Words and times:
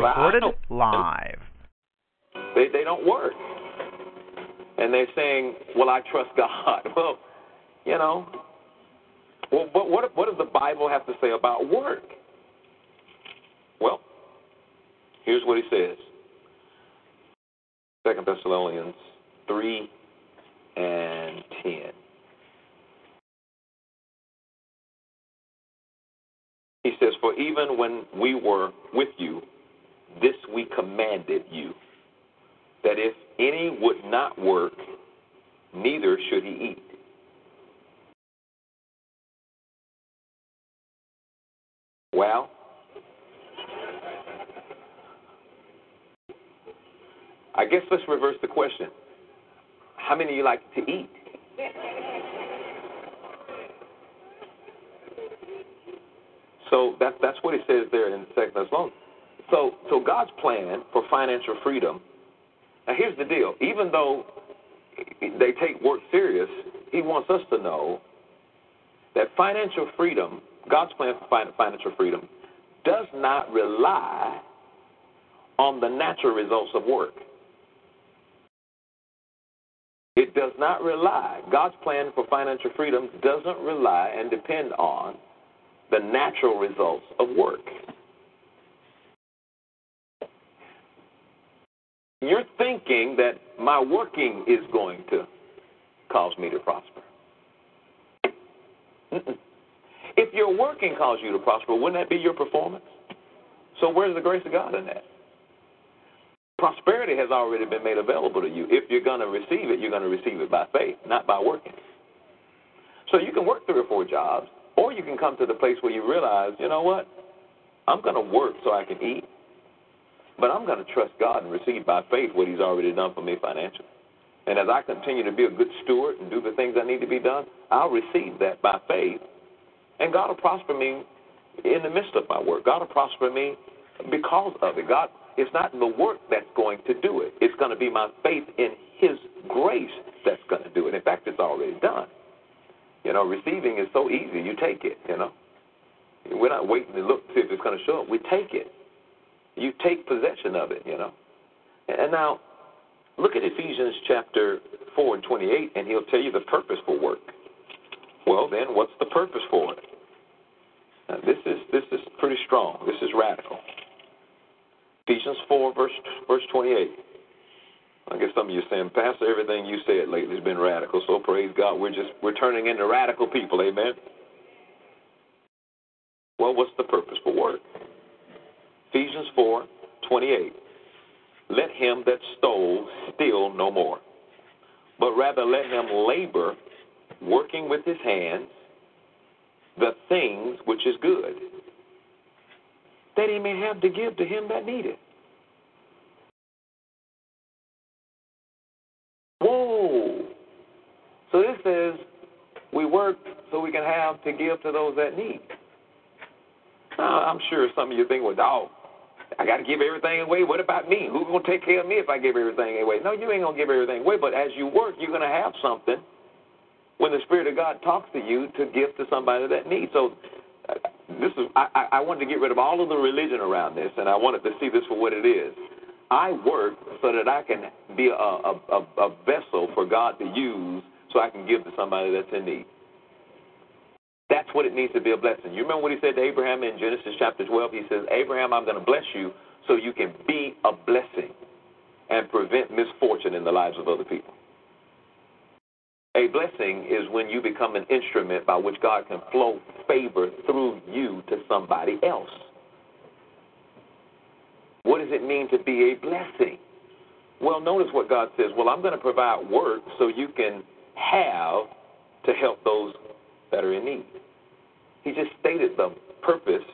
Recorded 0.00 0.42
live. 0.70 1.38
They 2.54 2.68
they 2.72 2.84
don't 2.84 3.06
work. 3.06 3.32
And 4.78 4.92
they're 4.94 5.06
saying, 5.14 5.54
"Well, 5.76 5.88
I 5.88 6.00
trust 6.10 6.30
God." 6.36 6.82
Well, 6.96 7.18
you 7.84 7.96
know, 7.96 8.26
well, 9.50 9.68
but 9.72 9.88
what 9.88 10.14
what 10.16 10.28
does 10.28 10.38
the 10.38 10.50
Bible 10.52 10.88
have 10.88 11.06
to 11.06 11.12
say 11.20 11.30
about 11.30 11.68
work? 11.68 12.02
Well, 13.80 14.00
here's 15.24 15.42
what 15.44 15.56
he 15.56 15.62
says. 15.70 15.96
Second 18.06 18.26
Thessalonians 18.26 18.94
three 19.48 19.90
and 20.76 21.42
ten. 21.62 21.92
He 26.84 26.92
says, 27.00 27.12
For 27.20 27.34
even 27.34 27.76
when 27.76 28.04
we 28.16 28.34
were 28.34 28.70
with 28.94 29.08
you, 29.18 29.42
this 30.20 30.34
we 30.52 30.66
commanded 30.74 31.42
you, 31.50 31.72
that 32.82 32.94
if 32.96 33.14
any 33.38 33.76
would 33.80 34.04
not 34.04 34.38
work, 34.38 34.72
neither 35.74 36.18
should 36.30 36.44
he 36.44 36.50
eat. 36.72 36.82
Well, 42.12 42.50
I 47.54 47.64
guess 47.64 47.82
let's 47.90 48.02
reverse 48.08 48.36
the 48.40 48.48
question. 48.48 48.88
How 49.96 50.16
many 50.16 50.30
of 50.30 50.36
you 50.36 50.44
like 50.44 50.62
to 50.74 50.80
eat? 50.80 51.10
So 56.70 56.94
that, 57.00 57.14
that's 57.20 57.38
what 57.42 57.54
he 57.54 57.60
says 57.66 57.86
there 57.90 58.14
in 58.14 58.26
Second 58.34 58.52
Thessalonians. 58.54 58.94
So, 59.50 59.72
so 59.88 60.00
God's 60.00 60.30
plan 60.40 60.82
for 60.92 61.02
financial 61.10 61.56
freedom. 61.62 62.00
Now, 62.86 62.94
here's 62.96 63.16
the 63.16 63.24
deal. 63.24 63.54
Even 63.60 63.90
though 63.90 64.26
they 65.20 65.52
take 65.60 65.80
work 65.82 66.00
serious, 66.10 66.48
He 66.92 67.02
wants 67.02 67.30
us 67.30 67.40
to 67.50 67.58
know 67.58 68.00
that 69.14 69.28
financial 69.36 69.88
freedom, 69.96 70.40
God's 70.70 70.92
plan 70.94 71.14
for 71.18 71.44
financial 71.56 71.92
freedom, 71.96 72.28
does 72.84 73.06
not 73.14 73.50
rely 73.52 74.40
on 75.58 75.80
the 75.80 75.88
natural 75.88 76.34
results 76.34 76.70
of 76.74 76.84
work. 76.84 77.14
It 80.16 80.34
does 80.34 80.52
not 80.58 80.82
rely. 80.82 81.40
God's 81.50 81.74
plan 81.82 82.10
for 82.14 82.26
financial 82.28 82.70
freedom 82.76 83.08
doesn't 83.22 83.58
rely 83.60 84.14
and 84.16 84.30
depend 84.30 84.72
on 84.72 85.16
the 85.90 85.98
natural 85.98 86.58
results 86.58 87.04
of 87.18 87.28
work. 87.36 87.60
You're 92.20 92.44
thinking 92.56 93.16
that 93.16 93.34
my 93.60 93.80
working 93.80 94.44
is 94.48 94.60
going 94.72 95.04
to 95.10 95.26
cause 96.10 96.32
me 96.38 96.50
to 96.50 96.58
prosper. 96.58 97.02
If 100.16 100.34
your 100.34 100.56
working 100.56 100.96
caused 100.98 101.22
you 101.22 101.30
to 101.32 101.38
prosper, 101.38 101.74
wouldn't 101.74 101.94
that 101.94 102.10
be 102.10 102.16
your 102.16 102.34
performance? 102.34 102.84
So 103.80 103.88
where's 103.90 104.14
the 104.14 104.20
grace 104.20 104.42
of 104.44 104.52
God 104.52 104.74
in 104.74 104.84
that? 104.86 105.04
Prosperity 106.58 107.16
has 107.16 107.30
already 107.30 107.64
been 107.64 107.84
made 107.84 107.98
available 107.98 108.42
to 108.42 108.48
you. 108.48 108.66
If 108.68 108.90
you're 108.90 109.04
going 109.04 109.20
to 109.20 109.28
receive 109.28 109.70
it, 109.70 109.78
you're 109.78 109.92
going 109.92 110.02
to 110.02 110.08
receive 110.08 110.40
it 110.40 110.50
by 110.50 110.66
faith, 110.72 110.96
not 111.06 111.24
by 111.24 111.38
working. 111.38 111.72
So 113.12 113.20
you 113.20 113.32
can 113.32 113.46
work 113.46 113.64
three 113.66 113.78
or 113.78 113.86
four 113.86 114.04
jobs, 114.04 114.48
or 114.76 114.92
you 114.92 115.04
can 115.04 115.16
come 115.16 115.36
to 115.36 115.46
the 115.46 115.54
place 115.54 115.76
where 115.82 115.92
you 115.92 116.08
realize, 116.08 116.52
you 116.58 116.68
know 116.68 116.82
what? 116.82 117.06
I'm 117.86 118.02
going 118.02 118.16
to 118.16 118.20
work 118.20 118.54
so 118.64 118.72
I 118.72 118.84
can 118.84 119.00
eat, 119.00 119.24
but 120.38 120.50
I'm 120.50 120.66
going 120.66 120.84
to 120.84 120.92
trust 120.92 121.12
God 121.18 121.42
and 121.42 121.52
receive 121.52 121.84
by 121.86 122.02
faith 122.10 122.30
what 122.34 122.48
He's 122.48 122.60
already 122.60 122.92
done 122.92 123.14
for 123.14 123.22
me 123.22 123.36
financially. 123.40 123.88
And 124.46 124.58
as 124.58 124.66
I 124.72 124.82
continue 124.82 125.24
to 125.24 125.32
be 125.32 125.44
a 125.44 125.50
good 125.50 125.68
steward 125.84 126.16
and 126.20 126.30
do 126.30 126.40
the 126.40 126.52
things 126.52 126.74
that 126.74 126.86
need 126.86 127.00
to 127.00 127.06
be 127.06 127.18
done, 127.18 127.44
I'll 127.70 127.90
receive 127.90 128.38
that 128.40 128.62
by 128.62 128.80
faith. 128.88 129.20
And 130.00 130.12
God 130.12 130.28
will 130.28 130.36
prosper 130.36 130.72
me 130.76 131.02
in 131.64 131.82
the 131.82 131.90
midst 131.90 132.14
of 132.14 132.24
my 132.28 132.40
work. 132.40 132.64
God 132.64 132.80
will 132.80 132.86
prosper 132.86 133.30
me 133.30 133.54
because 134.10 134.56
of 134.62 134.78
it. 134.78 134.88
God, 134.88 135.10
it's 135.36 135.52
not 135.52 135.72
the 135.72 135.86
work 135.86 136.18
that's 136.30 136.46
going 136.56 136.78
to 136.86 136.94
do 137.00 137.20
it. 137.20 137.34
It's 137.40 137.54
going 137.58 137.70
to 137.70 137.76
be 137.76 137.90
my 137.90 138.08
faith 138.22 138.44
in 138.56 138.70
His 138.98 139.18
grace 139.48 139.90
that's 140.24 140.40
going 140.48 140.62
to 140.62 140.70
do 140.70 140.88
it. 140.88 140.94
In 140.94 141.02
fact, 141.02 141.26
it's 141.26 141.38
already 141.38 141.78
done. 141.80 142.06
You 143.04 143.12
know, 143.12 143.24
receiving 143.24 143.78
is 143.78 143.86
so 143.92 144.08
easy. 144.10 144.40
You 144.40 144.54
take 144.60 144.84
it, 144.84 144.98
you 145.08 145.16
know. 145.16 145.32
We're 146.30 146.48
not 146.48 146.68
waiting 146.68 146.94
to 146.94 147.00
look 147.00 147.26
to 147.28 147.34
see 147.34 147.40
if 147.40 147.50
it's 147.50 147.62
going 147.62 147.78
to 147.78 147.84
show 147.84 148.02
up. 148.02 148.08
We 148.08 148.18
take 148.30 148.52
it. 148.52 148.72
You 149.58 149.72
take 149.84 150.06
possession 150.06 150.56
of 150.56 150.70
it, 150.70 150.82
you 150.86 150.96
know. 150.96 151.12
And 151.88 152.12
now, 152.12 152.40
look 153.16 153.34
at 153.36 153.42
Ephesians 153.42 153.94
chapter 154.06 154.58
4 154.94 155.16
and 155.16 155.24
28, 155.24 155.72
and 155.74 155.86
he'll 155.86 156.04
tell 156.04 156.20
you 156.20 156.32
the 156.32 156.40
purpose 156.40 156.78
for 156.86 156.98
work. 156.98 157.18
Well, 158.26 158.48
then, 158.48 158.74
what's 158.74 158.92
the 159.00 159.06
purpose 159.06 159.42
for 159.50 159.72
it? 159.72 159.78
Now, 161.08 161.16
this 161.24 161.38
is 161.46 161.58
this 161.72 161.84
is 161.92 162.00
pretty 162.18 162.36
strong. 162.46 162.84
This 162.86 162.96
is 163.00 163.08
radical. 163.18 163.58
Ephesians 165.06 165.38
4, 165.48 165.74
verse 165.74 165.90
verse 166.28 166.42
28. 166.52 166.90
I 168.10 168.18
guess 168.18 168.28
some 168.34 168.48
of 168.48 168.54
you 168.54 168.60
are 168.60 168.70
saying, 168.70 168.90
Pastor, 168.94 169.30
everything 169.30 169.66
you 169.66 169.78
said 169.86 170.08
lately 170.08 170.36
has 170.36 170.44
been 170.44 170.58
radical. 170.58 171.02
So 171.06 171.18
praise 171.18 171.50
God, 171.56 171.74
we're 171.74 171.90
just 171.90 172.10
we're 172.22 172.34
turning 172.34 172.66
into 172.66 172.86
radical 172.86 173.26
people. 173.26 173.60
Amen. 173.62 173.92
Well, 176.38 176.54
what's 176.54 176.70
the 176.76 176.84
purpose 176.84 177.18
for 177.24 177.34
work? 177.34 177.60
Ephesians 178.90 179.26
4, 179.34 179.64
28. 180.08 180.52
Let 181.50 181.70
him 181.70 182.02
that 182.06 182.18
stole 182.36 182.88
steal 183.14 183.52
no 183.54 183.70
more, 183.70 183.98
but 184.98 185.12
rather 185.12 185.44
let 185.44 185.66
him 185.66 185.86
labor, 186.06 186.54
working 187.22 187.68
with 187.68 187.84
his 187.84 187.96
hands, 188.04 188.48
the 189.78 189.90
things 190.08 190.58
which 190.66 190.86
is 190.86 190.94
good, 191.00 191.34
that 193.16 193.28
he 193.28 193.38
may 193.38 193.58
have 193.60 193.80
to 193.80 193.88
give 193.88 194.16
to 194.16 194.24
him 194.24 194.46
that 194.48 194.66
needeth. 194.66 194.96
Whoa. 199.40 200.26
So 201.32 201.40
this 201.40 201.56
says 201.64 201.94
we 202.72 202.84
work 202.84 203.16
so 203.50 203.60
we 203.60 203.72
can 203.72 203.84
have 203.84 204.22
to 204.24 204.32
give 204.32 204.60
to 204.62 204.72
those 204.72 204.94
that 204.96 205.16
need. 205.16 205.40
Now, 206.98 207.20
I'm 207.24 207.38
sure 207.48 207.68
some 207.76 207.92
of 207.92 207.96
you 207.96 208.06
think, 208.08 208.24
well, 208.24 208.34
dog, 208.34 208.68
I 209.38 209.46
got 209.46 209.58
to 209.58 209.64
give 209.64 209.80
everything 209.80 210.20
away. 210.22 210.42
What 210.42 210.60
about 210.60 210.88
me? 210.88 211.08
Who's 211.10 211.26
going 211.26 211.44
to 211.44 211.50
take 211.50 211.64
care 211.64 211.80
of 211.80 211.86
me 211.86 211.96
if 211.96 212.08
I 212.08 212.18
give 212.18 212.36
everything 212.36 212.80
away? 212.82 212.98
No, 213.04 213.12
you 213.12 213.30
ain't 213.30 213.42
going 213.42 213.54
to 213.54 213.60
give 213.60 213.70
everything 213.70 214.02
away. 214.02 214.16
But 214.16 214.34
as 214.34 214.48
you 214.56 214.66
work, 214.66 214.94
you're 214.98 215.10
going 215.10 215.20
to 215.20 215.28
have 215.28 215.52
something 215.62 215.96
when 216.98 217.12
the 217.12 217.18
Spirit 217.24 217.46
of 217.46 217.56
God 217.56 217.80
talks 217.82 218.08
to 218.12 218.18
you 218.18 218.48
to 218.56 218.66
give 218.72 218.96
to 218.96 219.04
somebody 219.10 219.46
that 219.48 219.68
needs. 219.68 219.92
So 219.92 220.14
uh, 220.68 220.74
this 221.20 221.32
is 221.36 221.46
I, 221.56 221.88
I 221.92 222.00
wanted 222.00 222.20
to 222.20 222.26
get 222.26 222.40
rid 222.40 222.50
of 222.50 222.58
all 222.58 222.82
of 222.82 222.88
the 222.88 222.96
religion 222.96 223.40
around 223.40 223.76
this, 223.76 223.90
and 223.96 224.08
I 224.08 224.16
wanted 224.16 224.42
to 224.44 224.50
see 224.60 224.68
this 224.68 224.82
for 224.88 224.98
what 224.98 225.12
it 225.12 225.26
is. 225.26 225.54
I 226.10 226.32
work 226.44 226.74
so 227.02 227.12
that 227.12 227.28
I 227.28 227.42
can 227.42 227.64
be 227.96 228.08
a, 228.08 228.12
a, 228.14 228.60
a, 228.72 228.86
a 228.96 229.16
vessel 229.26 229.68
for 229.74 229.84
God 229.84 230.18
to 230.18 230.24
use 230.24 230.82
so 231.12 231.20
I 231.20 231.30
can 231.30 231.46
give 231.46 231.64
to 231.64 231.70
somebody 231.76 232.12
that's 232.12 232.28
in 232.32 232.44
need. 232.44 232.66
That's 234.38 234.54
what 234.54 234.66
it 234.66 234.72
means 234.72 234.92
to 234.94 235.00
be 235.00 235.10
a 235.10 235.16
blessing. 235.16 235.52
You 235.52 235.62
remember 235.62 235.82
what 235.82 235.90
he 235.90 235.98
said 236.00 236.14
to 236.14 236.22
Abraham 236.22 236.62
in 236.62 236.78
Genesis 236.78 237.12
chapter 237.18 237.44
12? 237.44 237.72
He 237.72 237.82
says, 237.88 238.06
Abraham, 238.12 238.52
I'm 238.52 238.64
going 238.64 238.78
to 238.78 238.84
bless 238.84 239.02
you 239.12 239.32
so 239.66 239.74
you 239.74 239.92
can 239.92 240.14
be 240.28 240.54
a 240.64 240.70
blessing 240.86 241.34
and 242.08 242.30
prevent 242.30 242.70
misfortune 242.70 243.34
in 243.34 243.42
the 243.42 243.50
lives 243.50 243.76
of 243.80 243.88
other 243.88 244.04
people. 244.04 244.32
A 246.14 246.28
blessing 246.28 246.86
is 246.88 247.10
when 247.10 247.28
you 247.28 247.42
become 247.42 247.74
an 247.74 247.84
instrument 247.90 248.46
by 248.46 248.54
which 248.54 248.76
God 248.80 249.08
can 249.08 249.18
flow 249.32 249.58
favor 249.88 250.30
through 250.46 250.82
you 250.88 251.24
to 251.30 251.38
somebody 251.48 251.98
else. 252.04 252.30
What 254.84 254.98
does 254.98 255.08
it 255.10 255.26
mean 255.26 255.50
to 255.50 255.58
be 255.58 255.90
a 255.90 255.94
blessing? 256.00 256.58
Well, 257.40 257.60
notice 257.60 257.88
what 257.92 258.08
God 258.08 258.28
says. 258.36 258.52
Well, 258.56 258.68
I'm 258.68 258.82
going 258.82 258.94
to 258.94 258.98
provide 258.98 259.50
work 259.50 259.80
so 259.98 260.06
you 260.06 260.28
can 260.36 260.62
have 260.94 261.64
to 262.24 262.32
help 262.34 262.62
those 262.62 262.94
that 263.50 263.64
are 263.64 263.74
in 263.74 263.84
need. 263.84 264.06
He 265.04 265.12
just 265.12 265.30
stated 265.40 265.72
the 265.76 265.94
purpose 266.22 266.64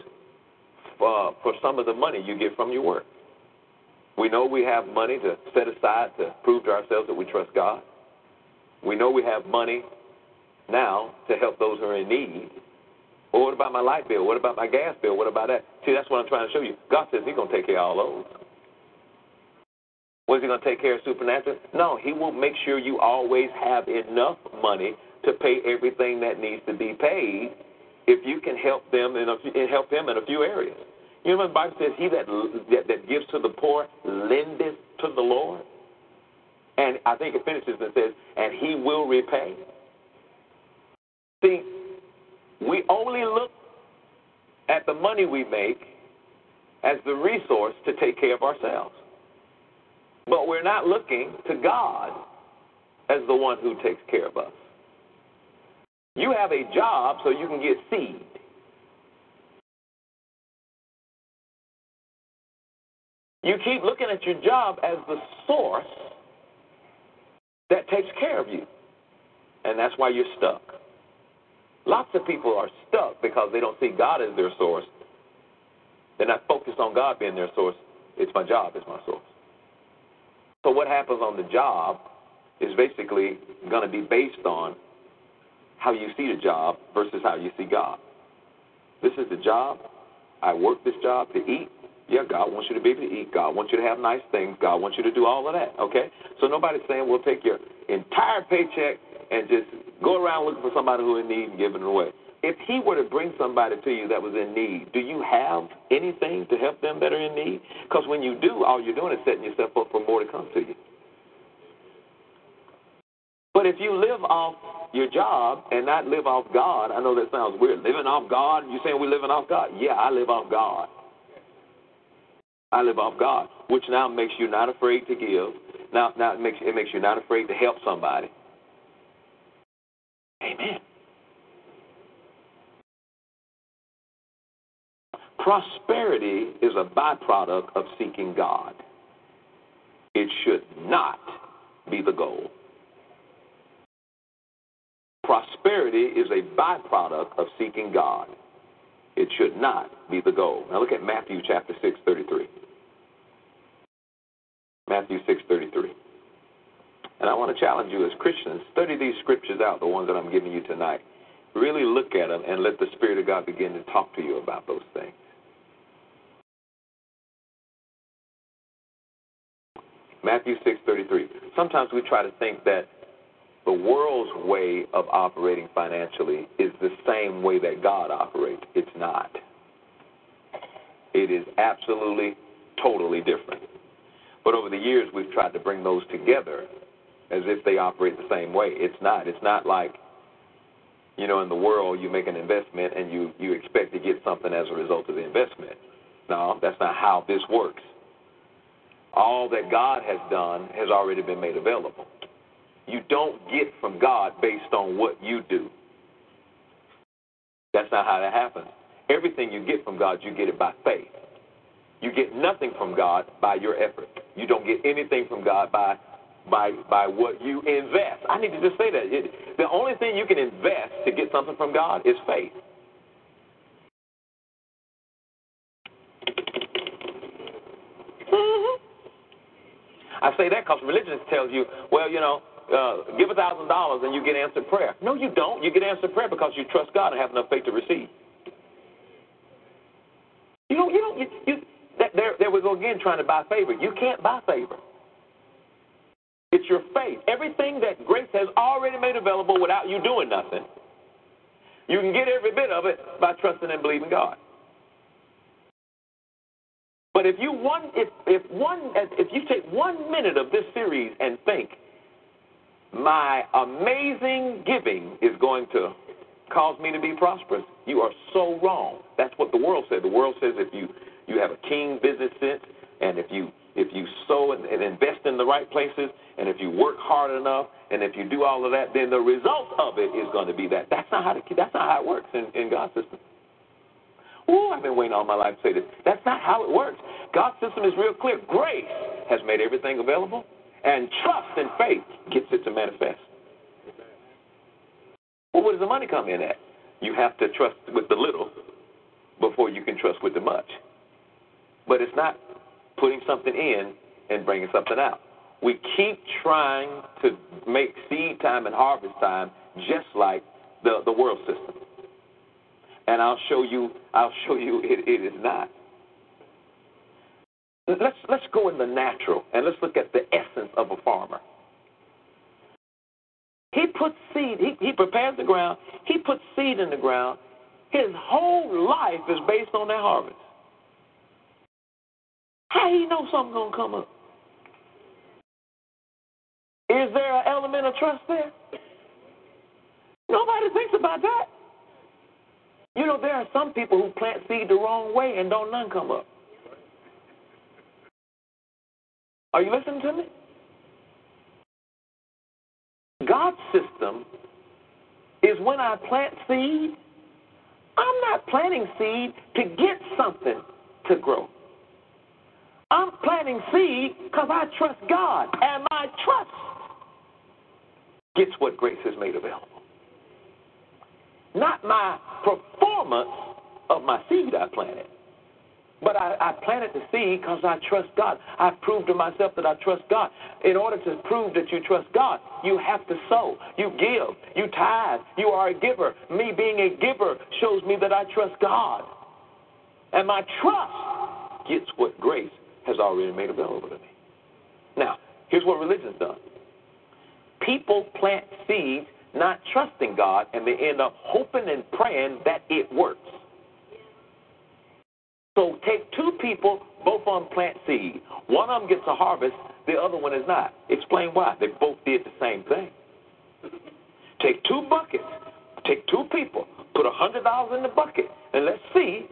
for, 0.99 1.35
for 1.43 1.55
some 1.63 1.79
of 1.79 1.87
the 1.87 1.95
money 1.95 2.23
you 2.25 2.39
get 2.39 2.57
from 2.57 2.73
your 2.73 2.83
work. 2.83 3.05
We 4.17 4.29
know 4.29 4.47
we 4.47 4.63
have 4.63 4.87
money 4.87 5.19
to 5.19 5.37
set 5.53 5.67
aside 5.69 6.11
to 6.19 6.35
prove 6.45 6.65
to 6.65 6.71
ourselves 6.71 7.09
that 7.09 7.15
we 7.15 7.25
trust 7.25 7.51
God. 7.55 7.83
We 8.85 8.95
know 8.97 9.11
we 9.11 9.23
have 9.23 9.47
money 9.47 9.83
now 10.71 11.15
to 11.29 11.37
help 11.37 11.59
those 11.59 11.79
who 11.79 11.87
are 11.87 11.97
in 11.97 12.09
need. 12.09 12.51
Well, 13.33 13.43
what 13.43 13.55
about 13.55 13.73
my 13.73 13.81
light 13.81 14.09
bill? 14.09 14.25
What 14.25 14.37
about 14.37 14.57
my 14.57 14.69
gas 14.69 14.95
bill? 15.03 15.17
What 15.17 15.27
about 15.27 15.49
that? 15.49 15.65
See, 15.85 15.93
that's 15.93 16.09
what 16.09 16.19
I'm 16.19 16.29
trying 16.29 16.47
to 16.47 16.53
show 16.53 16.61
you. 16.61 16.75
God 16.91 17.09
says 17.11 17.23
He's 17.27 17.35
going 17.35 17.49
to 17.49 17.55
take 17.55 17.67
care 17.67 17.79
of 17.79 17.85
all 17.85 17.97
those. 17.97 18.25
Was 20.29 20.41
He 20.41 20.47
going 20.47 20.61
to 20.61 20.65
take 20.65 20.81
care 20.81 20.95
of 20.95 21.01
supernatural? 21.05 21.57
No, 21.75 21.99
He 22.01 22.13
will 22.13 22.33
make 22.33 22.53
sure 22.65 22.79
you 22.79 23.01
always 23.01 23.51
have 23.63 23.89
enough 23.89 24.39
money 24.63 24.93
to 25.25 25.33
pay 25.33 25.59
everything 25.67 26.21
that 26.21 26.39
needs 26.39 26.63
to 26.69 26.75
be 26.75 26.95
paid 26.99 27.51
if 28.07 28.25
you 28.27 28.41
can 28.41 28.57
help 28.57 28.91
them 28.91 29.17
in 29.17 29.29
a, 29.29 29.67
help 29.69 29.93
Him 29.93 30.09
in 30.09 30.19
a 30.19 30.27
few 30.27 30.43
areas. 30.43 30.77
You 31.25 31.37
know 31.37 31.49
the 31.49 31.55
Bible 31.55 31.75
says? 31.79 31.93
He 31.97 32.09
that, 32.09 32.27
that, 32.71 32.87
that 32.89 33.09
gives 33.09 33.27
to 33.29 33.39
the 33.39 33.49
poor 33.49 33.87
lendeth 34.05 34.77
to 35.01 35.09
the 35.15 35.23
Lord. 35.23 35.63
And 36.77 36.99
I 37.07 37.17
think 37.17 37.35
it 37.35 37.45
finishes 37.45 37.81
and 37.81 37.93
says, 37.95 38.13
and 38.37 38.53
he 38.59 38.75
will 38.75 39.07
repay. 39.07 39.55
See, 41.43 41.63
we 42.61 42.83
only 42.89 43.25
look 43.25 43.51
at 44.69 44.85
the 44.87 44.95
money 44.95 45.25
we 45.25 45.45
make 45.45 45.81
as 46.83 46.97
the 47.07 47.15
resource 47.15 47.75
to 47.87 47.95
take 47.97 48.19
care 48.21 48.35
of 48.35 48.43
ourselves. 48.43 48.95
But 50.27 50.49
we're 50.49 50.63
not 50.63 50.87
looking 50.87 51.33
to 51.49 51.55
God 51.63 52.13
as 53.09 53.19
the 53.27 53.35
one 53.35 53.59
who 53.61 53.75
takes 53.83 54.01
care 54.11 54.27
of 54.27 54.37
us. 54.37 54.53
You 56.17 56.33
have 56.37 56.53
a 56.53 56.63
job 56.75 57.19
so 57.25 57.31
you 57.31 57.49
can 57.49 57.61
get 57.61 57.77
seed. 57.91 58.25
You 63.43 63.57
keep 63.65 63.83
looking 63.83 64.07
at 64.11 64.23
your 64.23 64.41
job 64.43 64.79
as 64.83 64.97
the 65.07 65.17
source 65.47 65.85
that 67.71 67.89
takes 67.89 68.09
care 68.19 68.41
of 68.41 68.49
you. 68.49 68.63
And 69.65 69.79
that's 69.79 69.95
why 69.97 70.11
you're 70.11 70.25
stuck. 70.39 70.63
Lots 71.87 72.09
of 72.15 72.27
people 72.27 72.57
are 72.57 72.69
stuck 72.89 73.21
because 73.21 73.51
they 73.53 73.61
don't 73.61 73.79
see 73.81 73.91
God 73.97 74.23
as 74.23 74.35
their 74.37 74.51
source. 74.59 74.85
They're 76.17 76.27
not 76.27 76.45
focused 76.47 76.79
on 76.79 76.95
God 76.95 77.19
being 77.19 77.35
their 77.35 77.51
source. 77.55 77.75
It's 78.17 78.33
my 78.35 78.45
job, 78.45 78.73
it's 78.77 78.87
my 78.87 79.01
source. 79.05 79.25
So 80.65 80.71
what 80.71 80.87
happens 80.87 81.21
on 81.21 81.37
the 81.37 81.43
job 81.53 81.99
is 82.61 82.75
basically 82.77 83.39
going 83.69 83.83
to 83.83 83.89
be 83.89 84.01
based 84.01 84.47
on 84.47 84.77
how 85.85 85.93
you 85.93 86.09
see 86.17 86.33
the 86.35 86.41
job 86.41 86.77
versus 86.95 87.21
how 87.23 87.37
you 87.37 87.51
see 87.59 87.65
God. 87.65 87.99
This 89.03 89.13
is 89.19 89.27
the 89.29 89.37
job. 89.37 89.79
I 90.43 90.55
work 90.55 90.83
this 90.83 90.95
job 91.03 91.29
to 91.35 91.39
eat. 91.41 91.69
Yeah, 92.09 92.23
God 92.29 92.53
wants 92.53 92.69
you 92.71 92.75
to 92.77 92.81
be 92.81 92.91
able 92.91 93.03
to 93.03 93.13
eat. 93.13 93.33
God 93.35 93.55
wants 93.55 93.71
you 93.71 93.79
to 93.79 93.85
have 93.85 93.99
nice 93.99 94.25
things. 94.33 94.57
God 94.61 94.77
wants 94.77 94.97
you 94.97 95.05
to 95.05 95.13
do 95.13 95.27
all 95.27 95.47
of 95.47 95.53
that. 95.53 95.79
Okay? 95.79 96.09
So 96.41 96.47
nobody's 96.47 96.81
saying 96.89 97.07
we'll 97.07 97.23
take 97.23 97.45
your 97.45 97.59
entire 97.89 98.41
paycheck 98.49 98.97
and 99.31 99.47
just 99.49 99.69
go 100.03 100.25
around 100.25 100.47
looking 100.47 100.63
for 100.63 100.73
somebody 100.75 101.03
who's 101.03 101.21
in 101.21 101.29
need 101.29 101.51
and 101.51 101.59
giving 101.59 101.83
it 101.83 101.87
away. 101.87 102.09
If 102.43 102.57
he 102.67 102.81
were 102.81 102.97
to 102.97 103.09
bring 103.09 103.33
somebody 103.39 103.77
to 103.77 103.91
you 103.91 104.09
that 104.09 104.21
was 104.21 104.33
in 104.33 104.55
need, 104.57 104.93
do 104.93 105.01
you 105.01 105.23
have 105.25 105.65
anything 105.91 106.47
to 106.49 106.57
help 106.57 106.81
them 106.81 107.01
that 107.01 107.13
are 107.13 107.21
in 107.21 107.35
need? 107.35 107.61
Because 107.85 108.05
when 108.07 108.23
you 108.23 108.41
do, 108.41 108.65
all 108.65 108.81
you're 108.81 108.97
doing 108.97 109.13
is 109.13 109.21
setting 109.25 109.45
yourself 109.45 109.73
up 109.77 109.89
for 109.93 110.05
more 110.07 110.25
to 110.25 110.31
come 110.31 110.49
to 110.53 110.61
you. 110.61 110.77
But 113.65 113.77
if 113.77 113.81
you 113.81 113.97
live 113.97 114.23
off 114.25 114.57
your 114.93 115.09
job 115.09 115.65
and 115.71 115.87
not 115.87 116.07
live 116.07 116.27
off 116.27 116.45
God, 116.53 116.91
I 116.91 117.01
know 117.01 117.15
that 117.15 117.31
sounds 117.33 117.57
weird. 117.59 117.79
Living 117.79 118.05
off 118.05 118.29
God, 118.29 118.65
you 118.71 118.79
saying 118.85 119.01
we're 119.01 119.09
living 119.09 119.31
off 119.31 119.49
God? 119.49 119.71
Yeah, 119.81 119.93
I 119.93 120.11
live 120.11 120.29
off 120.29 120.51
God. 120.51 120.87
I 122.73 122.83
live 122.83 122.99
off 122.99 123.19
God, 123.19 123.49
which 123.71 123.85
now 123.89 124.07
makes 124.07 124.35
you 124.39 124.51
not 124.51 124.69
afraid 124.69 125.07
to 125.07 125.15
give. 125.15 125.55
Now, 125.95 126.13
now 126.19 126.35
it 126.35 126.41
makes 126.41 126.59
it 126.61 126.75
makes 126.75 126.91
you 126.93 127.01
not 127.01 127.17
afraid 127.17 127.47
to 127.47 127.55
help 127.55 127.77
somebody. 127.87 128.31
Amen. 130.43 130.81
Prosperity 135.39 136.53
is 136.61 136.73
a 136.77 136.85
byproduct 136.85 137.75
of 137.75 137.87
seeking 137.99 138.35
God. 138.37 138.75
It 140.15 140.29
should 140.45 140.65
not 140.87 141.19
be 141.91 142.03
the 142.03 142.13
goal. 142.13 142.51
Prosperity 145.25 146.05
is 146.21 146.29
a 146.31 146.43
byproduct 146.57 147.39
of 147.39 147.47
seeking 147.59 147.93
God. 147.93 148.29
It 149.17 149.29
should 149.39 149.57
not 149.57 149.91
be 150.11 150.21
the 150.21 150.33
goal. 150.33 150.65
Now 150.71 150.81
look 150.81 150.93
at 150.93 151.03
Matthew 151.03 151.41
chapter 151.47 151.75
6, 151.81 151.99
33. 152.05 152.47
Matthew 154.89 155.19
6:33. 155.27 155.95
And 157.21 157.31
I 157.31 157.35
want 157.35 157.57
to 157.57 157.61
challenge 157.61 157.91
you 157.91 158.05
as 158.05 158.13
Christians, 158.19 158.61
study 158.73 158.97
these 158.97 159.15
scriptures 159.23 159.61
out, 159.61 159.81
the 159.81 159.87
ones 159.87 160.09
that 160.09 160.17
I'm 160.17 160.31
giving 160.31 160.53
you 160.53 160.61
tonight. 160.63 161.01
Really 161.55 161.85
look 161.85 162.15
at 162.15 162.29
them 162.29 162.43
and 162.47 162.63
let 162.63 162.79
the 162.79 162.87
Spirit 162.97 163.19
of 163.19 163.27
God 163.27 163.47
begin 163.47 163.73
to 163.73 163.83
talk 163.85 164.15
to 164.17 164.23
you 164.23 164.37
about 164.37 164.67
those 164.67 164.83
things. 164.93 165.15
Matthew 170.23 170.57
6:33. 170.65 171.29
Sometimes 171.55 171.93
we 171.93 172.03
try 172.03 172.23
to 172.23 172.31
think 172.33 172.65
that 172.65 172.89
the 173.65 173.73
world's 173.73 174.47
way 174.47 174.85
of 174.93 175.07
operating 175.11 175.69
financially 175.75 176.49
is 176.59 176.71
the 176.81 176.91
same 177.07 177.43
way 177.43 177.59
that 177.59 177.83
God 177.83 178.11
operates. 178.11 178.63
It's 178.75 178.91
not. 178.97 179.31
It 181.15 181.31
is 181.31 181.47
absolutely 181.57 182.37
totally 182.83 183.21
different. 183.21 183.63
But 184.45 184.55
over 184.55 184.69
the 184.69 184.77
years, 184.77 185.09
we've 185.15 185.31
tried 185.33 185.53
to 185.53 185.59
bring 185.59 185.83
those 185.83 186.03
together 186.11 186.67
as 187.31 187.43
if 187.47 187.65
they 187.65 187.79
operate 187.79 188.17
the 188.17 188.29
same 188.31 188.53
way. 188.53 188.69
It's 188.73 188.97
not. 189.01 189.27
It's 189.27 189.43
not 189.43 189.65
like, 189.65 189.95
you 191.17 191.27
know, 191.27 191.41
in 191.41 191.49
the 191.49 191.55
world, 191.55 192.01
you 192.01 192.11
make 192.11 192.27
an 192.27 192.37
investment 192.37 192.93
and 192.97 193.11
you, 193.11 193.33
you 193.39 193.53
expect 193.53 193.93
to 193.95 193.99
get 193.99 194.17
something 194.25 194.53
as 194.53 194.67
a 194.71 194.75
result 194.75 195.09
of 195.09 195.15
the 195.15 195.25
investment. 195.25 195.73
No, 196.29 196.59
that's 196.61 196.79
not 196.81 196.95
how 196.95 197.25
this 197.27 197.41
works. 197.51 197.83
All 199.15 199.49
that 199.49 199.71
God 199.71 200.03
has 200.05 200.19
done 200.31 200.69
has 200.75 200.91
already 200.91 201.23
been 201.23 201.41
made 201.41 201.57
available. 201.57 202.07
You 202.87 203.01
don't 203.09 203.41
get 203.51 203.73
from 203.81 203.99
God 203.99 204.33
based 204.41 204.73
on 204.73 204.99
what 204.99 205.23
you 205.23 205.43
do. 205.49 205.71
That's 207.73 207.91
not 207.91 208.05
how 208.05 208.21
that 208.21 208.33
happens. 208.33 208.67
Everything 209.11 209.53
you 209.53 209.65
get 209.65 209.85
from 209.85 209.99
God, 209.99 210.21
you 210.23 210.35
get 210.35 210.49
it 210.49 210.59
by 210.59 210.73
faith. 210.85 211.09
You 212.01 212.13
get 212.13 212.35
nothing 212.35 212.73
from 212.79 212.95
God 212.95 213.25
by 213.41 213.55
your 213.55 213.77
effort. 213.77 214.09
You 214.37 214.47
don't 214.47 214.67
get 214.67 214.79
anything 214.85 215.27
from 215.29 215.45
God 215.45 215.73
by 215.73 215.97
by 216.51 216.73
by 216.91 217.07
what 217.07 217.41
you 217.43 217.61
invest. 217.63 218.23
I 218.29 218.39
need 218.39 218.51
to 218.51 218.61
just 218.61 218.77
say 218.79 218.91
that. 218.91 219.05
It, 219.05 219.57
the 219.57 219.69
only 219.71 219.95
thing 219.99 220.17
you 220.17 220.27
can 220.27 220.39
invest 220.39 220.93
to 221.07 221.13
get 221.13 221.33
something 221.33 221.57
from 221.57 221.73
God 221.73 222.03
is 222.05 222.15
faith. 222.27 222.53
Mm-hmm. 228.33 228.85
I 230.23 230.37
say 230.37 230.49
that 230.51 230.65
because 230.65 230.81
religion 230.85 231.19
tells 231.31 231.51
you, 231.51 231.65
well, 231.91 232.11
you 232.11 232.21
know, 232.21 232.43
uh, 232.73 233.17
give 233.19 233.31
a 233.31 233.35
thousand 233.35 233.69
dollars 233.69 234.03
and 234.05 234.15
you 234.15 234.25
get 234.25 234.37
answered 234.37 234.69
prayer. 234.69 234.95
No, 235.03 235.15
you 235.15 235.31
don't. 235.35 235.63
You 235.63 235.73
get 235.73 235.83
answered 235.83 236.15
prayer 236.15 236.29
because 236.29 236.53
you 236.57 236.65
trust 236.71 236.93
God 236.95 237.13
and 237.13 237.21
have 237.21 237.31
enough 237.31 237.47
faith 237.51 237.65
to 237.65 237.73
receive. 237.73 238.09
You 240.69 240.77
don't. 240.77 240.93
You 240.93 241.01
don't. 241.01 241.19
You, 241.19 241.27
you 241.47 241.55
there, 242.15 242.33
there 242.39 242.51
we 242.51 242.61
go 242.61 242.77
again 242.77 242.99
trying 243.01 243.19
to 243.19 243.25
buy 243.25 243.43
favor. 243.49 243.73
You 243.73 243.93
can't 243.99 244.23
buy 244.23 244.41
favor. 244.47 244.77
It's 246.53 246.65
your 246.69 246.83
faith. 246.95 247.19
Everything 247.29 247.81
that 247.81 248.07
grace 248.07 248.29
has 248.33 248.49
already 248.57 248.99
made 248.99 249.17
available 249.17 249.61
without 249.61 249.89
you 249.89 250.03
doing 250.03 250.29
nothing. 250.29 250.65
You 251.89 252.01
can 252.01 252.13
get 252.13 252.29
every 252.29 252.53
bit 252.53 252.71
of 252.71 252.87
it 252.87 252.99
by 253.21 253.33
trusting 253.35 253.71
and 253.71 253.83
believing 253.83 254.09
God. 254.09 254.37
But 257.13 257.27
if 257.27 257.37
you 257.39 257.53
one 257.53 257.91
if 257.95 258.09
if 258.27 258.43
one 258.51 258.91
if 258.95 259.29
you 259.33 259.43
take 259.49 259.65
one 259.73 260.11
minute 260.11 260.37
of 260.37 260.51
this 260.51 260.65
series 260.75 261.13
and 261.21 261.39
think, 261.45 261.71
my 262.97 263.43
amazing 263.55 264.65
giving 264.67 265.19
is 265.23 265.37
going 265.41 265.67
to 265.73 265.93
cause 266.53 266.79
me 266.81 266.93
to 266.93 267.01
be 267.01 267.15
prosperous, 267.17 267.65
you 267.87 268.01
are 268.01 268.13
so 268.33 268.59
wrong. 268.63 269.01
That's 269.19 269.35
what 269.37 269.53
the 269.53 269.59
world 269.59 269.85
says. 269.91 270.03
The 270.03 270.09
world 270.09 270.35
says 270.41 270.53
if 270.57 270.73
you 270.73 270.89
you 271.27 271.41
have 271.41 271.51
a 271.51 271.57
keen 271.69 271.99
business 272.03 272.31
sense, 272.39 272.61
and 273.01 273.19
if 273.19 273.27
you 273.31 273.51
if 273.77 273.89
you 273.93 274.07
sow 274.29 274.53
and, 274.53 274.65
and 274.65 274.83
invest 274.83 275.25
in 275.25 275.37
the 275.37 275.45
right 275.45 275.69
places, 275.71 276.11
and 276.39 276.49
if 276.49 276.57
you 276.61 276.71
work 276.71 276.97
hard 276.99 277.31
enough, 277.31 277.67
and 277.91 278.03
if 278.03 278.15
you 278.15 278.29
do 278.29 278.45
all 278.45 278.65
of 278.65 278.71
that, 278.71 278.95
then 278.95 279.11
the 279.11 279.19
result 279.19 279.69
of 279.79 279.99
it 279.99 280.15
is 280.15 280.29
going 280.33 280.47
to 280.47 280.55
be 280.55 280.69
that. 280.69 280.87
That's 280.91 281.11
not 281.11 281.25
how 281.25 281.33
to, 281.33 281.41
that's 281.57 281.75
not 281.75 281.89
how 281.91 282.03
it 282.03 282.07
works 282.07 282.29
in, 282.35 282.47
in 282.55 282.71
God's 282.71 282.95
system. 282.95 283.19
Ooh, 284.51 284.71
I've 284.75 284.83
been 284.83 284.97
waiting 284.97 285.13
all 285.13 285.25
my 285.25 285.35
life 285.35 285.57
to 285.57 285.63
say 285.63 285.73
this. 285.73 285.85
That's 286.05 286.25
not 286.27 286.41
how 286.41 286.63
it 286.63 286.71
works. 286.71 286.99
God's 287.33 287.57
system 287.61 287.85
is 287.85 287.93
real 287.99 288.15
clear. 288.15 288.39
Grace 288.47 288.85
has 289.31 289.41
made 289.47 289.61
everything 289.61 289.99
available, 289.99 290.45
and 290.85 291.09
trust 291.23 291.49
and 291.57 291.69
faith 291.79 292.33
gets 292.33 292.47
it 292.53 292.65
to 292.65 292.71
manifest. 292.71 293.21
Well, 295.53 295.63
where 295.63 295.73
does 295.73 295.81
the 295.81 295.87
money 295.87 296.07
come 296.07 296.29
in 296.29 296.43
at? 296.43 296.57
you 297.05 297.15
have 297.15 297.37
to 297.39 297.49
trust 297.51 297.77
with 297.89 298.09
the 298.09 298.15
little 298.15 298.51
before 299.41 299.69
you 299.69 299.85
can 299.85 299.99
trust 299.99 300.23
with 300.23 300.35
the 300.35 300.41
much. 300.41 300.67
But 301.87 302.01
it's 302.01 302.15
not 302.17 302.37
putting 302.99 303.21
something 303.27 303.55
in 303.55 303.93
and 304.31 304.47
bringing 304.47 304.69
something 304.73 304.99
out. 304.99 305.21
We 305.63 305.81
keep 305.97 306.19
trying 306.43 307.03
to 307.23 307.37
make 307.69 307.95
seed 308.09 308.41
time 308.41 308.67
and 308.67 308.75
harvest 308.75 309.15
time 309.21 309.51
just 309.77 310.07
like 310.15 310.43
the, 310.83 311.01
the 311.05 311.13
world 311.13 311.39
system. 311.41 311.83
And 313.07 313.21
I'll 313.21 313.39
show 313.49 313.63
you 313.63 313.91
I'll 314.15 314.33
show 314.47 314.57
you 314.57 314.81
it, 314.85 315.07
it 315.07 315.25
is 315.25 315.39
not. 315.43 315.69
Let's 317.87 318.17
let's 318.29 318.45
go 318.53 318.71
in 318.71 318.79
the 318.79 318.87
natural 318.87 319.45
and 319.53 319.67
let's 319.67 319.77
look 319.83 319.97
at 319.97 320.13
the 320.13 320.21
essence 320.33 320.71
of 320.77 320.91
a 320.91 320.97
farmer. 321.03 321.41
He 323.73 323.87
puts 323.87 324.15
seed, 324.33 324.59
he, 324.59 324.77
he 324.81 324.93
prepares 324.93 325.37
the 325.37 325.45
ground, 325.45 325.79
he 326.07 326.19
puts 326.19 326.41
seed 326.57 326.79
in 326.79 326.91
the 326.91 326.97
ground. 326.97 327.39
His 327.91 328.09
whole 328.15 328.87
life 328.89 329.21
is 329.29 329.39
based 329.47 329.75
on 329.75 329.89
that 329.89 329.99
harvest. 329.99 330.37
How 332.69 332.89
he 332.89 333.07
know 333.07 333.27
something's 333.31 333.55
gonna 333.55 333.77
come 333.77 333.95
up? 333.95 334.09
Is 336.91 337.13
there 337.13 337.37
an 337.37 337.43
element 337.47 337.87
of 337.87 337.95
trust 337.97 338.23
there? 338.29 338.51
Nobody 340.31 340.69
thinks 340.73 340.95
about 340.99 341.23
that. 341.23 341.47
You 342.97 343.07
know, 343.07 343.19
there 343.21 343.35
are 343.35 343.47
some 343.53 343.73
people 343.73 344.01
who 344.01 344.11
plant 344.11 344.43
seed 344.49 344.69
the 344.69 344.75
wrong 344.75 345.15
way 345.15 345.37
and 345.39 345.51
don't 345.51 345.71
none 345.71 345.91
come 345.91 346.11
up. 346.11 346.27
Are 349.55 349.63
you 349.63 349.71
listening 349.71 350.01
to 350.03 350.13
me? 350.13 350.25
God's 353.25 353.57
system 353.73 354.25
is 355.45 355.57
when 355.61 355.79
I 355.79 355.95
plant 356.09 356.35
seed, 356.49 356.91
I'm 357.97 358.21
not 358.33 358.45
planting 358.49 358.85
seed 358.99 359.33
to 359.55 359.77
get 359.77 360.01
something 360.19 360.61
to 361.09 361.17
grow. 361.17 361.49
I'm 362.91 363.13
planting 363.23 363.61
seed 363.73 364.17
because 364.25 364.49
I 364.51 364.65
trust 364.77 364.99
God, 365.09 365.49
and 365.63 365.85
my 365.93 366.07
trust 366.25 366.51
gets 368.35 368.51
what 368.59 368.77
grace 368.77 368.99
has 369.05 369.15
made 369.21 369.37
available. 369.37 369.69
Not 371.55 371.85
my 371.85 372.19
performance 372.45 373.31
of 373.89 374.03
my 374.03 374.21
seed 374.29 374.53
I 374.53 374.67
planted. 374.75 375.07
But 376.05 376.17
I, 376.17 376.37
I 376.39 376.53
planted 376.65 376.91
the 376.93 377.01
seed 377.11 377.41
because 377.41 377.61
I 377.65 377.79
trust 377.89 378.09
God. 378.17 378.39
I 378.59 378.71
proved 378.83 379.07
to 379.09 379.15
myself 379.15 379.53
that 379.57 379.65
I 379.65 379.75
trust 379.83 380.03
God. 380.11 380.31
In 380.65 380.77
order 380.77 381.03
to 381.05 381.17
prove 381.25 381.55
that 381.55 381.73
you 381.73 381.81
trust 381.81 382.09
God, 382.13 382.41
you 382.63 382.79
have 382.79 383.07
to 383.09 383.15
sow. 383.29 383.57
You 383.79 383.91
give. 383.99 384.37
You 384.55 384.71
tithe. 384.71 385.21
You 385.39 385.49
are 385.49 385.69
a 385.69 385.75
giver. 385.75 386.15
Me 386.31 386.53
being 386.57 386.81
a 386.81 386.91
giver 387.01 387.37
shows 387.61 387.83
me 387.85 387.97
that 388.01 388.13
I 388.13 388.25
trust 388.35 388.55
God. 388.61 389.03
And 390.13 390.29
my 390.29 390.43
trust 390.63 391.69
gets 391.69 391.91
what 391.97 392.19
grace 392.21 392.53
has 392.87 392.99
already 392.99 393.33
made 393.33 393.51
available 393.51 393.89
to 393.89 393.97
me. 393.97 394.11
Now, 394.97 395.17
here's 395.49 395.65
what 395.65 395.81
religion's 395.81 396.19
done 396.19 396.37
people 397.65 398.05
plant 398.21 398.45
seeds 398.69 399.07
not 399.35 399.61
trusting 399.73 400.15
God, 400.17 400.47
and 400.55 400.67
they 400.67 400.75
end 400.75 401.01
up 401.01 401.15
hoping 401.17 401.69
and 401.69 401.83
praying 401.93 402.39
that 402.45 402.63
it 402.71 402.93
works. 402.93 403.19
So 405.55 405.79
take 405.87 406.11
two 406.13 406.33
people, 406.41 406.81
both 407.05 407.27
on 407.27 407.49
plant 407.55 407.77
seed. 407.87 408.21
One 408.49 408.71
of 408.71 408.83
them 408.83 408.89
gets 408.89 409.03
a 409.07 409.15
harvest, 409.15 409.55
the 409.87 409.95
other 409.95 410.17
one 410.17 410.35
is 410.35 410.43
not. 410.49 410.75
Explain 410.91 411.29
why. 411.29 411.55
They 411.61 411.69
both 411.79 411.99
did 412.05 412.23
the 412.25 412.33
same 412.41 412.65
thing. 412.65 412.91
Take 414.41 414.63
two 414.65 414.85
buckets, 414.91 415.25
take 415.87 416.07
two 416.09 416.25
people, 416.33 416.67
put 416.95 417.07
a 417.07 417.11
hundred 417.11 417.45
dollars 417.45 417.77
in 417.77 417.83
the 417.83 417.89
bucket, 417.89 418.27
and 418.53 418.65
let's 418.65 418.83
see 418.93 419.27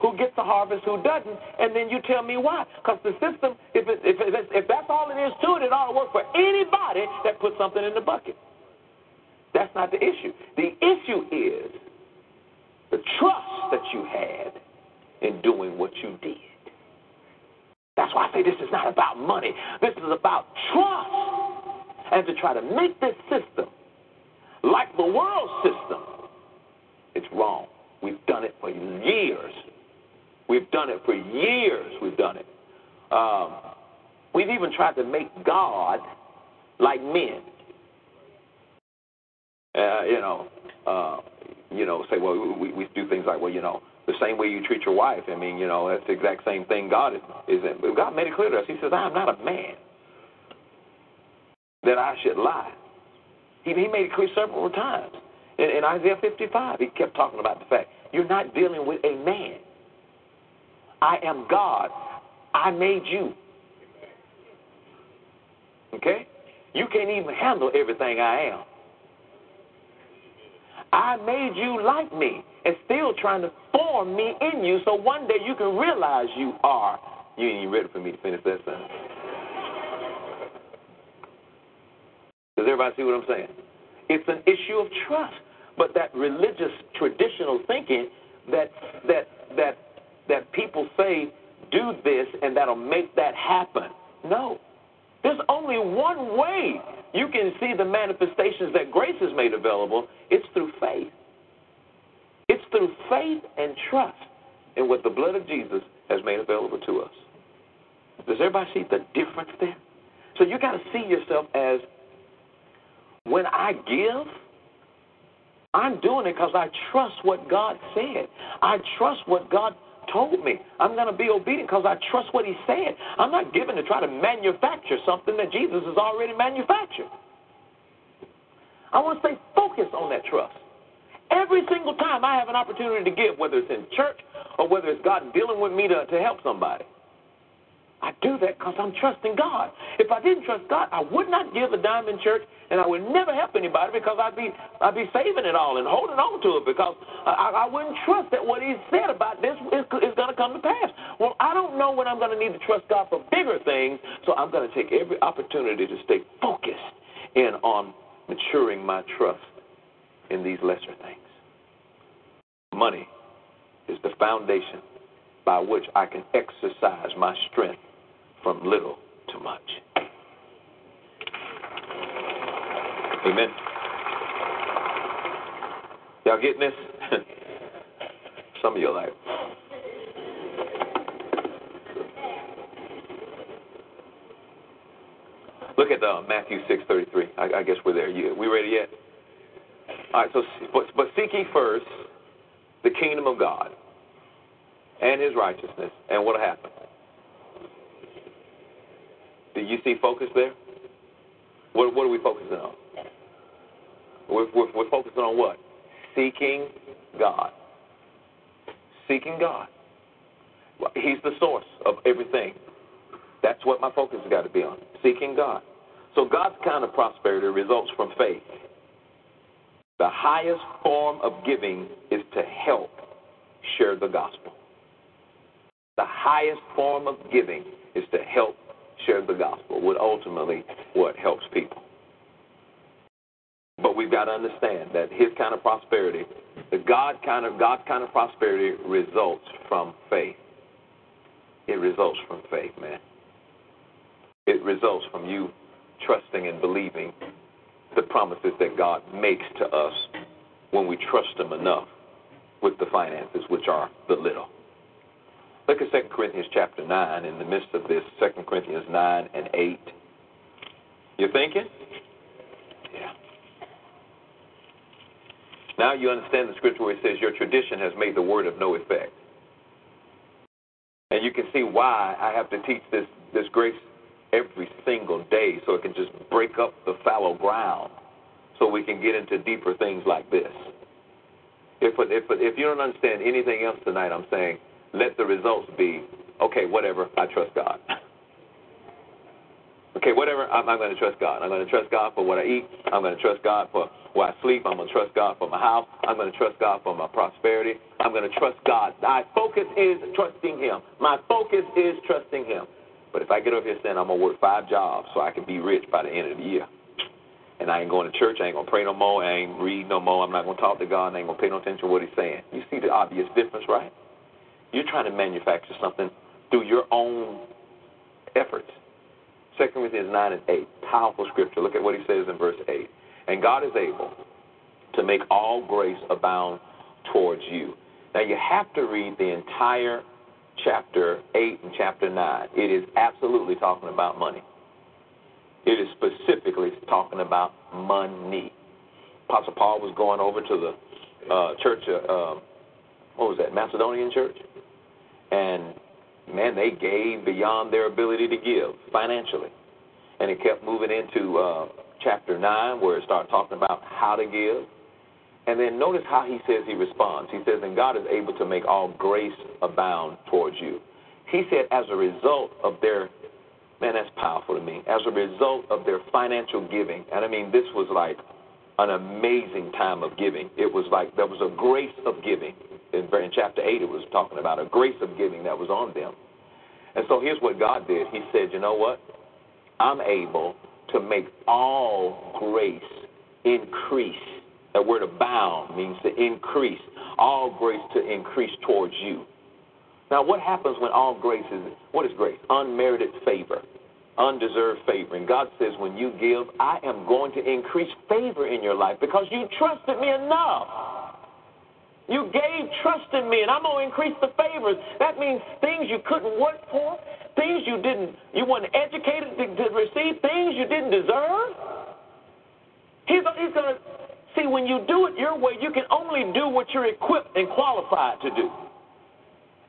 who 0.00 0.16
gets 0.18 0.32
a 0.36 0.42
harvest, 0.42 0.82
who 0.84 1.00
doesn't, 1.02 1.38
and 1.60 1.74
then 1.76 1.88
you 1.88 2.00
tell 2.02 2.22
me 2.22 2.36
why. 2.36 2.64
Because 2.82 2.98
the 3.04 3.12
system, 3.22 3.54
if, 3.72 3.86
it, 3.86 4.00
if, 4.02 4.18
it, 4.18 4.48
if 4.50 4.66
that's 4.66 4.86
all 4.88 5.08
it 5.14 5.20
is 5.20 5.32
to 5.46 5.56
it, 5.56 5.62
it 5.62 5.72
ought 5.72 5.86
to 5.86 5.96
work 5.96 6.10
for 6.10 6.26
anybody 6.34 7.06
that 7.22 7.38
puts 7.38 7.56
something 7.56 7.84
in 7.84 7.94
the 7.94 8.00
bucket. 8.00 8.36
That's 9.54 9.72
not 9.76 9.92
the 9.92 9.98
issue. 10.02 10.32
The 10.56 10.74
issue 10.82 11.22
is 11.30 11.70
the 12.90 12.98
trust 13.20 13.70
that 13.70 13.84
you 13.94 14.04
had 14.10 14.60
in 15.22 15.40
doing 15.42 15.78
what 15.78 15.90
you 16.02 16.18
did. 16.22 16.36
That's 17.96 18.14
why 18.14 18.28
I 18.28 18.32
say 18.32 18.42
this 18.42 18.54
is 18.60 18.68
not 18.72 18.88
about 18.88 19.18
money. 19.18 19.52
This 19.80 19.92
is 19.96 20.10
about 20.10 20.46
trust. 20.72 21.10
And 22.12 22.26
to 22.26 22.34
try 22.34 22.54
to 22.54 22.62
make 22.62 22.98
this 23.00 23.14
system 23.30 23.66
like 24.62 24.94
the 24.96 25.04
world 25.04 25.50
system, 25.62 26.02
it's 27.14 27.26
wrong. 27.32 27.66
We've 28.02 28.24
done 28.26 28.44
it 28.44 28.54
for 28.60 28.70
years. 28.70 29.52
We've 30.48 30.70
done 30.70 30.90
it 30.90 31.00
for 31.04 31.14
years. 31.14 31.92
We've 32.02 32.16
done 32.16 32.36
it. 32.36 32.46
Um, 33.10 33.74
we've 34.34 34.50
even 34.50 34.72
tried 34.74 34.94
to 34.94 35.04
make 35.04 35.28
God 35.44 36.00
like 36.80 37.02
men. 37.02 37.42
Uh, 39.74 40.04
you 40.04 40.20
know, 40.20 40.48
uh, 40.86 41.18
you 41.70 41.86
know, 41.86 42.04
say, 42.10 42.18
well, 42.18 42.56
we, 42.58 42.72
we 42.72 42.88
do 42.94 43.08
things 43.08 43.24
like, 43.26 43.40
well, 43.40 43.52
you 43.52 43.62
know, 43.62 43.80
the 44.06 44.14
same 44.20 44.36
way 44.36 44.48
you 44.48 44.64
treat 44.66 44.82
your 44.82 44.94
wife. 44.94 45.22
I 45.28 45.36
mean, 45.36 45.58
you 45.58 45.66
know, 45.66 45.88
that's 45.88 46.06
the 46.06 46.12
exact 46.12 46.44
same 46.44 46.64
thing 46.66 46.88
God 46.88 47.14
is. 47.14 47.20
is. 47.48 47.60
God 47.96 48.16
made 48.16 48.26
it 48.26 48.34
clear 48.34 48.50
to 48.50 48.58
us. 48.58 48.64
He 48.66 48.74
says, 48.82 48.90
I 48.92 49.06
am 49.06 49.14
not 49.14 49.28
a 49.40 49.44
man 49.44 49.74
that 51.84 51.98
I 51.98 52.14
should 52.22 52.36
lie. 52.36 52.72
He, 53.64 53.70
he 53.70 53.88
made 53.88 54.06
it 54.06 54.12
clear 54.14 54.28
several 54.34 54.70
times. 54.70 55.12
In, 55.58 55.70
in 55.70 55.84
Isaiah 55.84 56.16
55, 56.20 56.80
he 56.80 56.86
kept 56.86 57.14
talking 57.14 57.40
about 57.40 57.60
the 57.60 57.66
fact 57.66 57.88
you're 58.12 58.28
not 58.28 58.54
dealing 58.54 58.86
with 58.86 59.04
a 59.04 59.16
man. 59.24 59.58
I 61.00 61.18
am 61.24 61.46
God. 61.48 61.90
I 62.54 62.70
made 62.70 63.02
you. 63.06 63.32
Okay? 65.94 66.26
You 66.74 66.86
can't 66.92 67.10
even 67.10 67.34
handle 67.34 67.70
everything 67.74 68.20
I 68.20 68.50
am. 68.52 68.60
I 70.92 71.16
made 71.16 71.52
you 71.56 71.82
like 71.82 72.14
me 72.16 72.44
and 72.64 72.76
still 72.84 73.14
trying 73.14 73.42
to 73.42 73.50
form 73.72 74.14
me 74.14 74.34
in 74.40 74.64
you 74.64 74.80
so 74.84 74.94
one 74.94 75.26
day 75.26 75.38
you 75.44 75.54
can 75.54 75.76
realize 75.76 76.26
you 76.36 76.54
are. 76.62 77.00
You 77.38 77.48
ain't 77.48 77.70
ready 77.70 77.88
for 77.92 78.00
me 78.00 78.12
to 78.12 78.18
finish 78.18 78.40
that 78.44 78.58
sentence. 78.64 78.92
Does 82.56 82.66
everybody 82.66 82.94
see 82.96 83.02
what 83.04 83.14
I'm 83.14 83.24
saying? 83.26 83.48
It's 84.10 84.28
an 84.28 84.42
issue 84.46 84.76
of 84.76 84.88
trust. 85.08 85.34
But 85.78 85.94
that 85.94 86.14
religious 86.14 86.70
traditional 86.98 87.60
thinking 87.66 88.08
that 88.50 88.70
that 89.08 89.28
that 89.56 89.78
that 90.28 90.52
people 90.52 90.86
say 90.98 91.32
do 91.70 91.92
this 92.04 92.26
and 92.42 92.56
that'll 92.56 92.76
make 92.76 93.14
that 93.16 93.34
happen. 93.34 93.88
No. 94.24 94.58
There's 95.22 95.40
only 95.48 95.78
one 95.78 96.36
way 96.36 96.80
you 97.14 97.28
can 97.28 97.52
see 97.60 97.74
the 97.76 97.84
manifestations 97.84 98.72
that 98.74 98.90
grace 98.90 99.14
has 99.20 99.30
made 99.36 99.52
available. 99.52 100.08
It's 100.30 100.46
through 100.54 100.72
faith. 100.80 101.08
It's 102.48 102.62
through 102.70 102.94
faith 103.08 103.42
and 103.58 103.74
trust 103.90 104.16
in 104.76 104.88
what 104.88 105.02
the 105.02 105.10
blood 105.10 105.34
of 105.34 105.46
Jesus 105.46 105.82
has 106.08 106.20
made 106.24 106.40
available 106.40 106.78
to 106.86 107.00
us. 107.02 107.10
Does 108.26 108.36
everybody 108.40 108.70
see 108.74 108.82
the 108.90 109.04
difference 109.14 109.50
there? 109.60 109.76
So 110.38 110.44
you 110.44 110.58
got 110.58 110.72
to 110.72 110.80
see 110.92 111.06
yourself 111.08 111.46
as 111.54 111.80
when 113.24 113.46
I 113.46 113.72
give, 113.72 114.32
I'm 115.74 116.00
doing 116.00 116.26
it 116.26 116.34
because 116.34 116.52
I 116.54 116.68
trust 116.90 117.14
what 117.22 117.48
God 117.48 117.76
said. 117.94 118.26
I 118.62 118.78
trust 118.98 119.20
what 119.26 119.50
God 119.50 119.74
told 120.12 120.42
me. 120.44 120.58
I'm 120.80 120.94
going 120.94 121.06
to 121.06 121.16
be 121.16 121.28
obedient 121.30 121.68
because 121.68 121.84
I 121.86 121.96
trust 122.10 122.32
what 122.32 122.44
He 122.44 122.54
said. 122.66 122.96
I'm 123.18 123.30
not 123.30 123.52
given 123.52 123.76
to 123.76 123.82
try 123.84 124.00
to 124.00 124.08
manufacture 124.08 124.98
something 125.06 125.36
that 125.36 125.52
Jesus 125.52 125.82
has 125.84 125.96
already 125.96 126.32
manufactured. 126.32 127.10
I 128.92 129.00
want 129.00 129.22
to 129.22 129.28
stay 129.28 129.38
focused 129.54 129.94
on 129.94 130.10
that 130.10 130.24
trust. 130.26 130.56
Every 131.30 131.62
single 131.70 131.94
time 131.96 132.24
I 132.24 132.36
have 132.36 132.48
an 132.48 132.56
opportunity 132.56 133.08
to 133.08 133.16
give, 133.16 133.38
whether 133.38 133.58
it's 133.58 133.70
in 133.70 133.86
church 133.96 134.20
or 134.58 134.68
whether 134.68 134.88
it's 134.88 135.02
God 135.02 135.32
dealing 135.32 135.60
with 135.60 135.72
me 135.72 135.88
to, 135.88 136.04
to 136.04 136.18
help 136.20 136.42
somebody, 136.42 136.84
I 138.02 138.12
do 138.20 138.36
that 138.40 138.58
because 138.58 138.74
I'm 138.78 138.92
trusting 139.00 139.36
God. 139.36 139.70
If 139.98 140.10
I 140.10 140.20
didn't 140.20 140.44
trust 140.44 140.64
God, 140.68 140.88
I 140.92 141.00
would 141.00 141.30
not 141.30 141.54
give 141.54 141.72
a 141.72 141.80
dime 141.80 142.08
in 142.08 142.18
church, 142.20 142.42
and 142.72 142.80
I 142.80 142.86
would 142.88 143.04
never 143.04 143.36
help 143.36 143.52
anybody 143.54 143.92
because 143.92 144.16
I'd 144.16 144.34
be 144.34 144.48
I'd 144.80 144.96
be 144.96 145.04
saving 145.12 145.44
it 145.44 145.54
all 145.54 145.76
and 145.76 145.86
holding 145.86 146.16
on 146.16 146.40
to 146.40 146.56
it 146.56 146.64
because 146.64 146.96
I, 147.28 147.68
I 147.68 147.68
wouldn't 147.68 147.94
trust 148.08 148.32
that 148.32 148.40
what 148.40 148.64
He 148.64 148.72
said 148.88 149.12
about 149.12 149.44
this 149.44 149.52
is, 149.76 149.84
is 150.00 150.16
going 150.16 150.32
to 150.32 150.38
come 150.40 150.56
to 150.56 150.58
pass. 150.58 150.88
Well, 151.20 151.36
I 151.38 151.52
don't 151.52 151.76
know 151.76 151.92
when 151.92 152.08
I'm 152.08 152.18
going 152.18 152.32
to 152.32 152.40
need 152.40 152.56
to 152.56 152.64
trust 152.64 152.88
God 152.88 153.12
for 153.12 153.20
bigger 153.30 153.60
things, 153.68 154.00
so 154.24 154.32
I'm 154.32 154.50
going 154.50 154.64
to 154.64 154.72
take 154.74 154.90
every 154.90 155.20
opportunity 155.20 155.86
to 155.86 155.96
stay 156.08 156.24
focused 156.40 156.96
in 157.36 157.60
on 157.60 157.92
maturing 158.26 158.80
my 158.84 159.04
trust 159.20 159.44
in 160.30 160.42
these 160.42 160.58
lesser 160.64 160.96
things. 161.04 161.28
Money 162.74 163.06
is 163.88 163.98
the 164.02 164.16
foundation 164.18 164.80
by 165.44 165.58
which 165.58 165.84
I 165.94 166.06
can 166.06 166.24
exercise 166.32 167.12
my 167.18 167.36
strength 167.52 167.84
from 168.42 168.64
little 168.64 168.96
to 169.28 169.38
much. 169.40 169.60
Amen. 173.26 173.48
Y'all 176.26 176.40
getting 176.40 176.60
this? 176.60 176.72
Some 178.62 178.74
of 178.74 178.80
you 178.80 178.92
like, 178.92 179.10
Look 185.78 185.90
at 185.90 186.02
uh, 186.02 186.22
Matthew 186.28 186.58
six 186.68 186.82
thirty 186.86 187.10
three. 187.10 187.26
I, 187.38 187.48
I 187.58 187.62
guess 187.62 187.76
we're 187.84 187.94
there. 187.94 188.08
You, 188.08 188.34
we 188.38 188.46
ready 188.46 188.68
yet? 188.68 188.88
All 190.14 190.22
right. 190.22 190.30
So, 190.32 190.42
but, 190.72 190.84
but 190.96 191.06
seek 191.16 191.32
ye 191.32 191.44
first 191.52 191.86
the 192.84 192.90
kingdom 192.90 193.26
of 193.26 193.38
God 193.38 193.70
and 195.00 195.20
His 195.20 195.32
righteousness, 195.36 195.90
and 196.10 196.24
what'll 196.24 196.40
happen? 196.40 196.70
Do 199.54 199.60
you 199.60 199.78
see 199.84 199.96
focus 200.00 200.28
there? 200.34 200.52
What, 201.72 201.94
what 201.94 202.04
are 202.04 202.08
we 202.08 202.18
focusing 202.22 202.52
on? 202.56 202.74
We're, 204.32 204.46
we're, 204.54 204.72
we're 204.74 204.90
focusing 204.90 205.22
on 205.22 205.36
what? 205.36 205.58
Seeking 206.14 206.68
God. 207.18 207.50
Seeking 209.08 209.36
God. 209.38 209.68
He's 210.94 211.18
the 211.22 211.32
source 211.38 211.64
of 211.86 211.96
everything. 212.06 212.54
That's 213.42 213.64
what 213.64 213.80
my 213.80 213.90
focus 213.94 214.18
has 214.22 214.30
got 214.30 214.42
to 214.42 214.50
be 214.50 214.60
on. 214.60 214.78
Seeking 215.02 215.34
God. 215.36 215.62
So 216.14 216.28
God's 216.28 216.56
kind 216.64 216.84
of 216.84 216.92
prosperity 216.92 217.46
results 217.46 217.90
from 217.96 218.10
faith. 218.18 218.42
The 219.98 220.08
highest 220.10 220.62
form 220.82 221.20
of 221.22 221.32
giving 221.46 221.88
is 222.10 222.20
to 222.34 222.42
help 222.42 222.90
share 223.78 223.98
the 223.98 224.08
gospel. 224.08 224.52
The 225.96 226.04
highest 226.06 226.60
form 226.74 227.06
of 227.06 227.16
giving 227.32 227.64
is 227.94 228.04
to 228.12 228.18
help 228.18 228.56
share 229.06 229.24
the 229.24 229.34
gospel, 229.34 229.80
what 229.80 229.96
ultimately 229.98 230.64
what 230.94 231.16
helps 231.16 231.44
people. 231.52 231.81
But 233.82 233.96
we've 233.96 234.10
got 234.10 234.24
to 234.26 234.30
understand 234.30 234.90
that 234.94 235.10
his 235.10 235.28
kind 235.36 235.52
of 235.52 235.62
prosperity, 235.62 236.24
the 236.70 236.78
God 236.78 237.16
kind 237.24 237.44
of 237.44 237.58
God's 237.58 237.82
kind 237.86 238.04
of 238.04 238.12
prosperity 238.12 238.76
results 238.86 239.44
from 239.68 239.94
faith. 240.08 240.36
It 241.66 241.74
results 241.74 242.18
from 242.28 242.42
faith, 242.50 242.72
man. 242.80 242.98
It 244.46 244.62
results 244.62 245.04
from 245.10 245.28
you 245.28 245.50
trusting 246.06 246.46
and 246.46 246.60
believing 246.60 247.12
the 247.94 248.02
promises 248.02 248.52
that 248.58 248.76
God 248.76 249.02
makes 249.14 249.44
to 249.58 249.66
us 249.66 249.94
when 250.70 250.86
we 250.86 250.96
trust 251.10 251.38
Him 251.38 251.52
enough 251.52 251.88
with 252.62 252.78
the 252.78 252.86
finances, 252.90 253.42
which 253.48 253.68
are 253.68 253.90
the 254.08 254.14
little. 254.14 254.48
Look 255.68 255.80
at 255.80 255.92
2 255.92 256.08
Corinthians 256.10 256.46
chapter 256.52 256.86
9 256.86 257.24
in 257.24 257.38
the 257.38 257.44
midst 257.44 257.68
of 257.74 257.82
this, 257.88 258.02
2 258.18 258.42
Corinthians 258.48 258.84
9 258.90 259.28
and 259.34 259.48
8. 259.54 259.78
You're 261.18 261.32
thinking? 261.32 261.66
Yeah. 262.92 263.12
Now 265.78 265.94
you 265.94 266.10
understand 266.10 266.48
the 266.48 266.54
scripture 266.56 266.84
where 266.84 266.96
it 266.96 267.00
says, 267.02 267.20
Your 267.20 267.36
tradition 267.36 267.78
has 267.80 267.92
made 267.98 268.14
the 268.14 268.22
word 268.22 268.46
of 268.46 268.58
no 268.58 268.74
effect. 268.74 269.12
And 271.10 271.24
you 271.24 271.32
can 271.32 271.44
see 271.52 271.62
why 271.62 272.16
I 272.18 272.32
have 272.32 272.48
to 272.50 272.62
teach 272.62 272.82
this, 272.90 273.06
this 273.34 273.44
grace 273.52 273.74
every 274.32 274.68
single 274.84 275.24
day 275.30 275.58
so 275.66 275.74
it 275.74 275.82
can 275.82 275.94
just 275.94 276.10
break 276.30 276.58
up 276.58 276.72
the 276.86 276.94
fallow 277.04 277.36
ground 277.36 277.90
so 278.58 278.68
we 278.68 278.82
can 278.82 279.02
get 279.02 279.14
into 279.14 279.38
deeper 279.38 279.76
things 279.76 280.02
like 280.06 280.30
this. 280.30 280.52
If, 281.82 281.94
if, 281.98 282.24
if 282.30 282.56
you 282.56 282.64
don't 282.64 282.80
understand 282.80 283.22
anything 283.22 283.64
else 283.64 283.76
tonight, 283.84 284.12
I'm 284.12 284.24
saying 284.30 284.58
let 284.94 285.16
the 285.16 285.24
results 285.24 285.70
be 285.76 286.04
okay, 286.40 286.66
whatever, 286.66 287.08
I 287.18 287.26
trust 287.26 287.54
God. 287.54 287.78
okay, 289.96 290.12
whatever, 290.12 290.46
I'm, 290.46 290.68
I'm 290.68 290.78
going 290.78 290.94
to 290.94 290.98
trust 290.98 291.18
God. 291.20 291.42
I'm 291.42 291.48
going 291.48 291.64
to 291.64 291.70
trust 291.70 291.90
God 291.90 292.12
for 292.14 292.24
what 292.24 292.38
I 292.38 292.44
eat. 292.44 292.64
I'm 292.92 293.02
going 293.02 293.16
to 293.16 293.22
trust 293.22 293.42
God 293.42 293.68
for 293.72 293.90
where 294.14 294.28
I 294.28 294.34
sleep. 294.42 294.62
I'm 294.66 294.76
going 294.76 294.88
to 294.88 294.92
trust 294.94 295.14
God 295.14 295.36
for 295.38 295.48
my 295.48 295.58
house. 295.58 295.86
I'm 296.06 296.16
going 296.16 296.30
to 296.30 296.38
trust 296.38 296.58
God 296.58 296.80
for 296.82 296.96
my 296.96 297.06
prosperity. 297.06 297.80
I'm 298.00 298.12
going 298.12 298.28
to 298.28 298.38
trust 298.38 298.58
God. 298.66 298.94
My 299.00 299.24
focus 299.34 299.66
is 299.76 299.98
trusting 300.14 300.58
Him. 300.58 300.80
My 301.00 301.18
focus 301.28 301.64
is 301.76 301.96
trusting 302.06 302.44
Him. 302.44 302.66
But 303.12 303.22
if 303.22 303.30
I 303.30 303.40
get 303.40 303.52
up 303.52 303.64
here 303.64 303.78
saying 303.82 303.98
I'm 303.98 304.08
gonna 304.08 304.16
work 304.16 304.40
five 304.40 304.68
jobs 304.68 305.08
so 305.12 305.20
I 305.20 305.30
can 305.30 305.44
be 305.44 305.58
rich 305.58 305.84
by 305.92 306.02
the 306.02 306.08
end 306.08 306.32
of 306.32 306.38
the 306.38 306.44
year, 306.44 306.66
and 307.60 307.70
I 307.70 307.82
ain't 307.82 307.90
going 307.90 308.10
to 308.10 308.18
church, 308.18 308.38
I 308.40 308.46
ain't 308.46 308.56
gonna 308.56 308.70
pray 308.70 308.84
no 308.84 308.94
more, 308.94 309.22
I 309.22 309.40
ain't 309.40 309.60
read 309.60 309.88
no 309.88 310.00
more, 310.00 310.24
I'm 310.24 310.32
not 310.32 310.46
gonna 310.46 310.58
talk 310.58 310.78
to 310.78 310.86
God, 310.86 311.14
I 311.14 311.18
ain't 311.18 311.28
gonna 311.28 311.38
pay 311.38 311.50
no 311.50 311.58
attention 311.58 311.82
to 311.82 311.86
what 311.88 312.00
He's 312.00 312.10
saying. 312.16 312.42
You 312.52 312.62
see 312.70 312.80
the 312.80 312.88
obvious 312.88 313.28
difference, 313.36 313.66
right? 313.68 313.92
You're 314.72 314.88
trying 314.88 315.04
to 315.04 315.16
manufacture 315.16 315.74
something 315.80 316.10
through 316.50 316.64
your 316.64 316.84
own 316.90 317.46
efforts. 318.34 318.70
2 319.58 319.66
Corinthians 319.74 320.08
9 320.10 320.32
and 320.32 320.42
8, 320.48 320.68
powerful 320.90 321.26
scripture. 321.30 321.60
Look 321.60 321.74
at 321.74 321.82
what 321.82 321.94
he 321.94 322.00
says 322.06 322.26
in 322.28 322.38
verse 322.38 322.56
8. 322.66 322.88
And 323.28 323.42
God 323.42 323.64
is 323.64 323.72
able 323.76 324.10
to 324.94 325.02
make 325.02 325.22
all 325.30 325.66
grace 325.66 325.96
abound 326.10 326.60
towards 327.12 327.42
you. 327.50 327.74
Now 328.14 328.20
you 328.20 328.36
have 328.36 328.72
to 328.74 328.82
read 328.82 329.16
the 329.18 329.32
entire 329.32 330.02
chapter 330.64 331.20
8 331.34 331.60
and 331.62 331.72
chapter 331.76 332.10
9, 332.10 332.48
it 332.56 332.70
is 332.70 332.88
absolutely 332.96 333.54
talking 333.56 333.88
about 333.88 334.18
money. 334.18 334.42
It 335.64 335.72
is 335.72 335.88
specifically 335.96 336.70
talking 336.88 337.20
about 337.20 337.52
money. 337.74 338.52
Apostle 339.28 339.54
Paul 339.54 339.80
was 339.80 339.94
going 339.96 340.20
over 340.20 340.40
to 340.40 340.74
the 341.28 341.32
uh, 341.32 341.54
church, 341.62 341.82
uh, 341.88 342.34
what 343.16 343.30
was 343.30 343.38
that, 343.38 343.54
Macedonian 343.54 344.10
church? 344.12 344.36
And 345.30 345.74
man, 346.34 346.54
they 346.54 346.70
gave 346.70 347.24
beyond 347.24 347.72
their 347.72 347.86
ability 347.86 348.28
to 348.28 348.36
give 348.36 348.74
financially. 348.92 349.50
And 350.20 350.30
it 350.30 350.42
kept 350.42 350.64
moving 350.64 350.90
into 350.90 351.38
uh, 351.38 351.68
chapter 352.04 352.38
9 352.38 352.80
where 352.80 352.98
it 352.98 353.04
starts 353.04 353.30
talking 353.30 353.56
about 353.56 353.82
how 353.84 354.16
to 354.16 354.24
give 354.24 354.66
and 355.46 355.58
then 355.58 355.78
notice 355.78 356.02
how 356.08 356.24
he 356.24 356.38
says 356.46 356.62
he 356.66 356.74
responds. 356.74 357.30
He 357.32 357.38
says, 357.44 357.60
And 357.62 357.74
God 357.74 357.96
is 357.96 358.04
able 358.10 358.32
to 358.38 358.46
make 358.46 358.64
all 358.64 358.94
grace 358.98 359.32
abound 359.60 360.18
towards 360.30 360.56
you. 360.60 360.80
He 361.30 361.42
said, 361.50 361.66
as 361.72 361.84
a 361.90 361.96
result 361.96 362.52
of 362.62 362.74
their, 362.80 363.08
man, 363.80 363.94
that's 363.94 364.10
powerful 364.16 364.54
to 364.54 364.60
me, 364.60 364.82
as 364.86 365.00
a 365.06 365.10
result 365.10 365.64
of 365.70 365.84
their 365.84 365.98
financial 366.12 366.68
giving, 366.68 367.04
and 367.12 367.24
I 367.24 367.28
mean, 367.28 367.50
this 367.50 367.64
was 367.74 367.88
like 367.92 368.18
an 368.78 368.90
amazing 368.90 369.72
time 369.72 370.02
of 370.02 370.16
giving. 370.16 370.50
It 370.56 370.72
was 370.72 370.86
like 370.92 371.14
there 371.16 371.26
was 371.26 371.40
a 371.42 371.54
grace 371.56 371.94
of 372.06 372.22
giving. 372.24 372.54
In, 372.92 373.08
in 373.08 373.30
chapter 373.34 373.62
8, 373.62 373.82
it 373.82 373.88
was 373.88 374.04
talking 374.12 374.38
about 374.38 374.60
a 374.60 374.66
grace 374.66 374.96
of 375.00 375.16
giving 375.16 375.42
that 375.44 375.56
was 375.56 375.70
on 375.70 375.94
them. 375.94 376.12
And 376.94 377.04
so 377.08 377.20
here's 377.20 377.40
what 377.40 377.58
God 377.58 377.88
did 377.88 378.06
He 378.12 378.20
said, 378.32 378.52
You 378.52 378.60
know 378.60 378.74
what? 378.74 379.00
I'm 379.80 380.00
able 380.00 380.54
to 380.92 381.00
make 381.00 381.26
all 381.46 382.36
grace 382.38 382.82
increase 383.44 384.14
that 384.74 384.86
word 384.86 385.02
abound 385.02 385.76
means 385.76 385.96
to 386.02 386.14
increase. 386.14 386.80
All 387.18 387.54
grace 387.58 387.80
to 387.94 388.10
increase 388.10 388.50
towards 388.66 388.94
you. 389.02 389.24
Now, 390.10 390.22
what 390.22 390.40
happens 390.40 390.76
when 390.80 390.90
all 390.90 391.18
grace 391.18 391.44
is, 391.52 391.60
what 391.92 392.06
is 392.06 392.12
grace? 392.16 392.38
Unmerited 392.50 393.10
favor, 393.24 393.62
undeserved 394.18 394.80
favor. 394.86 395.16
And 395.16 395.28
God 395.28 395.48
says, 395.58 395.72
when 395.78 395.96
you 395.96 396.12
give, 396.20 396.54
I 396.60 396.78
am 396.84 397.06
going 397.06 397.32
to 397.32 397.40
increase 397.40 397.88
favor 398.08 398.46
in 398.46 398.62
your 398.62 398.74
life 398.74 398.98
because 399.00 399.24
you 399.30 399.46
trusted 399.58 400.00
me 400.00 400.10
enough. 400.10 400.68
You 402.08 402.28
gave 402.32 402.68
trust 402.82 403.08
in 403.12 403.30
me, 403.30 403.42
and 403.42 403.50
I'm 403.50 403.62
going 403.62 403.88
to 403.88 403.88
increase 403.88 404.16
the 404.20 404.28
favors. 404.36 404.76
That 404.98 405.18
means 405.18 405.40
things 405.60 405.86
you 405.88 405.98
couldn't 406.06 406.38
work 406.40 406.60
for, 406.70 406.98
things 407.36 407.62
you 407.66 407.80
didn't, 407.82 408.16
you 408.34 408.44
weren't 408.44 408.68
educated 408.74 409.36
to, 409.36 409.44
to 409.56 409.64
receive, 409.74 410.20
things 410.20 410.54
you 410.56 410.66
didn't 410.68 410.90
deserve. 410.90 411.52
He's, 413.06 413.22
he's 413.38 413.54
going 413.54 413.74
to 413.74 413.78
See, 414.36 414.46
when 414.46 414.66
you 414.66 414.80
do 414.88 415.06
it 415.06 415.18
your 415.18 415.36
way, 415.36 415.52
you 415.60 415.70
can 415.72 415.84
only 415.90 416.32
do 416.32 416.48
what 416.48 416.66
you're 416.72 416.86
equipped 416.86 417.36
and 417.36 417.48
qualified 417.50 418.20
to 418.22 418.30
do. 418.30 418.48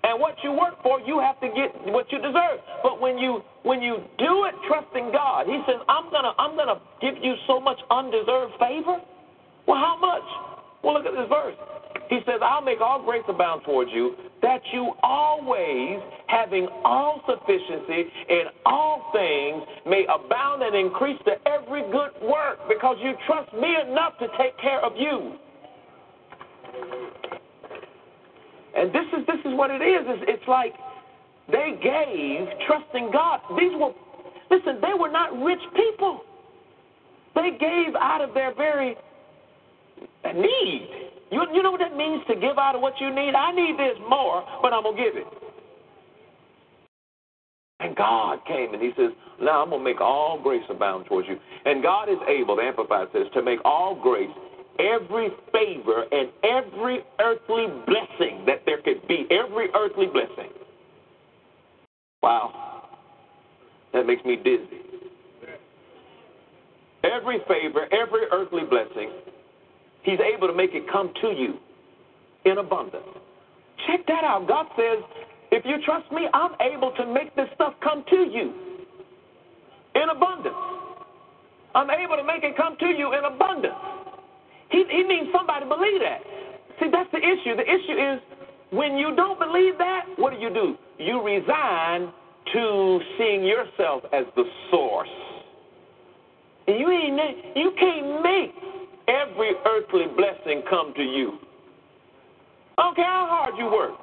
And 0.03 0.19
what 0.19 0.35
you 0.43 0.51
work 0.51 0.81
for, 0.83 0.99
you 1.01 1.19
have 1.19 1.39
to 1.41 1.47
get 1.47 1.71
what 1.91 2.11
you 2.11 2.19
deserve. 2.19 2.59
But 2.83 2.99
when 2.99 3.17
you 3.17 3.41
when 3.63 3.81
you 3.81 4.03
do 4.19 4.45
it 4.45 4.55
trusting 4.67 5.11
God, 5.11 5.47
He 5.47 5.59
says, 5.65 5.79
"I'm 5.87 6.11
gonna 6.11 6.33
I'm 6.37 6.55
gonna 6.55 6.79
give 7.01 7.15
you 7.21 7.35
so 7.47 7.59
much 7.59 7.79
undeserved 7.89 8.53
favor." 8.59 8.99
Well, 9.65 9.79
how 9.79 9.97
much? 9.99 10.27
Well, 10.83 10.93
look 10.93 11.05
at 11.05 11.13
this 11.15 11.27
verse. 11.29 11.55
He 12.09 12.19
says, 12.25 12.39
I'll 12.41 12.61
make 12.61 12.81
all 12.81 13.03
grace 13.03 13.23
abound 13.27 13.63
towards 13.65 13.91
you, 13.91 14.15
that 14.41 14.61
you 14.71 14.93
always, 15.03 15.99
having 16.27 16.67
all 16.83 17.21
sufficiency 17.27 18.09
in 18.29 18.43
all 18.65 19.09
things, 19.13 19.63
may 19.85 20.05
abound 20.05 20.61
and 20.63 20.75
increase 20.75 21.17
to 21.25 21.33
every 21.47 21.81
good 21.91 22.11
work, 22.21 22.59
because 22.67 22.97
you 23.01 23.13
trust 23.25 23.53
me 23.53 23.75
enough 23.89 24.17
to 24.19 24.27
take 24.37 24.57
care 24.59 24.83
of 24.83 24.93
you. 24.97 25.33
And 28.75 28.89
this 28.89 29.05
is 29.17 29.25
this 29.27 29.39
is 29.45 29.57
what 29.57 29.69
it 29.69 29.81
is. 29.81 30.03
It's, 30.07 30.23
it's 30.27 30.47
like 30.47 30.73
they 31.51 31.77
gave 31.81 32.47
trusting 32.67 33.11
God. 33.11 33.39
These 33.57 33.71
were 33.75 33.93
listen, 34.49 34.81
they 34.81 34.97
were 34.97 35.11
not 35.11 35.31
rich 35.43 35.61
people. 35.75 36.21
They 37.35 37.51
gave 37.59 37.95
out 37.99 38.21
of 38.21 38.33
their 38.33 38.53
very 38.55 38.95
need. 40.35 41.02
You, 41.33 41.41
you 41.51 41.63
know 41.63 41.71
what 41.71 41.79
that 41.79 41.97
means 41.97 42.21
to 42.27 42.35
give 42.35 42.59
out 42.59 42.75
of 42.75 42.81
what 42.81 42.93
you 43.01 43.09
need? 43.09 43.33
I 43.33 43.51
need 43.51 43.73
this 43.73 43.97
more, 44.07 44.45
but 44.61 44.71
I'm 44.71 44.83
going 44.83 44.97
to 44.97 45.03
give 45.03 45.17
it. 45.17 45.27
And 47.79 47.95
God 47.95 48.39
came 48.45 48.73
and 48.73 48.81
He 48.81 48.91
says, 48.95 49.09
Now 49.41 49.63
I'm 49.63 49.69
going 49.69 49.81
to 49.81 49.83
make 49.83 49.99
all 49.99 50.39
grace 50.41 50.63
abound 50.69 51.07
towards 51.07 51.27
you. 51.27 51.37
And 51.65 51.81
God 51.81 52.07
is 52.07 52.19
able, 52.29 52.55
the 52.55 52.61
Amplified 52.61 53.07
says, 53.13 53.25
to 53.33 53.41
make 53.41 53.59
all 53.65 53.99
grace 53.99 54.29
every 54.79 55.29
favor 55.51 56.05
and 56.11 56.29
every 56.43 56.99
earthly 57.19 57.65
blessing 57.87 58.45
that 58.45 58.61
there 58.65 58.81
could 58.81 59.05
be, 59.07 59.25
every 59.31 59.69
earthly 59.75 60.05
blessing. 60.05 60.51
Wow. 62.21 62.89
That 63.93 64.05
makes 64.05 64.23
me 64.23 64.35
dizzy. 64.35 64.81
Every 67.03 67.39
favor, 67.47 67.87
every 67.91 68.23
earthly 68.31 68.63
blessing, 68.69 69.11
He's 70.03 70.19
able 70.19 70.47
to 70.47 70.53
make 70.53 70.71
it 70.73 70.83
come 70.91 71.11
to 71.21 71.27
you 71.29 71.55
in 72.45 72.57
abundance. 72.57 73.03
Check 73.87 74.05
that 74.07 74.23
out. 74.23 74.47
God 74.47 74.67
says, 74.77 75.03
if 75.51 75.65
you 75.65 75.77
trust 75.85 76.11
me, 76.11 76.27
I'm 76.33 76.51
able 76.61 76.91
to 76.97 77.05
make 77.05 77.35
this 77.35 77.47
stuff 77.55 77.73
come 77.81 78.03
to 78.09 78.15
you 78.15 78.53
in 79.95 80.09
abundance. 80.09 80.55
I'm 81.75 81.89
able 81.89 82.17
to 82.17 82.23
make 82.23 82.43
it 82.43 82.55
come 82.55 82.75
to 82.79 82.87
you 82.87 83.13
in 83.13 83.25
abundance. 83.25 83.75
He, 84.69 84.83
he 84.89 85.03
needs 85.03 85.29
somebody 85.31 85.65
to 85.65 85.69
believe 85.69 86.01
that. 86.01 86.21
See, 86.79 86.89
that's 86.91 87.09
the 87.11 87.19
issue. 87.19 87.55
The 87.55 87.63
issue 87.63 87.97
is 87.97 88.19
when 88.71 88.97
you 88.97 89.15
don't 89.15 89.39
believe 89.39 89.77
that, 89.77 90.05
what 90.17 90.33
do 90.33 90.39
you 90.39 90.49
do? 90.49 90.75
You 90.97 91.21
resign 91.23 92.11
to 92.53 92.99
seeing 93.17 93.43
yourself 93.43 94.03
as 94.11 94.25
the 94.35 94.43
source. 94.69 95.09
And 96.67 96.79
You 96.79 96.89
ain't 96.89 97.55
you 97.55 97.71
can't 97.79 98.23
make 98.23 98.55
every 99.07 99.51
earthly 99.65 100.05
blessing 100.15 100.63
come 100.69 100.93
to 100.95 101.03
you. 101.03 101.39
I 102.77 102.83
don't 102.83 102.95
care 102.95 103.05
how 103.05 103.27
hard 103.29 103.53
you 103.57 103.65
work. 103.65 103.93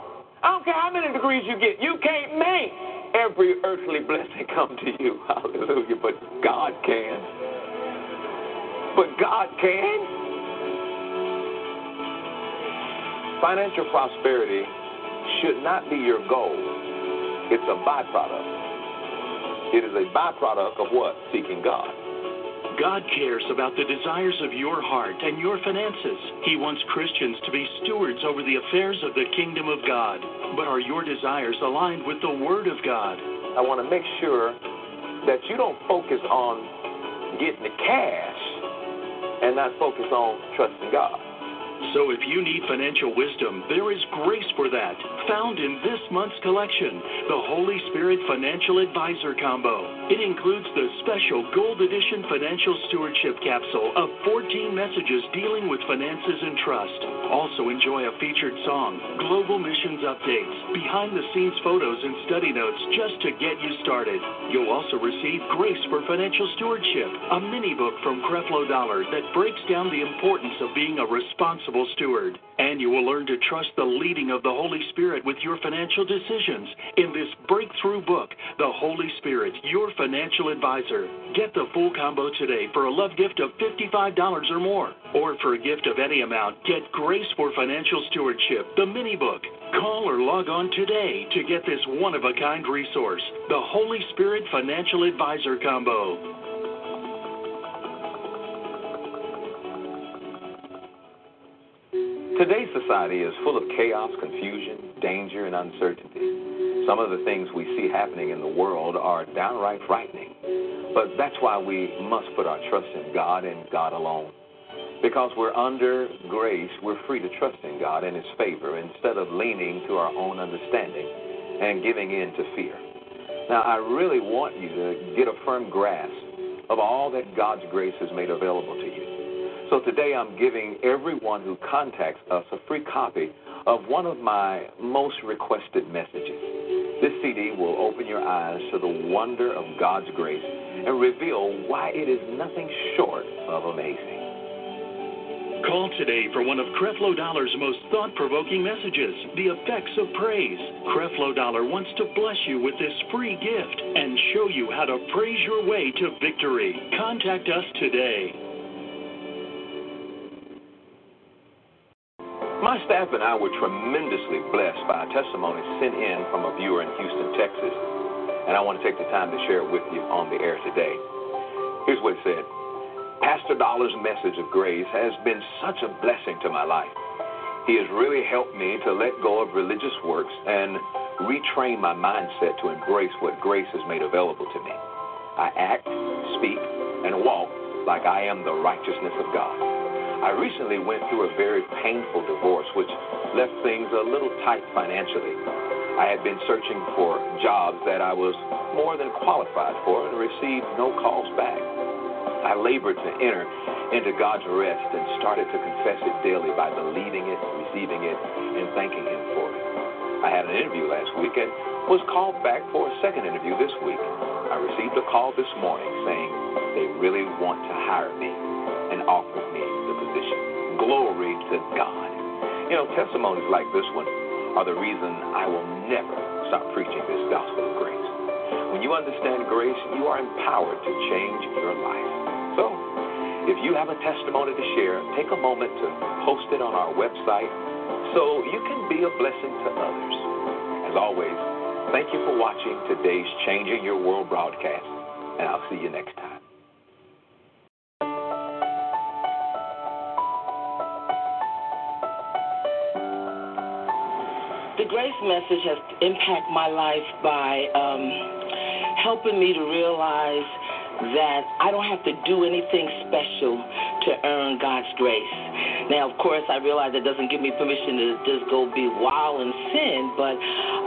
I 0.42 0.52
don't 0.52 0.64
care 0.64 0.74
how 0.74 0.90
many 0.90 1.12
degrees 1.12 1.42
you 1.46 1.58
get. 1.58 1.82
You 1.82 1.98
can't 2.02 2.38
make 2.38 2.72
every 3.14 3.60
earthly 3.64 4.00
blessing 4.00 4.46
come 4.54 4.76
to 4.76 5.02
you. 5.02 5.20
Hallelujah. 5.28 5.96
But 6.00 6.14
God 6.42 6.72
can. 6.86 7.18
But 8.96 9.08
God 9.20 9.48
can. 9.60 9.98
Financial 13.42 13.88
prosperity 13.90 14.64
should 15.40 15.62
not 15.62 15.88
be 15.88 15.96
your 15.96 16.26
goal. 16.28 16.54
It's 17.50 17.64
a 17.64 17.76
byproduct. 17.82 18.60
It 19.74 19.84
is 19.84 19.94
a 19.94 20.06
byproduct 20.14 20.78
of 20.78 20.92
what? 20.92 21.16
Seeking 21.32 21.62
God. 21.62 21.99
God 22.80 23.04
cares 23.14 23.44
about 23.52 23.76
the 23.76 23.84
desires 23.84 24.40
of 24.40 24.56
your 24.56 24.80
heart 24.80 25.14
and 25.20 25.36
your 25.38 25.60
finances. 25.60 26.16
He 26.48 26.56
wants 26.56 26.80
Christians 26.88 27.36
to 27.44 27.52
be 27.52 27.68
stewards 27.84 28.24
over 28.24 28.40
the 28.40 28.56
affairs 28.56 28.96
of 29.04 29.12
the 29.12 29.28
kingdom 29.36 29.68
of 29.68 29.84
God. 29.86 30.16
But 30.56 30.64
are 30.64 30.80
your 30.80 31.04
desires 31.04 31.60
aligned 31.60 32.08
with 32.08 32.24
the 32.24 32.32
Word 32.32 32.72
of 32.72 32.80
God? 32.80 33.20
I 33.52 33.60
want 33.60 33.84
to 33.84 33.88
make 33.92 34.06
sure 34.24 34.56
that 35.28 35.44
you 35.52 35.60
don't 35.60 35.76
focus 35.84 36.24
on 36.24 37.36
getting 37.36 37.68
the 37.68 37.76
cash 37.84 38.42
and 39.44 39.60
not 39.60 39.76
focus 39.76 40.08
on 40.08 40.40
trusting 40.56 40.88
God. 40.88 41.29
So 41.96 42.12
if 42.12 42.20
you 42.22 42.44
need 42.44 42.62
financial 42.68 43.16
wisdom, 43.16 43.64
there 43.72 43.90
is 43.90 43.98
grace 44.22 44.46
for 44.54 44.68
that. 44.68 44.94
Found 45.26 45.58
in 45.58 45.80
this 45.80 45.98
month's 46.12 46.36
collection, 46.44 47.02
the 47.26 47.42
Holy 47.50 47.80
Spirit 47.90 48.20
Financial 48.28 48.78
Advisor 48.78 49.34
Combo. 49.40 50.06
It 50.12 50.20
includes 50.22 50.68
the 50.76 50.86
special 51.02 51.40
Gold 51.50 51.80
Edition 51.80 52.28
Financial 52.28 52.76
Stewardship 52.92 53.34
Capsule 53.42 53.90
of 53.96 54.12
14 54.28 54.70
messages 54.70 55.24
dealing 55.34 55.66
with 55.72 55.82
finances 55.88 56.38
and 56.44 56.54
trust. 56.62 57.00
Also 57.32 57.72
enjoy 57.72 58.06
a 58.06 58.14
featured 58.22 58.54
song, 58.68 59.00
global 59.18 59.58
missions 59.58 60.04
updates, 60.04 60.56
behind 60.76 61.16
the 61.16 61.26
scenes 61.34 61.58
photos 61.66 61.98
and 62.04 62.14
study 62.30 62.52
notes 62.54 62.80
just 62.94 63.16
to 63.26 63.34
get 63.40 63.56
you 63.58 63.72
started. 63.82 64.20
You'll 64.52 64.70
also 64.70 65.00
receive 65.00 65.42
Grace 65.56 65.82
for 65.90 66.04
Financial 66.06 66.46
Stewardship, 66.54 67.10
a 67.34 67.38
mini 67.40 67.74
book 67.74 67.98
from 68.06 68.22
Creflo 68.30 68.68
Dollar 68.70 69.02
that 69.10 69.26
breaks 69.34 69.62
down 69.66 69.90
the 69.90 70.06
importance 70.06 70.54
of 70.62 70.74
being 70.76 71.02
a 71.02 71.06
responsible 71.06 71.69
responsible 71.70 71.86
steward. 71.96 72.38
And 72.58 72.80
you 72.80 72.90
will 72.90 73.06
learn 73.06 73.26
to 73.26 73.36
trust 73.48 73.68
the 73.76 73.84
leading 73.84 74.30
of 74.30 74.42
the 74.42 74.50
Holy 74.50 74.80
Spirit 74.90 75.24
with 75.24 75.36
your 75.42 75.58
financial 75.62 76.04
decisions 76.04 76.68
in 76.98 77.12
this 77.12 77.28
breakthrough 77.48 78.04
book, 78.04 78.30
The 78.58 78.68
Holy 78.68 79.08
Spirit, 79.18 79.54
Your 79.64 79.90
Financial 79.96 80.48
Advisor. 80.50 81.08
Get 81.34 81.54
the 81.54 81.66
full 81.72 81.90
combo 81.94 82.30
today 82.38 82.66
for 82.74 82.84
a 82.84 82.92
love 82.92 83.12
gift 83.16 83.40
of 83.40 83.50
$55 83.56 84.50
or 84.50 84.60
more. 84.60 84.92
Or 85.14 85.36
for 85.40 85.54
a 85.54 85.58
gift 85.58 85.86
of 85.86 85.98
any 85.98 86.20
amount, 86.20 86.56
get 86.66 86.90
Grace 86.92 87.26
for 87.36 87.50
Financial 87.56 88.04
Stewardship, 88.10 88.66
the 88.76 88.86
mini 88.86 89.16
book. 89.16 89.42
Call 89.72 90.04
or 90.08 90.20
log 90.20 90.48
on 90.48 90.70
today 90.72 91.26
to 91.32 91.44
get 91.44 91.64
this 91.64 91.80
one 91.86 92.14
of 92.14 92.24
a 92.24 92.34
kind 92.38 92.66
resource, 92.66 93.22
the 93.48 93.60
Holy 93.72 93.98
Spirit 94.12 94.42
Financial 94.52 95.04
Advisor 95.04 95.56
Combo. 95.62 96.39
Today's 102.40 102.72
society 102.72 103.20
is 103.20 103.34
full 103.44 103.58
of 103.58 103.64
chaos, 103.76 104.08
confusion, 104.18 104.96
danger, 105.02 105.44
and 105.44 105.54
uncertainty. 105.54 106.88
Some 106.88 106.98
of 106.98 107.10
the 107.10 107.20
things 107.22 107.50
we 107.54 107.68
see 107.76 107.92
happening 107.92 108.30
in 108.30 108.40
the 108.40 108.48
world 108.48 108.96
are 108.96 109.26
downright 109.34 109.78
frightening. 109.86 110.32
But 110.94 111.18
that's 111.18 111.36
why 111.40 111.58
we 111.58 111.92
must 112.00 112.28
put 112.36 112.46
our 112.46 112.56
trust 112.70 112.86
in 112.96 113.12
God 113.12 113.44
and 113.44 113.68
God 113.70 113.92
alone. 113.92 114.32
Because 115.02 115.30
we're 115.36 115.52
under 115.52 116.08
grace, 116.30 116.70
we're 116.82 116.96
free 117.06 117.20
to 117.20 117.28
trust 117.38 117.58
in 117.62 117.78
God 117.78 118.04
and 118.04 118.16
His 118.16 118.24
favor 118.38 118.78
instead 118.78 119.18
of 119.18 119.28
leaning 119.28 119.84
to 119.88 119.98
our 120.00 120.08
own 120.08 120.38
understanding 120.38 121.12
and 121.60 121.82
giving 121.82 122.10
in 122.10 122.32
to 122.40 122.56
fear. 122.56 122.74
Now, 123.50 123.60
I 123.68 123.76
really 123.76 124.20
want 124.20 124.56
you 124.56 124.70
to 124.70 125.14
get 125.14 125.28
a 125.28 125.36
firm 125.44 125.68
grasp 125.68 126.08
of 126.70 126.78
all 126.78 127.10
that 127.10 127.36
God's 127.36 127.68
grace 127.70 127.94
has 128.00 128.08
made 128.16 128.30
available 128.30 128.76
to 128.76 128.86
you. 128.86 128.99
So 129.70 129.78
today 129.78 130.14
I'm 130.18 130.36
giving 130.36 130.78
everyone 130.82 131.44
who 131.44 131.56
contacts 131.70 132.18
us 132.28 132.42
a 132.50 132.56
free 132.66 132.82
copy 132.82 133.30
of 133.68 133.86
one 133.86 134.04
of 134.04 134.18
my 134.18 134.66
most 134.82 135.14
requested 135.22 135.86
messages. 135.86 136.42
This 137.00 137.14
CD 137.22 137.54
will 137.56 137.78
open 137.78 138.04
your 138.04 138.20
eyes 138.20 138.60
to 138.72 138.80
the 138.80 139.06
wonder 139.14 139.54
of 139.54 139.62
God's 139.78 140.10
grace 140.16 140.42
and 140.42 140.98
reveal 140.98 141.70
why 141.70 141.92
it 141.94 142.10
is 142.10 142.18
nothing 142.36 142.68
short 142.96 143.24
of 143.46 143.70
amazing. 143.70 145.62
Call 145.62 145.88
today 145.96 146.26
for 146.32 146.42
one 146.42 146.58
of 146.58 146.66
Creflo 146.74 147.16
Dollar's 147.16 147.54
most 147.56 147.78
thought 147.92 148.12
provoking 148.16 148.64
messages, 148.64 149.14
The 149.36 149.54
Effects 149.54 149.94
of 150.02 150.12
Praise. 150.18 150.58
Creflo 150.90 151.30
Dollar 151.36 151.62
wants 151.62 151.90
to 151.96 152.10
bless 152.18 152.42
you 152.48 152.58
with 152.60 152.74
this 152.80 152.96
free 153.12 153.38
gift 153.38 153.78
and 153.94 154.18
show 154.34 154.48
you 154.48 154.72
how 154.74 154.86
to 154.86 154.98
praise 155.14 155.38
your 155.46 155.62
way 155.64 155.92
to 155.92 156.18
victory. 156.18 156.74
Contact 156.98 157.46
us 157.46 157.64
today. 157.78 158.49
My 162.60 162.76
staff 162.84 163.08
and 163.16 163.24
I 163.24 163.32
were 163.32 163.48
tremendously 163.56 164.44
blessed 164.52 164.84
by 164.84 165.08
a 165.08 165.08
testimony 165.16 165.64
sent 165.80 165.96
in 165.96 166.28
from 166.28 166.44
a 166.44 166.52
viewer 166.60 166.84
in 166.84 166.92
Houston, 166.92 167.32
Texas, 167.40 167.72
and 167.72 168.52
I 168.52 168.60
want 168.60 168.76
to 168.76 168.84
take 168.84 169.00
the 169.00 169.08
time 169.08 169.32
to 169.32 169.40
share 169.48 169.64
it 169.64 169.70
with 169.72 169.80
you 169.88 170.04
on 170.12 170.28
the 170.28 170.36
air 170.36 170.60
today. 170.68 170.92
Here's 171.88 172.04
what 172.04 172.20
it 172.20 172.22
said 172.22 172.44
Pastor 173.24 173.56
Dollar's 173.56 173.96
message 174.04 174.36
of 174.36 174.52
grace 174.52 174.84
has 174.92 175.16
been 175.24 175.40
such 175.64 175.80
a 175.80 175.88
blessing 176.04 176.36
to 176.44 176.52
my 176.52 176.68
life. 176.68 176.92
He 177.64 177.80
has 177.80 177.88
really 177.96 178.28
helped 178.28 178.52
me 178.52 178.76
to 178.84 178.92
let 178.92 179.16
go 179.24 179.40
of 179.40 179.56
religious 179.56 179.96
works 180.04 180.32
and 180.44 180.76
retrain 181.24 181.80
my 181.80 181.96
mindset 181.96 182.60
to 182.60 182.76
embrace 182.76 183.12
what 183.24 183.40
grace 183.40 183.72
has 183.72 183.80
made 183.88 184.04
available 184.04 184.44
to 184.44 184.60
me. 184.60 184.76
I 185.40 185.48
act, 185.56 185.88
speak, 186.36 186.60
and 187.08 187.24
walk 187.24 187.48
like 187.88 188.04
I 188.04 188.28
am 188.28 188.44
the 188.44 188.52
righteousness 188.52 189.16
of 189.16 189.32
God. 189.32 189.79
I 190.20 190.36
recently 190.36 190.76
went 190.76 191.00
through 191.08 191.32
a 191.32 191.36
very 191.40 191.64
painful 191.80 192.20
divorce, 192.28 192.68
which 192.76 192.92
left 193.32 193.56
things 193.64 193.88
a 193.88 194.04
little 194.04 194.28
tight 194.44 194.60
financially. 194.76 195.32
I 195.96 196.12
had 196.12 196.20
been 196.20 196.36
searching 196.44 196.76
for 196.92 197.16
jobs 197.40 197.80
that 197.88 198.04
I 198.04 198.12
was 198.12 198.36
more 198.76 199.00
than 199.00 199.08
qualified 199.24 199.72
for 199.88 200.12
and 200.12 200.20
received 200.20 200.68
no 200.76 200.92
calls 201.00 201.24
back. 201.40 201.56
I 202.44 202.52
labored 202.52 203.00
to 203.00 203.10
enter 203.16 203.48
into 203.96 204.12
God's 204.20 204.44
rest 204.44 204.92
and 204.92 205.24
started 205.24 205.48
to 205.48 205.56
confess 205.56 206.00
it 206.04 206.16
daily 206.20 206.52
by 206.52 206.68
believing 206.68 207.24
it, 207.24 207.40
receiving 207.68 208.04
it, 208.04 208.18
and 208.20 208.68
thanking 208.76 209.08
Him 209.08 209.22
for 209.32 209.48
it. 209.48 209.60
I 210.20 210.28
had 210.28 210.44
an 210.44 210.52
interview 210.52 210.84
last 210.84 211.16
week 211.16 211.32
and 211.40 211.48
was 211.88 212.04
called 212.12 212.36
back 212.44 212.60
for 212.76 212.92
a 212.92 212.94
second 213.00 213.24
interview 213.24 213.56
this 213.56 213.72
week. 213.88 214.00
I 214.52 214.60
received 214.60 215.00
a 215.00 215.04
call 215.08 215.32
this 215.32 215.48
morning 215.64 215.88
saying 216.04 216.30
they 216.76 216.86
really 217.00 217.24
want 217.40 217.64
to 217.64 217.74
hire 217.88 218.12
me 218.20 218.28
and 218.28 219.00
offer 219.08 219.49
Glory 220.80 221.36
to 221.52 221.56
God. 221.76 222.08
You 222.72 222.80
know, 222.80 222.88
testimonies 222.96 223.44
like 223.52 223.68
this 223.76 223.84
one 223.92 224.08
are 224.56 224.64
the 224.64 224.72
reason 224.72 225.12
I 225.36 225.44
will 225.44 225.68
never 225.92 226.16
stop 226.48 226.64
preaching 226.72 227.04
this 227.04 227.28
gospel 227.28 227.68
of 227.68 227.76
grace. 227.76 228.08
When 228.72 228.80
you 228.80 228.96
understand 228.96 229.44
grace, 229.52 229.76
you 229.92 230.08
are 230.08 230.24
empowered 230.24 230.80
to 230.80 230.92
change 231.12 231.42
your 231.52 231.76
life. 231.84 232.10
So, 232.56 232.64
if 233.52 233.60
you 233.60 233.76
have 233.76 233.92
a 233.92 233.98
testimony 234.00 234.56
to 234.56 234.64
share, 234.80 235.04
take 235.20 235.28
a 235.28 235.36
moment 235.36 235.68
to 235.68 235.86
post 236.24 236.48
it 236.54 236.64
on 236.64 236.72
our 236.72 236.96
website 236.96 237.52
so 238.16 238.40
you 238.48 238.60
can 238.64 238.88
be 238.88 239.04
a 239.04 239.12
blessing 239.20 239.54
to 239.66 239.70
others. 239.74 240.16
As 240.88 240.94
always, 240.96 241.36
thank 241.92 242.08
you 242.14 242.24
for 242.24 242.40
watching 242.40 242.78
today's 242.88 243.28
Changing 243.44 243.84
Your 243.84 243.98
World 244.00 244.30
broadcast, 244.32 244.86
and 245.36 245.44
I'll 245.44 245.66
see 245.68 245.76
you 245.76 245.90
next 245.90 246.16
time. 246.16 246.29
Grace 254.90 255.14
message 255.22 255.62
has 255.70 255.78
impacted 256.02 256.50
my 256.50 256.66
life 256.66 257.06
by 257.22 257.62
um, 257.78 258.02
helping 258.98 259.38
me 259.38 259.54
to 259.54 259.62
realize 259.70 260.50
that 261.14 261.46
I 261.62 261.70
don't 261.70 261.86
have 261.86 262.02
to 262.10 262.12
do 262.26 262.42
anything 262.42 262.90
special 263.06 263.54
to 263.54 264.10
earn 264.26 264.58
God's 264.58 264.90
grace. 264.98 265.34
Now, 265.94 266.10
of 266.10 266.18
course, 266.18 266.42
I 266.50 266.58
realize 266.58 266.90
it 266.98 267.06
doesn't 267.06 267.30
give 267.30 267.38
me 267.38 267.54
permission 267.54 268.02
to 268.02 268.06
just 268.26 268.42
go 268.50 268.66
be 268.66 268.90
wild 268.98 269.46
and 269.46 269.54
sin, 269.70 270.00
but 270.18 270.36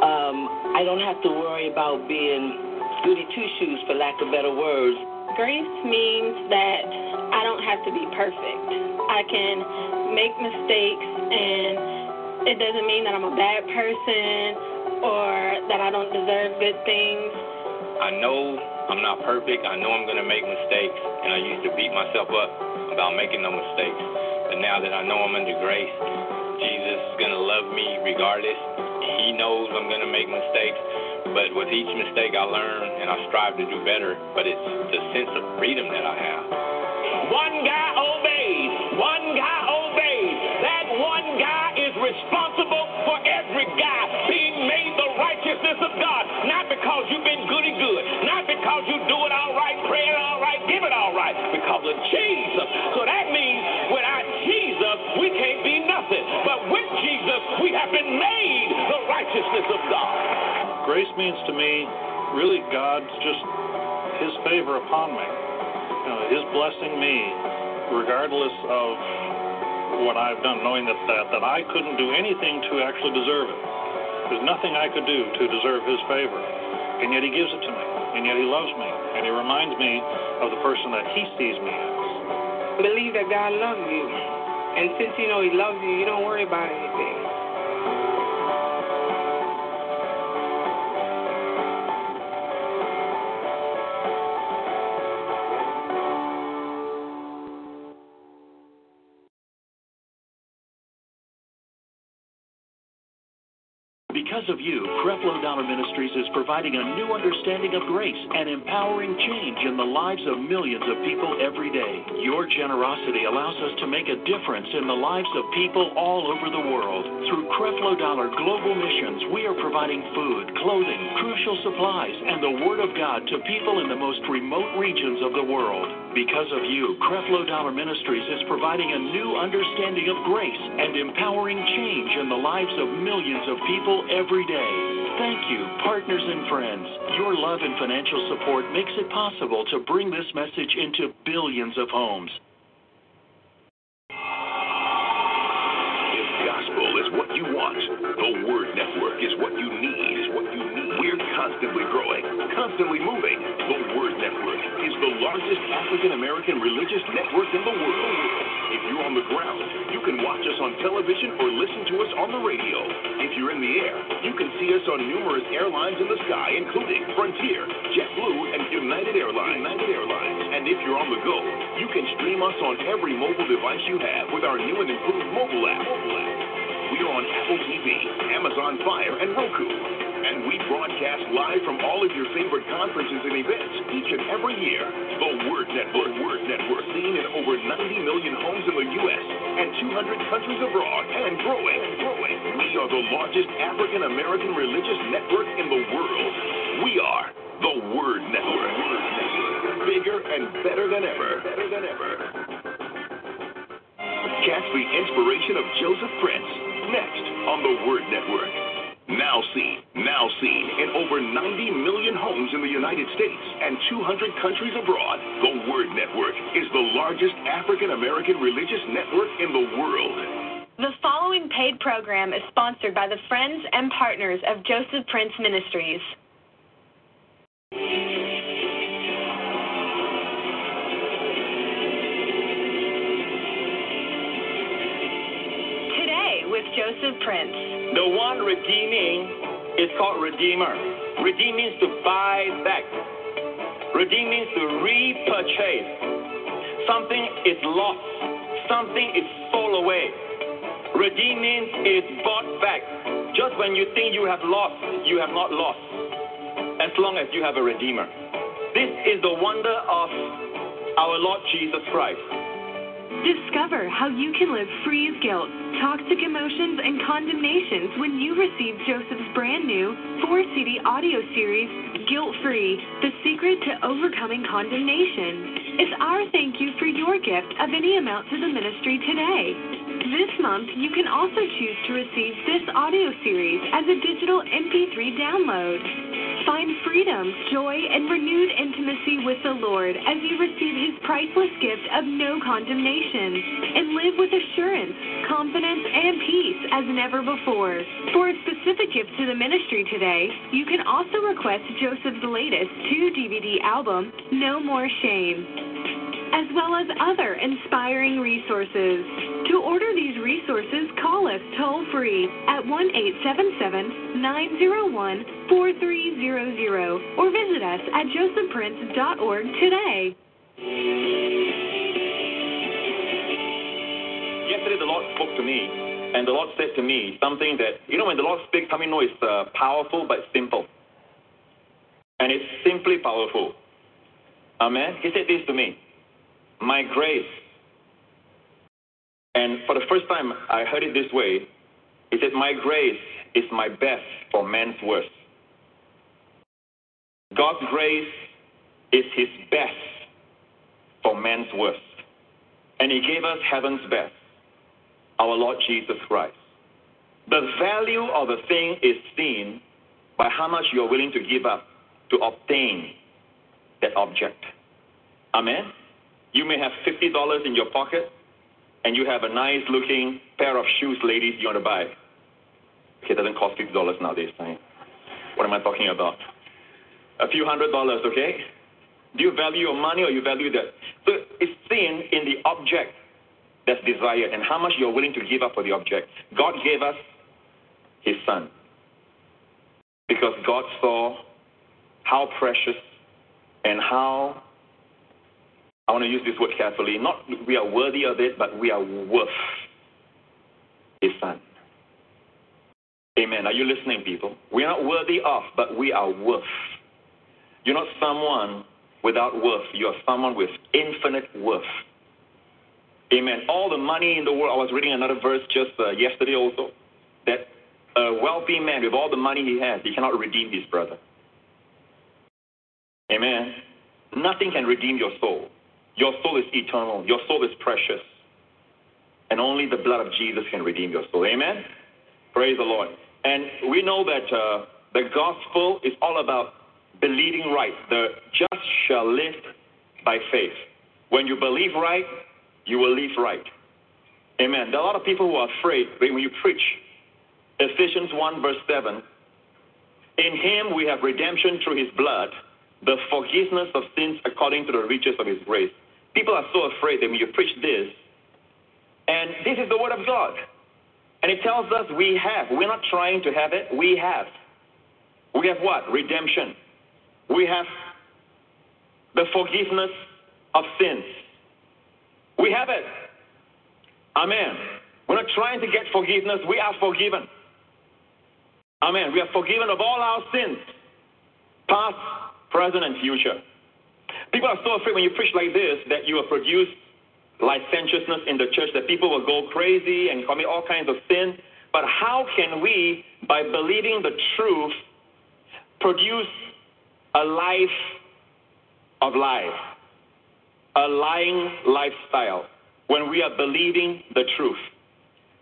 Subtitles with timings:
[0.03, 0.37] um,
[0.75, 2.59] I don't have to worry about being
[3.07, 4.99] goody two shoes, for lack of better words.
[5.39, 6.83] Grace means that
[7.31, 8.67] I don't have to be perfect.
[9.15, 9.55] I can
[10.11, 12.02] make mistakes, and
[12.49, 14.57] it doesn't mean that I'm a bad person
[15.05, 15.29] or
[15.69, 17.31] that I don't deserve good things.
[18.01, 18.57] I know
[18.89, 19.63] I'm not perfect.
[19.63, 22.51] I know I'm going to make mistakes, and I used to beat myself up
[22.91, 24.03] about making no mistakes.
[24.51, 25.95] But now that I know I'm under grace,
[26.59, 28.59] Jesus is going to love me regardless.
[29.23, 30.79] He knows I'm going to make mistakes,
[31.31, 34.19] but with each mistake I learn and I strive to do better.
[34.35, 36.43] But it's the sense of freedom that I have.
[37.31, 38.32] One guy obeys.
[43.83, 46.23] Every being made the righteousness of God.
[46.47, 50.17] Not because you've been goody good, not because you do it all right, pray it
[50.17, 52.67] all right, give it all right, because of Jesus.
[52.95, 56.23] So that means without Jesus, we can't be nothing.
[56.47, 60.15] But with Jesus, we have been made the righteousness of God.
[60.87, 61.87] Grace means to me
[62.35, 63.43] really God's just
[64.19, 67.17] His favor upon me, you know, His blessing me,
[67.95, 68.89] regardless of
[70.01, 73.61] what I've done, knowing that, that that I couldn't do anything to actually deserve it.
[74.33, 77.71] There's nothing I could do to deserve His favor, and yet He gives it to
[77.71, 77.85] me,
[78.17, 80.01] and yet He loves me, and He reminds me
[80.41, 82.81] of the person that He sees me as.
[82.81, 86.43] Believe that God loves you, and since you know He loves you, you don't worry
[86.43, 87.22] about anything.
[104.43, 104.82] Because of you,
[106.13, 110.85] is providing a new understanding of grace and empowering change in the lives of millions
[110.85, 112.05] of people every day.
[112.21, 116.53] Your generosity allows us to make a difference in the lives of people all over
[116.53, 117.03] the world.
[117.29, 122.79] Through Creflo Dollar Global Missions, we are providing food, clothing, crucial supplies, and the Word
[122.79, 125.89] of God to people in the most remote regions of the world.
[126.13, 131.57] Because of you, Creflo Dollar Ministries is providing a new understanding of grace and empowering
[131.57, 134.92] change in the lives of millions of people every day.
[135.17, 136.87] Thank you, partners and friends.
[137.21, 141.85] Your love and financial support makes it possible to bring this message into billions of
[141.93, 142.31] homes.
[146.17, 150.17] If gospel is what you want, the Word Network is what you need.
[150.17, 150.97] Is what you need.
[150.97, 152.25] We're constantly growing,
[152.57, 153.37] constantly moving.
[153.37, 158.52] The Word Network is the largest African American religious network in the world.
[158.73, 162.11] If you're on the ground, you can watch us on television or listen to us
[162.17, 162.81] on the radio.
[163.21, 166.57] If you're in the air, you can see us on numerous airlines in the sky,
[166.57, 169.61] including Frontier, JetBlue, and United Airlines.
[169.61, 170.41] United Airlines.
[170.57, 171.37] And if you're on the go,
[171.77, 175.29] you can stream us on every mobile device you have with our new and improved
[175.37, 175.85] mobile app.
[175.85, 176.37] Mobile app.
[176.93, 177.87] We are on Apple TV,
[178.33, 180.02] Amazon Fire, and Roku.
[180.23, 184.55] And we broadcast live from all of your favorite conferences and events each and every
[184.55, 184.87] year.
[185.19, 189.25] The Word Network, Word Network, seen in over 90 million homes in the U.S.
[189.59, 192.37] and 200 countries abroad and growing, growing.
[192.55, 196.33] We are the largest African American religious network in the world.
[196.87, 197.27] We are
[197.59, 198.71] the Word Network.
[198.79, 199.91] Word Network.
[199.91, 201.43] Bigger and better than ever.
[201.43, 202.11] Better than ever.
[204.47, 206.49] Catch the inspiration of Joseph Prince
[206.95, 208.72] next on the Word Network.
[209.09, 211.35] Now seen, now seen in over 90
[211.83, 215.19] million homes in the United States and 200 countries abroad.
[215.43, 220.43] The Word Network is the largest African American religious network in the world.
[220.77, 226.01] The following paid program is sponsored by the friends and partners of Joseph Prince Ministries.
[235.91, 237.82] Today with Joseph Prince.
[237.93, 240.73] The one redeeming is called Redeemer.
[241.21, 242.81] Redeem means to buy back.
[243.93, 245.89] Redeem means to repurchase.
[246.89, 248.01] Something is lost.
[248.65, 250.09] Something is sold away.
[250.97, 252.81] Redeem means it's bought back.
[253.37, 254.73] Just when you think you have lost,
[255.05, 255.77] you have not lost.
[256.81, 258.09] As long as you have a Redeemer.
[258.73, 260.09] This is the wonder of
[260.97, 262.42] our Lord Jesus Christ.
[263.21, 265.47] Discover how you can live free of guilt,
[265.79, 269.93] toxic emotions, and condemnations when you receive Joseph's brand new
[270.25, 271.69] four CD audio series,
[272.09, 275.77] Guilt Free The Secret to Overcoming Condemnation.
[275.77, 279.45] It's our thank you for your gift of any amount to the ministry today.
[280.09, 285.15] This month, you can also choose to receive this audio series as a digital MP3
[285.15, 285.79] download.
[286.45, 287.23] Find freedom,
[287.53, 292.35] joy, and renewed intimacy with the Lord as you receive His priceless gift of no
[292.43, 294.95] condemnation and live with assurance,
[295.27, 297.83] confidence, and peace as never before.
[298.13, 303.11] For a specific gift to the ministry today, you can also request Joseph's latest two
[303.11, 305.73] DVD album, No More Shame
[306.33, 309.05] as well as other inspiring resources.
[309.53, 317.61] To order these resources, call us toll free at 1 877 901 4300 or visit
[317.61, 320.17] us at josephprince.org today.
[324.49, 325.69] Yesterday, the Lord spoke to me,
[326.15, 328.77] and the Lord said to me something that, you know, when the Lord speaks, how
[328.77, 330.65] many know it's uh, powerful but simple?
[332.19, 333.53] And it's simply powerful.
[334.61, 334.95] Amen?
[335.01, 335.77] He said this to me
[336.61, 337.25] My grace.
[339.35, 341.47] And for the first time, I heard it this way.
[342.11, 342.99] He said, My grace
[343.35, 345.09] is my best for man's worst.
[347.35, 348.13] God's grace
[348.91, 349.73] is his best
[351.01, 351.79] for man's worst.
[352.79, 354.13] And he gave us heaven's best,
[355.19, 356.35] our Lord Jesus Christ.
[357.29, 359.61] The value of a thing is seen
[360.17, 361.63] by how much you're willing to give up
[362.09, 362.93] to obtain
[363.81, 364.43] that object.
[365.33, 365.71] Amen?
[366.33, 368.11] You may have $50 in your pocket
[368.85, 371.83] and you have a nice looking pair of shoes, ladies, you want to buy.
[373.03, 374.29] Okay, it doesn't cost $50 nowadays.
[374.39, 374.59] Right?
[375.35, 376.15] What am I talking about?
[377.19, 378.37] A few hundred dollars, okay?
[379.15, 380.73] Do you value your money or you value that?
[381.05, 382.93] So it's seen in the object
[383.65, 386.07] that's desired and how much you're willing to give up for the object.
[386.37, 386.95] God gave us
[388.01, 388.49] His Son
[390.07, 391.17] because God saw
[392.03, 392.75] how precious
[393.63, 394.43] and how,
[395.87, 398.71] I want to use this word carefully, not we are worthy of it, but we
[398.71, 399.27] are worth
[401.01, 401.39] His Son.
[403.17, 403.45] Amen.
[403.45, 404.35] Are you listening, people?
[404.51, 406.43] We are not worthy of, but we are worth.
[407.63, 408.65] You're not someone
[409.03, 409.67] without worth.
[409.73, 411.61] You're someone with infinite worth.
[413.13, 413.41] Amen.
[413.47, 416.71] All the money in the world, I was reading another verse just uh, yesterday also,
[417.27, 417.47] that
[417.95, 420.97] a wealthy man with all the money he has, he cannot redeem his brother.
[423.11, 423.53] Amen.
[424.17, 425.49] Nothing can redeem your soul.
[425.95, 427.05] Your soul is eternal.
[427.05, 428.01] Your soul is precious.
[429.29, 431.25] And only the blood of Jesus can redeem your soul.
[431.25, 431.63] Amen.
[432.33, 432.89] Praise the Lord.
[433.23, 436.53] And we know that uh, the gospel is all about
[436.99, 437.73] believing right.
[437.89, 439.35] The just shall live
[440.03, 440.53] by faith.
[441.09, 442.05] When you believe right,
[442.65, 443.43] you will live right.
[444.41, 444.71] Amen.
[444.71, 446.61] There are a lot of people who are afraid when you preach
[447.59, 449.01] Ephesians 1, verse 7.
[450.17, 452.29] In him we have redemption through his blood,
[452.85, 455.71] the forgiveness of sins according to the riches of his grace.
[456.13, 457.89] People are so afraid that when you preach this,
[459.07, 460.33] and this is the word of God.
[461.21, 462.47] And it tells us we have.
[462.51, 464.27] We're not trying to have it, we have.
[465.33, 465.89] We have what?
[465.91, 466.55] Redemption.
[467.29, 467.65] We have
[469.15, 469.89] the forgiveness
[470.53, 471.03] of sins.
[472.39, 472.83] We have it.
[474.15, 474.55] Amen.
[475.07, 477.27] We're not trying to get forgiveness, we are forgiven.
[478.81, 479.13] Amen.
[479.13, 480.57] We are forgiven of all our sins,
[481.69, 481.95] past,
[482.51, 483.39] present, and future.
[484.33, 486.67] People are so afraid when you preach like this that you will produce
[487.41, 491.37] licentiousness in the church, that people will go crazy and commit all kinds of sin.
[491.71, 494.73] But how can we, by believing the truth,
[495.79, 496.27] produce
[497.15, 497.77] a life
[499.01, 499.53] of life,
[500.75, 502.45] a lying lifestyle,
[502.87, 504.57] when we are believing the truth?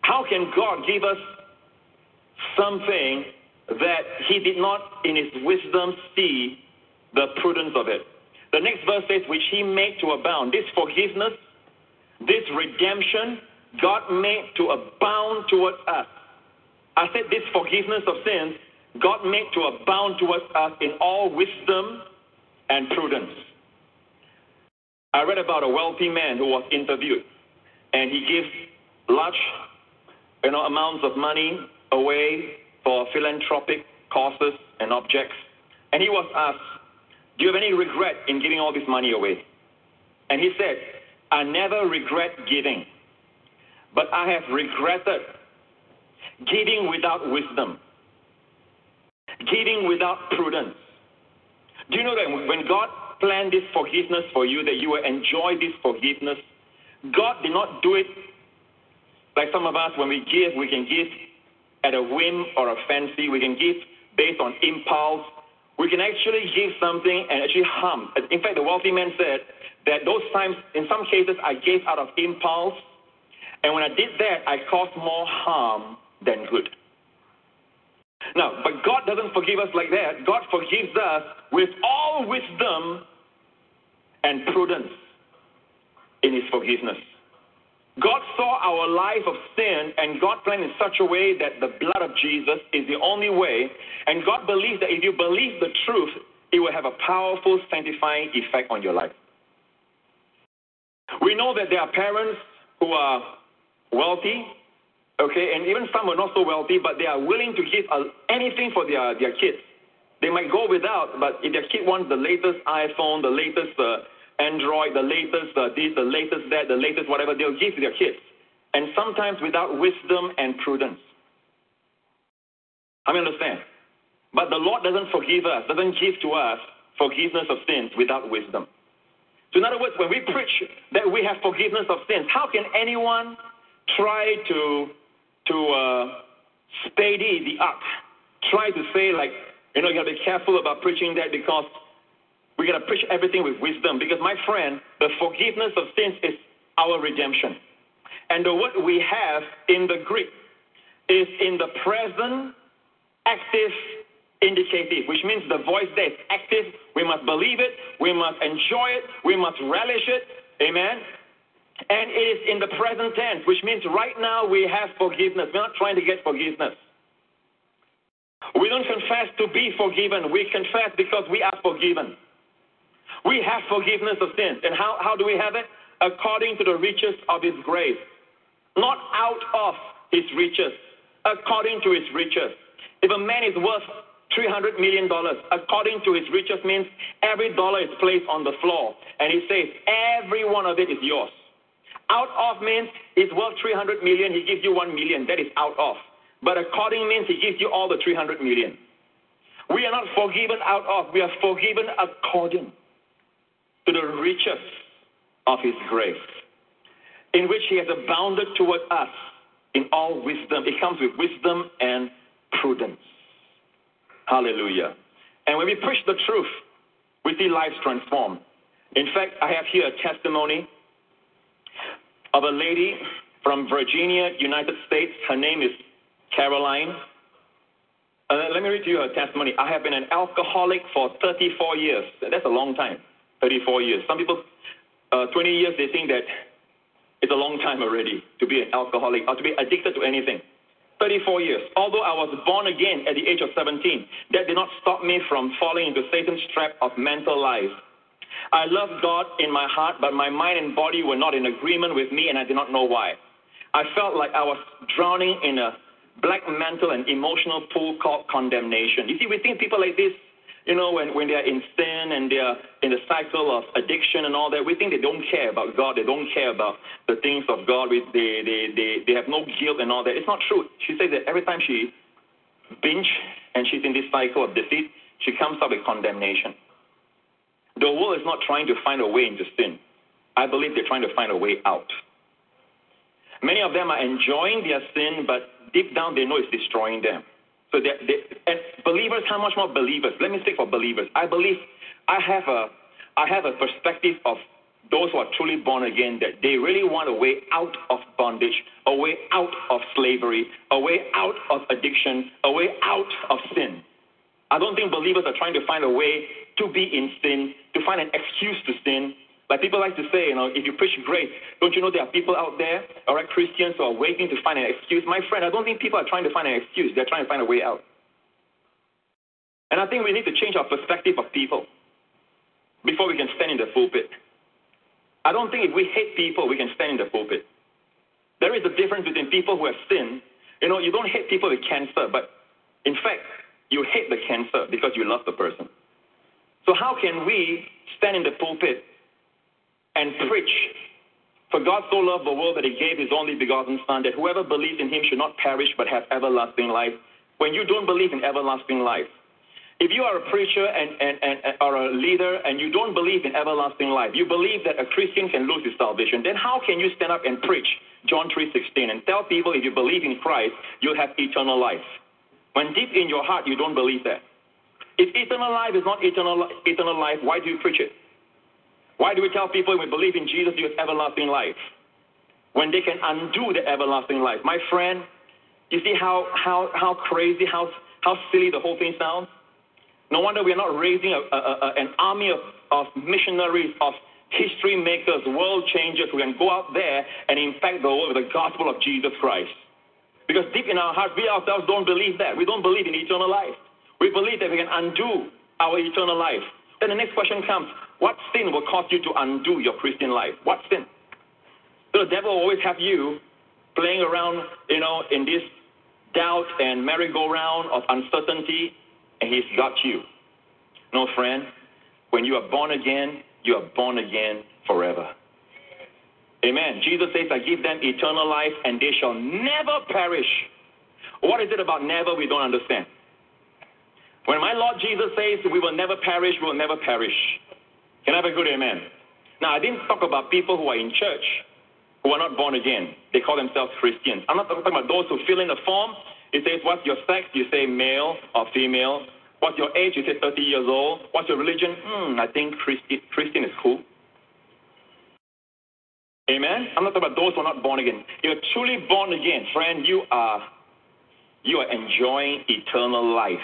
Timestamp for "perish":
345.38-345.70, 419.90-420.26, 426.04-426.36, 426.86-427.16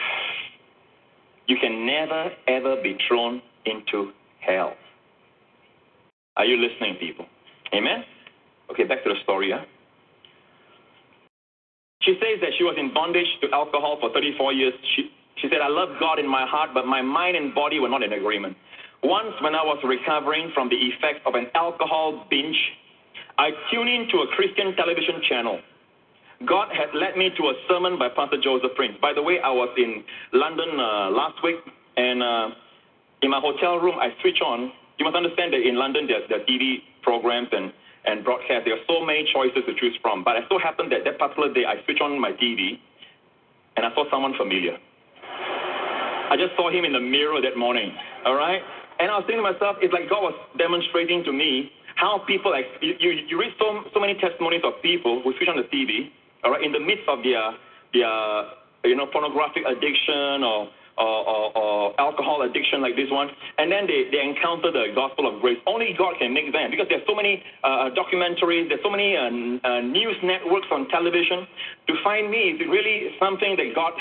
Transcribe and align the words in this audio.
You 1.47 1.57
can 1.59 1.85
never 1.85 2.31
ever 2.47 2.75
be 2.81 2.97
thrown 3.07 3.41
into 3.65 4.11
hell. 4.39 4.73
Are 6.35 6.45
you 6.45 6.57
listening, 6.57 6.95
people? 6.99 7.25
Amen? 7.73 8.03
Okay, 8.71 8.83
back 8.83 9.03
to 9.03 9.09
the 9.09 9.15
story. 9.23 9.51
Huh? 9.51 9.65
She 12.01 12.13
says 12.21 12.39
that 12.41 12.51
she 12.57 12.63
was 12.63 12.75
in 12.77 12.93
bondage 12.93 13.27
to 13.41 13.47
alcohol 13.51 13.97
for 13.99 14.11
34 14.13 14.53
years. 14.53 14.73
She, 14.95 15.09
she 15.41 15.47
said, 15.49 15.59
I 15.63 15.67
love 15.67 15.89
God 15.99 16.19
in 16.19 16.27
my 16.27 16.45
heart, 16.45 16.71
but 16.73 16.85
my 16.85 17.01
mind 17.01 17.35
and 17.35 17.55
body 17.55 17.79
were 17.79 17.89
not 17.89 18.03
in 18.03 18.13
agreement. 18.13 18.55
Once, 19.03 19.33
when 19.41 19.55
I 19.55 19.63
was 19.63 19.77
recovering 19.83 20.51
from 20.53 20.69
the 20.69 20.75
effects 20.75 21.21
of 21.25 21.35
an 21.35 21.47
alcohol 21.55 22.25
binge, 22.29 22.57
I 23.37 23.51
tuned 23.71 23.89
into 23.89 24.19
a 24.19 24.27
Christian 24.35 24.75
television 24.75 25.21
channel. 25.27 25.59
God 26.45 26.69
had 26.69 26.93
led 26.93 27.17
me 27.17 27.31
to 27.33 27.43
a 27.49 27.53
sermon 27.67 27.97
by 27.97 28.09
Pastor 28.09 28.37
Joseph 28.37 28.75
Prince. 28.75 28.93
By 29.01 29.13
the 29.13 29.23
way, 29.23 29.39
I 29.41 29.49
was 29.49 29.73
in 29.77 30.03
London 30.33 30.69
uh, 30.77 31.09
last 31.09 31.41
week, 31.43 31.57
and 31.97 32.21
uh, 32.21 32.49
in 33.23 33.31
my 33.31 33.41
hotel 33.41 33.81
room, 33.81 33.97
I 33.97 34.13
switch 34.21 34.37
on. 34.45 34.71
You 34.99 35.05
must 35.05 35.17
understand 35.17 35.53
that 35.53 35.65
in 35.65 35.75
London, 35.77 36.05
there, 36.05 36.21
there 36.29 36.41
are 36.41 36.45
TV 36.45 36.85
programs 37.01 37.49
and, 37.51 37.73
and 38.05 38.23
broadcasts. 38.23 38.69
There 38.69 38.77
are 38.77 38.85
so 38.85 39.01
many 39.01 39.25
choices 39.33 39.65
to 39.65 39.73
choose 39.81 39.97
from. 40.01 40.23
But 40.23 40.37
it 40.37 40.45
so 40.49 40.59
happened 40.61 40.91
that 40.91 41.01
that 41.09 41.17
particular 41.17 41.49
day, 41.53 41.65
I 41.65 41.81
switched 41.85 42.01
on 42.01 42.21
my 42.21 42.37
TV, 42.37 42.77
and 43.75 43.85
I 43.85 43.89
saw 43.97 44.05
someone 44.13 44.37
familiar. 44.37 44.77
I 46.29 46.37
just 46.37 46.53
saw 46.53 46.69
him 46.69 46.85
in 46.85 46.93
the 46.93 47.01
mirror 47.01 47.41
that 47.41 47.57
morning, 47.57 47.89
all 48.25 48.35
right? 48.35 48.61
And 48.99 49.09
I 49.09 49.17
was 49.17 49.25
thinking 49.25 49.41
to 49.41 49.53
myself, 49.53 49.77
it's 49.81 49.93
like 49.93 50.09
God 50.09 50.21
was 50.21 50.37
demonstrating 50.57 51.23
to 51.23 51.33
me 51.33 51.71
how 51.95 52.21
people, 52.27 52.53
you, 52.81 52.93
you 53.25 53.39
read 53.39 53.53
so, 53.57 53.89
so 53.93 53.99
many 53.99 54.13
testimonies 54.21 54.61
of 54.61 54.77
people 54.83 55.21
who 55.23 55.33
switch 55.37 55.49
on 55.49 55.57
the 55.57 55.65
TV, 55.73 56.13
all 56.43 56.51
right, 56.51 56.63
in 56.63 56.71
the 56.71 56.79
midst 56.79 57.07
of 57.07 57.23
their, 57.23 57.53
their 57.93 58.11
you 58.85 58.95
know, 58.95 59.07
pornographic 59.07 59.63
addiction 59.65 60.43
or 60.43 60.69
or, 60.97 61.29
or, 61.29 61.57
or, 61.57 62.01
alcohol 62.01 62.41
addiction 62.41 62.81
like 62.81 62.95
this 62.95 63.05
one, 63.11 63.29
and 63.59 63.71
then 63.71 63.85
they, 63.85 64.09
they 64.11 64.19
encounter 64.19 64.71
the 64.71 64.87
gospel 64.95 65.29
of 65.29 65.39
grace. 65.41 65.59
Only 65.67 65.93
God 65.95 66.15
can 66.17 66.33
make 66.33 66.51
them 66.51 66.71
because 66.71 66.87
there's 66.89 67.05
so 67.05 67.13
many 67.13 67.43
uh, 67.63 67.93
documentaries, 67.93 68.67
there's 68.67 68.81
so 68.81 68.89
many 68.89 69.15
uh, 69.15 69.29
uh, 69.61 69.81
news 69.81 70.15
networks 70.23 70.65
on 70.71 70.87
television. 70.89 71.45
To 71.87 71.93
find 72.03 72.31
me 72.31 72.57
is 72.57 72.59
really 72.67 73.13
something 73.19 73.55
that 73.57 73.75
God 73.75 73.93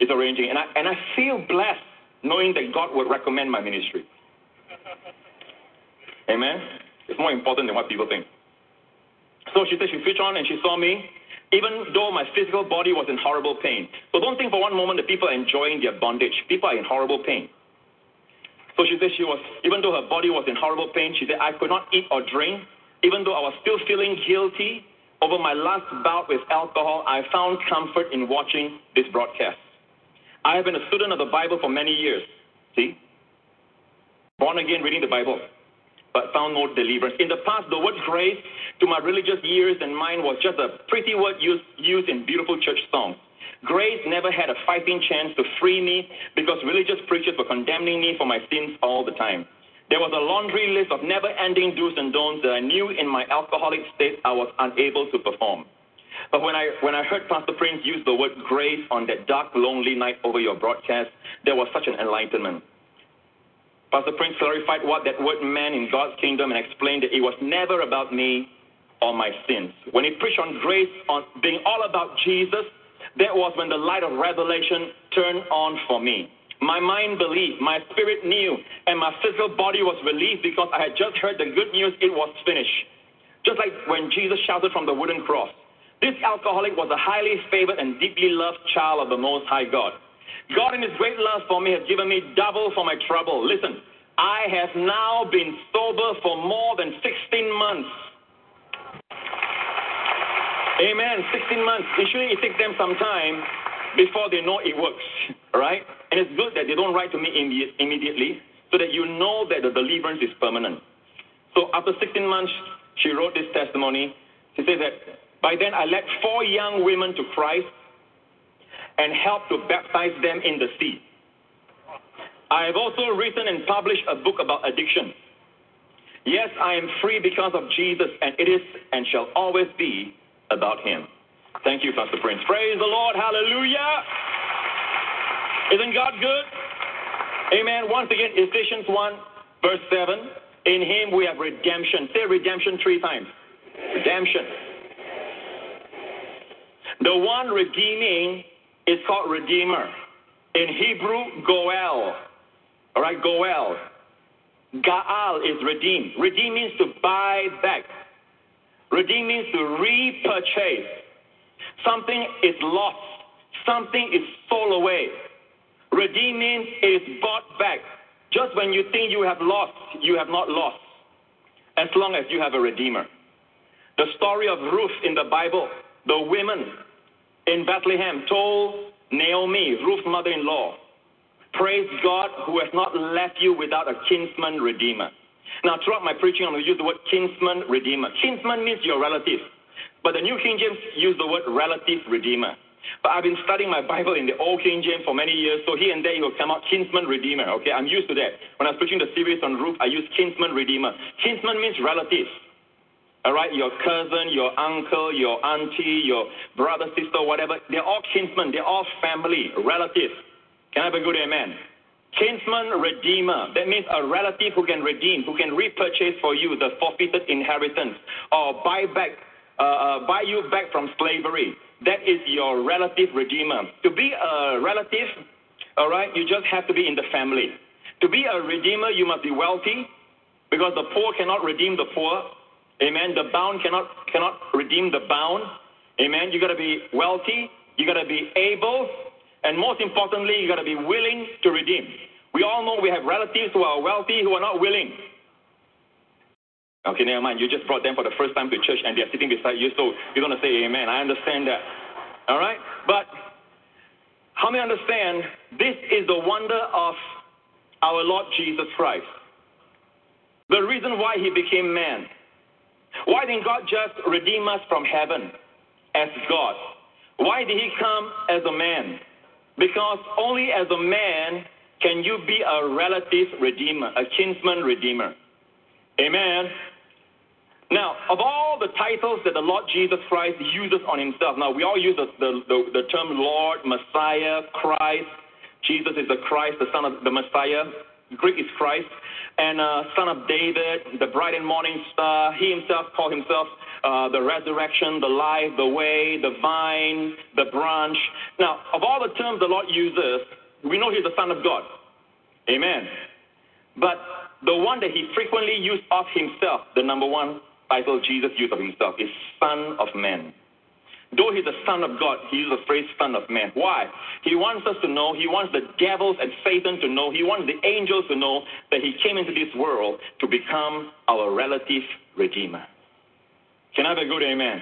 is 0.00 0.10
arranging, 0.10 0.50
and 0.50 0.58
I 0.58 0.64
and 0.76 0.86
I 0.86 0.94
feel 1.16 1.38
blessed 1.48 1.80
knowing 2.22 2.52
that 2.54 2.74
God 2.74 2.94
would 2.94 3.08
recommend 3.08 3.50
my 3.50 3.60
ministry. 3.60 4.04
Amen. 6.28 6.60
It's 7.08 7.18
more 7.18 7.32
important 7.32 7.68
than 7.68 7.74
what 7.74 7.88
people 7.88 8.06
think. 8.06 8.26
So 9.54 9.64
she 9.70 9.78
said 9.78 9.88
she 9.90 10.02
switched 10.02 10.20
on 10.20 10.36
and 10.36 10.46
she 10.46 10.58
saw 10.62 10.76
me 10.76 11.08
even 11.52 11.92
though 11.94 12.10
my 12.12 12.24
physical 12.34 12.64
body 12.64 12.92
was 12.92 13.06
in 13.08 13.16
horrible 13.16 13.56
pain. 13.62 13.88
So 14.12 14.20
don't 14.20 14.36
think 14.36 14.50
for 14.50 14.60
one 14.60 14.76
moment 14.76 14.98
that 15.00 15.08
people 15.08 15.28
are 15.28 15.32
enjoying 15.32 15.80
their 15.80 15.98
bondage. 15.98 16.34
People 16.48 16.68
are 16.68 16.76
in 16.76 16.84
horrible 16.84 17.24
pain. 17.24 17.48
So 18.76 18.84
she 18.84 18.96
said 19.00 19.10
she 19.16 19.24
was, 19.24 19.40
even 19.64 19.80
though 19.80 19.92
her 19.96 20.06
body 20.08 20.30
was 20.30 20.44
in 20.46 20.54
horrible 20.54 20.92
pain, 20.94 21.14
she 21.18 21.26
said, 21.26 21.38
I 21.40 21.52
could 21.58 21.70
not 21.70 21.88
eat 21.92 22.04
or 22.10 22.22
drink. 22.22 22.62
Even 23.02 23.24
though 23.24 23.34
I 23.34 23.40
was 23.40 23.54
still 23.62 23.78
feeling 23.86 24.20
guilty 24.26 24.84
over 25.22 25.38
my 25.38 25.52
last 25.52 25.88
bout 26.04 26.28
with 26.28 26.40
alcohol, 26.50 27.02
I 27.06 27.22
found 27.32 27.58
comfort 27.68 28.12
in 28.12 28.28
watching 28.28 28.78
this 28.94 29.06
broadcast. 29.10 29.56
I 30.44 30.56
have 30.56 30.64
been 30.64 30.76
a 30.76 30.86
student 30.88 31.12
of 31.12 31.18
the 31.18 31.30
Bible 31.32 31.58
for 31.60 31.68
many 31.68 31.92
years. 31.92 32.22
See? 32.76 32.96
Born 34.38 34.58
again, 34.58 34.82
reading 34.82 35.00
the 35.00 35.08
Bible 35.08 35.40
found 36.32 36.54
no 36.54 36.72
deliverance. 36.74 37.16
In 37.18 37.28
the 37.28 37.38
past, 37.46 37.70
the 37.70 37.78
word 37.78 37.94
grace 38.06 38.38
to 38.80 38.86
my 38.86 38.98
religious 38.98 39.38
years 39.42 39.76
and 39.80 39.96
mine 39.96 40.22
was 40.22 40.36
just 40.42 40.58
a 40.58 40.78
pretty 40.88 41.14
word 41.14 41.36
used, 41.40 41.64
used 41.78 42.08
in 42.08 42.26
beautiful 42.26 42.60
church 42.60 42.78
songs. 42.90 43.16
Grace 43.64 44.00
never 44.06 44.30
had 44.30 44.50
a 44.50 44.54
fighting 44.66 45.02
chance 45.08 45.34
to 45.36 45.42
free 45.58 45.80
me 45.80 46.08
because 46.36 46.58
religious 46.64 46.98
preachers 47.08 47.34
were 47.36 47.44
condemning 47.46 48.00
me 48.00 48.14
for 48.16 48.26
my 48.26 48.38
sins 48.50 48.78
all 48.82 49.04
the 49.04 49.12
time. 49.12 49.46
There 49.90 49.98
was 49.98 50.12
a 50.12 50.20
laundry 50.20 50.68
list 50.76 50.92
of 50.92 51.02
never 51.02 51.28
ending 51.28 51.74
do's 51.74 51.94
and 51.96 52.12
don'ts 52.12 52.42
that 52.44 52.52
I 52.52 52.60
knew 52.60 52.90
in 52.90 53.08
my 53.08 53.24
alcoholic 53.30 53.80
state 53.96 54.20
I 54.24 54.32
was 54.32 54.52
unable 54.58 55.10
to 55.10 55.18
perform. 55.18 55.64
But 56.30 56.42
when 56.42 56.54
I, 56.54 56.70
when 56.82 56.94
I 56.94 57.02
heard 57.04 57.28
Pastor 57.28 57.52
Prince 57.56 57.80
use 57.84 58.04
the 58.04 58.14
word 58.14 58.32
grace 58.46 58.84
on 58.90 59.06
that 59.06 59.26
dark, 59.26 59.48
lonely 59.54 59.94
night 59.94 60.16
over 60.24 60.40
your 60.40 60.54
broadcast, 60.54 61.10
there 61.44 61.56
was 61.56 61.68
such 61.72 61.86
an 61.86 61.94
enlightenment. 61.94 62.62
Pastor 63.90 64.12
Prince 64.12 64.36
clarified 64.38 64.84
what 64.84 65.04
that 65.04 65.16
word 65.16 65.40
meant 65.40 65.74
in 65.74 65.88
God's 65.90 66.20
kingdom 66.20 66.52
and 66.52 66.60
explained 66.60 67.02
that 67.04 67.12
it 67.16 67.20
was 67.20 67.32
never 67.40 67.80
about 67.80 68.12
me 68.12 68.48
or 69.00 69.14
my 69.14 69.30
sins. 69.48 69.72
When 69.92 70.04
he 70.04 70.12
preached 70.20 70.38
on 70.38 70.60
grace, 70.60 70.92
on 71.08 71.24
being 71.40 71.60
all 71.64 71.84
about 71.88 72.12
Jesus, 72.24 72.68
that 73.16 73.32
was 73.32 73.56
when 73.56 73.68
the 73.68 73.80
light 73.80 74.04
of 74.04 74.12
revelation 74.12 74.92
turned 75.14 75.42
on 75.48 75.80
for 75.88 76.00
me. 76.00 76.28
My 76.60 76.80
mind 76.80 77.18
believed, 77.18 77.62
my 77.62 77.78
spirit 77.92 78.26
knew, 78.26 78.56
and 78.86 78.98
my 78.98 79.14
physical 79.22 79.48
body 79.56 79.82
was 79.82 79.96
relieved 80.04 80.42
because 80.42 80.68
I 80.74 80.82
had 80.82 80.92
just 80.98 81.16
heard 81.18 81.38
the 81.38 81.54
good 81.54 81.72
news 81.72 81.94
it 82.02 82.10
was 82.10 82.34
finished. 82.44 82.84
Just 83.46 83.58
like 83.58 83.72
when 83.86 84.10
Jesus 84.10 84.38
shouted 84.44 84.72
from 84.72 84.84
the 84.84 84.92
wooden 84.92 85.22
cross. 85.22 85.48
This 86.02 86.14
alcoholic 86.22 86.76
was 86.76 86.90
a 86.90 86.98
highly 86.98 87.40
favored 87.50 87.78
and 87.78 87.98
deeply 87.98 88.30
loved 88.30 88.58
child 88.74 89.00
of 89.00 89.08
the 89.08 89.16
Most 89.16 89.46
High 89.46 89.64
God. 89.64 89.92
God, 90.56 90.74
in 90.74 90.82
His 90.82 90.92
great 90.98 91.18
love 91.18 91.42
for 91.48 91.60
me, 91.60 91.72
has 91.72 91.82
given 91.88 92.08
me 92.08 92.32
double 92.36 92.72
for 92.74 92.84
my 92.84 92.94
trouble. 93.06 93.44
Listen, 93.44 93.82
I 94.18 94.50
have 94.50 94.74
now 94.74 95.28
been 95.30 95.54
sober 95.72 96.18
for 96.22 96.36
more 96.36 96.76
than 96.76 96.92
16 97.02 97.58
months. 97.58 97.88
Amen. 100.80 101.16
16 101.34 101.64
months. 101.64 101.88
Usually 101.98 102.26
it 102.34 102.38
takes 102.42 102.58
them 102.58 102.74
some 102.78 102.94
time 102.96 103.42
before 103.96 104.30
they 104.30 104.40
know 104.42 104.58
it 104.62 104.76
works, 104.76 105.02
right? 105.54 105.82
And 106.10 106.20
it's 106.20 106.30
good 106.36 106.54
that 106.54 106.66
they 106.66 106.74
don't 106.74 106.94
write 106.94 107.10
to 107.12 107.18
me 107.18 107.30
immediately 107.78 108.38
so 108.70 108.78
that 108.78 108.92
you 108.92 109.06
know 109.06 109.46
that 109.48 109.62
the 109.62 109.70
deliverance 109.70 110.20
is 110.22 110.30
permanent. 110.40 110.78
So 111.54 111.70
after 111.74 111.92
16 111.98 112.26
months, 112.26 112.52
she 113.02 113.10
wrote 113.10 113.34
this 113.34 113.46
testimony. 113.54 114.14
She 114.56 114.62
says 114.62 114.78
that 114.78 115.18
by 115.42 115.54
then 115.58 115.74
I 115.74 115.84
led 115.84 116.02
four 116.22 116.44
young 116.44 116.84
women 116.84 117.14
to 117.14 117.22
Christ 117.34 117.66
and 118.98 119.12
help 119.24 119.48
to 119.48 119.58
baptize 119.68 120.14
them 120.22 120.40
in 120.44 120.58
the 120.58 120.66
sea. 120.78 121.00
I 122.50 122.64
have 122.64 122.76
also 122.76 123.08
written 123.14 123.46
and 123.46 123.66
published 123.66 124.02
a 124.08 124.16
book 124.16 124.36
about 124.40 124.66
addiction. 124.66 125.12
Yes, 126.24 126.48
I 126.60 126.74
am 126.74 126.88
free 127.00 127.20
because 127.20 127.52
of 127.54 127.70
Jesus, 127.76 128.08
and 128.20 128.34
it 128.38 128.48
is 128.48 128.60
and 128.92 129.06
shall 129.10 129.28
always 129.34 129.68
be 129.78 130.14
about 130.50 130.80
Him. 130.80 131.06
Thank 131.64 131.84
you, 131.84 131.92
Pastor 131.92 132.18
Prince. 132.20 132.40
Praise 132.46 132.76
the 132.78 132.86
Lord. 132.86 133.16
Hallelujah. 133.16 134.02
Isn't 135.74 135.94
God 135.94 136.14
good? 136.20 136.44
Amen. 137.60 137.84
Once 137.88 138.10
again, 138.10 138.30
Ephesians 138.34 138.84
1, 138.88 139.12
verse 139.62 139.80
7. 139.90 140.18
In 140.66 140.82
Him 140.82 141.16
we 141.16 141.24
have 141.24 141.38
redemption. 141.38 142.08
Say 142.14 142.26
redemption 142.28 142.78
three 142.82 143.00
times. 143.00 143.26
Redemption. 143.94 144.44
The 147.00 147.16
one 147.16 147.48
redeeming 147.48 148.44
is 148.88 148.98
called 149.06 149.30
Redeemer. 149.30 149.86
In 150.54 150.66
Hebrew, 150.68 151.44
Goel. 151.46 152.16
All 152.96 153.02
right, 153.02 153.22
Goel. 153.22 153.76
Gaal 154.76 155.40
is 155.44 155.62
redeem. 155.62 156.12
Redeem 156.18 156.54
means 156.54 156.72
to 156.78 156.86
buy 157.02 157.46
back. 157.62 157.84
Redeem 158.90 159.28
means 159.28 159.46
to 159.52 159.58
repurchase. 159.80 160.88
Something 161.84 162.26
is 162.42 162.54
lost. 162.62 162.96
Something 163.66 164.10
is 164.12 164.22
sold 164.48 164.72
away. 164.72 165.08
Redeem 165.92 166.38
means 166.38 166.66
it 166.82 167.02
is 167.02 167.20
bought 167.20 167.58
back. 167.58 167.78
Just 168.32 168.56
when 168.56 168.72
you 168.72 168.84
think 168.90 169.10
you 169.10 169.22
have 169.22 169.38
lost, 169.40 169.72
you 170.02 170.16
have 170.16 170.28
not 170.28 170.48
lost. 170.48 170.78
As 171.76 171.88
long 171.94 172.14
as 172.14 172.24
you 172.30 172.40
have 172.40 172.54
a 172.54 172.60
redeemer. 172.60 173.06
The 173.96 174.06
story 174.16 174.48
of 174.48 174.58
Ruth 174.58 174.90
in 175.04 175.14
the 175.14 175.24
Bible, 175.30 175.68
the 176.06 176.18
women 176.18 176.64
in 177.48 177.64
Bethlehem 177.66 178.24
told 178.28 178.92
Naomi, 179.10 179.76
Ruth's 179.84 180.06
mother 180.06 180.30
in 180.30 180.44
law, 180.44 180.76
Praise 181.54 181.88
God 182.04 182.30
who 182.44 182.60
has 182.60 182.68
not 182.74 182.94
left 182.94 183.40
you 183.40 183.56
without 183.56 183.88
a 183.88 183.96
kinsman 184.08 184.60
redeemer. 184.60 185.08
Now, 185.64 185.80
throughout 185.82 186.04
my 186.04 186.12
preaching, 186.12 186.46
I'm 186.46 186.52
going 186.52 186.62
to 186.62 186.68
use 186.68 186.78
the 186.78 186.84
word 186.84 187.00
kinsman 187.10 187.64
redeemer. 187.68 188.08
Kinsman 188.22 188.64
means 188.64 188.84
your 188.84 189.00
relative, 189.00 189.40
but 190.04 190.12
the 190.12 190.20
New 190.20 190.38
King 190.42 190.60
James 190.60 190.78
use 190.94 191.16
the 191.18 191.26
word 191.26 191.42
relative 191.48 192.04
redeemer. 192.08 192.54
But 193.02 193.12
I've 193.12 193.24
been 193.24 193.36
studying 193.44 193.70
my 193.70 193.82
Bible 193.82 194.14
in 194.14 194.24
the 194.26 194.36
Old 194.38 194.62
King 194.62 194.82
James 194.84 195.02
for 195.04 195.14
many 195.14 195.32
years, 195.32 195.60
so 195.66 195.76
here 195.76 195.92
and 195.92 196.04
there 196.04 196.14
it 196.14 196.20
will 196.20 196.36
come 196.38 196.50
out 196.50 196.62
kinsman 196.70 197.06
redeemer. 197.06 197.48
Okay, 197.60 197.72
I'm 197.72 197.86
used 197.86 198.08
to 198.08 198.14
that. 198.14 198.38
When 198.60 198.68
I 198.68 198.70
was 198.72 198.78
preaching 198.78 198.98
the 198.98 199.10
series 199.16 199.42
on 199.42 199.56
Ruth, 199.58 199.76
I 199.80 199.86
used 199.86 200.08
kinsman 200.14 200.52
redeemer. 200.52 200.92
Kinsman 201.24 201.60
means 201.60 201.76
relative. 201.82 202.28
All 203.24 203.32
right, 203.32 203.52
your 203.52 203.70
cousin, 203.84 204.30
your 204.30 204.58
uncle, 204.58 205.12
your 205.12 205.44
auntie, 205.44 206.02
your 206.04 206.26
brother, 206.56 206.86
sister, 206.96 207.20
whatever, 207.20 207.58
they're 207.68 207.82
all 207.82 208.00
kinsmen, 208.12 208.52
they're 208.52 208.64
all 208.64 208.86
family, 209.02 209.50
relatives. 209.64 210.14
Can 210.72 210.82
I 210.82 210.84
have 210.86 210.94
a 210.94 211.00
good 211.00 211.16
amen? 211.16 211.54
Kinsman 212.16 212.80
redeemer, 212.80 213.52
that 213.54 213.68
means 213.68 213.84
a 213.90 214.06
relative 214.06 214.52
who 214.54 214.64
can 214.64 214.80
redeem, 214.80 215.24
who 215.24 215.36
can 215.36 215.54
repurchase 215.54 216.14
for 216.20 216.34
you 216.34 216.56
the 216.56 216.70
forfeited 216.80 217.22
inheritance 217.28 217.96
or 218.32 218.62
buy 218.64 218.86
back, 218.94 219.10
uh, 219.58 219.62
uh, 219.62 220.06
buy 220.06 220.22
you 220.22 220.42
back 220.50 220.70
from 220.72 220.88
slavery. 220.98 221.54
That 221.84 222.02
is 222.06 222.18
your 222.26 222.62
relative 222.62 223.10
redeemer. 223.14 223.62
To 223.82 223.90
be 223.90 224.12
a 224.12 224.60
relative, 224.60 225.08
all 225.76 225.90
right, 225.90 226.08
you 226.16 226.22
just 226.22 226.46
have 226.50 226.66
to 226.68 226.74
be 226.74 226.88
in 226.88 226.94
the 226.94 227.04
family. 227.12 227.50
To 228.00 228.08
be 228.08 228.24
a 228.24 228.40
redeemer, 228.40 228.90
you 228.90 229.06
must 229.06 229.22
be 229.22 229.30
wealthy 229.30 229.86
because 230.50 230.72
the 230.74 230.84
poor 230.94 231.12
cannot 231.18 231.44
redeem 231.44 231.76
the 231.76 231.86
poor. 231.94 232.22
Amen. 232.82 233.14
The 233.14 233.30
bound 233.32 233.62
cannot 233.62 233.90
cannot 234.12 234.38
redeem 234.54 234.92
the 234.92 235.00
bound. 235.08 235.44
Amen. 236.00 236.30
You 236.30 236.40
got 236.40 236.48
to 236.48 236.56
be 236.56 236.86
wealthy. 236.92 237.50
You 237.76 237.86
got 237.86 238.00
to 238.00 238.06
be 238.06 238.30
able, 238.34 238.88
and 239.44 239.56
most 239.56 239.80
importantly, 239.80 240.34
you 240.40 240.48
got 240.48 240.56
to 240.56 240.64
be 240.64 240.74
willing 240.74 241.26
to 241.42 241.50
redeem. 241.50 241.86
We 242.34 242.42
all 242.42 242.64
know 242.64 242.78
we 242.82 242.90
have 242.90 243.04
relatives 243.04 243.52
who 243.54 243.62
are 243.62 243.80
wealthy 243.80 244.22
who 244.22 244.34
are 244.34 244.40
not 244.40 244.60
willing. 244.60 244.92
Okay, 246.86 247.04
never 247.04 247.20
mind. 247.20 247.40
You 247.40 247.48
just 247.48 247.66
brought 247.66 247.82
them 247.82 247.94
for 247.94 248.04
the 248.04 248.14
first 248.18 248.34
time 248.34 248.50
to 248.50 248.56
church 248.66 248.78
and 248.84 248.96
they're 248.96 249.10
sitting 249.12 249.28
beside 249.28 249.58
you, 249.58 249.70
so 249.76 249.92
you're 250.14 250.24
going 250.24 250.36
to 250.36 250.42
say 250.42 250.64
amen. 250.64 250.88
I 250.88 251.00
understand 251.00 251.46
that. 251.46 251.60
All 252.28 252.38
right? 252.38 252.58
But 252.86 253.06
how 254.34 254.50
many 254.50 254.62
understand 254.62 255.24
this 255.58 255.74
is 255.90 256.06
the 256.06 256.18
wonder 256.18 256.60
of 256.72 256.94
our 257.82 258.02
Lord 258.04 258.26
Jesus 258.36 258.66
Christ? 258.76 259.06
The 260.48 260.60
reason 260.60 260.98
why 260.98 261.16
he 261.18 261.30
became 261.30 261.74
man. 261.74 262.06
Why 263.06 263.24
didn't 263.24 263.44
God 263.44 263.62
just 263.62 263.94
redeem 264.06 264.48
us 264.48 264.60
from 264.68 264.84
heaven 264.84 265.30
as 265.94 266.08
God? 266.28 266.54
Why 267.18 267.44
did 267.44 267.56
he 267.56 267.70
come 267.80 268.12
as 268.30 268.42
a 268.44 268.52
man? 268.52 268.98
Because 269.58 269.98
only 270.18 270.50
as 270.52 270.66
a 270.70 270.80
man 270.80 271.44
can 271.82 272.02
you 272.02 272.18
be 272.26 272.40
a 272.42 272.68
relative 272.68 273.40
redeemer, 273.40 273.90
a 273.96 274.04
kinsman 274.16 274.62
redeemer. 274.62 275.14
Amen. 276.00 276.50
Now, 277.70 277.96
of 278.08 278.18
all 278.18 278.58
the 278.58 278.68
titles 278.78 279.20
that 279.24 279.34
the 279.34 279.44
Lord 279.44 279.64
Jesus 279.74 279.98
Christ 280.08 280.36
uses 280.40 280.80
on 280.88 280.98
himself, 280.98 281.36
now 281.36 281.50
we 281.50 281.64
all 281.64 281.76
use 281.76 281.96
the, 281.96 282.06
the, 282.18 282.40
the, 282.48 282.58
the 282.72 282.82
term 282.88 283.18
Lord, 283.18 283.58
Messiah, 283.64 284.40
Christ. 284.54 285.10
Jesus 285.66 285.92
is 285.98 286.08
the 286.08 286.16
Christ, 286.26 286.56
the 286.60 286.70
Son 286.72 286.86
of 286.86 287.04
the 287.04 287.10
Messiah. 287.10 287.64
Greek 288.16 288.38
is 288.38 288.46
Christ. 288.56 288.88
And 289.38 289.60
uh, 289.60 289.82
Son 289.96 290.08
of 290.08 290.26
David, 290.26 290.98
the 290.98 291.06
bright 291.06 291.34
and 291.34 291.46
morning 291.46 291.84
star. 291.92 292.34
He 292.34 292.50
himself 292.50 292.86
called 292.96 293.12
himself 293.12 293.46
uh, 293.84 294.08
the 294.08 294.20
resurrection, 294.20 295.00
the 295.00 295.06
life, 295.06 295.52
the 295.56 295.66
way, 295.66 296.18
the 296.20 296.34
vine, 296.42 297.14
the 297.36 297.44
branch. 297.52 297.96
Now, 298.40 298.60
of 298.74 298.82
all 298.82 299.00
the 299.00 299.14
terms 299.14 299.38
the 299.38 299.46
Lord 299.46 299.66
uses, 299.68 300.26
we 300.64 300.78
know 300.78 300.90
he's 300.90 301.04
the 301.04 301.14
Son 301.16 301.30
of 301.30 301.44
God. 301.44 301.62
Amen. 302.50 302.88
But 303.76 303.98
the 304.44 304.56
one 304.56 304.80
that 304.80 304.90
he 304.90 305.08
frequently 305.14 305.54
used 305.54 305.84
of 305.90 306.06
himself, 306.14 306.62
the 306.74 306.82
number 306.82 307.06
one 307.06 307.40
title 307.68 308.00
Jesus 308.00 308.30
used 308.36 308.52
of 308.52 308.58
himself 308.58 308.96
is 308.98 309.08
Son 309.38 309.76
of 309.78 309.88
Man. 309.94 310.32
Though 311.16 311.32
he's 311.32 311.44
the 311.44 311.56
Son 311.64 311.82
of 311.82 311.98
God, 311.98 312.18
he 312.30 312.44
uses 312.44 312.60
the 312.60 312.64
phrase 312.66 312.84
Son 312.98 313.16
of 313.16 313.28
Man. 313.30 313.50
Why? 313.54 313.88
He 314.24 314.36
wants 314.36 314.66
us 314.66 314.76
to 314.82 314.88
know, 314.88 315.14
he 315.14 315.26
wants 315.26 315.52
the 315.52 315.64
devils 315.80 316.16
and 316.20 316.30
Satan 316.44 316.80
to 316.80 316.88
know, 316.88 317.10
he 317.10 317.24
wants 317.24 317.48
the 317.48 317.56
angels 317.66 318.04
to 318.08 318.16
know 318.16 318.42
that 318.70 318.80
he 318.80 318.92
came 319.02 319.16
into 319.16 319.32
this 319.32 319.48
world 319.56 320.00
to 320.20 320.26
become 320.28 320.92
our 321.08 321.32
relative 321.32 321.82
Redeemer. 322.16 322.62
Can 323.74 323.86
I 323.86 323.90
have 323.90 323.98
a 323.98 324.04
good 324.04 324.22
amen? 324.22 324.60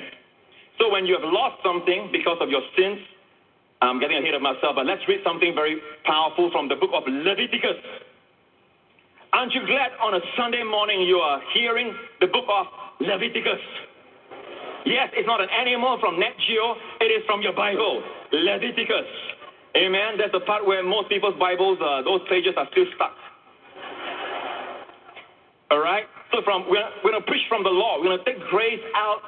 So 0.79 0.91
when 0.91 1.07
you 1.07 1.19
have 1.19 1.27
lost 1.27 1.63
something 1.65 2.11
because 2.13 2.39
of 2.41 2.49
your 2.49 2.63
sins, 2.79 3.01
I'm 3.83 3.99
getting 3.99 4.19
ahead 4.19 4.35
of 4.35 4.43
myself, 4.43 4.77
but 4.77 4.87
let's 4.87 5.03
read 5.09 5.21
something 5.25 5.55
very 5.55 5.81
powerful 6.05 6.51
from 6.53 6.69
the 6.69 6.77
book 6.77 6.91
of 6.95 7.03
Leviticus. 7.07 7.81
Aren't 9.33 9.53
you 9.53 9.67
glad 9.67 9.93
on 10.01 10.15
a 10.15 10.21
Sunday 10.37 10.63
morning 10.63 11.03
you 11.03 11.17
are 11.17 11.41
hearing 11.53 11.93
the 12.21 12.27
book 12.29 12.47
of 12.49 12.67
Leviticus? 13.01 13.61
Yes, 14.87 15.11
it's 15.19 15.27
not 15.27 15.43
an 15.43 15.51
animal 15.51 15.99
from 15.99 16.15
Nat 16.23 16.39
Geo, 16.47 16.79
it 17.03 17.11
is 17.11 17.27
from 17.27 17.43
your 17.43 17.53
Bible, 17.53 18.07
Leviticus. 18.31 19.11
Amen. 19.75 20.15
That's 20.15 20.31
the 20.31 20.47
part 20.47 20.65
where 20.65 20.81
most 20.87 21.11
people's 21.11 21.35
Bibles, 21.43 21.77
uh, 21.83 22.07
those 22.07 22.23
pages 22.31 22.55
are 22.57 22.71
still 22.71 22.87
stuck. 22.95 23.13
All 25.75 25.83
right? 25.83 26.07
So 26.31 26.39
from 26.47 26.71
we're, 26.71 26.87
we're 27.03 27.11
going 27.11 27.21
to 27.21 27.27
preach 27.27 27.43
from 27.51 27.67
the 27.67 27.75
law. 27.75 27.99
We're 27.99 28.15
going 28.15 28.23
to 28.23 28.29
take 28.31 28.39
grace 28.47 28.81
out 28.95 29.21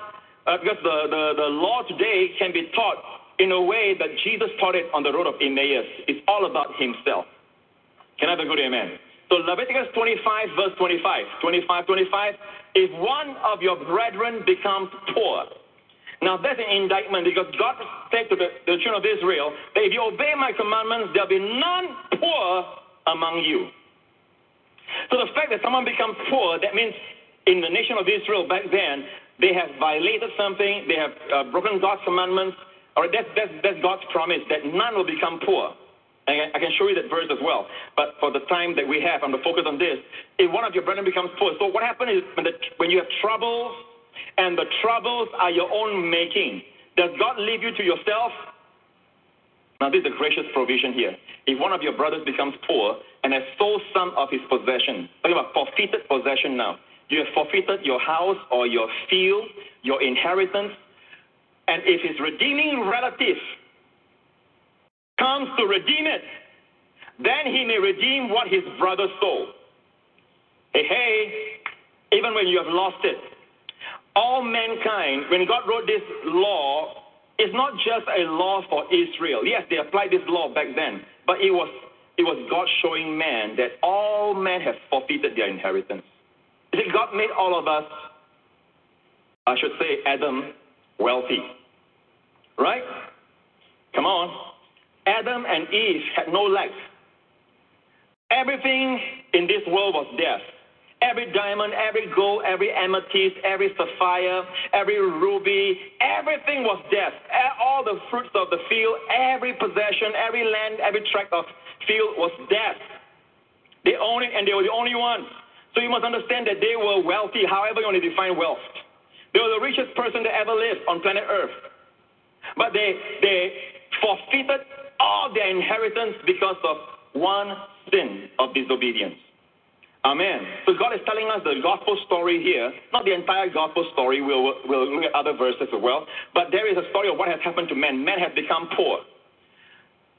uh, 0.47 0.63
because 0.63 0.79
the, 0.87 1.11
the, 1.11 1.23
the 1.43 1.49
law 1.51 1.83
today 1.91 2.39
can 2.39 2.55
be 2.55 2.71
taught 2.79 3.03
in 3.43 3.51
a 3.51 3.61
way 3.61 3.99
that 3.99 4.15
Jesus 4.23 4.49
taught 4.63 4.79
it 4.79 4.87
on 4.95 5.03
the 5.03 5.11
road 5.11 5.27
of 5.27 5.35
Emmaus. 5.43 5.87
It's 6.07 6.23
all 6.31 6.47
about 6.47 6.71
himself. 6.79 7.27
Can 8.23 8.31
I 8.31 8.39
have 8.39 8.41
a 8.41 8.47
good 8.47 8.63
amen? 8.63 8.95
So 9.29 9.43
Leviticus 9.43 9.91
25, 9.93 10.55
verse 10.57 10.75
25. 10.79 11.43
25, 11.43 11.87
25. 11.87 12.35
If 12.79 12.95
one 12.95 13.35
of 13.43 13.59
your 13.59 13.75
brethren 13.75 14.47
becomes 14.47 14.95
poor. 15.11 15.51
Now 16.23 16.39
that's 16.39 16.63
an 16.63 16.71
indictment 16.71 17.27
because 17.27 17.51
God 17.59 17.75
said 18.15 18.31
to 18.31 18.37
the, 18.39 18.55
the 18.71 18.79
children 18.83 19.03
of 19.03 19.07
Israel 19.07 19.51
that 19.75 19.83
if 19.83 19.91
you 19.91 19.99
obey 19.99 20.35
my 20.39 20.55
commandments, 20.55 21.11
there'll 21.11 21.27
be 21.31 21.43
none 21.43 21.87
poor 22.23 22.47
among 23.11 23.43
you. 23.43 23.75
So 25.11 25.19
the 25.19 25.27
fact 25.35 25.51
that 25.51 25.59
someone 25.63 25.85
becomes 25.85 26.15
poor, 26.31 26.59
that 26.63 26.75
means 26.75 26.95
in 27.51 27.61
the 27.61 27.69
nation 27.69 27.99
of 27.99 28.07
Israel 28.07 28.47
back 28.47 28.63
then, 28.71 29.11
they 29.43 29.51
have 29.55 29.75
violated 29.79 30.31
something, 30.39 30.87
they 30.87 30.99
have 30.99 31.15
uh, 31.35 31.51
broken 31.51 31.83
God's 31.83 32.03
commandments, 32.07 32.57
or 32.95 33.11
that's, 33.11 33.29
that's, 33.35 33.55
that's 33.63 33.81
God's 33.83 34.03
promise 34.11 34.43
that 34.51 34.67
none 34.67 34.95
will 34.95 35.07
become 35.07 35.43
poor. 35.43 35.75
And 36.29 36.53
I 36.55 36.59
can 36.61 36.69
show 36.77 36.87
you 36.89 36.95
that 36.95 37.09
verse 37.09 37.27
as 37.33 37.39
well. 37.43 37.67
But 37.97 38.21
for 38.21 38.31
the 38.31 38.45
time 38.53 38.77
that 38.77 38.87
we 38.87 39.01
have, 39.01 39.25
I'm 39.25 39.33
going 39.33 39.43
to 39.43 39.49
focus 39.49 39.65
on 39.67 39.79
this. 39.79 39.97
If 40.39 40.53
one 40.53 40.63
of 40.65 40.75
your 40.75 40.85
brethren 40.85 41.05
becomes 41.05 41.31
poor, 41.39 41.57
so 41.59 41.67
what 41.67 41.83
happens 41.83 42.21
is 42.21 42.23
when, 42.37 42.45
the, 42.45 42.53
when 42.77 42.91
you 42.91 42.99
have 42.99 43.09
troubles, 43.25 43.73
and 44.37 44.57
the 44.57 44.67
troubles 44.83 45.29
are 45.41 45.51
your 45.51 45.71
own 45.73 46.11
making, 46.11 46.63
does 46.97 47.11
God 47.19 47.39
leave 47.39 47.63
you 47.63 47.73
to 47.75 47.83
yourself? 47.83 48.33
Now, 49.81 49.89
this 49.89 50.01
is 50.01 50.13
a 50.13 50.17
gracious 50.19 50.45
provision 50.53 50.93
here. 50.93 51.17
If 51.47 51.59
one 51.59 51.73
of 51.73 51.83
your 51.83 51.97
brothers 51.97 52.25
becomes 52.27 52.55
poor 52.67 52.99
and 53.25 53.33
has 53.33 53.43
sold 53.57 53.81
some 53.95 54.13
of 54.17 54.29
his 54.31 54.41
possession, 54.51 55.09
talking 55.23 55.39
about 55.39 55.55
forfeited 55.55 56.07
possession 56.09 56.57
now, 56.57 56.79
you 57.09 57.19
have 57.19 57.29
forfeited 57.33 57.87
your 57.87 58.01
house 58.01 58.37
or 58.51 58.67
your 58.67 58.89
field, 59.09 59.49
your 59.83 60.03
inheritance, 60.03 60.73
and 61.69 61.83
if 61.87 62.03
his 62.03 62.19
redeeming 62.21 62.89
relative 62.89 63.39
comes 65.19 65.49
to 65.59 65.67
redeem 65.67 66.07
it, 66.07 66.23
then 67.19 67.47
he 67.53 67.65
may 67.65 67.79
redeem 67.79 68.31
what 68.31 68.49
his 68.49 68.63
brother 68.79 69.07
stole. 69.19 69.49
Hey, 70.73 70.85
hey, 70.89 72.17
even 72.17 72.35
when 72.35 72.47
you 72.47 72.59
have 72.59 72.73
lost 72.73 73.05
it, 73.05 73.17
all 74.15 74.43
mankind, 74.43 75.25
when 75.31 75.47
God 75.47 75.63
wrote 75.69 75.87
this 75.87 76.03
law, 76.25 77.05
it's 77.39 77.55
not 77.55 77.73
just 77.79 78.07
a 78.19 78.23
law 78.23 78.63
for 78.69 78.85
Israel. 78.93 79.45
Yes, 79.45 79.63
they 79.71 79.77
applied 79.77 80.11
this 80.11 80.23
law 80.27 80.53
back 80.53 80.67
then, 80.75 81.03
but 81.27 81.41
it 81.41 81.51
was 81.51 81.69
it 82.19 82.23
was 82.23 82.37
God 82.51 82.67
showing 82.83 83.17
man 83.17 83.55
that 83.57 83.79
all 83.81 84.35
men 84.35 84.61
have 84.61 84.75
forfeited 84.91 85.37
their 85.37 85.49
inheritance. 85.49 86.03
You 86.73 86.81
see, 86.81 86.91
God 86.93 87.15
made 87.15 87.31
all 87.31 87.57
of 87.57 87.69
us 87.69 87.85
I 89.49 89.57
should 89.59 89.71
say 89.81 90.01
Adam, 90.05 90.53
wealthy. 90.99 91.41
Right? 92.59 92.83
Come 93.95 94.05
on. 94.05 94.48
Adam 95.09 95.47
and 95.49 95.73
Eve 95.73 96.03
had 96.15 96.29
no 96.29 96.43
legs. 96.43 96.77
Everything 98.31 99.01
in 99.33 99.47
this 99.47 99.65
world 99.67 99.95
was 99.95 100.07
death. 100.21 100.45
Every 101.01 101.33
diamond, 101.33 101.73
every 101.73 102.13
gold, 102.15 102.43
every 102.45 102.71
amethyst, 102.73 103.39
every 103.45 103.71
sapphire, 103.79 104.43
every 104.75 105.01
ruby, 105.01 105.79
everything 106.03 106.65
was 106.65 106.83
death. 106.91 107.15
All 107.63 107.85
the 107.85 107.97
fruits 108.11 108.31
of 108.35 108.51
the 108.51 108.59
field, 108.69 108.97
every 109.09 109.55
possession, 109.55 110.13
every 110.19 110.45
land, 110.45 110.81
every 110.83 111.07
tract 111.11 111.33
of 111.33 111.45
field 111.87 112.19
was 112.19 112.33
death. 112.51 112.77
They 113.85 113.95
owned 113.95 114.25
it 114.27 114.35
and 114.35 114.47
they 114.47 114.53
were 114.53 114.67
the 114.67 114.75
only 114.75 114.95
ones. 114.95 115.25
So 115.75 115.81
you 115.81 115.89
must 115.89 116.05
understand 116.05 116.47
that 116.49 116.59
they 116.61 116.75
were 116.75 117.01
wealthy, 117.01 117.47
however 117.49 117.81
you 117.81 117.87
want 117.87 118.03
to 118.03 118.05
define 118.05 118.37
wealth. 118.37 118.59
They 119.33 119.41
were 119.41 119.55
the 119.55 119.63
richest 119.63 119.95
person 119.95 120.27
that 120.27 120.35
ever 120.35 120.53
lived 120.53 120.83
on 120.89 121.01
planet 121.01 121.25
Earth. 121.31 121.55
But 122.57 122.75
they, 122.75 122.99
they 123.23 123.55
forfeited 124.03 124.67
all 125.01 125.33
their 125.33 125.49
inheritance 125.49 126.17
because 126.27 126.57
of 126.65 126.77
one 127.13 127.55
sin 127.91 128.29
of 128.39 128.55
disobedience. 128.55 129.17
Amen. 130.05 130.41
So 130.65 130.73
God 130.79 130.95
is 130.95 131.01
telling 131.07 131.29
us 131.29 131.41
the 131.45 131.61
gospel 131.63 131.99
story 132.07 132.43
here, 132.43 132.73
not 132.93 133.05
the 133.05 133.13
entire 133.13 133.51
gospel 133.51 133.85
story. 133.93 134.23
We'll, 134.23 134.55
we'll 134.67 134.95
look 134.95 135.05
at 135.05 135.15
other 135.15 135.37
verses 135.37 135.69
as 135.75 135.83
well. 135.83 136.07
But 136.35 136.49
there 136.51 136.71
is 136.71 136.79
a 136.79 136.89
story 136.91 137.11
of 137.11 137.19
what 137.19 137.29
has 137.29 137.41
happened 137.43 137.69
to 137.69 137.75
men. 137.75 138.05
Men 138.05 138.19
have 138.19 138.35
become 138.35 138.69
poor. 138.77 139.01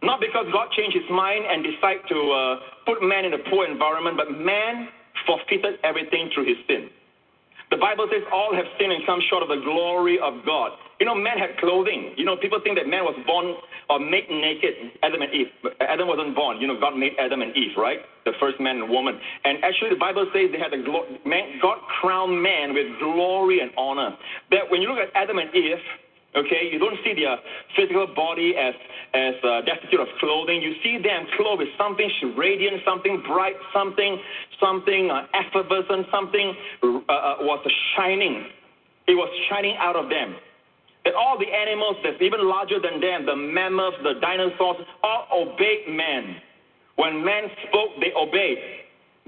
Not 0.04 0.20
because 0.20 0.46
God 0.52 0.72
changed 0.72 0.96
his 0.96 1.10
mind 1.10 1.46
and 1.48 1.64
decided 1.64 2.04
to 2.10 2.20
uh, 2.32 2.56
put 2.86 3.02
man 3.02 3.26
in 3.26 3.34
a 3.34 3.42
poor 3.50 3.66
environment, 3.66 4.16
but 4.16 4.32
man 4.32 4.90
forfeited 5.26 5.80
everything 5.84 6.30
through 6.34 6.46
his 6.46 6.58
sin. 6.68 6.90
The 7.70 7.78
Bible 7.78 8.07
says 8.11 8.24
all 8.34 8.53
have 8.55 8.65
sinned 8.80 8.91
and 8.91 9.05
come 9.05 9.22
short 9.30 9.43
of 9.43 9.49
the 9.49 9.61
glory 9.63 10.17
of 10.17 10.45
God. 10.45 10.72
You 10.99 11.05
know, 11.05 11.15
man 11.15 11.38
had 11.38 11.55
clothing. 11.57 12.13
You 12.17 12.26
know, 12.26 12.36
people 12.36 12.59
think 12.63 12.78
that 12.78 12.88
man 12.88 13.05
was 13.05 13.15
born 13.26 13.55
or 13.89 13.99
made 13.99 14.30
naked, 14.30 14.74
Adam 15.01 15.22
and 15.22 15.34
Eve. 15.34 15.47
Adam 15.80 16.07
wasn't 16.07 16.36
born. 16.36 16.59
You 16.59 16.67
know, 16.67 16.80
God 16.80 16.97
made 16.97 17.13
Adam 17.20 17.41
and 17.41 17.55
Eve, 17.55 17.78
right? 17.78 17.99
The 18.26 18.34
first 18.39 18.59
man 18.59 18.82
and 18.82 18.89
woman. 18.89 19.20
And 19.45 19.63
actually, 19.63 19.91
the 19.91 20.01
Bible 20.01 20.26
says 20.34 20.49
they 20.51 20.59
had 20.59 20.74
a 20.74 20.84
glo- 20.84 21.07
man, 21.26 21.59
God 21.61 21.78
crowned 22.01 22.41
man 22.41 22.74
with 22.74 22.88
glory 22.99 23.61
and 23.61 23.72
honor. 23.78 24.17
That 24.51 24.70
when 24.70 24.82
you 24.82 24.89
look 24.89 24.99
at 24.99 25.09
Adam 25.15 25.38
and 25.38 25.53
Eve, 25.55 25.78
Okay, 26.36 26.70
you 26.72 26.78
don't 26.78 26.98
see 27.04 27.14
their 27.16 27.38
physical 27.76 28.06
body 28.16 28.54
as 28.56 28.76
as 29.14 29.34
uh, 29.44 29.62
destitute 29.66 30.00
of 30.00 30.08
clothing. 30.20 30.62
You 30.62 30.76
see 30.84 31.02
them 31.02 31.26
clothed 31.36 31.60
with 31.60 31.74
something 31.76 32.10
radiant, 32.38 32.82
something 32.86 33.24
bright, 33.26 33.56
something 33.74 34.20
something 34.62 35.10
uh, 35.10 35.26
effervescent, 35.34 36.06
something 36.12 36.54
uh, 36.84 36.88
uh, 36.88 37.36
was 37.42 37.66
shining. 37.96 38.46
It 39.08 39.16
was 39.16 39.30
shining 39.50 39.76
out 39.80 39.96
of 39.96 40.10
them. 40.10 40.36
And 41.06 41.16
all 41.16 41.40
the 41.40 41.48
animals 41.48 41.98
that's 42.04 42.22
even 42.22 42.48
larger 42.48 42.78
than 42.80 43.02
them, 43.02 43.26
the 43.26 43.36
mammoths, 43.36 43.98
the 44.04 44.20
dinosaurs, 44.22 44.86
all 45.02 45.26
obeyed 45.34 45.90
man. 45.90 46.36
When 46.98 47.26
man 47.26 47.50
spoke, 47.68 47.98
they 48.02 48.14
obeyed. 48.14 48.58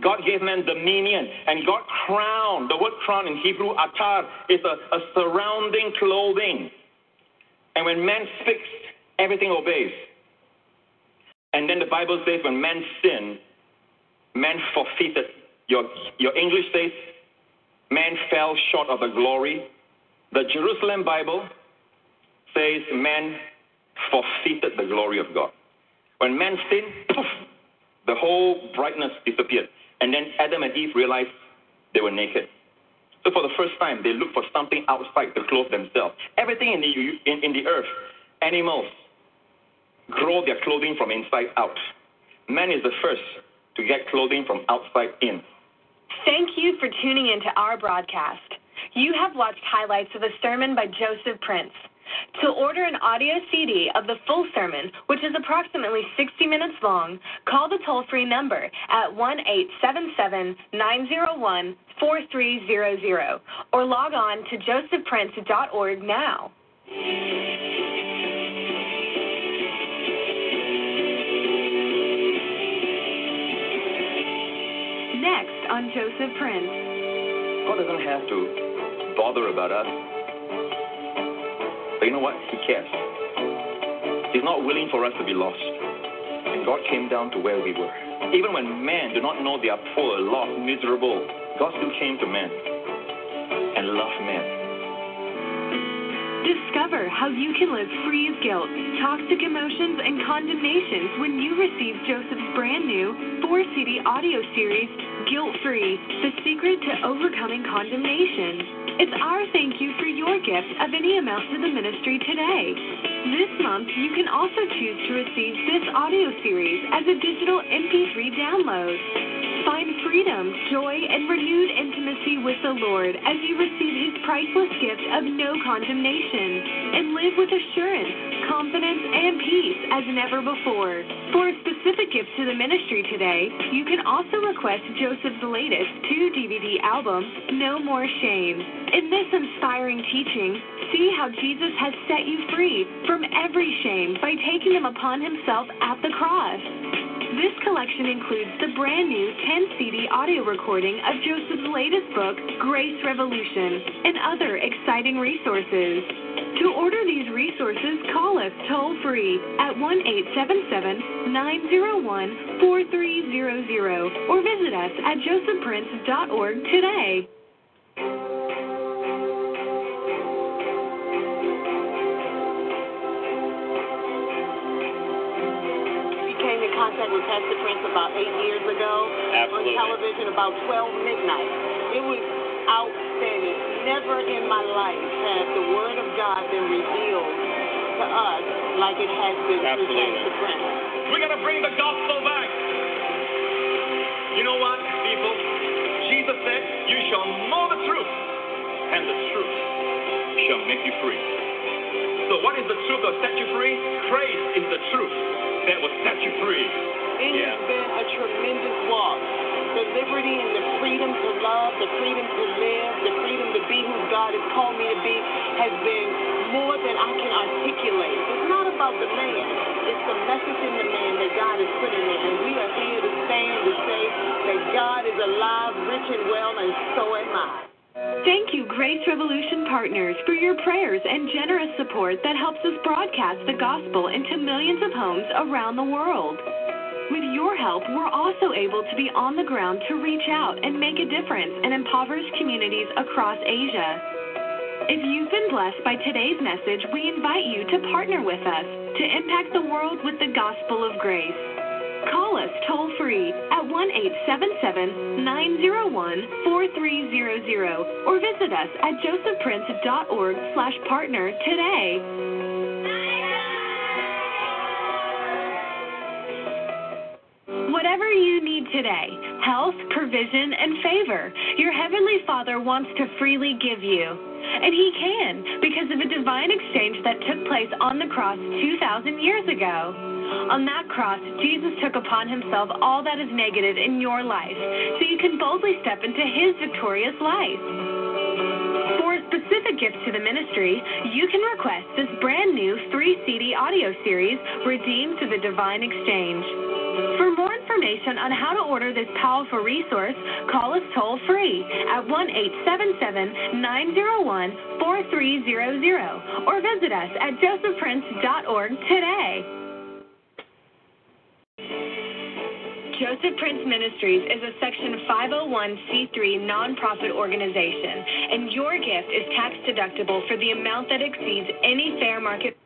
God 0.03 0.19
gave 0.25 0.41
man 0.41 0.65
dominion, 0.65 1.27
and 1.47 1.65
God 1.65 1.81
crowned. 2.05 2.69
The 2.69 2.77
word 2.77 2.93
crown 3.05 3.27
in 3.27 3.37
Hebrew, 3.37 3.73
atar, 3.73 4.27
is 4.49 4.59
a, 4.65 4.95
a 4.95 4.99
surrounding 5.15 5.93
clothing. 5.97 6.69
And 7.75 7.85
when 7.85 8.05
man 8.05 8.25
speaks, 8.41 8.67
everything 9.19 9.51
obeys. 9.51 9.91
And 11.53 11.69
then 11.69 11.79
the 11.79 11.85
Bible 11.85 12.23
says 12.25 12.39
when 12.43 12.59
man 12.59 12.81
sinned, 13.01 13.39
man 14.35 14.55
forfeited. 14.73 15.25
Your, 15.67 15.83
your 16.17 16.37
English 16.37 16.65
says 16.73 16.91
man 17.89 18.13
fell 18.29 18.55
short 18.71 18.87
of 18.89 18.99
the 18.99 19.07
glory. 19.07 19.67
The 20.33 20.43
Jerusalem 20.53 21.03
Bible 21.03 21.47
says 22.53 22.81
man 22.93 23.37
forfeited 24.11 24.73
the 24.77 24.85
glory 24.85 25.19
of 25.19 25.27
God. 25.33 25.51
When 26.19 26.37
man 26.37 26.55
sinned, 26.69 27.07
poof, 27.09 27.25
the 28.07 28.15
whole 28.15 28.69
brightness 28.75 29.11
disappeared. 29.25 29.67
And 30.01 30.13
then 30.13 30.25
Adam 30.39 30.63
and 30.63 30.75
Eve 30.75 30.89
realized 30.95 31.29
they 31.93 32.01
were 32.01 32.11
naked. 32.11 32.47
So 33.23 33.31
for 33.31 33.41
the 33.43 33.53
first 33.57 33.73
time, 33.79 34.01
they 34.03 34.13
look 34.13 34.33
for 34.33 34.43
something 34.53 34.85
outside 34.87 35.33
to 35.35 35.41
clothe 35.49 35.71
themselves. 35.71 36.15
Everything 36.37 36.73
in 36.73 36.81
the, 36.81 37.31
in, 37.31 37.43
in 37.43 37.53
the 37.53 37.67
earth, 37.67 37.85
animals, 38.41 38.87
grow 40.09 40.43
their 40.45 40.59
clothing 40.63 40.95
from 40.97 41.11
inside 41.11 41.53
out. 41.57 41.77
Man 42.49 42.71
is 42.71 42.81
the 42.83 42.91
first 43.01 43.21
to 43.75 43.85
get 43.85 44.09
clothing 44.09 44.43
from 44.45 44.65
outside 44.69 45.09
in. 45.21 45.41
Thank 46.25 46.49
you 46.57 46.77
for 46.79 46.89
tuning 47.01 47.27
in 47.27 47.39
to 47.41 47.49
our 47.55 47.77
broadcast. 47.77 48.41
You 48.93 49.13
have 49.13 49.35
watched 49.35 49.63
highlights 49.63 50.09
of 50.15 50.23
a 50.23 50.29
sermon 50.41 50.75
by 50.75 50.87
Joseph 50.87 51.39
Prince. 51.41 51.71
To 52.41 52.49
order 52.49 52.83
an 52.83 52.95
audio 52.95 53.35
CD 53.51 53.89
of 53.95 54.07
the 54.07 54.15
full 54.25 54.47
sermon, 54.55 54.91
which 55.07 55.19
is 55.19 55.33
approximately 55.37 56.01
60 56.17 56.47
minutes 56.47 56.75
long, 56.81 57.19
call 57.45 57.69
the 57.69 57.77
toll 57.85 58.03
free 58.09 58.25
number 58.25 58.69
at 58.89 59.13
1 59.13 59.39
877 59.39 60.55
901 60.73 61.75
4300 61.99 63.39
or 63.73 63.85
log 63.85 64.13
on 64.13 64.37
to 64.49 64.57
josephprince.org 64.57 66.01
now. 66.01 66.51
Next 75.21 75.69
on 75.69 75.91
Joseph 75.93 76.37
Prince. 76.39 76.65
Oh, 76.65 77.75
God 77.77 77.83
doesn't 77.83 78.05
have 78.07 78.27
to 78.27 79.13
bother 79.15 79.47
about 79.47 79.71
us. 79.71 80.10
But 82.01 82.07
you 82.07 82.13
know 82.13 82.25
what? 82.25 82.33
He 82.49 82.57
cares. 82.65 82.89
He's 84.33 84.41
not 84.41 84.65
willing 84.65 84.89
for 84.89 85.05
us 85.05 85.13
to 85.19 85.23
be 85.23 85.37
lost. 85.37 85.61
And 85.61 86.65
God 86.65 86.79
came 86.89 87.07
down 87.09 87.29
to 87.29 87.37
where 87.37 87.61
we 87.61 87.73
were. 87.77 87.93
Even 88.33 88.53
when 88.53 88.83
men 88.83 89.13
do 89.13 89.21
not 89.21 89.43
know 89.43 89.61
they 89.61 89.69
are 89.69 89.77
poor, 89.93 90.17
lost, 90.17 90.49
miserable, 90.65 91.21
God 91.59 91.69
still 91.77 91.93
came 91.99 92.17
to 92.17 92.25
men 92.25 92.49
and 93.77 93.85
loved 93.93 94.17
men. 94.25 94.60
Discover 96.41 97.05
how 97.13 97.29
you 97.29 97.53
can 97.53 97.69
live 97.69 97.85
free 98.01 98.25
of 98.33 98.41
guilt, 98.41 98.65
toxic 98.97 99.45
emotions, 99.45 100.01
and 100.01 100.25
condemnations 100.25 101.21
when 101.21 101.37
you 101.37 101.53
receive 101.53 101.93
Joseph's 102.09 102.49
brand 102.57 102.89
new 102.89 103.41
four 103.45 103.61
CD 103.77 104.01
audio 104.01 104.41
series, 104.57 104.89
Guilt 105.29 105.53
Free 105.61 106.01
The 106.25 106.33
Secret 106.41 106.81
to 106.81 107.05
Overcoming 107.05 107.61
Condemnation. 107.69 108.97
It's 109.05 109.13
our 109.21 109.45
thank 109.53 109.77
you 109.77 109.93
for 110.01 110.09
your 110.09 110.41
gift 110.41 110.71
of 110.81 110.89
any 110.97 111.21
amount 111.21 111.45
to 111.53 111.61
the 111.61 111.69
ministry 111.69 112.17
today. 112.25 112.73
This 113.37 113.53
month, 113.61 113.85
you 113.93 114.09
can 114.17 114.25
also 114.25 114.65
choose 114.81 114.97
to 114.97 115.11
receive 115.21 115.53
this 115.69 115.85
audio 115.93 116.33
series 116.41 116.81
as 116.89 117.05
a 117.05 117.21
digital 117.21 117.61
MP3 117.61 118.17
download. 118.33 118.97
Find 119.61 119.93
freedom, 120.11 120.51
joy, 120.67 120.91
and 120.91 121.23
renewed 121.31 121.71
intimacy 121.71 122.43
with 122.43 122.59
the 122.67 122.75
Lord 122.83 123.15
as 123.15 123.37
you 123.47 123.55
receive 123.55 123.95
His 123.95 124.15
priceless 124.27 124.67
gift 124.83 124.99
of 125.07 125.23
no 125.23 125.55
condemnation 125.63 126.51
and 126.99 127.15
live 127.15 127.39
with 127.39 127.47
assurance, 127.47 128.11
confidence, 128.51 129.03
and 129.07 129.39
peace 129.39 129.81
as 129.87 130.03
never 130.11 130.43
before. 130.43 130.99
For 131.31 131.47
a 131.47 131.55
specific 131.63 132.11
gift 132.11 132.27
to 132.27 132.43
the 132.43 132.51
ministry 132.51 133.07
today, 133.07 133.47
you 133.71 133.87
can 133.87 134.03
also 134.03 134.43
request 134.43 134.83
Joseph's 134.99 135.47
latest 135.47 135.91
two 136.11 136.27
DVD 136.35 136.83
album, 136.83 137.23
No 137.55 137.79
More 137.79 138.03
Shame. 138.19 138.59
In 138.91 139.07
this 139.07 139.31
inspiring 139.31 140.03
teaching, 140.11 140.59
see 140.91 141.15
how 141.15 141.31
Jesus 141.39 141.71
has 141.79 141.95
set 142.11 142.27
you 142.27 142.51
free 142.51 142.83
from 143.07 143.23
every 143.31 143.71
shame 143.79 144.19
by 144.19 144.35
taking 144.43 144.75
them 144.75 144.91
upon 144.91 145.23
Himself 145.23 145.71
at 145.79 146.03
the 146.03 146.11
cross. 146.19 146.59
This 147.41 147.57
collection 147.63 148.05
includes 148.05 148.53
the 148.61 148.67
brand 148.77 149.09
new 149.09 149.33
10 149.33 149.65
CD 149.79 150.07
audio 150.13 150.45
recording 150.45 151.01
of 151.01 151.17
Joseph's 151.25 151.73
latest 151.73 152.13
book, 152.13 152.37
Grace 152.59 153.01
Revolution, 153.03 153.81
and 154.05 154.15
other 154.29 154.57
exciting 154.61 155.17
resources. 155.17 156.05
To 156.61 156.77
order 156.77 157.01
these 157.03 157.25
resources, 157.33 157.97
call 158.13 158.37
us 158.37 158.53
toll 158.69 158.93
free 159.01 159.41
at 159.57 159.73
1 159.73 159.81
877 159.81 161.33
901 161.33 162.61
4300 162.61 164.29
or 164.29 164.37
visit 164.45 164.73
us 164.77 164.93
at 165.01 165.17
josephprince.org 165.25 166.55
today. 166.69 168.40
Contact 176.81 177.13
with 177.13 177.21
Pastor 177.29 177.57
Prince 177.61 177.83
about 177.93 178.09
eight 178.17 178.33
years 178.41 178.65
ago 178.65 179.05
Absolutely. 179.05 179.77
on 179.77 179.85
television 179.85 180.25
about 180.33 180.49
12 180.65 181.05
midnight. 181.05 181.49
It 181.93 182.01
was 182.01 182.17
outstanding. 182.65 183.85
Never 183.85 184.17
in 184.25 184.49
my 184.49 184.65
life 184.65 185.05
has 185.29 185.45
the 185.61 185.65
Word 185.77 185.97
of 186.01 186.09
God 186.17 186.41
been 186.49 186.65
revealed 186.73 187.37
to 188.01 188.05
us 188.09 188.45
like 188.81 188.97
it 188.97 189.13
has 189.13 189.35
been 189.45 189.61
Absolutely. 189.61 189.93
through 189.93 190.09
Pastor 190.09 190.33
Prince. 190.41 190.65
We 191.13 191.17
got 191.21 191.29
to 191.37 191.41
bring 191.45 191.61
the 191.61 191.69
gospel 191.77 192.17
back. 192.25 192.49
You 194.41 194.41
know 194.41 194.57
what, 194.57 194.81
people? 195.05 195.33
Jesus 196.09 196.33
said, 196.49 196.61
You 196.89 196.97
shall 197.13 197.25
know 197.45 197.63
the 197.77 197.79
truth, 197.85 198.11
and 198.89 199.05
the 199.05 199.17
truth 199.37 199.55
shall 200.49 200.61
make 200.65 200.81
you 200.81 200.97
free. 201.05 201.21
So, 202.25 202.41
what 202.41 202.57
is 202.57 202.65
the 202.65 202.79
truth 202.89 203.01
that 203.05 203.15
set 203.21 203.37
you 203.37 203.53
free? 203.53 203.77
Christ 204.09 204.41
is 204.57 204.65
the 204.65 204.81
truth 204.97 205.30
that 205.67 205.77
will 205.81 205.95
set 206.03 206.17
you 206.21 206.31
free. 206.41 206.65
It 207.21 207.35
Yeah. 207.37 207.53
has 207.53 207.61
been 207.69 207.85
a 207.85 208.05
tremendous 208.17 208.77
walk. 208.89 209.19
The 209.71 209.85
liberty 209.95 210.35
and 210.41 210.51
the 210.57 210.65
freedom 210.81 211.13
to 211.13 211.29
love, 211.39 211.71
the 211.79 211.87
freedom 212.01 212.27
to 212.27 212.43
live, 212.59 212.91
the 213.07 213.13
freedom 213.23 213.53
to 213.53 213.61
be 213.71 213.83
who 213.83 213.97
God 214.09 214.33
has 214.33 214.45
called 214.51 214.75
me 214.75 214.89
to 214.89 214.99
be 214.99 215.17
has 215.61 215.71
been 215.85 216.09
more 216.51 216.75
than 216.75 216.95
I 216.97 217.09
can 217.15 217.31
articulate. 217.31 218.19
It's 218.35 218.49
not 218.49 218.67
about 218.67 218.99
the 218.99 219.07
man. 219.07 219.45
It's 219.87 220.03
the 220.11 220.17
message 220.27 220.59
in 220.59 220.73
the 220.75 220.87
man 220.91 221.11
that 221.23 221.31
God 221.39 221.55
has 221.61 221.71
put 221.79 221.93
in 221.93 222.03
there. 222.03 222.19
And 222.19 222.35
we 222.43 222.51
are 222.59 222.71
here 222.83 222.99
to 222.99 223.11
stand 223.31 223.57
to 223.63 223.73
say 223.87 224.03
that 224.51 224.59
God 224.73 225.01
is 225.07 225.15
alive, 225.15 225.73
rich 225.87 226.07
and 226.19 226.25
well, 226.27 226.57
and 226.57 226.71
so 226.97 227.15
am 227.15 227.31
I. 227.31 227.70
Thank 227.93 228.53
you, 228.55 228.63
Grace 228.71 229.03
Revolution 229.05 229.67
Partners, 229.67 230.15
for 230.25 230.33
your 230.33 230.55
prayers 230.63 231.01
and 231.03 231.27
generous 231.35 231.75
support 231.77 232.15
that 232.23 232.39
helps 232.39 232.59
us 232.63 232.79
broadcast 232.83 233.43
the 233.45 233.59
gospel 233.59 234.07
into 234.07 234.37
millions 234.37 234.79
of 234.79 234.95
homes 234.95 235.27
around 235.35 235.75
the 235.75 235.83
world. 235.83 236.39
With 237.11 237.27
your 237.35 237.57
help, 237.57 237.83
we're 237.91 238.07
also 238.07 238.55
able 238.55 238.83
to 238.87 238.95
be 238.95 239.11
on 239.11 239.35
the 239.35 239.43
ground 239.43 239.83
to 239.89 239.99
reach 239.99 240.23
out 240.31 240.55
and 240.63 240.79
make 240.79 240.95
a 240.95 241.11
difference 241.11 241.51
in 241.63 241.73
impoverished 241.75 242.31
communities 242.39 242.87
across 242.95 243.37
Asia. 243.43 243.99
If 244.87 245.03
you've 245.03 245.31
been 245.31 245.51
blessed 245.51 245.83
by 245.83 245.99
today's 245.99 246.39
message, 246.39 246.87
we 246.95 247.11
invite 247.11 247.43
you 247.43 247.67
to 247.75 247.91
partner 247.91 248.23
with 248.23 248.39
us 248.39 248.67
to 248.95 249.03
impact 249.03 249.51
the 249.51 249.67
world 249.67 249.99
with 250.07 250.15
the 250.23 250.31
gospel 250.31 250.87
of 250.87 250.95
grace. 251.03 251.50
Call 252.09 252.37
us 252.37 252.49
toll 252.67 252.89
free 252.97 253.31
at 253.51 253.61
1 253.61 253.69
877 253.69 255.23
901 255.23 256.43
4300 256.45 258.07
or 258.07 258.17
visit 258.19 258.51
us 258.51 258.71
at 258.81 258.93
josephprince.org 259.03 260.35
slash 260.55 260.73
partner 260.89 261.31
today. 261.45 262.01
Whatever 267.69 268.09
you 268.11 268.43
need 268.43 268.65
today 268.71 269.31
health, 269.45 269.75
provision, 269.89 270.53
and 270.53 270.83
favor 270.83 271.33
your 271.57 271.73
Heavenly 271.73 272.19
Father 272.25 272.59
wants 272.59 272.89
to 272.97 273.05
freely 273.17 273.57
give 273.61 273.83
you. 273.83 274.30
And 274.41 274.73
He 274.73 274.89
can 274.97 275.33
because 275.61 275.89
of 275.93 275.99
a 275.99 276.09
divine 276.09 276.51
exchange 276.51 276.97
that 277.03 277.17
took 277.25 277.45
place 277.47 277.71
on 277.79 277.99
the 277.99 278.07
cross 278.07 278.37
2,000 278.37 279.21
years 279.21 279.47
ago. 279.47 280.11
On 280.31 280.63
that 280.63 280.87
cross, 280.87 281.19
Jesus 281.43 281.75
took 281.83 281.95
upon 281.99 282.29
himself 282.31 282.71
all 282.81 283.03
that 283.03 283.19
is 283.19 283.27
negative 283.35 283.75
in 283.75 283.99
your 283.99 284.23
life 284.23 284.55
so 284.55 285.01
you 285.03 285.19
can 285.19 285.37
boldly 285.37 285.75
step 285.83 285.99
into 286.03 286.23
his 286.23 286.55
victorious 286.55 287.15
life. 287.19 287.59
For 289.03 289.19
a 289.19 289.21
specific 289.27 289.75
gift 289.79 289.99
to 290.07 290.11
the 290.15 290.23
ministry, 290.23 290.79
you 291.11 291.27
can 291.27 291.43
request 291.51 291.83
this 291.99 292.07
brand 292.23 292.55
new 292.55 292.79
three 292.91 293.19
CD 293.27 293.51
audio 293.51 293.91
series, 294.07 294.39
Redeemed 294.65 295.19
Through 295.19 295.35
the 295.35 295.43
Divine 295.43 295.83
Exchange. 295.83 296.45
For 297.19 297.31
more 297.35 297.51
information 297.51 298.15
on 298.19 298.31
how 298.31 298.55
to 298.55 298.63
order 298.67 298.93
this 298.95 299.07
powerful 299.19 299.59
resource, 299.59 300.15
call 300.51 300.73
us 300.75 300.83
toll 300.95 301.19
free 301.27 301.63
at 301.91 302.07
1 302.07 302.07
877 302.07 303.61
901 303.61 304.30
4300 304.31 306.47
or 306.47 306.63
visit 306.63 306.95
us 306.95 307.11
at 307.19 307.35
josephprince.org 307.43 308.71
today. 308.87 309.43
Joseph 312.95 313.35
Prince 313.39 313.59
Ministries 313.67 314.23
is 314.31 314.39
a 314.39 314.55
Section 314.61 315.03
501c3 315.09 316.47
nonprofit 316.47 317.11
organization, 317.11 318.05
and 318.31 318.53
your 318.53 318.77
gift 318.77 319.09
is 319.11 319.27
tax 319.35 319.53
deductible 319.67 320.25
for 320.29 320.37
the 320.37 320.51
amount 320.51 320.87
that 320.87 321.01
exceeds 321.01 321.49
any 321.63 321.97
fair 321.99 322.21
market. 322.21 322.60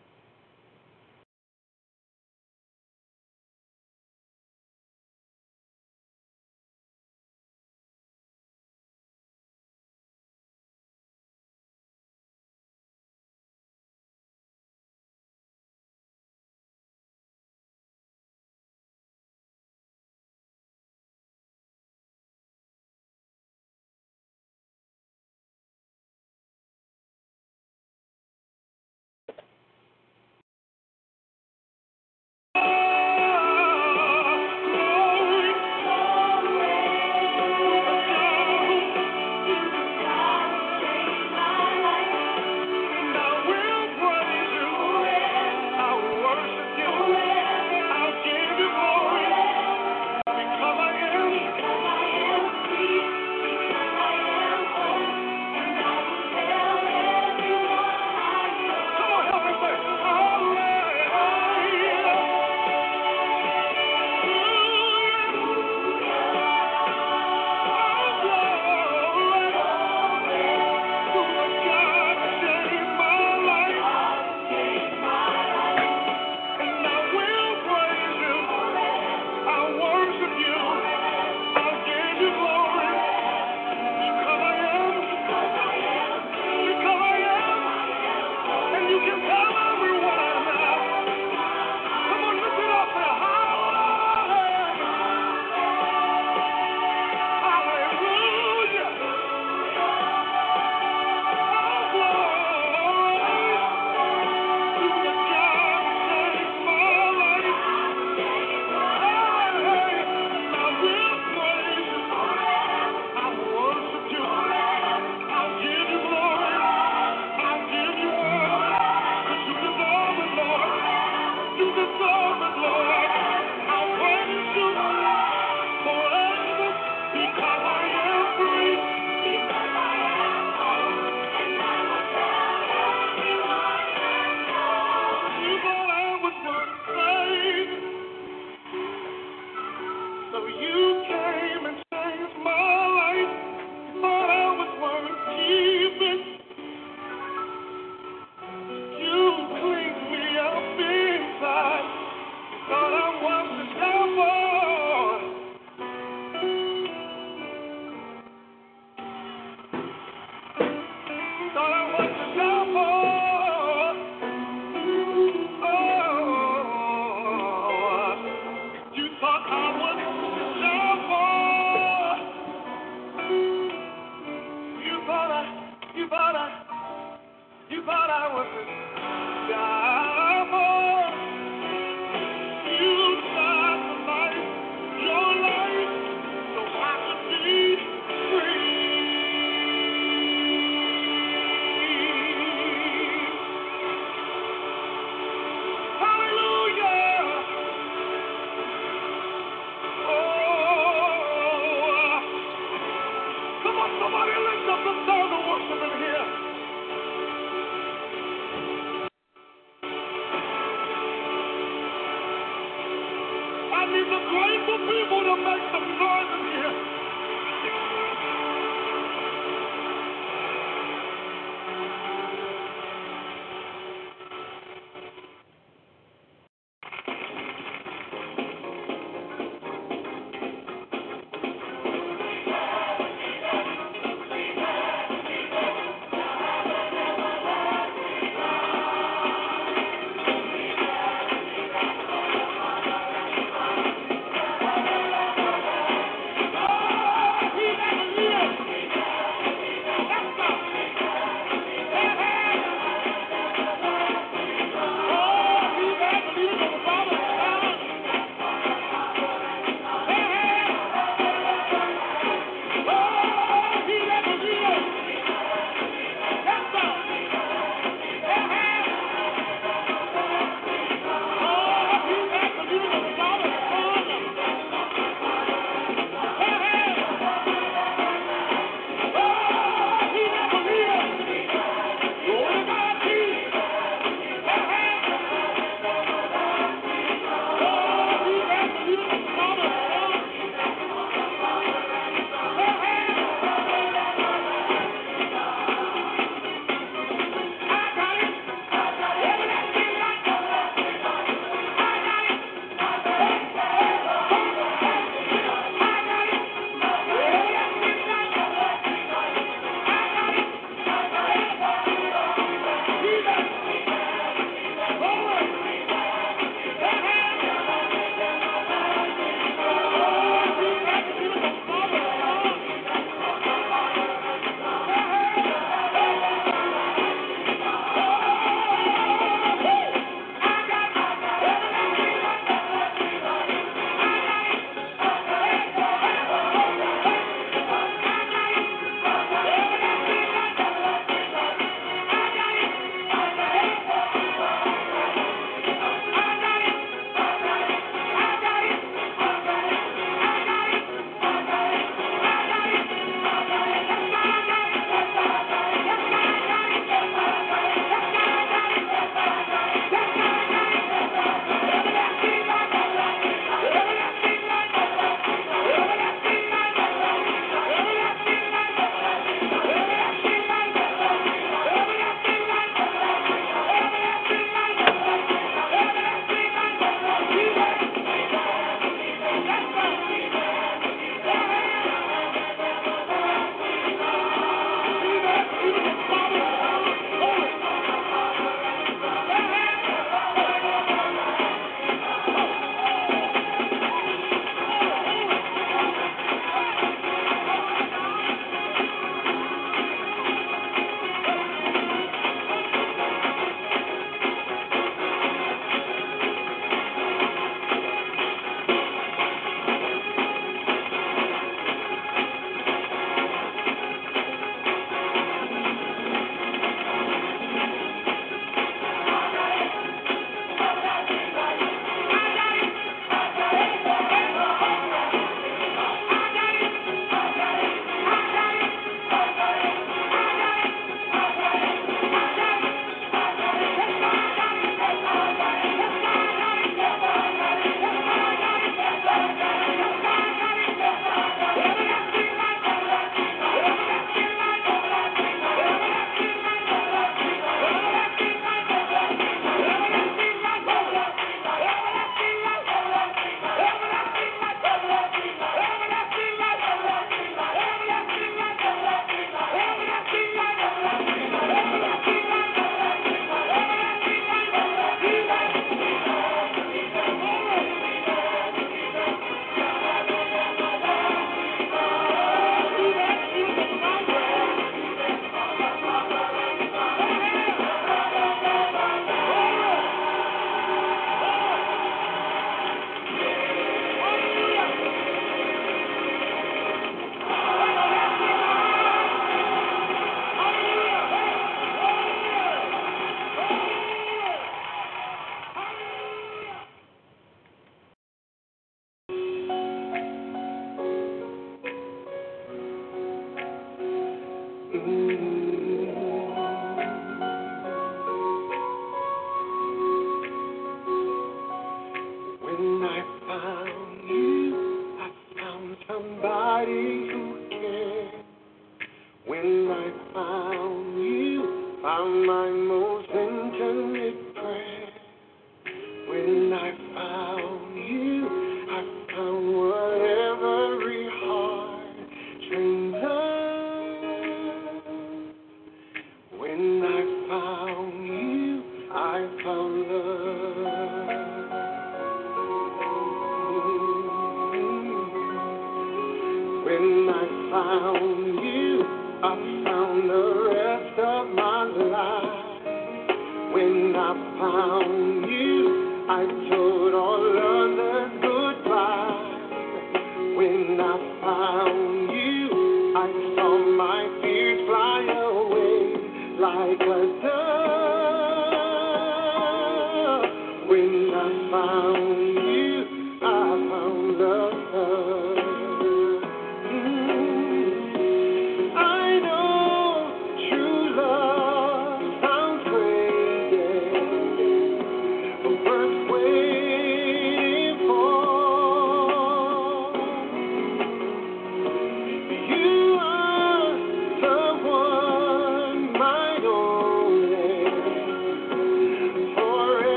Almighty. 516.66 516.95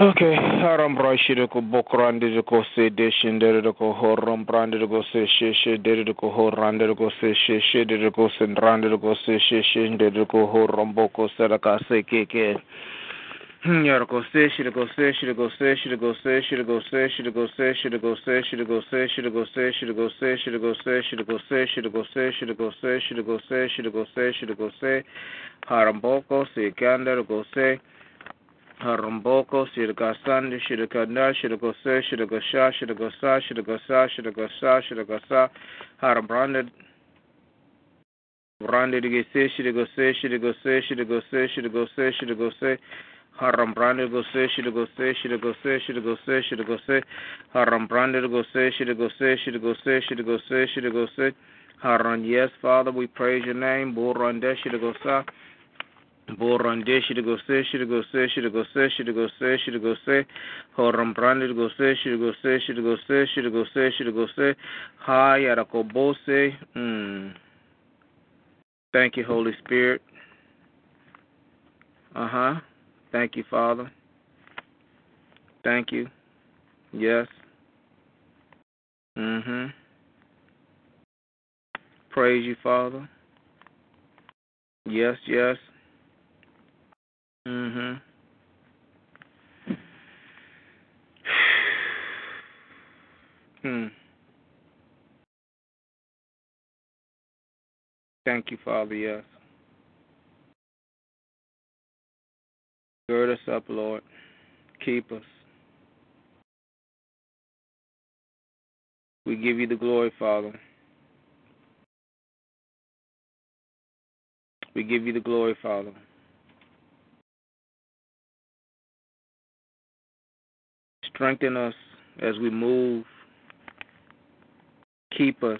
Okay, 0.00 0.36
haram 0.62 0.94
brashide 0.94 1.50
ko 1.50 1.60
bokrandi 1.60 2.30
de 2.32 2.42
ko 2.42 2.62
se 2.72 2.88
deshin 2.88 3.40
de 3.40 3.60
de 3.60 3.72
ko 3.72 3.92
horam 3.92 4.44
brandi 4.46 4.78
ko 4.86 5.02
se 5.10 5.26
she 5.26 5.52
she 5.52 5.76
de 5.76 6.04
de 6.04 6.14
ko 6.14 6.30
horande 6.30 6.86
ko 6.96 7.10
se 7.20 7.34
she 7.34 7.58
she 7.58 8.10
ko 8.14 8.28
sen 8.38 8.54
rande 8.54 8.86
ko 9.00 9.14
se 9.26 9.40
she 9.40 9.60
she 9.60 9.88
de 9.96 10.10
de 10.10 10.24
ko 10.24 10.46
horam 10.46 10.94
boko 10.94 11.26
saraka 11.36 11.80
se 11.88 12.02
ke 12.04 12.28
ke 12.30 12.62
Yar 13.66 14.06
go 14.06 14.22
se 14.32 14.48
shi 14.50 14.62
go 14.70 14.86
se 14.94 15.12
shi 15.14 15.34
go 15.34 15.50
se 15.58 15.74
shi 15.74 15.96
go 15.96 16.14
se 16.14 16.42
shi 16.46 16.62
go 16.62 16.78
se 16.78 17.08
shi 17.08 17.30
go 17.30 17.48
se 17.56 17.74
shi 17.74 17.90
go 17.90 18.14
se 18.22 18.42
shi 18.44 18.56
go 18.62 18.80
se 18.86 19.08
shi 19.08 19.26
go 19.26 19.40
se 19.50 19.72
shi 19.72 19.90
go 19.90 20.08
se 20.14 20.36
shi 20.38 20.46
go 20.46 20.78
se 20.78 21.02
shi 21.02 21.16
go 21.26 21.38
se 21.42 21.66
shi 21.66 21.82
go 21.82 22.04
se 22.14 22.30
shi 22.30 22.54
go 22.54 22.70
se 22.70 23.00
shi 23.00 23.22
go 23.26 23.38
se 23.50 23.68
shi 23.68 23.90
go 23.90 24.06
se 24.14 24.32
shi 24.32 24.46
go 24.54 24.70
se 24.78 25.02
haram 25.66 26.00
boko 26.00 26.46
se 26.54 26.70
kanda 26.70 27.20
go 27.22 27.42
se 27.52 27.80
Harumboko, 28.82 29.66
Shiraka 29.76 30.14
Sande, 30.24 30.58
Shiraka 30.68 31.08
Na, 31.08 31.32
Shiraka 31.32 31.74
Se, 31.82 32.02
Shiraka 32.10 32.40
Sha, 32.50 32.70
Shiraka 32.70 33.10
Sa, 33.20 33.40
Shiraka 33.40 33.78
Sa, 33.86 34.08
Shiraka 34.08 34.48
Sa, 34.60 34.80
Shiraka 34.80 35.20
Sa, 35.28 35.48
Haram 36.00 36.26
Branded 36.26 36.70
to 38.60 39.22
say, 39.32 39.48
should 39.56 39.72
go 39.72 39.84
say, 39.94 40.12
should 40.20 40.42
go 40.42 40.52
say, 40.64 40.82
should 40.88 41.08
go 41.08 41.20
say, 41.30 41.46
should 41.54 41.72
go 41.72 41.86
say, 41.94 42.10
should 42.18 42.36
go 42.36 42.50
say, 42.60 42.76
Haram 43.38 43.72
branded 43.72 44.10
go 44.10 44.22
say, 44.34 44.48
should 44.56 44.74
go 44.74 44.84
say, 44.96 45.14
should 45.22 45.40
go 45.40 45.52
say, 45.62 45.78
should 45.86 46.02
go 46.02 46.16
say, 46.26 46.42
should 46.48 46.66
go 46.66 46.76
say, 46.84 47.00
Haram 47.52 47.86
branded 47.86 48.28
go 48.28 48.42
say, 48.52 48.72
should 48.76 48.98
go 48.98 49.08
say, 49.16 49.36
should 49.44 49.62
go 49.62 49.74
say, 49.84 50.00
should 50.08 50.26
go 50.26 50.38
say, 50.48 50.66
should 50.74 50.92
go 50.92 51.06
say, 51.16 51.30
Haran, 51.80 52.24
yes, 52.24 52.50
Father, 52.60 52.90
we 52.90 53.06
praise 53.06 53.44
your 53.44 53.54
name, 53.54 53.94
Borande, 53.94 54.56
should 54.60 54.80
go 54.80 54.92
say, 55.04 55.22
Borande 56.36 57.00
should 57.06 57.24
go 57.24 57.36
say, 57.46 57.62
should 57.70 57.88
go 57.88 58.02
say, 58.12 58.28
should 58.34 58.52
go 58.52 58.64
say, 58.74 58.88
should 58.96 59.14
go 59.14 59.28
say, 59.38 59.56
should 59.64 59.80
go 59.82 59.94
say, 60.04 60.26
Horam 60.76 61.14
branded 61.14 61.56
go 61.56 61.68
say, 61.78 61.94
should 62.02 62.18
go 62.20 62.32
say, 62.42 62.58
should 62.66 62.82
go 62.82 62.96
say, 63.08 63.24
should 63.34 63.50
go 63.50 63.64
say, 63.72 63.90
should 63.96 64.14
go 64.14 64.26
say, 64.36 64.54
Hi, 64.98 65.40
Arakobose. 65.40 66.52
Hmm. 66.74 67.28
Thank 68.92 69.16
you, 69.16 69.24
Holy 69.24 69.52
Spirit. 69.64 70.02
Uh 72.14 72.28
huh. 72.28 72.54
Thank 73.12 73.36
you, 73.36 73.44
Father. 73.50 73.90
Thank 75.64 75.92
you. 75.92 76.08
Yes. 76.92 77.26
Mm 79.16 79.44
hmm. 79.44 79.66
Praise 82.10 82.44
you, 82.44 82.56
Father. 82.62 83.08
Yes, 84.86 85.16
yes. 85.26 85.56
Mhm. 87.48 88.00
Hmm. 93.62 93.86
Thank 98.26 98.50
you, 98.50 98.58
Father, 98.64 98.94
yes. 98.94 99.24
Gird 103.08 103.30
us 103.30 103.38
up, 103.50 103.64
Lord. 103.68 104.02
Keep 104.84 105.10
us. 105.12 105.22
We 109.24 109.36
give 109.36 109.58
you 109.58 109.66
the 109.66 109.76
glory, 109.76 110.12
Father. 110.18 110.52
We 114.74 114.84
give 114.84 115.06
you 115.06 115.14
the 115.14 115.20
glory, 115.20 115.56
Father. 115.62 115.92
Strengthen 121.18 121.56
us 121.56 121.74
as 122.22 122.38
we 122.40 122.48
move. 122.48 123.04
Keep 125.16 125.42
us 125.42 125.58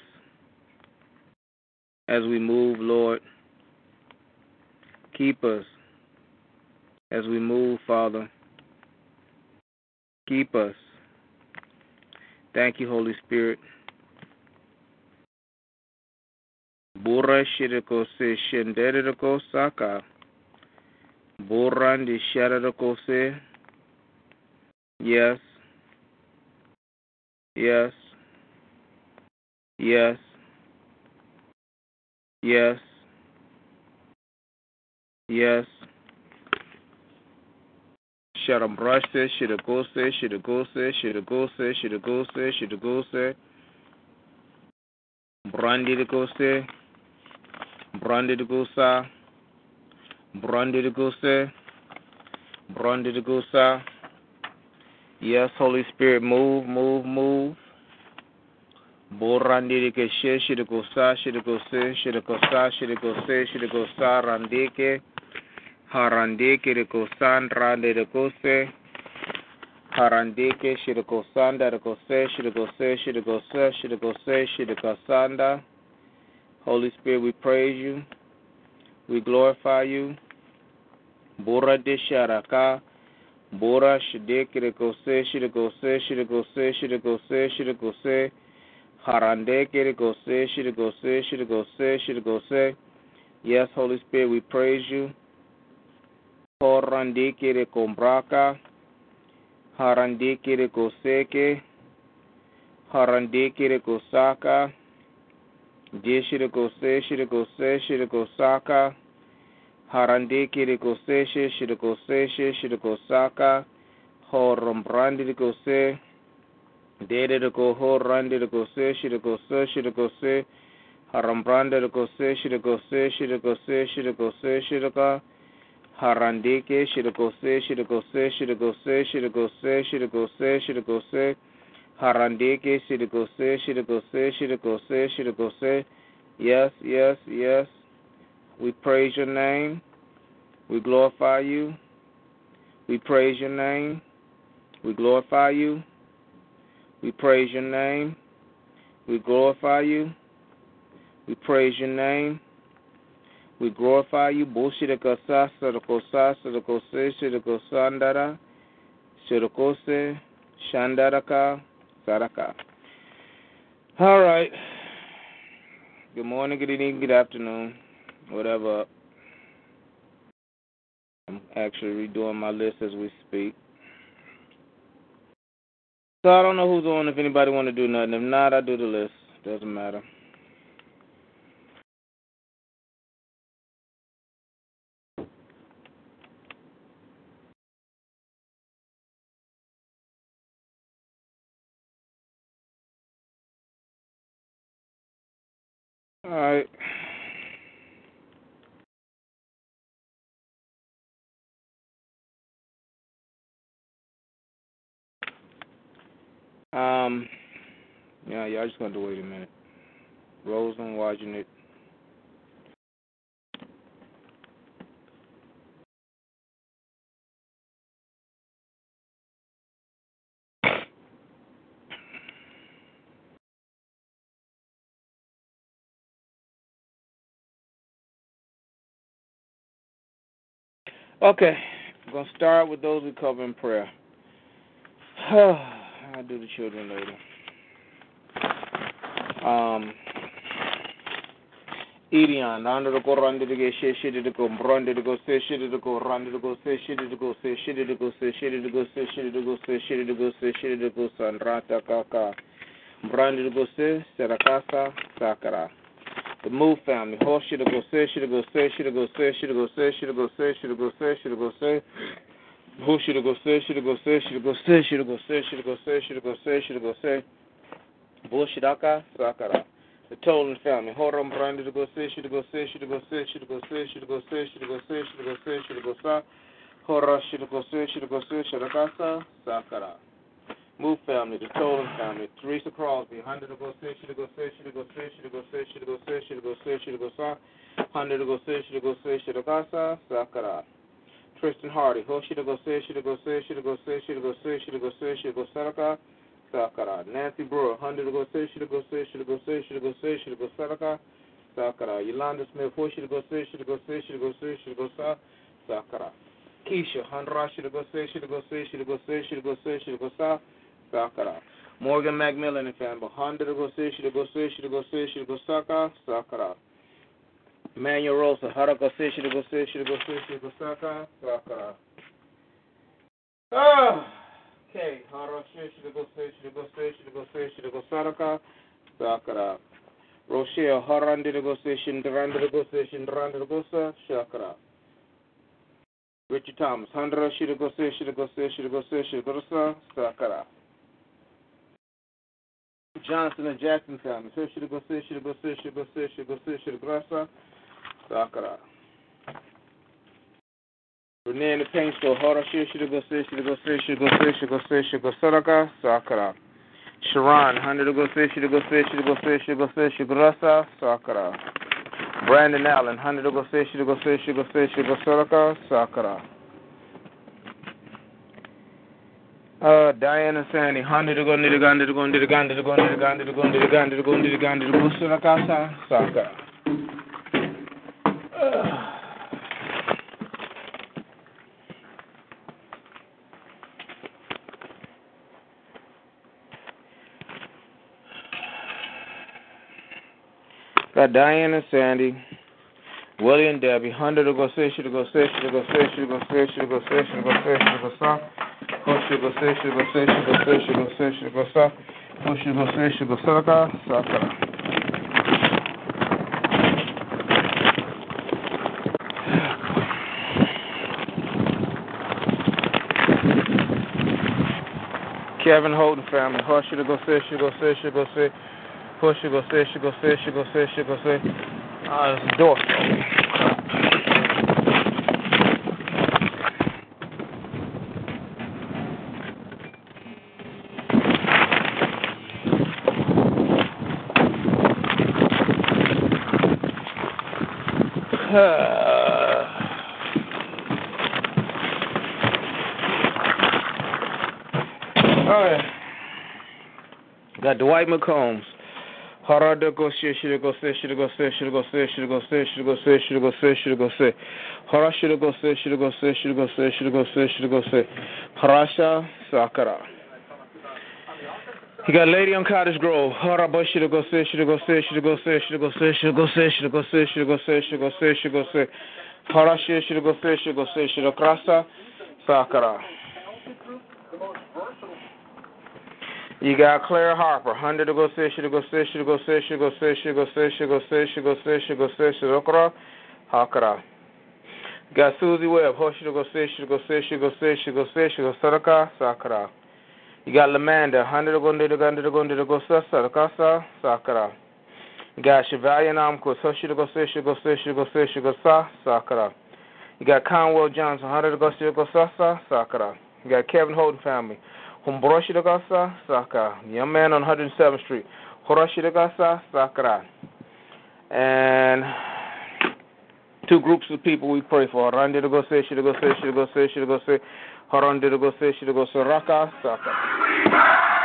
as 2.06 2.22
we 2.22 2.38
move, 2.38 2.78
Lord. 2.78 3.20
Keep 5.16 5.42
us 5.42 5.64
as 7.10 7.24
we 7.24 7.40
move, 7.40 7.80
Father. 7.88 8.30
Keep 10.28 10.54
us. 10.54 10.76
Thank 12.54 12.78
you, 12.78 12.88
Holy 12.88 13.14
Spirit. 13.26 13.58
Bura 17.02 17.44
shiriko 17.58 18.06
se 18.16 18.36
shenderiko 18.48 19.40
saka. 19.50 20.04
Burandi 21.42 22.20
shariko 22.32 22.96
se. 23.06 23.47
Yes. 25.00 25.38
Yes. 27.54 27.92
Yes. 29.78 30.16
Yes. 32.42 32.78
Yes. 35.28 35.66
Sharam 38.46 38.76
brush 38.76 39.02
this, 39.12 39.30
should 39.38 39.50
have 39.50 39.64
go 39.66 39.84
say, 39.94 40.10
should 40.20 40.32
have 40.32 40.42
go 40.42 40.64
say, 40.74 40.92
should 41.00 41.14
have 41.16 41.26
go 41.26 41.48
say, 41.58 41.74
should 41.80 41.92
have 41.92 42.02
go 42.02 42.24
say, 42.34 42.50
should 42.58 42.70
have 42.72 42.80
go 42.80 43.02
say. 43.12 43.34
Brandy 45.52 45.94
the 45.94 46.04
go 46.04 46.26
say. 46.38 46.66
Brandy 48.02 48.36
the 48.36 48.44
goose 48.44 48.68
sa. 48.74 49.04
Brandy 50.42 50.82
the 50.82 50.90
go 50.90 51.10
say. 51.22 51.52
Brandy 52.74 53.12
the 53.12 53.20
goose 53.20 53.44
sa. 53.52 53.80
Yes, 55.20 55.50
Holy 55.58 55.84
Spirit, 55.94 56.22
move, 56.22 56.66
move, 56.66 57.04
move. 57.04 57.56
Borandike 59.14 60.08
she 60.20 60.38
shidiko 60.38 60.84
sa 60.94 61.14
shidiko 61.16 61.58
se 61.70 61.94
shidiko 62.04 62.38
sa 62.50 62.70
shidiko 62.70 63.26
se 63.26 63.46
shidiko 63.46 63.86
sa 63.96 64.20
randike 64.20 65.00
harandike 65.90 66.74
diko 66.76 67.08
san 67.18 67.48
rande 67.48 67.94
diko 67.94 68.30
se 68.42 68.68
harandike 69.96 70.76
shidiko 70.84 71.24
sanda 71.34 71.70
diko 71.70 71.96
se 72.06 72.28
shidiko 72.36 72.68
se 72.76 72.98
shidiko 72.98 73.40
se 73.50 73.72
shidiko 73.80 74.14
se 74.26 74.46
shidiko 74.56 74.96
sanda. 75.06 75.62
Holy 76.66 76.92
Spirit, 77.00 77.22
we 77.22 77.32
praise 77.32 77.78
you. 77.78 78.02
We 79.08 79.22
glorify 79.22 79.84
you. 79.84 80.14
Boradisharaka. 81.40 82.82
Bora 83.52 83.98
shidekire 83.98 84.72
kose 84.76 85.24
shire 85.32 85.48
kose 85.48 86.00
shire 86.06 86.24
kose 86.26 86.72
shire 86.78 86.98
kose 87.00 87.48
shire 87.56 87.74
kose 87.74 88.30
harandekire 89.06 89.96
kose 89.96 90.46
shire 90.54 90.72
kose 90.72 91.22
shire 91.30 91.46
kose 91.46 91.98
shire 92.04 92.20
kose. 92.20 92.76
Yes, 93.42 93.68
Holy 93.74 93.98
Spirit, 94.00 94.28
we 94.28 94.40
praise 94.40 94.84
you. 94.90 95.10
Horandekire 96.60 97.64
kombraka 97.66 98.58
harandekire 99.78 100.68
koseke 100.68 101.62
harandekire 102.92 103.80
kosaka 103.80 104.72
deshire 106.04 106.48
kose 106.52 107.00
shire 107.08 107.26
kose 107.26 107.80
shire 107.86 108.06
kosaka 108.06 108.94
harandeke 109.92 110.64
rikoseshe 110.70 111.44
shirikoseshe 111.56 112.46
shirikosaka 112.60 113.64
horombrandi 114.32 115.24
rikose 115.30 115.98
dede 117.08 117.38
riko 117.44 117.66
horandi 117.80 118.38
rikose 118.44 118.84
shirikose 119.00 119.58
shirikose 119.72 120.44
harambrandi 121.14 121.80
rikose 121.84 122.26
shirikose 122.42 123.00
shirikose 123.16 123.76
shirikose 123.94 124.52
shirika 124.68 125.08
harandike 126.02 126.78
shirikose 126.92 127.50
shirikose 127.68 128.22
shirikose 128.36 128.94
shirikose 129.10 129.72
shirikose 129.90 130.50
shirikose 130.66 131.24
harandike 132.02 132.74
shirikose 132.88 133.48
shirikose 133.64 134.20
shirikose 134.38 135.08
shirikose 135.16 135.84
yes 136.38 136.72
yes 136.82 137.16
yes 137.26 137.66
we 138.60 138.72
praise 138.72 139.16
your 139.16 139.26
name. 139.26 139.80
We 140.68 140.80
glorify 140.80 141.40
you. 141.40 141.74
We 142.88 142.98
praise 142.98 143.38
your 143.38 143.50
name. 143.50 144.02
We 144.84 144.94
glorify 144.94 145.50
you. 145.50 145.82
We 147.02 147.12
praise 147.12 147.50
your 147.52 147.62
name. 147.62 148.16
We 149.06 149.18
glorify 149.20 149.80
you. 149.80 150.10
We 151.26 151.34
praise 151.36 151.74
your 151.78 151.88
name. 151.88 152.40
We 153.60 153.70
glorify 153.70 154.30
you. 154.30 154.46
Bushirikasa, 154.46 155.50
Sarakosa, 155.60 156.34
Sarakose, 156.44 157.12
Shirikosandara, 157.20 158.38
Shirikose, 159.30 160.18
Shandaraka, 160.72 161.60
Saraka. 162.06 162.54
All 164.00 164.20
right. 164.20 164.50
Good 166.14 166.26
morning, 166.26 166.58
good 166.58 166.70
evening, 166.70 167.00
good 167.00 167.10
afternoon 167.10 167.74
whatever 168.30 168.84
I'm 171.28 171.40
actually 171.56 172.08
redoing 172.08 172.36
my 172.36 172.50
list 172.50 172.76
as 172.82 172.92
we 172.92 173.10
speak. 173.28 173.54
So 176.24 176.32
I 176.32 176.42
don't 176.42 176.56
know 176.56 176.68
who's 176.68 176.86
on. 176.86 177.08
If 177.08 177.18
anybody 177.18 177.50
want 177.52 177.68
to 177.68 177.72
do 177.72 177.88
nothing, 177.88 178.14
if 178.14 178.22
not, 178.22 178.54
I 178.54 178.60
do 178.62 178.76
the 178.76 178.84
list. 178.84 179.14
Doesn't 179.44 179.72
matter. 179.72 180.02
All 196.24 196.30
right. 196.32 196.68
Um, 206.72 207.28
yeah, 208.28 208.46
y'all 208.46 208.66
just 208.66 208.78
gonna 208.78 208.98
wait 209.00 209.18
a 209.18 209.22
minute. 209.22 209.50
Rose 210.44 210.76
on 210.78 210.96
watching 210.96 211.34
it. 211.34 211.46
Okay, 231.22 231.56
I'm 232.06 232.12
gonna 232.12 232.28
start 232.36 232.68
with 232.68 232.82
those 232.82 233.02
who 233.02 233.12
cover 233.12 233.44
in 233.44 233.54
prayer. 233.54 233.90
I'll 236.18 236.24
do 236.24 236.36
the 236.36 236.48
children 236.56 236.88
later. 236.88 237.16
Um, 239.48 239.92
Idian, 242.10 242.66
under 242.66 242.90
the 242.90 242.98
go 242.98 243.14
run 243.14 243.38
to 243.38 243.46
go 243.46 243.54
shit 243.80 243.94
shit 244.02 244.24
to 244.24 244.30
go 244.32 244.48
run 244.48 244.84
to 244.84 244.94
go 245.00 245.16
say 245.24 245.40
shit 245.48 245.60
to 245.60 245.78
go 245.78 246.00
run 246.00 246.24
to 246.24 246.36
go 246.40 246.56
say 246.64 246.76
shit 246.88 246.98
to 246.98 247.16
go 247.16 247.36
say 247.40 247.56
shit 247.64 247.76
to 247.76 247.94
go 247.94 248.10
say 248.18 248.32
shit 248.40 248.50
to 248.64 248.68
go 248.68 248.84
say 248.96 249.06
shit 249.14 249.32
to 249.32 249.42
go 249.44 249.56
say 249.64 249.78
shit 249.86 250.08
to 250.08 250.14
go 250.16 250.32
say 250.40 250.52
shit 250.60 250.80
to 250.80 250.90
go 250.90 251.08
san 251.16 251.38
rata 251.38 251.80
kaka. 251.86 252.34
Brand 253.12 253.36
to 253.36 253.50
go 253.50 253.66
say 253.76 254.04
serakasa 254.18 254.92
sakara. 255.20 255.68
The 256.42 256.50
move 256.50 256.78
family, 256.84 257.18
horse 257.20 257.44
shit 257.48 257.60
go 257.60 257.80
say 257.92 258.08
shit 258.12 258.28
go 258.28 258.42
say 258.52 258.70
shit 258.76 258.92
go 258.92 259.06
say 259.16 259.32
shit 259.40 259.54
go 259.54 259.68
say 259.76 259.92
shit 260.00 260.16
go 260.16 260.28
say 260.36 260.52
shit 260.60 260.76
go 260.76 260.90
say 260.98 261.16
shit 261.22 261.38
go 261.38 261.52
say. 261.60 261.80
Who 262.86 262.96
should 263.04 263.20
go 263.24 263.34
say, 263.44 263.60
should 263.66 263.82
go 263.82 263.96
say, 264.04 264.20
should 264.28 264.42
go 264.44 264.54
say, 264.64 264.82
should 264.88 265.04
go 265.04 265.18
say, 265.26 265.42
should 265.50 265.64
go 265.64 265.76
say, 265.84 266.00
should 266.06 266.22
go 266.22 266.34
say, 266.44 266.62
should 266.64 266.80
go 266.80 266.94
say. 267.02 267.24
Bullshitaka, 268.30 269.02
Sakara. 269.18 269.64
The 270.10 270.16
Tolan 270.16 270.62
family. 270.62 270.92
Horam 270.96 271.30
Brandi 271.32 271.64
to 271.64 271.72
go 271.72 271.86
say, 271.96 272.08
should 272.14 272.30
go 272.30 272.42
say, 272.52 272.68
should 272.72 272.88
go 272.88 273.00
say, 273.10 273.26
should 273.32 273.48
go 273.48 273.60
say, 273.68 273.84
should 273.92 274.06
go 274.06 274.20
say, 274.30 274.46
should 274.52 274.62
go 274.68 274.78
say, 274.88 275.02
should 275.10 275.24
go 275.24 275.34
say, 275.44 275.58
should 275.66 275.82
go 275.82 275.94
sa. 276.02 276.22
Hora 276.86 277.20
should 277.30 277.50
go 277.50 277.62
say, 277.70 277.86
should 277.92 278.08
go 278.08 278.20
say, 278.30 278.44
Shadakasa, 278.52 279.24
Sakara. 279.44 279.94
Move 280.78 280.98
family, 281.04 281.38
the 281.38 281.46
Tolan 281.58 281.98
family. 281.98 282.28
Teresa 282.40 282.70
Crosby, 282.70 283.20
hundred 283.24 283.48
to 283.48 283.56
go 283.56 283.74
say, 283.82 283.96
should 284.00 284.16
go 284.16 284.28
say, 284.36 284.52
should 284.56 284.72
go 284.72 284.84
say, 284.96 285.10
should 285.20 285.32
go 285.32 285.42
say, 285.50 285.64
should 285.72 285.84
go 285.84 285.98
say, 286.06 286.20
should 286.28 286.42
go 286.44 286.54
say, 286.64 286.78
should 286.84 286.98
go 287.00 287.10
sa. 287.16 287.34
Hundred 287.92 288.18
to 288.18 288.24
go 288.24 288.38
say, 288.46 288.64
should 288.70 288.80
go 288.82 288.94
say, 289.02 289.18
Sakara. 289.26 289.26
Should 289.26 290.14
go 290.14 290.26
say, 290.30 290.62
should 290.70 290.77
go 291.40 291.52
say, 291.52 291.60
should 292.26 292.44
go 292.44 292.58
say, 292.64 292.80
should 292.86 293.04
go 293.04 293.16
say, 293.24 294.60
should 294.64 294.82
go 294.82 294.90
say, 295.00 295.16
should 295.22 295.34
go 295.34 295.46
Saraka, 295.54 295.98
Sakara. 296.52 297.06
Nancy 297.06 297.42
Brewer, 297.44 297.76
hundred 297.76 298.04
to 298.04 298.12
go 298.12 298.26
say, 298.32 298.48
should 298.52 298.68
go 298.68 298.82
say, 298.90 299.06
should 299.12 299.26
go 299.26 299.38
say, 299.46 299.64
should 299.68 299.82
go 299.82 299.92
say, 300.02 300.18
should 300.24 300.38
go 300.38 300.48
Saraka, 300.58 300.98
Sakara. 301.56 302.06
Yolanda 302.06 302.46
Smith, 302.52 302.72
ho 302.76 302.88
should 302.94 303.08
go 303.08 303.22
say, 303.30 303.46
should 303.50 303.66
go 303.66 303.78
say, 303.86 304.02
should 304.06 304.20
go 304.20 304.32
say, 304.40 304.58
should 304.64 304.76
go 304.76 304.88
sa, 304.96 305.14
Sakara. 305.68 306.10
Keisha, 306.68 307.04
hundred 307.04 307.50
should 307.54 307.72
go 307.72 307.84
say, 307.92 308.06
should 308.12 308.28
go 308.28 308.42
say, 308.50 308.64
should 308.70 308.86
go 308.86 308.98
say, 309.06 309.22
should 309.28 309.42
go 309.42 309.56
say, 309.64 309.80
should 309.84 309.98
go 309.98 310.10
sa, 310.16 310.38
Sakara. 310.92 311.40
Morgan 311.80 312.16
Macmillan 312.16 312.66
and 312.66 312.76
family, 312.76 313.08
hundred 313.12 313.46
to 313.46 313.54
go 313.54 313.70
say, 313.76 313.90
should 313.96 314.12
go 314.12 314.24
say, 314.34 314.50
should 314.56 314.70
go 314.70 314.82
say, 314.90 315.06
should 315.14 315.26
go 315.28 315.38
Saka, 315.46 315.92
Sakara. 316.06 316.54
Manuel 317.78 318.16
Rosa, 318.16 318.52
Haraka 318.56 318.90
should 318.96 319.22
go 319.32 319.42
should 319.50 319.86
go 319.86 319.96
should 320.26 320.42
go 320.42 320.52
Saka, 320.58 321.06
Sakara. 321.22 321.74
Ah, 323.52 324.12
okay, 324.68 325.02
Haraka 325.12 325.44
should 325.54 325.94
go 325.94 326.04
should 326.42 326.54
go 326.54 326.66
should 326.74 327.14
go 327.14 327.24
should 327.32 327.72
go 327.72 327.82
Saraka, 327.90 328.40
Sakara. 329.00 329.58
Rochelle, 330.28 330.84
Harandi 330.88 331.32
go 331.40 331.56
say, 331.64 331.76
Shindaranda 331.86 332.40
to 332.40 332.50
go 332.50 332.64
say, 332.72 332.88
Shindaranda 332.92 333.38
to 333.38 333.46
go 333.46 333.64
say, 333.70 333.92
Shakara. 334.10 334.54
Richard 336.30 336.58
Thomas, 336.58 336.88
Hundra, 336.94 337.30
should 337.38 337.56
go 337.58 337.70
should 337.76 338.14
go 338.16 338.28
should 338.36 338.70
go 338.70 338.82
should 338.90 339.24
go 339.24 339.74
Sakara. 339.96 340.44
Johnson 343.08 343.46
and 343.46 343.60
Jackson 343.60 344.00
family, 344.02 344.30
should 344.34 344.68
go 344.68 344.82
should 344.88 345.24
go 345.24 345.34
should 345.62 345.74
go 345.74 345.84
should 346.12 346.26
go 346.26 346.38
say, 346.44 346.58
should 346.64 346.80
go 346.80 347.00
say, 347.08 347.26
Sakara. 348.10 348.58
Renee 351.26 351.52
in 351.52 351.58
the 351.58 351.66
paint 351.66 351.94
store, 351.98 352.16
Hora 352.16 352.42
should 352.50 352.68
go 352.72 352.72
should 352.72 352.90
go 352.90 353.00
should 353.28 353.44
go 353.44 353.54
should 353.60 354.48
go 354.48 354.58
should 354.90 355.02
go 355.02 355.12
Saraka, 355.20 355.70
Sakara. 355.82 356.34
Sharon, 357.12 357.56
hundred 357.56 357.94
go 357.94 358.06
should 358.14 358.50
go 358.50 358.60
should 358.70 359.04
go 359.04 359.14
should 359.44 359.58
go 359.58 359.90
should 359.90 360.08
go 360.08 360.32
say, 360.40 360.66
Sakara. 360.80 361.38
Brandon 362.26 362.66
Allen, 362.66 362.96
hundred 362.96 363.24
go 363.24 363.44
should 363.52 363.86
go 363.86 363.96
should 364.02 364.36
go 364.36 364.44
should 364.74 364.86
go 364.86 364.96
Saraka, 365.04 365.56
Sakara. 365.68 366.22
Uh, 369.60 369.92
Diana 369.92 370.46
Sandy, 370.50 370.80
hundred 370.80 371.22
go, 371.26 371.36
to 371.36 371.58
go, 371.58 371.76
to 371.76 371.86
go, 371.92 372.06
to 372.10 372.24
go, 372.24 372.32
to 372.32 372.32
go, 372.32 373.42
to 373.84 374.02
go, 374.02 374.88
Saraka, 374.98 375.76
Sakara. 375.90 376.47
Got 378.38 378.94
Diane 391.12 391.54
and 391.54 391.64
Sandy, 391.70 392.16
Willie 393.20 393.46
and 393.48 393.60
Debbie, 393.60 393.90
hundred 393.90 394.24
to 394.24 394.32
go 394.32 394.48
say, 394.54 394.70
should 394.76 394.90
go 394.92 395.04
say, 395.12 395.26
should 395.40 395.50
go 395.52 395.64
say, 395.72 395.86
should 395.96 396.08
go 396.08 396.20
say, 396.30 396.46
should 396.54 396.68
go 396.68 396.80
say, 396.90 397.02
should 397.10 397.24
go 397.24 397.32
say, 397.42 397.56
should 397.58 397.80
go 397.82 397.90
say, 397.98 398.14
who 398.84 398.92
should 399.08 399.20
go 399.20 399.30
say, 399.40 399.54
should 399.62 399.74
go 399.74 399.82
say, 399.94 400.06
should 400.06 400.26
go 400.26 400.34
say, 400.44 400.56
should 400.66 400.76
go 400.76 400.86
say, 400.98 401.08
should 401.18 401.32
go 401.34 401.44
say, 401.54 401.68
who 402.22 402.30
should 402.42 402.54
go 402.54 402.64
say, 402.76 402.86
should 402.98 403.08
go 403.08 403.16
say, 403.16 403.22
Sakara. 403.88 404.47
Kevin 415.48 415.72
Holden 415.72 416.04
family, 416.10 416.44
who 416.46 416.60
should 416.68 416.86
go 416.86 416.98
say, 417.06 417.20
should 417.30 417.40
go 417.40 417.50
say, 417.58 417.72
should 417.80 417.94
go 417.94 418.04
say. 418.14 418.28
Push, 419.00 419.16
she 419.22 419.30
go 419.30 419.40
say, 419.50 419.64
she 419.72 419.78
go 419.78 419.92
say, 420.02 420.14
she 420.22 420.30
go 420.30 420.44
say, 420.52 420.66
she 420.76 420.82
go 420.82 420.98
say. 421.02 421.16
Ah, 421.88 422.20
there's 422.20 422.32
a 422.34 422.36
door. 422.36 422.97
Got 447.48 447.56
Dwight 447.56 447.88
McCombs. 447.88 448.42
Harada 449.26 449.74
go 449.74 449.88
say, 450.02 450.12
should 450.20 450.42
go 450.42 450.52
say, 450.60 450.74
should 450.82 450.94
go 450.94 451.08
say, 451.16 451.30
should 451.38 451.50
go 451.50 451.62
say, 451.72 451.86
should 451.96 452.06
go 452.06 452.20
say, 452.28 452.44
should 452.54 452.62
go 452.66 452.76
say, 452.84 452.98
should 453.08 453.22
go 453.22 453.32
say, 453.40 453.54
should 453.64 453.78
go 453.78 453.88
say. 453.98 454.14
Hara 454.70 454.92
should 455.00 455.18
go 455.18 455.32
say, 455.40 455.56
should 455.62 455.78
go 455.78 455.90
say, 455.98 456.14
should 456.20 456.36
go 456.36 456.46
say, 456.54 456.70
should 456.76 456.92
go 456.92 457.04
say, 457.14 457.32
should 457.38 457.48
go 457.48 457.62
say. 457.70 457.88
Harasha 458.36 459.08
Sakara. 459.32 459.78
You 461.86 461.94
got 461.94 462.08
Lady 462.08 462.34
on 462.34 462.44
Cottage 462.44 462.78
Grove. 462.80 463.12
Horaba 463.14 463.64
shit 463.72 463.90
go 463.90 464.02
say 464.10 464.26
shit 464.30 464.46
go 464.46 464.58
say 464.66 464.84
shit 464.90 465.02
go 465.02 465.16
say 465.24 465.40
shit 465.48 465.58
go 465.58 465.70
say 465.80 465.92
shit 465.98 466.14
go 466.14 466.26
say 466.34 466.50
shit 466.60 466.70
go 466.70 466.82
say 466.92 467.06
shit 467.14 467.26
go 467.26 467.38
say 467.48 467.64
shit 467.64 467.80
go 467.80 467.90
say 467.98 468.14
shit 468.20 468.30
go 468.30 468.44
say 468.52 468.66
shit 469.64 469.84
shit 469.88 470.04
go 470.04 470.14
say 470.22 470.36
shit 470.44 470.54
go 470.54 470.66
say 470.74 470.86
shit 470.94 471.16
krasa 471.16 471.64
sakara. 472.28 472.97
You 476.40 476.56
got 476.56 476.84
Claire 476.84 477.16
Harper, 477.16 477.52
hundred 477.52 477.86
to 477.86 477.94
go 477.94 478.08
say 478.14 478.30
shit 478.36 478.48
go 478.48 478.62
say 478.70 478.84
shit 478.92 479.04
go 479.04 479.18
say 479.26 479.40
shit 479.48 479.58
go 479.58 479.70
say 479.80 479.94
shit 480.04 480.14
go 480.14 480.24
say 480.36 480.48
shit 480.56 480.68
go 480.68 480.78
say 480.88 481.06
shit 481.12 481.24
go 481.24 481.34
say 481.44 481.58
shit 481.66 481.78
go 481.78 481.88
say 481.98 482.12
shit 482.20 482.30
okra 482.30 482.72
hakara. 483.32 483.82
You 484.90 484.96
got 484.96 485.14
Susie 485.18 485.46
Webb, 485.46 485.74
hoshi 485.74 486.04
to 486.04 486.12
go 486.12 486.22
say 486.32 486.48
shit 486.56 486.68
go 486.68 486.78
say 486.86 487.02
shit 487.08 487.18
go 487.18 487.30
say 487.40 487.56
shit 487.64 487.74
go 487.74 487.86
say 487.92 488.08
shit 488.14 488.18
go 488.18 488.34
saraka 488.40 488.88
sakara. 489.00 489.48
You 490.26 490.32
got 490.32 490.50
Lamanda, 490.50 491.04
hundred 491.04 491.32
to 491.32 491.40
go 491.40 491.50
to 491.50 491.68
go 491.76 491.90
to 491.90 492.02
go 492.08 492.28
to 492.28 492.44
go 492.44 492.60
saraka 492.68 493.64
sakara. 493.82 494.32
You 495.16 495.24
got 495.24 495.44
Chevalier 495.50 495.92
Namkos, 495.92 496.36
hoshi 496.36 496.68
to 496.68 496.74
go 496.76 496.86
say 496.94 497.06
shit 497.12 497.24
go 497.24 497.34
say 497.42 497.56
shit 497.64 497.74
go 497.74 497.84
say 497.92 498.06
shit 498.14 498.22
go 498.22 498.32
sa 498.44 498.68
sakara. 498.86 499.32
You 499.98 500.06
got 500.06 500.24
Conwell 500.24 500.68
Johnson, 500.68 501.08
hundred 501.08 501.32
to 501.32 501.36
go 501.36 501.50
say 501.58 501.72
go 501.74 501.84
sa 501.92 502.12
sa 502.16 502.38
sakara. 502.48 502.94
You 503.24 503.30
got 503.30 503.48
Kevin 503.48 503.74
Holden 503.74 504.00
family. 504.04 504.38
Kumboroshi 504.88 505.34
Dagasa 505.34 505.92
Sakara. 506.08 506.54
Young 506.66 506.90
man 506.90 507.12
on 507.12 507.22
107th 507.22 507.84
Street. 507.84 508.06
Horoshi 508.48 508.78
Dagasa 508.78 509.42
Sakara. 509.52 510.02
And 511.10 511.84
two 513.50 513.60
groups 513.60 513.84
of 513.90 514.02
people 514.02 514.30
we 514.30 514.40
pray 514.40 514.66
for. 514.72 514.90
Harande 514.90 515.22
Dagose, 515.22 515.62
Shidagose, 515.70 516.14
Shidagose, 516.22 516.68
Shidagose. 516.74 517.20
Harande 517.70 518.04
Dagose, 518.04 518.54
Shidagose, 518.58 518.94
Raka 519.04 519.52
Sakara. 519.62 520.97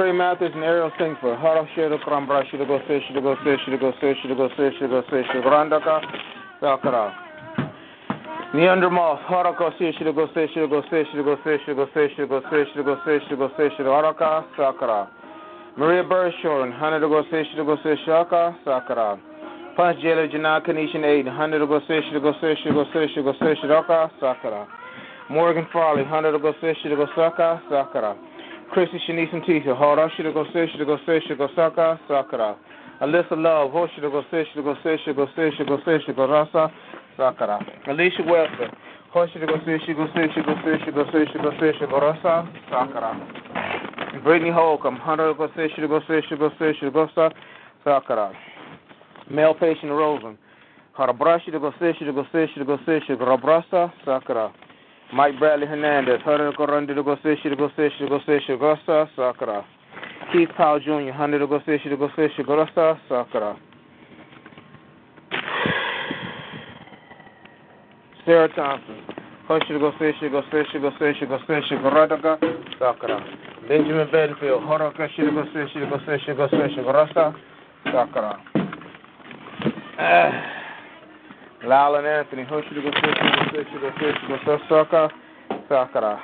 Trey 0.00 0.12
Mathers 0.12 0.52
and 0.54 0.64
Ariel 0.64 0.90
Singford. 0.98 1.38
Hara 1.40 1.68
shira 1.74 1.98
krambra 1.98 2.42
shira 2.50 2.64
go 2.64 2.80
se 2.88 3.00
shira 3.06 3.20
go 3.20 3.36
se 3.44 3.56
shira 3.66 3.76
go 3.76 3.92
se 4.00 4.14
shira 4.22 4.34
go 4.34 4.48
se 4.56 4.70
shira 4.78 4.88
go 4.88 5.02
se 5.10 5.22
shira 5.28 5.42
grandaka 5.44 6.00
sakara. 6.58 7.12
Neander 8.54 8.88
Moss. 8.88 9.20
Hara 9.28 9.52
go 9.52 9.70
se 9.78 9.92
shira 9.98 10.10
go 10.10 10.26
se 10.32 10.46
shira 10.54 10.66
go 10.66 10.80
se 10.88 11.04
shira 11.12 11.22
go 11.22 11.36
se 11.44 11.58
shira 11.66 11.74
go 11.76 11.86
se 11.92 12.08
shira 12.14 12.26
go 12.26 12.40
se 12.48 12.64
shira 12.72 12.82
go 12.82 12.96
se 13.04 13.20
shira 13.28 13.36
go 13.36 13.50
se 13.58 13.68
shira 13.76 13.90
haraka 13.90 14.42
sakara. 14.56 15.06
Maria 15.76 16.02
Burshorn. 16.02 16.72
Hana 16.80 16.98
go 17.00 17.22
se 17.30 17.44
shira 17.52 17.62
go 17.62 17.76
se 17.82 17.94
shaka 18.06 18.56
sakara. 18.64 19.20
Punch 19.76 20.00
Jailer 20.00 20.28
Janai 20.28 20.64
Kanishan 20.66 21.04
Aid. 21.04 21.26
Hana 21.26 21.58
go 21.58 21.78
se 21.80 22.00
shira 22.08 22.20
go 22.20 22.32
se 22.40 22.56
shira 22.62 22.72
go 22.72 22.84
se 22.84 23.06
shira 23.12 23.22
go 23.22 23.32
se 23.34 23.54
shira 23.60 24.10
sakara. 24.18 24.66
Morgan 25.28 25.66
Farley. 25.70 26.04
Hana 26.04 26.32
go 26.38 26.54
se 26.58 26.72
shira 26.80 26.96
go 26.96 27.06
saka 27.14 27.60
sakara. 27.70 28.29
Chrissy 28.72 29.00
Shanice 29.08 29.32
and 29.32 29.42
Tisha. 29.42 29.76
Hora 29.76 30.08
Shiragose 30.16 30.54
Shiragose 30.54 31.20
Shiragosaka 31.26 31.98
Sakara. 32.08 32.56
Alyssa 33.00 33.32
Love. 33.32 33.72
Ho 33.72 33.88
Shiragose 33.98 34.44
Shiragose 34.54 34.96
Shiragose 35.04 35.50
Shiragose 35.58 35.98
Shiragorasa 36.06 36.72
Sakara. 37.18 37.58
Alicia 37.88 38.22
Webster. 38.22 38.70
say, 39.12 39.40
Shiragose 39.40 39.78
Shiragose 39.84 40.34
Shiragose 40.36 40.84
Shiragose 40.84 41.34
Shiragose 41.34 41.80
Shiragorasa 41.80 42.70
Sakara. 42.70 44.22
Brittany 44.22 44.52
Holcomb. 44.52 44.96
Hunter 44.96 45.34
Gose 45.34 45.68
Shiragose 45.76 46.22
Shiragose 46.30 46.74
Shiragosa 46.80 47.32
Sakara. 47.84 48.32
Male 49.28 49.54
patient 49.54 49.90
Rosen. 49.90 50.38
Harabrashi 50.96 51.48
Shiragose 51.50 51.92
Shiragose 52.00 52.46
Shiragose 52.56 53.00
Shiragosa 53.08 53.92
Sakara. 54.06 54.52
Mike 55.12 55.38
Bradley 55.40 55.66
Hernandez, 55.66 56.20
Hunter 56.24 56.52
go 56.56 56.66
run 56.66 56.86
to 56.86 56.94
go 57.02 57.16
say 57.22 57.34
to 57.42 57.56
go 57.56 57.68
say 57.76 57.90
to 57.98 58.08
go 58.08 58.20
say 58.26 58.38
to 58.46 58.56
go 58.56 58.76
sa 58.86 59.06
sakara. 59.16 59.64
Keith 60.32 60.50
Powell 60.56 60.78
Jr., 60.78 61.10
Hunter 61.10 61.40
to 61.40 61.48
go 61.48 61.60
say 61.66 61.78
to 61.78 61.96
go 61.96 62.08
say 62.14 62.28
to 62.36 62.44
go 62.44 62.64
sa 62.74 62.96
sakara. 63.10 63.58
Sarah 68.24 68.48
Thompson, 68.54 69.02
Hush 69.48 69.66
to 69.66 69.78
go 69.80 69.92
say 69.98 70.12
to 70.20 70.30
go 70.30 70.42
say 70.52 70.62
to 70.72 70.78
go 70.78 70.90
say 71.00 71.12
to 71.18 71.26
go 71.26 71.38
say 71.48 71.60
to 71.68 71.76
go 71.82 72.38
sakara. 72.80 73.20
Benjamin 73.66 74.08
Bedfield, 74.12 74.62
Horaka 74.62 75.08
to 75.16 75.30
go 75.32 75.44
say 75.52 75.66
to 75.74 75.86
go 75.86 75.98
say 76.06 76.18
to 76.24 76.34
go 76.34 76.48
say 76.48 76.74
to 76.76 76.82
go 76.84 76.92
rasa 76.92 77.34
sakara. 77.86 78.38
Lyle 81.64 81.96
and 81.96 82.06
Anthony, 82.06 82.44
who 82.44 82.62
should 82.68 82.82
go 82.82 82.90
fish, 82.90 83.18
go 83.20 83.44
fish, 83.52 83.66
go 83.80 83.90
fish, 84.00 84.16
go 84.28 84.36
fish, 84.44 84.68
sucker, 84.68 85.10
sucker. 85.68 86.20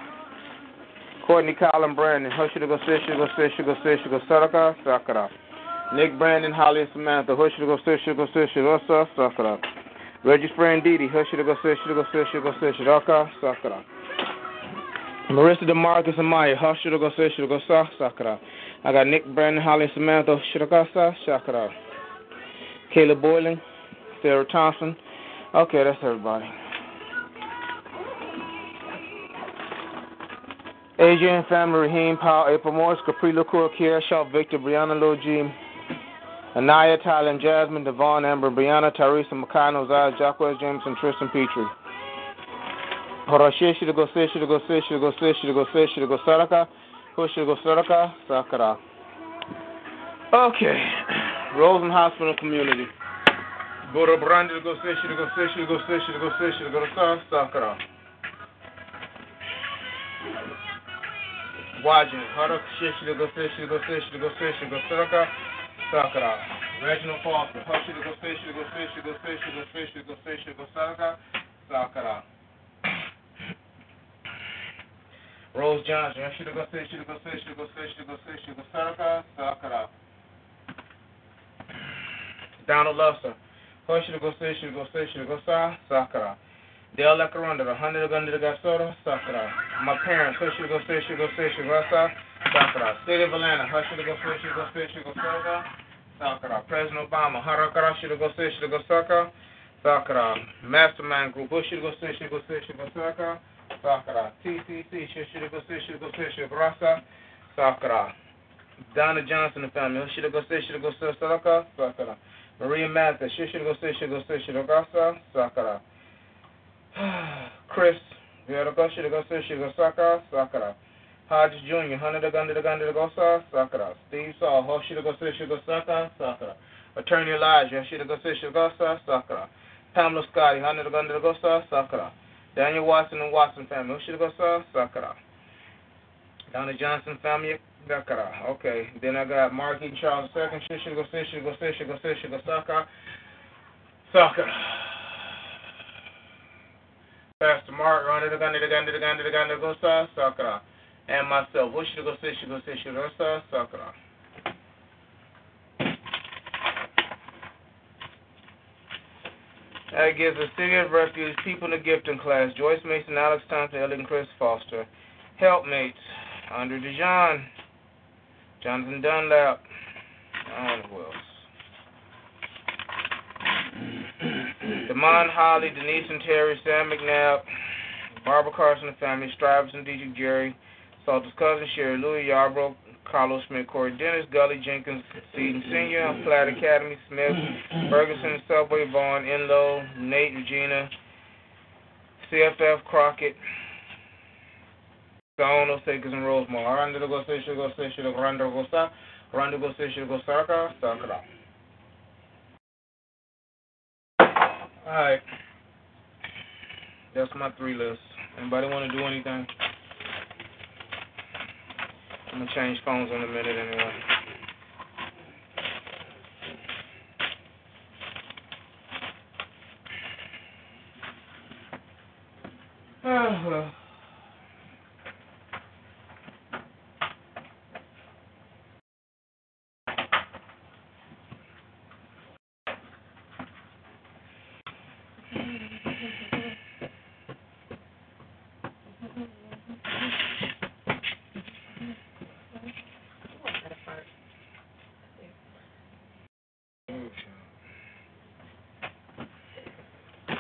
Courtney, 1.27 1.55
Colin, 1.55 1.95
Brandon, 1.95 2.33
who 2.33 2.47
should 2.53 2.67
go 2.67 2.79
fish, 2.87 3.03
go 3.07 3.27
fish, 3.37 3.53
go 3.59 3.75
fish, 3.83 4.01
go 4.09 4.21
sucker, 4.29 4.77
sucker. 4.83 5.29
Nick, 5.95 6.19
Brandon, 6.19 6.53
Holly, 6.53 6.81
and 6.81 6.91
Samantha, 6.93 7.37
who 7.37 7.49
should 7.51 7.67
go 7.67 7.77
fish, 7.85 8.01
go 8.07 8.27
fish, 8.33 8.51
go 8.55 8.79
sucker. 9.17 9.59
Reggie 10.25 10.51
friend, 10.57 10.83
Didi, 10.83 11.07
who 11.07 11.23
should 11.31 11.45
go 11.45 11.55
fish, 11.63 11.79
go 11.87 12.05
fish, 12.13 12.29
go 12.33 12.53
fish, 12.59 12.77
sucker, 12.79 13.31
sucker. 13.41 13.85
Marissa 15.31 15.65
DeMarcus 15.65 16.19
and 16.19 16.29
Maya, 16.29 16.55
how 16.57 16.75
should 16.81 16.95
I 16.95 16.99
go 16.99 17.11
say, 17.17 17.29
should 17.35 17.49
go 17.49 17.59
sucker, 17.67 17.91
sakura. 17.99 18.39
I 18.85 18.93
got 18.93 19.09
Nick 19.09 19.27
Brandon, 19.35 19.63
Holly 19.63 19.91
Samantha, 19.93 20.39
should 20.53 20.63
I 20.63 20.67
go 20.67 20.87
sa, 20.95 21.13
sakura. 21.27 21.69
Kayla 22.95 23.21
Boylan, 23.21 23.61
Sarah 24.23 24.45
Thompson, 24.47 24.97
Okay, 25.57 25.85
that's 25.85 25.97
everybody. 26.03 26.45
Adrian, 30.99 31.47
family, 31.49 31.79
Raheem, 31.79 32.19
Powell, 32.19 32.55
April 32.55 32.75
Morris, 32.75 33.01
Capri 33.07 33.33
LaCour, 33.33 33.71
Kiera 33.79 34.03
Shaw, 34.07 34.31
Victor, 34.31 34.59
Brianna 34.59 35.01
Logie, 35.01 35.51
Anaya, 36.55 36.99
Tyler, 36.99 37.39
Jasmine, 37.39 37.85
Devon, 37.85 38.27
Amber, 38.27 38.51
Brianna, 38.51 38.95
Teresa, 38.95 39.35
Makano, 39.35 39.89
Zaya, 39.89 40.13
Jacquez, 40.19 40.61
Jameson, 40.61 40.95
Tristan 41.01 41.29
Petrie. 41.29 41.67
Horashe, 43.27 43.79
should 43.79 43.97
go 43.97 44.07
say, 44.13 44.27
say, 44.27 44.33
should 44.35 44.47
go 44.47 44.59
say, 44.69 44.81
say, 44.81 44.83
should 44.91 45.01
go 45.01 45.15
who 47.17 47.29
should 47.35 47.47
go 47.47 47.57
saraka, 47.65 48.13
sakara. 48.29 48.77
Okay, 50.35 50.85
Rosen 51.57 51.91
Hospital 51.91 52.35
Community. 52.39 52.85
Bora 53.93 54.17
brandi 54.19 54.61
go 54.63 54.75
seshi 54.83 55.17
go 55.17 55.27
seshi 55.37 55.67
go 55.67 55.79
seshi 55.89 56.19
go 56.21 56.31
seshi 56.39 56.71
go 56.71 56.87
sa 56.95 57.17
sakara. 57.31 57.77
Wajin, 61.85 62.25
Harak 62.35 62.61
Shishi 62.79 63.17
go 63.17 63.27
seshi 63.37 63.69
go 63.69 63.79
seshi 63.89 64.21
go 64.21 64.29
seshi 64.41 64.71
go 64.71 64.79
saraka 64.91 65.27
sakara. 65.93 66.35
Reginald 66.83 67.21
Foster, 67.23 67.63
Hushi 67.63 67.95
go 68.03 68.13
seshi 68.21 68.53
go 68.53 68.65
seshi 68.75 69.05
go 69.05 69.13
seshi 69.25 69.55
go 69.55 69.65
seshi 69.73 70.07
go 70.07 70.15
seshi 70.27 70.57
go 70.57 70.67
saraka 70.75 71.17
sakara. 71.71 72.23
Rose 75.55 75.87
Johnson, 75.87 76.23
Hushi 76.23 76.55
go 76.55 76.67
seshi 76.75 77.07
go 77.07 77.15
seshi 77.25 77.57
go 77.57 77.67
seshi 77.77 78.07
go 78.07 78.17
seshi 78.27 78.57
go 78.57 78.63
saraka 78.75 79.25
sakara. 79.39 79.89
Donald 82.67 82.97
Luster. 82.97 83.35
Hoshi 83.87 84.19
go 84.21 84.33
seshi 84.41 84.75
go 84.75 84.85
seshi 84.93 85.27
go 85.29 85.39
sa 85.47 85.77
sakara. 85.89 86.35
The 86.97 87.05
hundred 87.05 88.11
gun 88.11 88.27
to 88.27 88.39
Gasora, 88.39 88.95
sakara. 89.07 89.51
My 89.85 89.97
parents, 90.05 90.41
Hoshi 90.41 90.67
go 90.67 90.81
seshi 90.89 91.17
go 91.17 91.29
seshi 91.39 91.65
go 91.65 91.83
sa 91.89 92.09
sakara. 92.53 92.97
City 93.07 93.23
of 93.23 93.33
Atlanta, 93.33 93.69
Hoshi 93.69 93.97
go 94.05 94.17
seshi 94.27 94.55
go 94.57 94.67
seshi 94.75 95.05
go 95.05 95.13
saka 95.15 95.65
sakara. 96.21 96.67
President 96.67 97.09
Obama, 97.09 97.41
Harakara 97.45 97.95
go 98.19 98.29
seshi 98.37 98.69
go 98.69 98.81
saka 98.89 99.31
sakara. 99.85 100.35
Mastermind 100.65 101.35
Group, 101.35 101.51
Hoshi 101.51 101.81
go 101.81 101.93
seshi 102.03 102.29
go 102.29 102.41
seshi 102.51 102.77
go 102.77 102.89
saka 102.93 103.39
sakara. 103.85 104.33
TCC, 104.45 104.91
Shishi 105.15 105.49
go 105.49 105.61
seshi 105.71 106.01
go 106.01 106.11
seshi 106.11 106.51
go 106.51 106.57
rasa 106.57 107.05
sakara. 107.57 108.13
Donna 108.97 109.25
Johnson 109.25 109.63
and 109.63 109.73
family, 109.73 110.01
Hoshi 110.01 110.23
go 110.33 110.43
seshi 110.51 110.83
go 110.83 110.91
saka 111.21 111.67
sakara. 111.79 112.17
Maria 112.59 112.89
Mathis, 112.89 113.31
Shishigo 113.39 113.77
Sishigo 113.79 114.67
Gasa, 114.67 115.19
Sakara. 115.35 115.81
Chris, 117.69 117.97
Viergo 118.49 118.89
Shigo 118.97 119.23
Sishigo 119.29 119.75
Saka, 119.77 120.23
Sakara. 120.33 120.75
Hodges 121.29 121.61
Jr., 121.67 121.97
Hunter 121.97 122.21
the 122.21 122.31
Gun 122.31 122.47
to 122.47 122.55
the 122.55 122.63
Gun 122.63 122.79
to 122.79 122.87
the 122.87 122.93
Gosa, 122.93 123.43
Sakara. 123.53 123.95
Steve 124.09 124.33
Saul, 124.41 124.63
Hoshigo 124.63 125.19
Sishigo 125.19 125.59
Saka, 125.67 126.11
Sakara. 126.19 126.55
Attorney 126.97 127.33
Elijah, 127.33 127.85
Shigo 127.91 128.17
Sishigo 128.23 128.53
Gosa, 128.53 129.01
Sakara. 129.07 129.49
Pamela 129.95 130.23
Scotty, 130.33 130.61
Hunter 130.61 130.85
the 130.85 130.91
Gun 130.91 131.07
to 131.07 131.15
the 131.15 131.21
Gosa, 131.21 131.69
Sakara. 131.69 132.11
Daniel 132.55 132.87
Watson 132.87 133.21
and 133.21 133.33
Watson 133.33 133.67
family, 133.67 133.99
Gosa, 134.09 134.65
Sakara. 134.75 135.15
Donna 136.53 136.73
Johnson 136.73 137.19
family, 137.21 137.59
Dakara. 137.89 138.49
Okay. 138.51 138.89
Then 139.01 139.17
I 139.17 139.25
got 139.25 139.55
Mark 139.55 139.83
E. 139.83 139.93
Charles 140.01 140.31
II. 140.35 140.43
Shishigo, 140.69 141.05
Sishigo, 141.13 141.59
Sishigo, 141.61 142.01
Sishigo, 142.03 142.45
Saka. 142.45 142.87
Saka. 144.13 144.45
Pastor 147.39 147.73
Mark, 147.73 148.07
Ronda 148.07 148.31
the 148.31 148.37
Gundy, 148.37 148.61
the 148.61 148.67
Gundy, 148.67 148.93
the 148.93 148.99
Gundy, 148.99 149.23
the 149.23 149.31
Gundy, 149.31 149.61
go 149.61 149.75
sa, 149.81 150.07
Sakara. 150.17 150.61
And 151.09 151.29
myself, 151.29 151.73
Wushigo, 151.73 152.17
Sishigo, 152.19 152.63
Sishigo, 152.65 153.09
sa, 153.19 153.43
Sakara. 153.53 153.93
That 159.93 160.17
gives 160.19 160.37
the 160.37 160.47
City 160.59 160.77
of 160.77 160.91
Refuge, 160.91 161.37
people 161.45 161.67
in 161.67 161.79
the 161.79 161.79
gifting 161.79 162.19
class, 162.19 162.53
Joyce 162.57 162.81
Mason, 162.85 163.17
Alex 163.17 163.43
Thompson, 163.49 163.81
Ellen 163.81 164.05
Chris 164.05 164.27
Foster. 164.39 164.87
Helpmates, 165.39 165.99
Andre 166.51 166.81
DeJean, 166.81 167.45
Jonathan 168.67 169.01
Dunlap, 169.01 169.63
and 170.59 170.83
who 170.87 170.97
else? 170.99 171.15
Damon 174.89 175.29
Holly, 175.31 175.71
Denise 175.71 176.11
and 176.11 176.21
Terry, 176.27 176.59
Sam 176.65 176.91
McNabb, 176.91 177.43
Barbara 178.25 178.53
Carson 178.57 178.89
and 178.89 178.97
family, 178.99 179.29
Strivers 179.37 179.71
and 179.73 179.87
DJ 179.87 180.17
Jerry, 180.17 180.57
Salter's 181.05 181.31
cousin 181.39 181.69
Sherry 181.77 181.97
Louis, 181.97 182.25
Yarbrough, 182.25 182.75
Carlos 183.09 183.41
Smith, 183.47 183.69
Corey 183.69 183.97
Dennis, 183.97 184.27
Gully 184.33 184.61
Jenkins, 184.65 185.05
Seaton 185.33 185.63
Sr., 185.71 186.23
Platt 186.25 186.49
Academy, 186.49 186.97
Smith, 187.07 187.37
Ferguson, 187.89 188.43
Subway, 188.49 188.91
Vaughn, 188.91 189.23
Enlow, 189.27 189.87
Nate, 190.01 190.35
Regina, 190.35 190.91
CFF, 192.33 192.83
Crockett, 192.83 193.37
Gaono, 195.39 195.79
Sakers, 195.85 196.15
and 196.15 196.25
Rosemont. 196.25 196.65
Arando 196.67 197.07
go 197.07 197.23
se 197.27 197.43
go 197.55 197.69
se 197.77 198.03
go 198.03 198.15
rando 198.15 198.51
go 198.51 198.65
sa, 198.71 198.89
rando 199.35 199.61
go 199.61 199.71
se 199.77 199.89
go 200.09 200.19
sarka, 200.25 200.75
sakra. 200.81 201.21
Alright. 204.87 205.21
That's 207.15 207.31
my 207.37 207.51
three 207.59 207.75
lists. 207.75 208.03
Anybody 208.39 208.69
want 208.69 208.91
to 208.91 208.97
do 208.97 209.05
anything? 209.05 209.47
I'm 212.33 212.39
gonna 212.39 212.51
change 212.55 212.79
phones 212.85 213.11
in 213.11 213.23
a 213.23 213.27
minute 213.27 213.57
anyway. 213.59 213.93
Ah, 223.05 223.73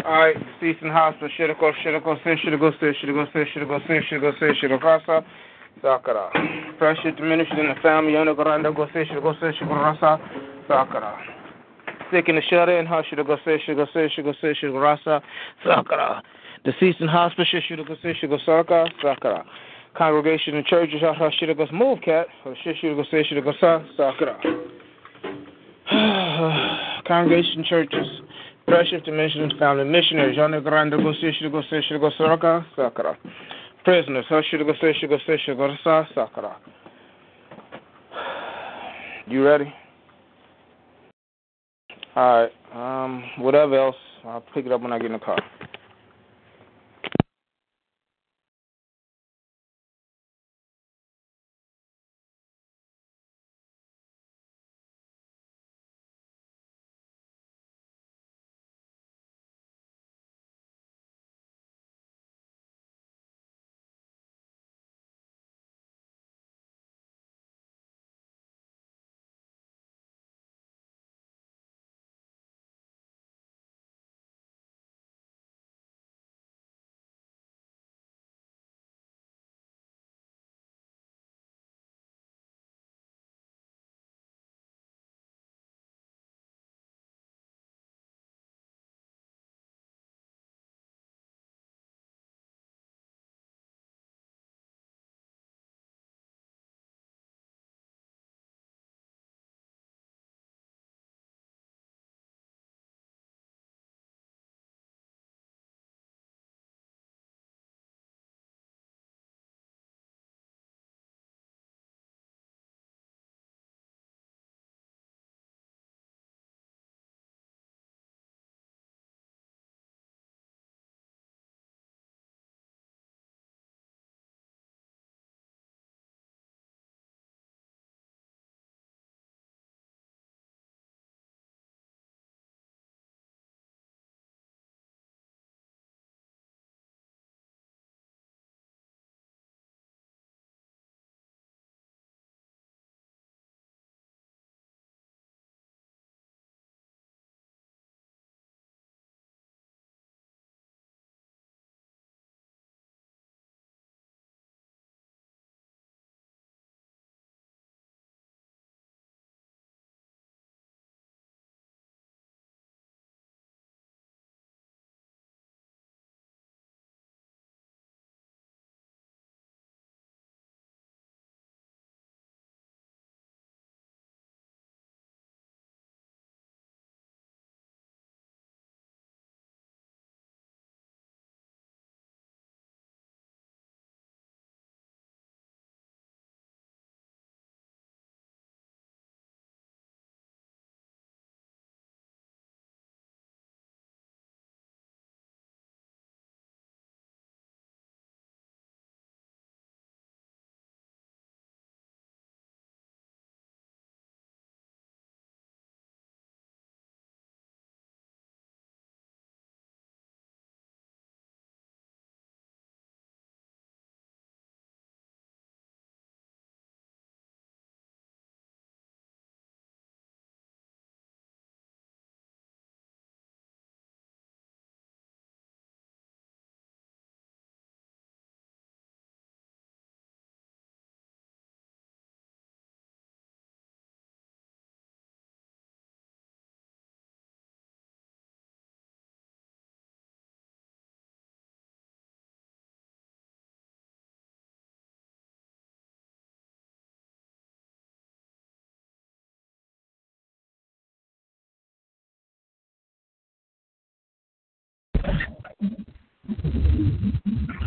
Alright, 0.06 0.36
Season 0.60 0.88
Hospital, 0.88 1.28
Shiroko, 1.36 1.72
Shiroko, 1.84 2.22
Sin, 2.22 2.38
Shiroko, 2.38 2.70
Sin, 2.78 2.94
Shiroko, 3.02 3.32
Sin, 3.32 3.44
Shiroko, 3.52 3.88
Sin, 3.88 4.02
Shiroko, 4.08 4.38
Sin, 4.38 4.54
Shirokasa, 4.62 5.24
Sakara. 5.82 6.78
Pressure 6.78 7.10
diminished 7.10 7.50
in 7.50 7.66
the 7.66 7.74
family, 7.82 8.12
Yonagaranda, 8.12 8.72
Go 8.72 8.86
Sin, 8.92 9.04
Shiroko, 9.06 9.34
Sin, 9.40 9.52
Shikorasa, 9.60 10.20
Sakara. 10.68 11.18
Sick 12.12 12.28
in 12.28 12.36
the 12.36 12.42
shut 12.42 12.68
in, 12.68 12.86
Shiroko, 12.86 13.36
Sin, 13.44 13.58
Shiroko, 13.66 13.92
Sin, 13.92 14.08
Shiroko, 14.16 14.40
Sin, 14.40 14.54
Shikorasa, 14.62 15.20
Sakara. 15.64 16.22
Deceased 16.64 17.00
in 17.00 17.08
hospital, 17.08 17.44
Shiroko, 17.68 18.00
Sin, 18.00 18.14
Shiroko, 18.22 18.88
Sakara. 19.02 19.44
Congregation 19.98 20.54
and 20.54 20.64
churches, 20.66 21.00
Shiroko, 21.02 21.72
Move 21.72 22.00
Cat, 22.02 22.28
Shiroko, 22.64 23.10
Sin, 23.10 23.24
Shiroko, 23.28 23.84
Sakara. 23.98 24.36
Congregation 27.08 27.64
churches. 27.64 28.06
Precious 28.66 29.00
Dimensions 29.04 29.52
Family 29.58 29.84
Missionaries, 29.84 30.36
Yana 30.36 30.62
Grande 30.62 30.92
Go 30.92 31.12
Sishi 31.22 31.50
Go 31.50 31.62
Sishi 31.70 32.00
Go 32.00 32.10
Saraka, 32.18 32.64
Sakara. 32.76 33.16
Prisoners, 33.84 34.24
Hushi 34.28 34.58
Go 34.58 34.72
Sishi 34.82 35.08
Go 35.08 35.18
Sishi 35.26 35.56
Go 35.56 35.72
Sa, 35.84 36.04
Sakara. 36.16 36.56
You 39.28 39.44
ready? 39.44 39.72
Alright, 42.16 42.52
um, 42.74 43.22
whatever 43.38 43.78
else, 43.78 43.96
I'll 44.24 44.44
pick 44.52 44.66
it 44.66 44.72
up 44.72 44.80
when 44.80 44.92
I 44.92 44.98
get 44.98 45.06
in 45.06 45.12
the 45.12 45.18
car. 45.18 45.38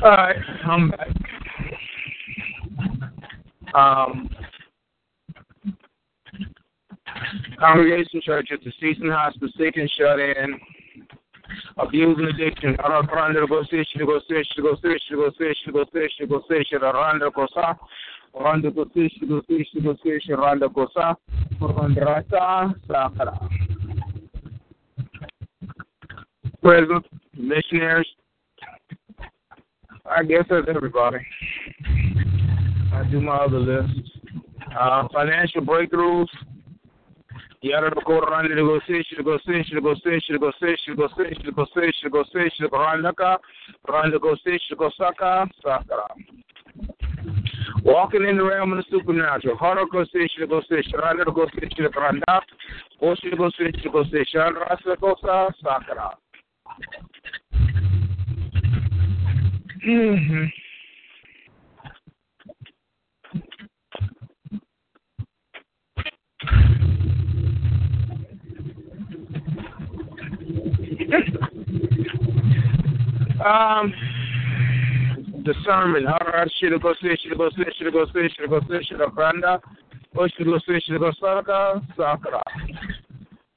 All 0.01 0.11
right, 0.11 0.37
I'm 0.65 0.91
back. 0.91 1.09
Um, 3.73 4.29
Congregation 7.59 8.21
Church 8.23 8.49
is 8.51 8.59
deceased 8.63 9.01
in 9.01 9.09
hospice, 9.09 9.51
sick 9.57 9.75
and 9.75 9.91
shut 9.97 10.21
in, 10.21 10.57
abusing 11.77 12.25
addiction. 12.25 12.77
Aranda 12.79 13.41
Gosisha 13.45 13.97
Gosisha 13.99 14.59
Gosisha 14.59 15.11
Gosisha 15.67 16.29
go 16.29 16.43
fish. 16.47 16.67
Aranda 16.73 17.29
Gosa. 17.31 17.77
Aranda 18.39 18.71
Gosisha 18.71 19.23
Gosisha 19.23 19.81
Gosisha 19.81 20.37
Aranda 20.37 20.69
Gosa. 20.69 21.15
Arandrata 21.59 22.73
Sakara. 22.87 23.49
Present 26.61 27.05
missionaries, 27.37 28.07
I 30.09 30.23
guess 30.23 30.43
that's 30.49 30.67
everybody. 30.67 31.17
I 32.93 33.03
do 33.11 33.21
my 33.21 33.35
other 33.35 33.59
list. 33.59 34.11
Uh, 34.77 35.07
financial 35.13 35.61
breakthroughs. 35.61 36.27
Yara 37.61 37.91
Korani 37.91 38.55
negotiation, 38.55 39.17
negotiation, 39.17 39.75
negotiation, 39.75 40.35
negotiation, 40.35 40.95
negotiation, 40.95 41.43
negotiation, 41.45 42.01
negotiation, 42.05 42.67
Koranaka, 42.67 43.37
Koran 43.85 44.11
negotiation, 44.11 44.77
Kosaka, 44.77 45.49
Sakara. 45.63 46.07
Walking 47.83 48.23
in 48.23 48.37
the 48.37 48.43
realm 48.45 48.71
of 48.71 48.77
the 48.77 48.85
supernatural, 48.89 49.57
Haro 49.57 49.83
negotiation, 49.83 50.39
negotiation, 50.39 50.93
Rana 50.99 51.25
negotiation, 51.25 51.85
Koranda, 51.91 52.41
Oshi 53.01 53.25
negotiation, 53.29 53.81
negotiation, 53.83 54.39
Rasa 54.39 54.95
Kosa, 54.95 55.51
Sakara. 55.61 56.15
Mm-hmm. 59.87 60.45
um, 73.45 73.93
the 75.45 75.53
sermon. 75.63 76.05
Harar 76.05 76.47
shira 76.59 76.79
go 76.79 76.93
say 77.01 77.15
shira 77.21 77.35
go 77.37 77.49
say 77.51 77.63
shira 77.77 77.91
go 77.91 78.05
say 78.13 78.27
shira 78.35 78.47
go 78.47 78.59
say 78.69 78.83
shira 78.83 79.09
branda. 79.09 79.61
Oshira 80.15 80.45
go 80.45 80.59
say 80.67 80.79
shira 80.81 80.99
go 80.99 81.11
saka 81.19 81.81
sakra. 81.95 82.41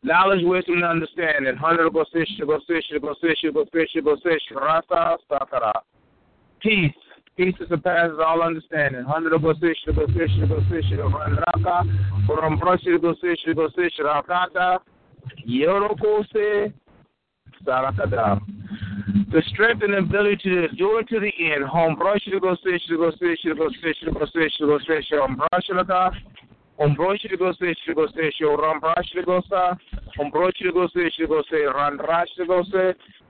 Knowledge, 0.05 0.45
wisdom, 0.45 0.77
and 0.77 0.85
understanding. 0.85 1.57
Hundred 1.57 1.93
go 1.93 2.05
say 2.13 2.25
shira 2.37 2.47
go 2.47 2.59
say 2.69 2.81
shira 2.89 3.01
go 3.01 3.15
say 3.21 3.35
shira 3.41 3.53
go 3.53 3.65
say 3.73 3.87
shira 3.93 4.05
go 4.05 4.17
say 4.25 4.39
shira 4.49 4.61
rasa 4.61 5.19
sakra 5.29 5.73
peace. 6.63 6.95
Peace 7.37 7.55
that 7.59 7.69
surpasses 7.69 8.19
all 8.25 8.43
understanding. 8.43 9.03
Hundred 9.05 9.41
position, 9.41 9.95
position, 9.95 10.49
position, 10.49 10.99
Ranaka, 10.99 12.27
from 12.27 12.59
Brushid 12.61 13.01
position, 13.01 13.55
position, 13.55 14.05
Rakata, 14.05 14.79
Yorokose, 15.49 16.73
Sarakada. 17.65 18.41
The 19.33 19.43
strength 19.49 19.83
and 19.83 19.95
ability 19.95 20.51
to 20.51 20.69
do 20.69 21.03
to 21.09 21.21
the 21.21 21.33
end. 21.53 21.65
Home 21.65 21.97
Brushid 21.97 22.41
position, 22.41 22.99
position, 22.99 23.57
position, 23.57 24.15
position, 24.15 24.69
position, 24.69 25.19
Umbrashilaka. 25.19 26.13
Ombroche 26.79 27.29
de 27.29 27.37
Gose, 27.37 27.75
Shigose, 27.87 28.33
Shorambrash 28.41 29.13
de 29.15 29.23
Gosa, 29.23 29.79
Ombroche 30.19 30.65
de 30.65 30.73
Gose, 30.73 31.11
Shigose, 31.13 31.73
Randrash 31.73 32.35
de 32.37 32.45
Gose, 32.45 32.95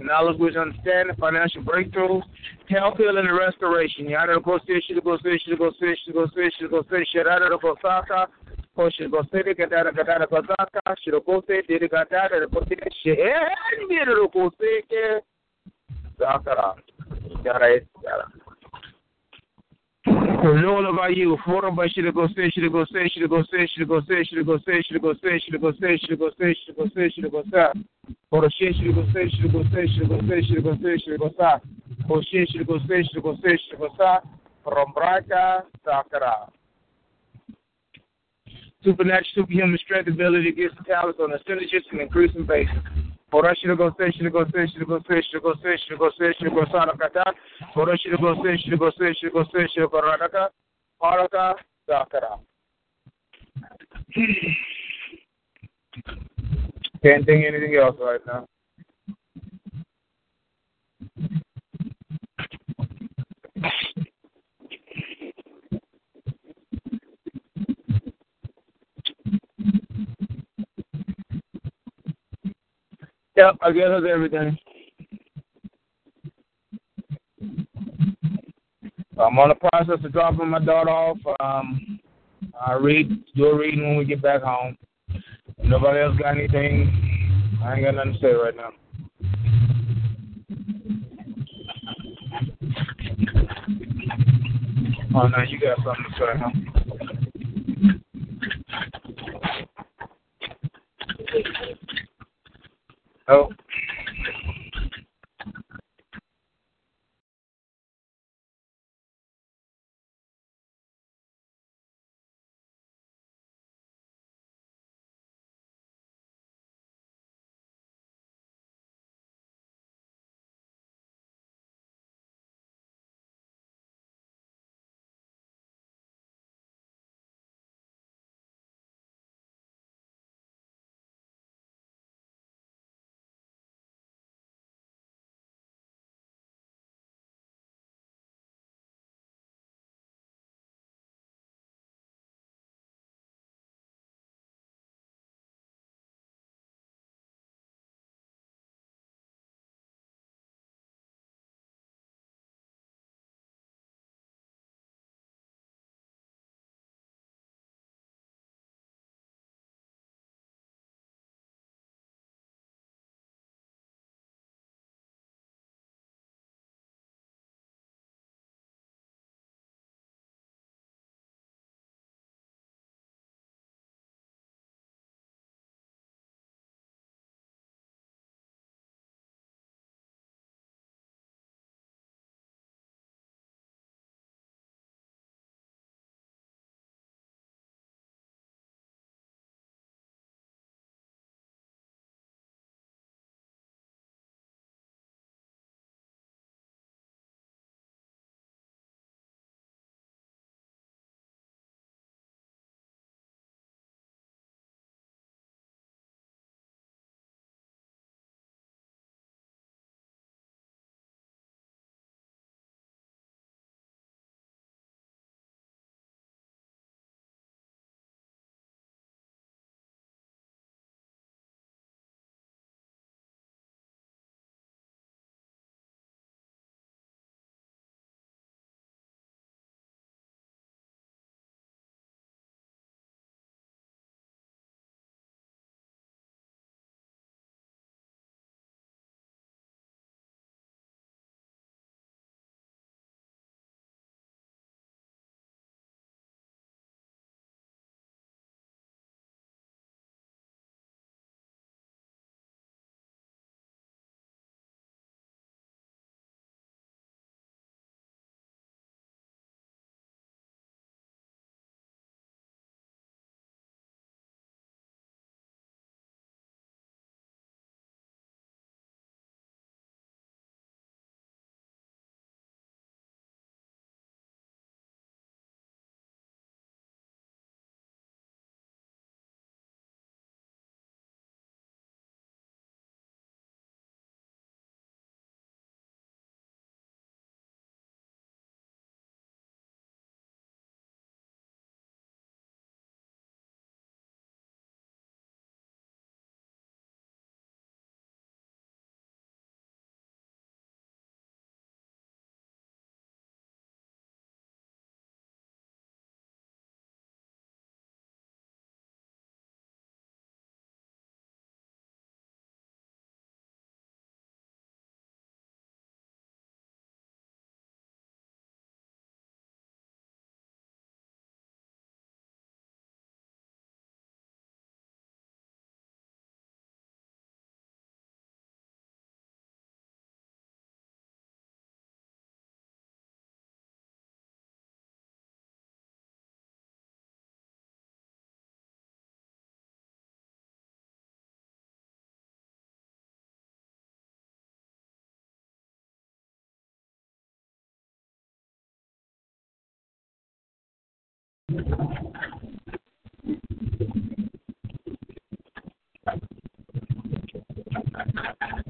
knowledge 0.00 0.38
which 0.38 0.56
understanding, 0.56 1.16
financial 1.16 1.62
breakthroughs, 1.62 2.22
health, 2.68 2.96
healing, 2.98 3.26
and 3.26 3.36
restoration. 3.36 4.08
Yada 4.08 4.40
go 4.40 4.58
sit, 4.66 4.82
should 4.86 5.02
go 5.04 5.16
sit, 5.22 5.40
should 5.44 5.58
go 5.58 5.70
sit, 5.80 5.98
should 6.04 6.14
go 6.14 6.26
sit, 6.34 6.52
should 6.58 6.70
go 6.70 6.82
sit, 6.82 7.04
should 7.12 7.20
go 7.20 7.72
sit, 7.72 8.06
should 8.06 8.28
Koshigosiri 8.76 9.56
Gadara 9.56 9.92
Gadara 9.92 10.26
Bazaka, 10.26 10.94
Shirokose, 11.04 11.66
Dirigadara, 11.68 12.46
Kotishi, 12.46 13.16
and 13.18 13.90
Mirokose, 13.90 15.20
Zakara, 16.18 16.74
Yara, 17.44 17.80
Yara 18.02 18.32
yada. 20.34 20.60
Lord 20.60 20.84
about 20.86 21.16
you, 21.16 21.36
four 21.44 21.70
by 21.72 21.88
should 21.88 22.12
go 22.14 22.26
say, 22.28 22.50
should 22.50 22.72
go 22.72 22.84
say, 22.92 23.08
should 23.08 23.28
go 23.28 23.42
say, 23.50 23.66
should 23.74 23.88
go 23.88 24.00
say, 24.08 24.24
should 24.24 24.46
go 24.46 24.58
say, 24.58 24.82
should 24.82 25.02
go 25.02 25.12
say, 25.12 25.38
should 25.38 25.60
go 25.60 25.72
say, 25.80 25.98
should 25.98 26.18
go 26.18 26.30
say, 26.38 26.56
should 26.64 26.76
go 26.76 26.86
say, 26.94 27.10
should 27.10 27.32
go 27.32 27.42
say, 27.50 27.66
or 28.30 28.50
she 28.58 28.72
should 28.72 28.94
go 28.94 29.04
say, 29.12 29.28
should 29.30 29.52
go 29.52 29.62
say, 29.72 29.86
should 29.86 30.08
go 30.08 30.20
say, 30.28 30.42
should 30.42 30.64
go 30.64 30.76
say, 30.82 30.98
should 30.98 31.20
go 31.20 31.30
say, 31.38 31.60
or 32.08 32.22
she 32.24 32.46
should 32.46 32.66
go 32.66 32.78
say, 32.88 33.02
should 33.12 33.22
go 33.22 33.36
say, 33.42 33.58
should 33.68 33.78
go 33.78 33.88
say, 33.98 34.28
from 34.64 34.92
Braga, 34.94 35.64
Sakara. 35.86 36.50
Supernatural, 38.82 39.24
superhuman 39.34 39.78
strength, 39.78 40.08
ability, 40.08 40.52
gifts, 40.52 40.74
and 40.78 40.86
talents 40.86 41.18
on 41.20 41.32
a 41.32 41.38
synergistic 41.40 41.92
and 41.92 42.00
increasing 42.00 42.46
basis. 42.46 42.74
Can't 57.02 57.24
think 57.24 57.44
anything 57.46 57.76
else 57.76 57.96
right 58.00 58.20
now. 58.26 58.46
Yep, 73.40 73.56
I 73.62 73.72
that's 73.72 74.04
everything. 74.06 74.58
I'm 79.18 79.38
on 79.38 79.48
the 79.48 79.54
process 79.54 80.04
of 80.04 80.12
dropping 80.12 80.48
my 80.48 80.58
daughter 80.58 80.90
off. 80.90 81.16
Um, 81.40 81.98
I 82.60 82.74
read, 82.74 83.08
do 83.34 83.46
a 83.46 83.56
reading 83.56 83.88
when 83.88 83.96
we 83.96 84.04
get 84.04 84.20
back 84.20 84.42
home. 84.42 84.76
Nobody 85.62 86.00
else 86.00 86.18
got 86.18 86.36
anything. 86.36 87.58
I 87.64 87.76
ain't 87.76 87.84
got 87.86 87.94
nothing 87.94 88.12
to 88.12 88.18
say 88.18 88.32
right 88.32 88.54
now. 88.54 88.72
Oh, 95.14 95.28
no, 95.28 95.42
you 95.48 95.58
got 95.58 95.78
something 95.78 96.04
to 96.04 96.18
say, 96.18 96.32
huh? 96.36 96.79
Oh. 103.30 103.48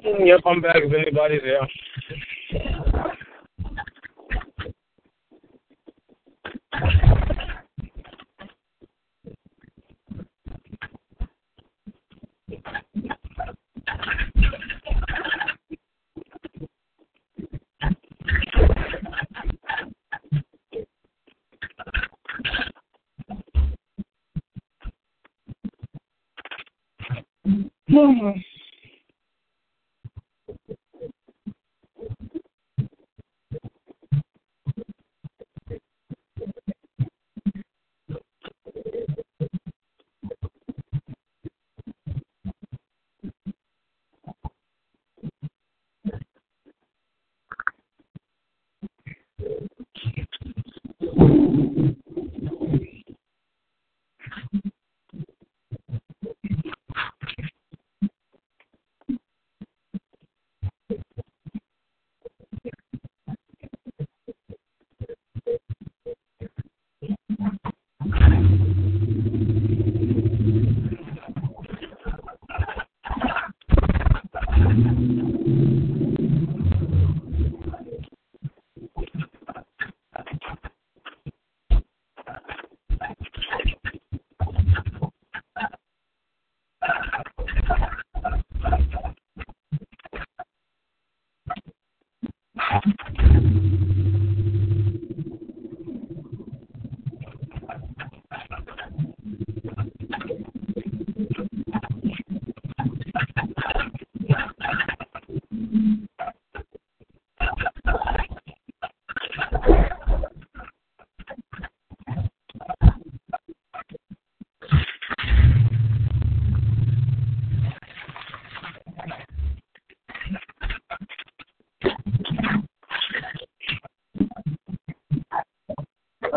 Yep, 0.03 0.41
I'm 0.47 0.61
back. 0.61 0.77
If 0.77 0.93
anybody's 0.93 1.43
there. 1.43 1.69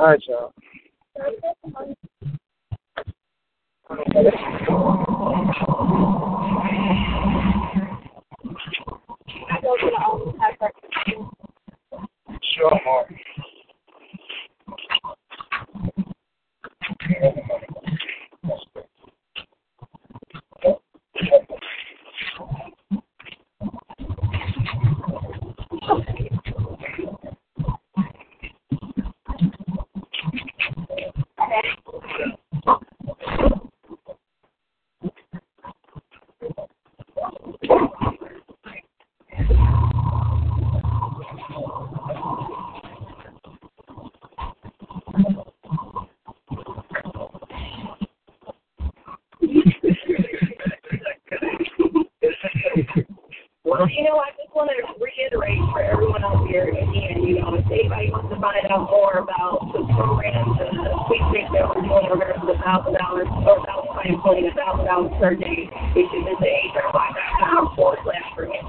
All 0.03 0.09
right, 0.09 0.21
y'all. 0.27 0.51
Sure, 12.41 12.79
Mark. 12.83 13.13
Well, 53.65 53.89
you 53.89 54.03
know, 54.03 54.21
I 54.21 54.29
just 54.37 54.53
wanted 54.53 54.75
to 54.85 54.93
reiterate 55.01 55.57
for 55.71 55.81
everyone 55.81 56.23
out 56.23 56.45
here 56.47 56.69
again, 56.69 57.25
you 57.25 57.41
know, 57.41 57.55
if 57.55 57.65
anybody 57.71 58.11
wants 58.11 58.29
to 58.29 58.39
find 58.39 58.69
out 58.69 58.85
more 58.85 59.17
about 59.17 59.65
the 59.73 59.81
program, 59.97 60.53
the 60.61 60.67
sweepstakes 61.09 61.49
that 61.57 61.65
we're 61.73 61.81
doing, 61.81 62.05
we're 62.05 62.21
going 62.21 62.37
to 62.37 62.39
put 62.43 62.53
a 62.53 62.62
thousand 62.73 62.97
dollars 62.97 63.27
or 63.29 63.65
thousand 63.65 64.17
putting 64.23 64.49
a 64.49 64.53
thousand 64.57 64.85
dollars 64.85 65.11
per 65.19 65.35
day, 65.35 65.69
if 65.69 65.95
you 65.95 66.09
should 66.09 66.25
visit 66.25 66.49
HRY.com 66.73 67.75
forward 67.75 67.99
slash 68.03 68.27
grant. 68.35 68.65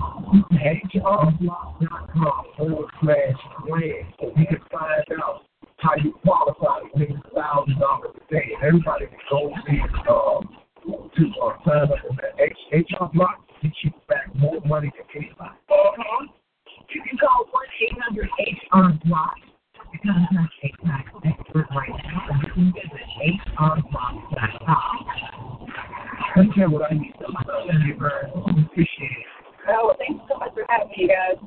HRBlock.com 0.93 2.45
forward 2.57 2.91
slash 3.01 3.39
grant 3.63 4.07
so 4.21 4.27
you 4.37 4.47
can 4.47 4.61
find 4.71 5.05
out 5.23 5.45
how 5.79 5.97
you 6.03 6.13
qualify 6.23 6.81
to 6.81 6.99
make 6.99 7.11
a 7.11 7.31
thousand 7.35 7.79
dollars 7.81 8.13
a 8.17 8.33
day. 8.33 8.53
Everybody 8.63 9.07
can 9.07 9.19
go 9.31 9.53
see 9.67 9.81
um 10.09 10.49
to 10.85 11.25
uh, 11.41 11.57
sign 11.65 11.89
up 11.89 12.05
on 12.11 12.19
that 12.21 12.37
HR 12.73 13.09
block 13.15 13.41
get 13.63 13.73
you 13.83 13.91
back 14.07 14.35
more 14.35 14.61
money 14.67 14.93
than 14.93 15.07
anybody. 15.23 15.57
Uh-huh. 15.71 16.27
You 16.93 17.03
can 17.09 17.17
call 17.17 17.49
1 17.51 17.65
800 18.13 18.29
HR 18.29 19.09
Block 19.09 19.35
a 19.95 20.13
tax 20.85 21.09
expert 21.25 21.67
right 21.71 21.89
now, 21.89 22.29
what 26.69 26.91
I 26.91 26.95
need. 26.95 27.15
Appreciate 28.67 29.11
it. 29.11 29.27
Oh, 29.69 29.95
thanks 29.99 30.25
so 30.29 30.39
much 30.39 30.53
for 30.55 30.65
having 30.69 30.89
me, 30.97 31.09
guys. 31.09 31.39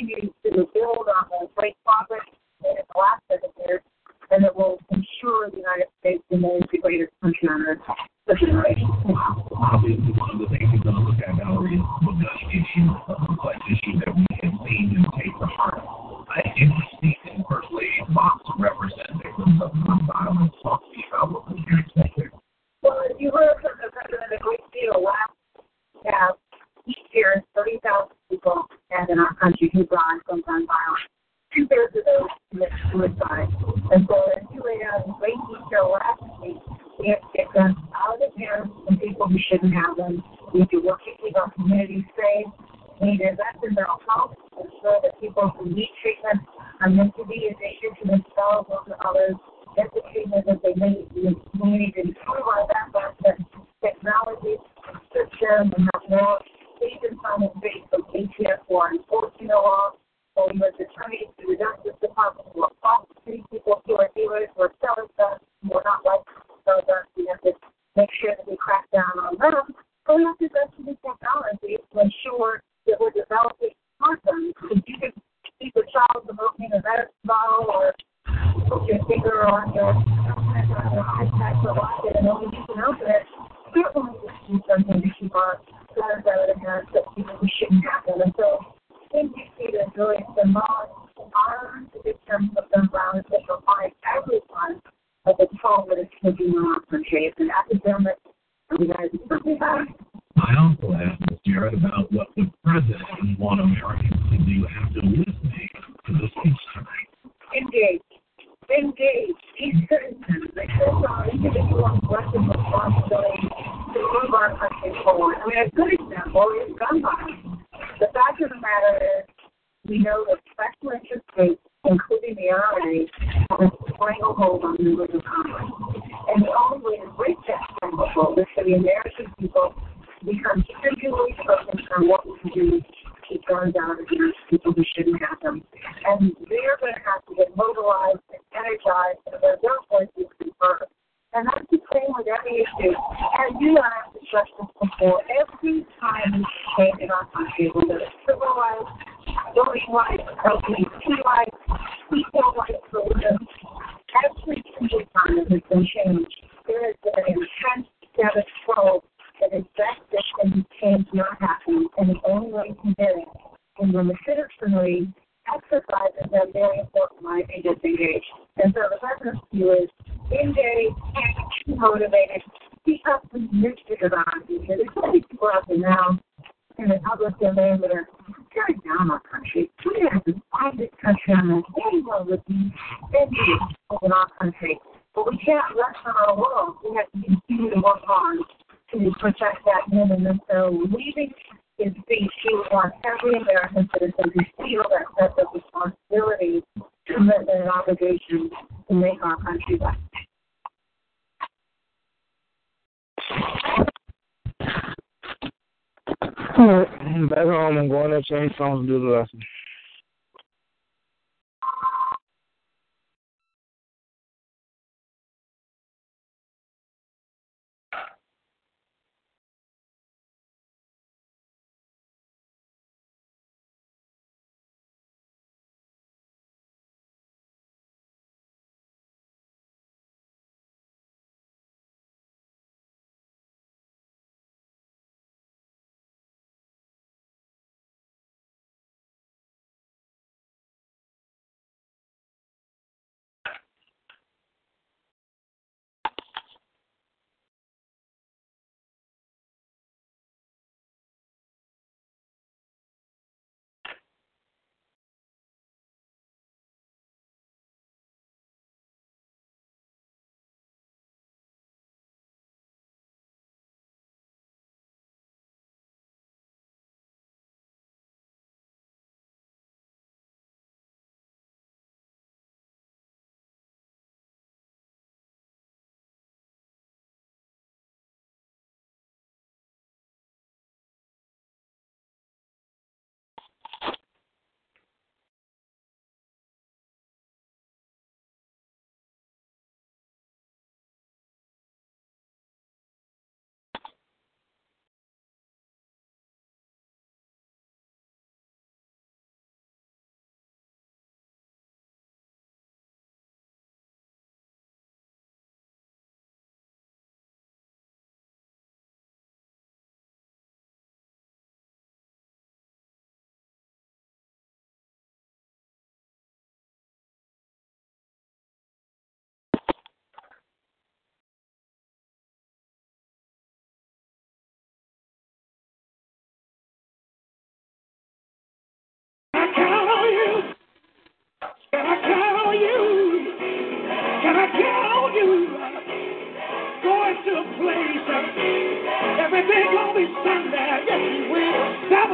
Continues 0.00 0.32
to 0.44 0.50
build 0.72 1.06
on 1.08 1.28
the 1.30 1.48
great 1.56 1.76
progress 1.84 2.26
I 334.40 334.48
count 334.56 335.12
you. 335.20 335.52
Going 336.80 337.16
to 337.28 337.32
a 337.36 337.44
place. 337.60 338.08
Gonna 339.20 339.92
be 339.92 340.08
Sunday. 340.24 340.80
Yes, 340.88 340.96
you 340.96 341.28
will. 341.28 341.60
That 341.92 342.08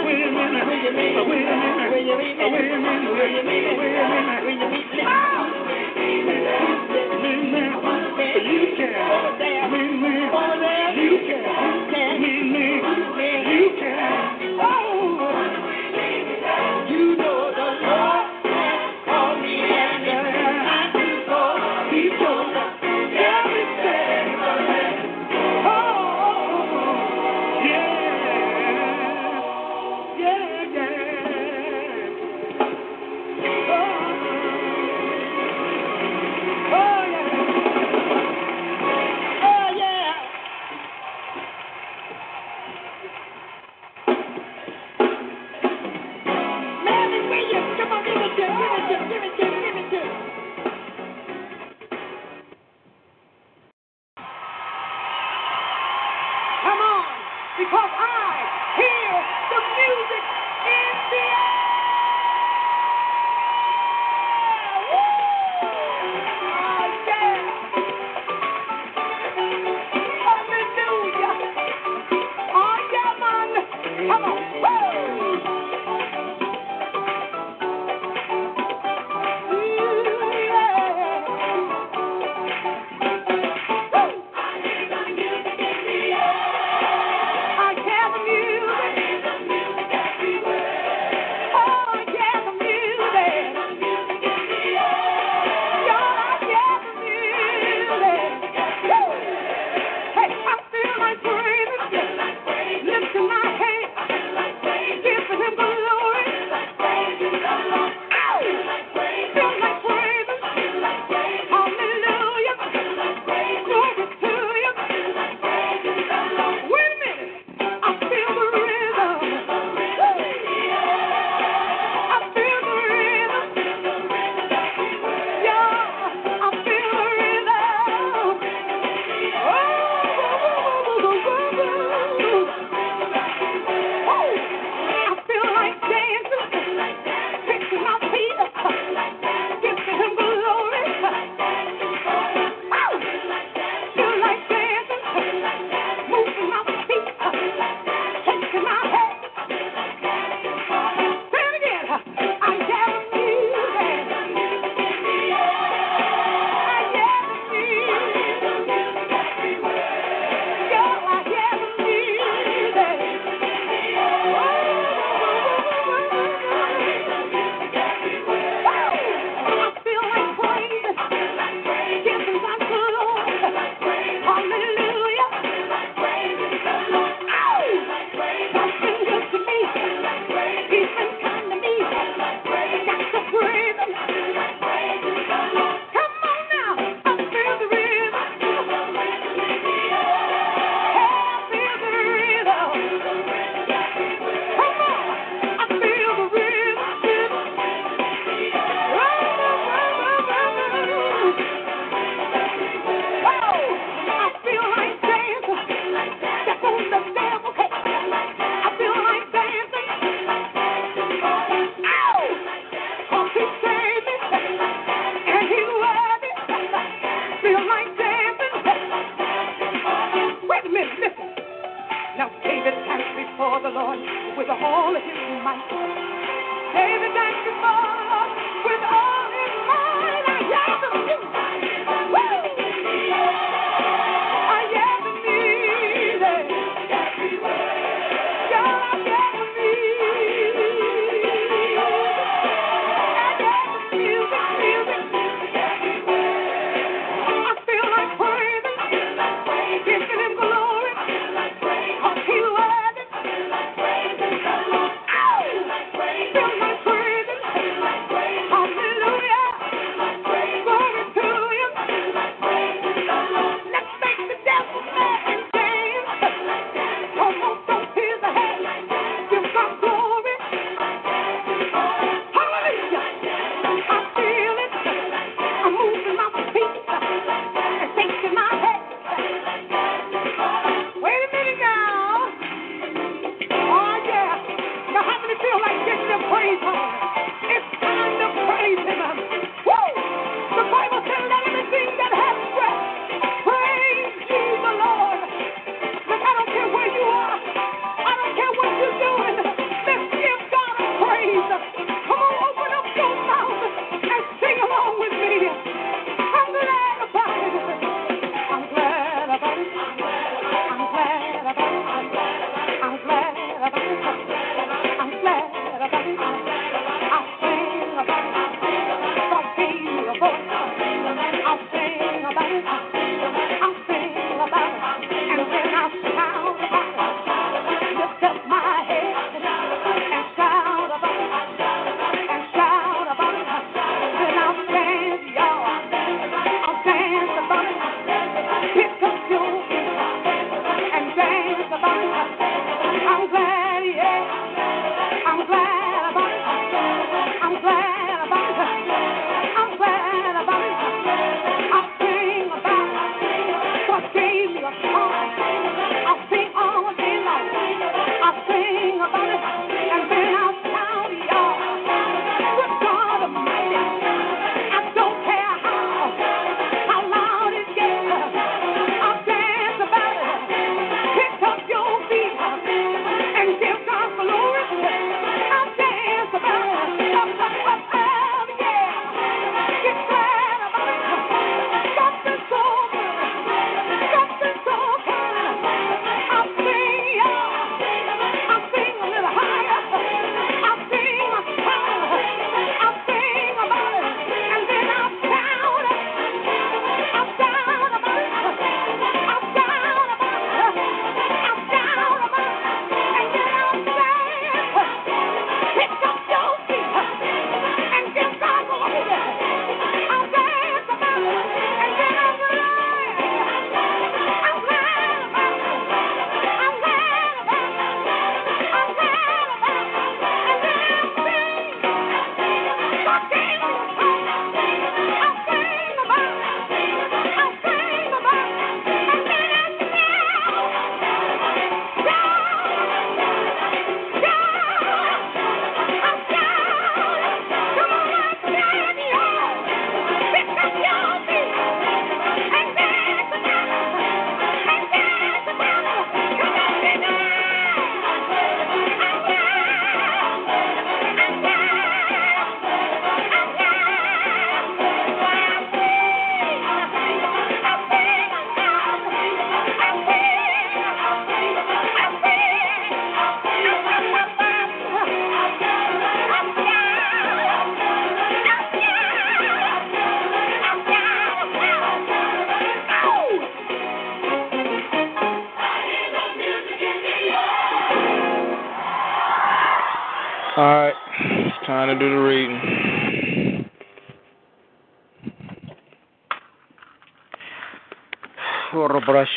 Wait 0.00 0.24
a 0.24 0.32
minute, 0.32 0.64
wait 0.66 0.86
a 0.86 0.96
minute, 0.96 1.28
wait 1.28 1.44
a 1.44 1.56
minute, 1.60 1.92
wait 1.92 2.08
a 2.08 2.16
minute, 2.16 2.40
oh. 2.40 2.48
wait 2.48 2.70
a 2.70 2.80
minute, 2.80 3.12
wait 3.12 3.36
a 3.36 3.44
minute, 3.44 3.76
wait 3.76 3.92
a 3.92 4.64
minute. 4.64 4.90
You 8.36 8.76
can. 8.76 8.90
You 13.50 13.70
can. 13.78 14.39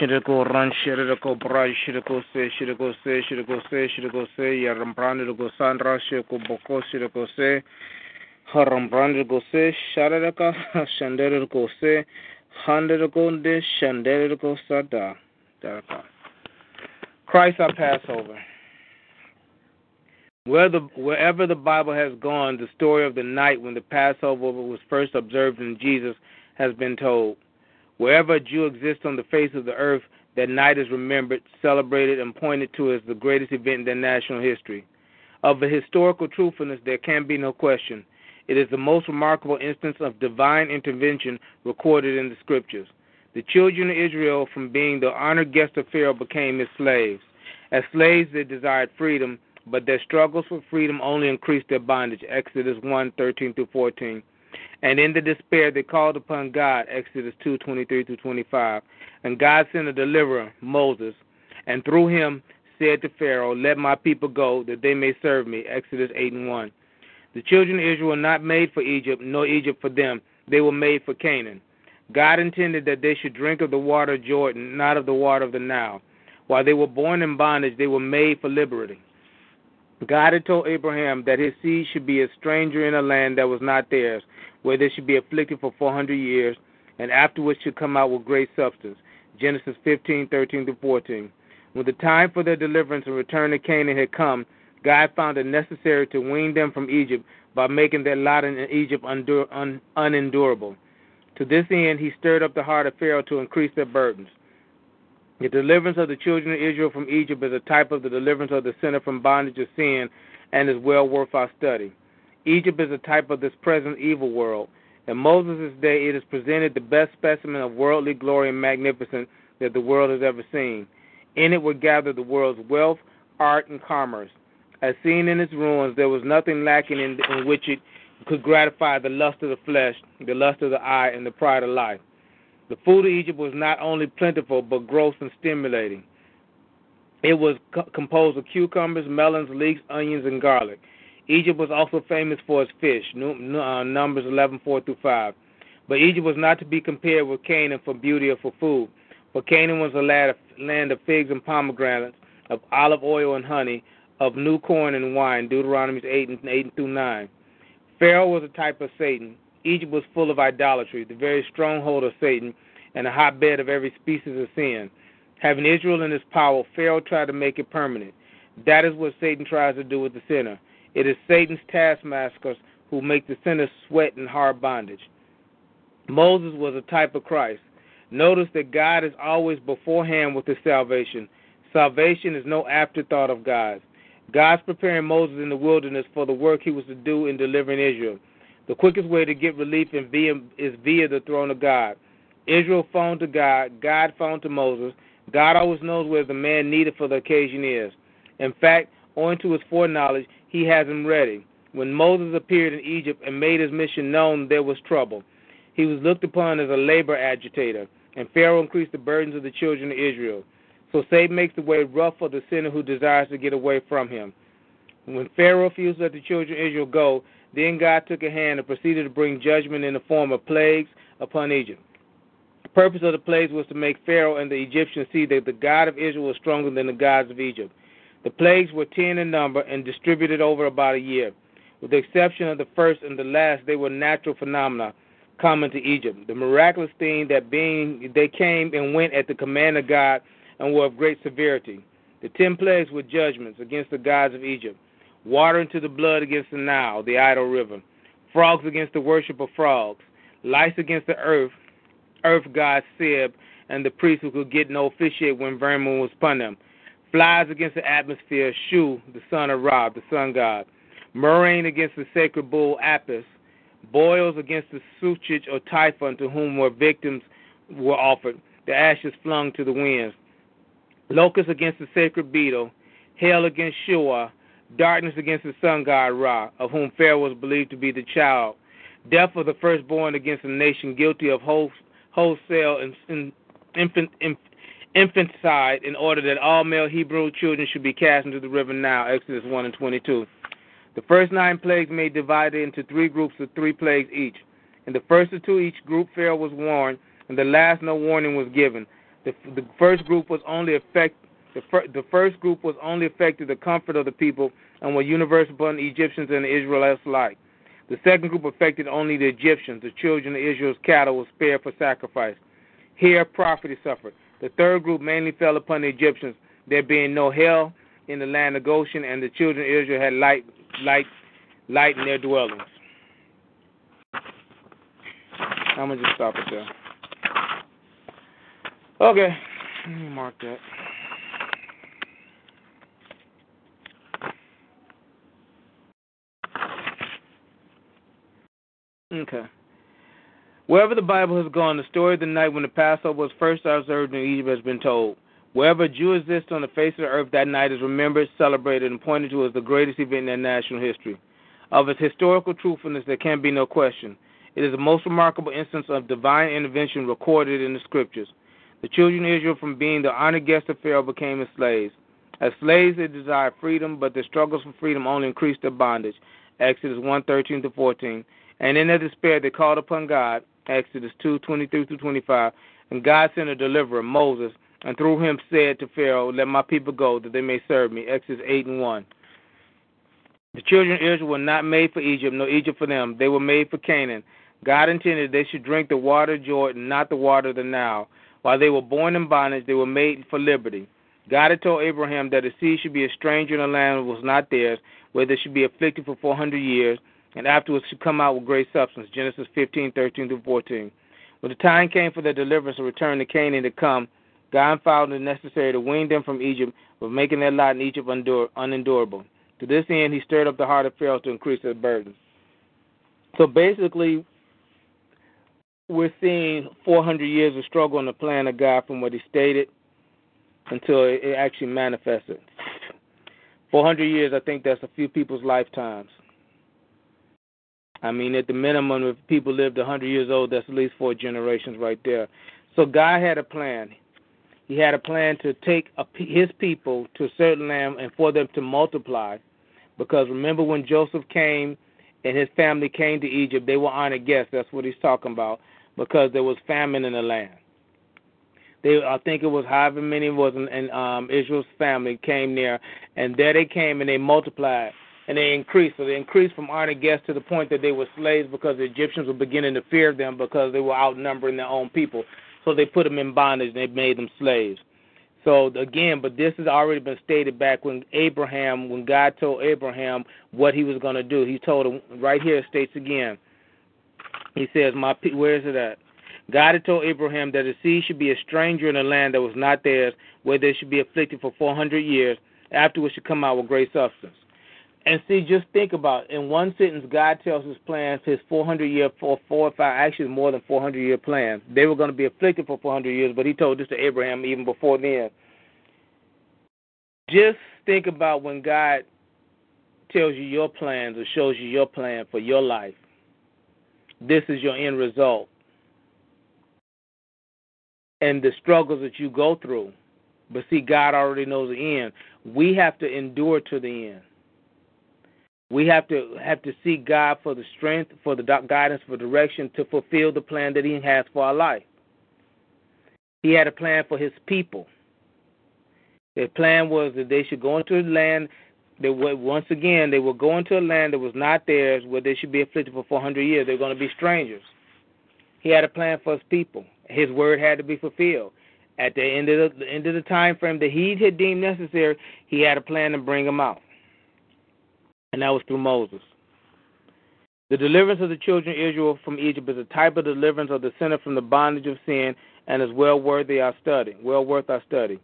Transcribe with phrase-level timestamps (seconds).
[0.04, 6.46] Shirako run Shirako Brai Shirako se Shirako se Shirako se Shirako se Yarambranigo Sandra Shirako
[6.46, 7.64] Boko Shirako se
[8.54, 10.54] Harambrandigo se Sharaka
[11.00, 12.04] Shanderiko se
[12.66, 15.16] Handeriko de Shanderiko Sada
[15.64, 16.04] Daraka
[17.26, 18.38] Christ our Passover.
[20.46, 24.52] Where the, wherever the Bible has gone, the story of the night when the Passover
[24.52, 26.16] was first observed in Jesus
[26.56, 27.38] has been told.
[27.98, 30.04] Wherever a Jew exists on the face of the earth,
[30.36, 34.42] that night is remembered, celebrated, and pointed to as the greatest event in their national
[34.42, 34.86] history.
[35.44, 38.04] Of the historical truthfulness, there can be no question.
[38.48, 42.88] It is the most remarkable instance of divine intervention recorded in the scriptures.
[43.34, 47.22] The children of Israel, from being the honored guests of Pharaoh, became his slaves.
[47.72, 52.24] As slaves, they desired freedom, but their struggles for freedom only increased their bondage.
[52.28, 54.24] Exodus 1 13 14.
[54.82, 56.86] And in the despair, they called upon God.
[56.90, 58.82] Exodus 2 23 through 25.
[59.24, 61.14] And God sent a deliverer, Moses,
[61.68, 62.44] and through him
[62.80, 65.64] said to Pharaoh, Let my people go, that they may serve me.
[65.68, 66.72] Exodus 8 and 1.
[67.34, 70.22] The children of Israel were not made for Egypt, nor Egypt for them.
[70.48, 71.62] They were made for Canaan.
[72.12, 75.46] God intended that they should drink of the water of Jordan, not of the water
[75.46, 76.02] of the Nile.
[76.48, 79.00] While they were born in bondage, they were made for liberty.
[80.08, 83.48] God had told Abraham that his seed should be a stranger in a land that
[83.48, 84.24] was not theirs,
[84.64, 86.58] where they should be afflicted for 400 years,
[87.00, 88.98] and afterwards should come out with great substance.
[89.40, 91.32] Genesis 15, 13 to 14.
[91.74, 94.46] When the time for their deliverance and return to Canaan had come,
[94.84, 97.26] God found it necessary to wean them from Egypt
[97.56, 99.04] by making their lot in Egypt
[99.96, 100.76] unendurable.
[101.38, 104.28] To this end, he stirred up the heart of Pharaoh to increase their burdens.
[105.40, 108.52] The deliverance of the children of Israel from Egypt is a type of the deliverance
[108.52, 110.10] of the sinner from bondage of sin
[110.52, 111.92] and is well worth our study.
[112.46, 114.70] Egypt is a type of this present evil world.
[115.08, 119.28] In Moses' day, it is presented the best specimen of worldly glory and magnificence
[119.60, 120.88] that the world has ever seen.
[121.36, 123.00] In it were gathered the world's wealth,
[123.40, 124.30] art, and commerce.
[124.82, 127.80] As seen in its ruins, there was nothing lacking in, in which it
[128.28, 129.96] could gratify the lust of the flesh,
[130.26, 132.00] the lust of the eye, and the pride of life.
[132.70, 136.04] The food of Egypt was not only plentiful, but gross and stimulating.
[137.22, 140.80] It was co- composed of cucumbers, melons, leeks, onions, and garlic.
[141.28, 145.34] Egypt was also famous for its fish, uh, Numbers 11, 4 through 5.
[145.88, 148.90] But Egypt was not to be compared with Canaan for beauty or for food.
[149.32, 150.02] For Canaan was a
[150.62, 152.16] land of, figs and pomegranates,
[152.50, 153.84] of olive oil and honey,
[154.20, 157.30] of new corn and wine, Deuteronomy 8 and 8 through 9.
[158.00, 159.36] Pharaoh was a type of Satan.
[159.64, 162.54] Egypt was full of idolatry, the very stronghold of Satan,
[162.96, 164.90] and a hotbed of every species of sin.
[165.40, 168.14] Having Israel in his power, Pharaoh tried to make it permanent.
[168.66, 170.60] That is what Satan tries to do with the sinner.
[170.94, 172.58] It is Satan's taskmasters
[172.90, 175.10] who make the sinner sweat in hard bondage.
[176.08, 177.62] Moses was a type of Christ.
[178.12, 181.28] Notice that God is always beforehand with his salvation.
[181.72, 183.82] Salvation is no afterthought of God's.
[184.32, 187.80] God's preparing Moses in the wilderness for the work he was to do in delivering
[187.80, 188.20] Israel.
[188.68, 191.98] The quickest way to get relief is via the throne of God.
[192.48, 194.94] Israel phoned to God, God phoned to Moses.
[195.32, 197.92] God always knows where the man needed for the occasion is.
[198.40, 201.46] In fact, owing to his foreknowledge, he has him ready.
[201.72, 205.24] When Moses appeared in Egypt and made his mission known, there was trouble.
[205.74, 209.52] He was looked upon as a labor agitator, and Pharaoh increased the burdens of the
[209.52, 210.44] children of Israel.
[210.92, 214.08] So Satan makes the way rough for the sinner who desires to get away from
[214.08, 214.34] him.
[215.06, 217.24] When Pharaoh refused to let the children of Israel go,
[217.56, 220.90] then God took a hand and proceeded to bring judgment in the form of plagues
[221.20, 221.82] upon Egypt.
[222.64, 225.54] The purpose of the plagues was to make Pharaoh and the Egyptians see that the
[225.54, 227.72] God of Israel was stronger than the gods of Egypt.
[228.24, 231.32] The plagues were ten in number and distributed over about a year.
[231.82, 234.94] With the exception of the first and the last, they were natural phenomena
[235.40, 236.28] common to Egypt.
[236.28, 240.22] The miraculous thing that being they came and went at the command of God
[240.60, 241.84] and were of great severity.
[242.22, 244.78] The ten plagues were judgments against the gods of Egypt
[245.26, 247.82] water into the blood against the Nile, the idol river,
[248.32, 250.02] frogs against the worship of frogs,
[250.44, 251.52] lice against the earth,
[252.24, 253.34] earth god Seb,
[253.70, 256.58] and the priest who could get no officiate when vermin was upon them,
[257.12, 260.66] flies against the atmosphere, Shu, the son of Ra, the sun god,
[261.14, 263.24] murrain against the sacred bull Apis,
[263.92, 267.22] boils against the Suchit or Typhon to whom were victims
[267.72, 270.16] were offered, the ashes flung to the winds,
[271.10, 272.72] locusts against the sacred beetle,
[273.16, 274.32] hail against Shua,
[274.78, 278.56] darkness against the sun god Ra, of whom Pharaoh was believed to be the child,
[279.12, 282.80] death of the firstborn against a nation guilty of wholesale
[283.10, 283.32] and
[283.76, 284.10] infant,
[284.96, 289.14] infanticide, in order that all male Hebrew children should be cast into the river Nile.
[289.14, 290.26] Exodus 1 and 22.
[290.96, 294.38] The first nine plagues made divided into three groups of three plagues each.
[294.86, 298.36] In the first of two, each group Pharaoh was warned, and the last no warning
[298.36, 298.86] was given.
[299.26, 301.16] The, the first group was only affect,
[301.54, 304.52] the, fir, the first group was only affected the comfort of the people
[304.82, 307.38] and were universal upon the Egyptians and the Israelites alike.
[307.90, 309.82] The second group affected only the Egyptians.
[309.82, 312.36] The children of Israel's cattle were spared for sacrifice.
[312.96, 314.14] Here, property suffered.
[314.42, 316.36] The third group mainly fell upon the Egyptians,
[316.68, 317.74] there being no hell
[318.08, 320.46] in the land of Goshen, and the children of Israel had light,
[320.82, 321.06] light,
[321.70, 322.62] light in their dwellings.
[325.76, 326.68] I'm gonna just stop it there.
[329.02, 329.36] Okay,
[329.88, 330.60] Let me mark that.
[339.24, 339.44] Okay.
[340.68, 343.66] Wherever the Bible has gone, the story of the night when the Passover was first
[343.66, 345.18] observed in Egypt has been told.
[345.54, 348.92] Wherever a Jew exists on the face of the earth, that night is remembered, celebrated,
[348.92, 351.18] and pointed to as the greatest event in their national history.
[351.72, 354.18] Of its historical truthfulness, there can be no question.
[354.56, 358.28] It is the most remarkable instance of divine intervention recorded in the scriptures.
[358.82, 361.94] The children of Israel, from being the honored guests of Pharaoh, became his slaves.
[362.42, 366.16] As slaves, they desired freedom, but their struggles for freedom only increased their bondage.
[366.60, 368.26] Exodus 1 13 to 14.
[368.60, 370.44] And in their despair, they called upon God.
[370.68, 372.54] Exodus 2 23 to 25.
[372.92, 374.52] And God sent a deliverer, Moses,
[374.84, 378.06] and through him said to Pharaoh, Let my people go, that they may serve me.
[378.08, 379.06] Exodus 8 and 1.
[380.54, 383.16] The children of Israel were not made for Egypt, nor Egypt for them.
[383.18, 384.24] They were made for Canaan.
[384.64, 388.08] God intended they should drink the water of Jordan, not the water of the Nile.
[388.44, 390.88] While they were born in bondage, they were made for liberty.
[391.30, 394.04] God had told Abraham that his seed should be a stranger in a land that
[394.04, 394.80] was not theirs,
[395.14, 397.00] where they should be afflicted for 400 years,
[397.36, 399.08] and afterwards should come out with great substance.
[399.14, 400.92] Genesis 15, 13 through 14.
[401.40, 404.08] When the time came for their deliverance and return to Canaan to come,
[404.52, 408.08] God found it necessary to wean them from Egypt, but making their lot in Egypt
[408.56, 409.26] unendurable.
[409.60, 412.14] To this end, he stirred up the heart of Pharaoh to increase their burden.
[413.38, 414.24] So basically,
[415.90, 419.70] we're seeing 400 years of struggle in the plan of God from what he stated
[420.68, 422.40] until it actually manifested.
[423.72, 426.10] 400 years, I think that's a few people's lifetimes.
[428.04, 431.14] I mean, at the minimum, if people lived 100 years old, that's at least four
[431.14, 432.28] generations right there.
[432.76, 433.96] So God had a plan.
[434.68, 438.34] He had a plan to take a, his people to a certain land and for
[438.34, 439.38] them to multiply.
[439.98, 441.78] Because remember when Joseph came
[442.26, 444.50] and his family came to Egypt, they were honored guests.
[444.52, 445.62] That's what he's talking about.
[445.96, 447.52] Because there was famine in the land.
[448.82, 452.82] They, I think it was however many was in, in um, Israel's family came there,
[453.16, 454.92] and there they came and they multiplied
[455.28, 455.98] and they increased.
[455.98, 458.84] So they increased from honored guests to the point that they were slaves because the
[458.84, 462.24] Egyptians were beginning to fear them because they were outnumbering their own people.
[462.66, 464.80] So they put them in bondage and they made them slaves.
[465.44, 470.24] So again, but this has already been stated back when Abraham, when God told Abraham
[470.52, 471.44] what he was going to do.
[471.44, 472.58] He told him right here.
[472.58, 473.38] It states again.
[474.56, 475.98] He says, "My where is it at?"
[476.52, 479.42] God had told Abraham that his seed should be a stranger in a land that
[479.42, 482.38] was not theirs, where they should be afflicted for 400 years,
[482.72, 484.36] afterwards should come out with great substance.
[485.06, 486.32] And see, just think about it.
[486.32, 490.30] in one sentence, God tells his plans, his 400 year, four, four or five, actually
[490.30, 491.62] more than 400 year plan.
[491.70, 494.46] They were going to be afflicted for 400 years, but he told this to Abraham
[494.46, 495.30] even before then.
[497.30, 499.04] Just think about when God
[500.10, 502.96] tells you your plans or shows you your plan for your life.
[504.22, 505.50] This is your end result.
[508.22, 509.92] And the struggles that you go through.
[510.50, 512.14] But see, God already knows the end.
[512.46, 514.22] We have to endure to the end.
[515.70, 519.72] We have to have to seek God for the strength, for the guidance, for direction
[519.76, 521.84] to fulfill the plan that He has for our life.
[523.42, 524.88] He had a plan for His people.
[526.36, 528.50] The plan was that they should go into a land
[529.00, 532.36] that once again they would go into a land that was not theirs, where they
[532.36, 533.68] should be afflicted for 400 years.
[533.68, 534.64] They're going to be strangers.
[535.60, 536.86] He had a plan for His people.
[537.10, 538.54] His word had to be fulfilled.
[539.00, 541.62] At the end of the, the end of the time frame that He had deemed
[541.62, 542.18] necessary,
[542.48, 543.82] He had a plan to bring them out
[545.34, 546.22] and that was through Moses.
[547.70, 550.84] The deliverance of the children of Israel from Egypt is a type of deliverance of
[550.84, 552.36] the sinner from the bondage of sin
[552.68, 554.16] and is well worthy our study.
[554.22, 555.20] Well worth our study.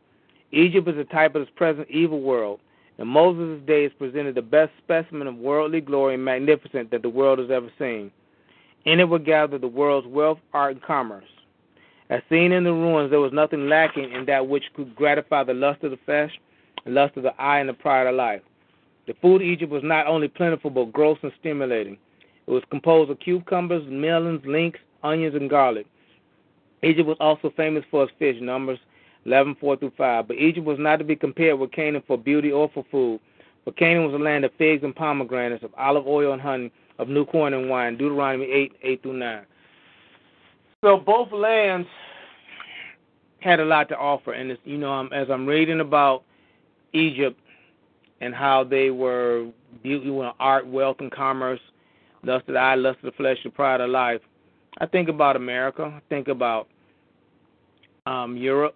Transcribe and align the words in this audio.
Egypt 0.51 0.87
is 0.87 0.97
a 0.97 1.03
type 1.03 1.35
of 1.35 1.43
this 1.43 1.53
present 1.55 1.87
evil 1.91 2.21
world. 2.21 2.59
In 2.97 3.07
Moses' 3.07 3.61
days 3.67 3.91
presented 3.99 4.33
the 4.33 4.41
best 4.41 4.71
specimen 4.79 5.27
of 5.27 5.35
worldly 5.35 5.79
glory 5.79 6.15
and 6.15 6.25
magnificence 6.25 6.89
that 6.91 7.03
the 7.03 7.09
world 7.09 7.37
has 7.37 7.51
ever 7.51 7.71
seen. 7.77 8.11
In 8.85 8.99
it 8.99 9.07
were 9.07 9.19
gathered 9.19 9.61
the 9.61 9.67
world's 9.67 10.07
wealth, 10.07 10.39
art, 10.53 10.73
and 10.73 10.81
commerce. 10.81 11.23
As 12.09 12.21
seen 12.29 12.51
in 12.51 12.63
the 12.63 12.73
ruins, 12.73 13.11
there 13.11 13.19
was 13.19 13.31
nothing 13.31 13.69
lacking 13.69 14.11
in 14.11 14.25
that 14.25 14.47
which 14.47 14.63
could 14.75 14.95
gratify 14.95 15.43
the 15.43 15.53
lust 15.53 15.83
of 15.83 15.91
the 15.91 15.99
flesh, 16.05 16.31
the 16.83 16.91
lust 16.91 17.15
of 17.15 17.23
the 17.23 17.39
eye, 17.39 17.59
and 17.59 17.69
the 17.69 17.73
pride 17.73 18.07
of 18.07 18.15
life. 18.15 18.41
The 19.09 19.15
food 19.23 19.41
of 19.41 19.47
Egypt 19.47 19.71
was 19.71 19.81
not 19.83 20.05
only 20.05 20.27
plentiful 20.27 20.69
but 20.69 20.93
gross 20.93 21.17
and 21.23 21.31
stimulating. 21.39 21.97
It 22.45 22.51
was 22.51 22.61
composed 22.69 23.09
of 23.09 23.19
cucumbers, 23.19 23.81
melons, 23.89 24.45
links, 24.45 24.77
onions, 25.01 25.33
and 25.33 25.49
garlic. 25.49 25.87
Egypt 26.83 27.07
was 27.07 27.17
also 27.19 27.51
famous 27.57 27.83
for 27.89 28.03
its 28.03 28.13
fish, 28.19 28.35
Numbers 28.39 28.77
11, 29.25 29.55
4 29.59 29.77
through 29.77 29.93
5. 29.97 30.27
But 30.27 30.37
Egypt 30.37 30.67
was 30.67 30.77
not 30.77 30.97
to 30.97 31.03
be 31.03 31.15
compared 31.15 31.57
with 31.57 31.71
Canaan 31.71 32.03
for 32.05 32.19
beauty 32.19 32.51
or 32.51 32.69
for 32.71 32.85
food. 32.91 33.19
For 33.65 33.71
Canaan 33.71 34.05
was 34.05 34.13
a 34.13 34.23
land 34.23 34.45
of 34.45 34.51
figs 34.59 34.83
and 34.83 34.95
pomegranates, 34.95 35.63
of 35.63 35.73
olive 35.75 36.05
oil 36.05 36.33
and 36.33 36.41
honey, 36.41 36.71
of 36.99 37.09
new 37.09 37.25
corn 37.25 37.55
and 37.55 37.67
wine. 37.67 37.97
Deuteronomy 37.97 38.45
8, 38.45 38.73
8 38.83 39.01
through 39.01 39.13
9. 39.13 39.45
So 40.85 40.97
both 40.97 41.31
lands 41.31 41.87
had 43.39 43.59
a 43.59 43.65
lot 43.65 43.89
to 43.89 43.97
offer. 43.97 44.33
And, 44.33 44.55
you 44.65 44.77
know, 44.77 44.93
um, 44.93 45.09
as 45.11 45.31
I'm 45.31 45.47
reading 45.47 45.79
about 45.79 46.25
Egypt, 46.93 47.39
and 48.21 48.33
how 48.33 48.63
they 48.63 48.89
were 48.89 49.49
beauty, 49.83 50.09
art, 50.39 50.67
wealth, 50.67 50.97
and 50.99 51.11
commerce, 51.11 51.59
lust 52.23 52.47
of 52.47 52.53
the 52.53 52.59
eye, 52.59 52.75
lust 52.75 52.99
of 52.99 53.05
the 53.05 53.17
flesh, 53.17 53.37
the 53.43 53.49
pride 53.49 53.81
of 53.81 53.89
life. 53.89 54.21
I 54.79 54.85
think 54.85 55.09
about 55.09 55.35
America. 55.35 55.83
I 55.83 56.01
think 56.09 56.27
about 56.27 56.67
um, 58.05 58.37
Europe. 58.37 58.75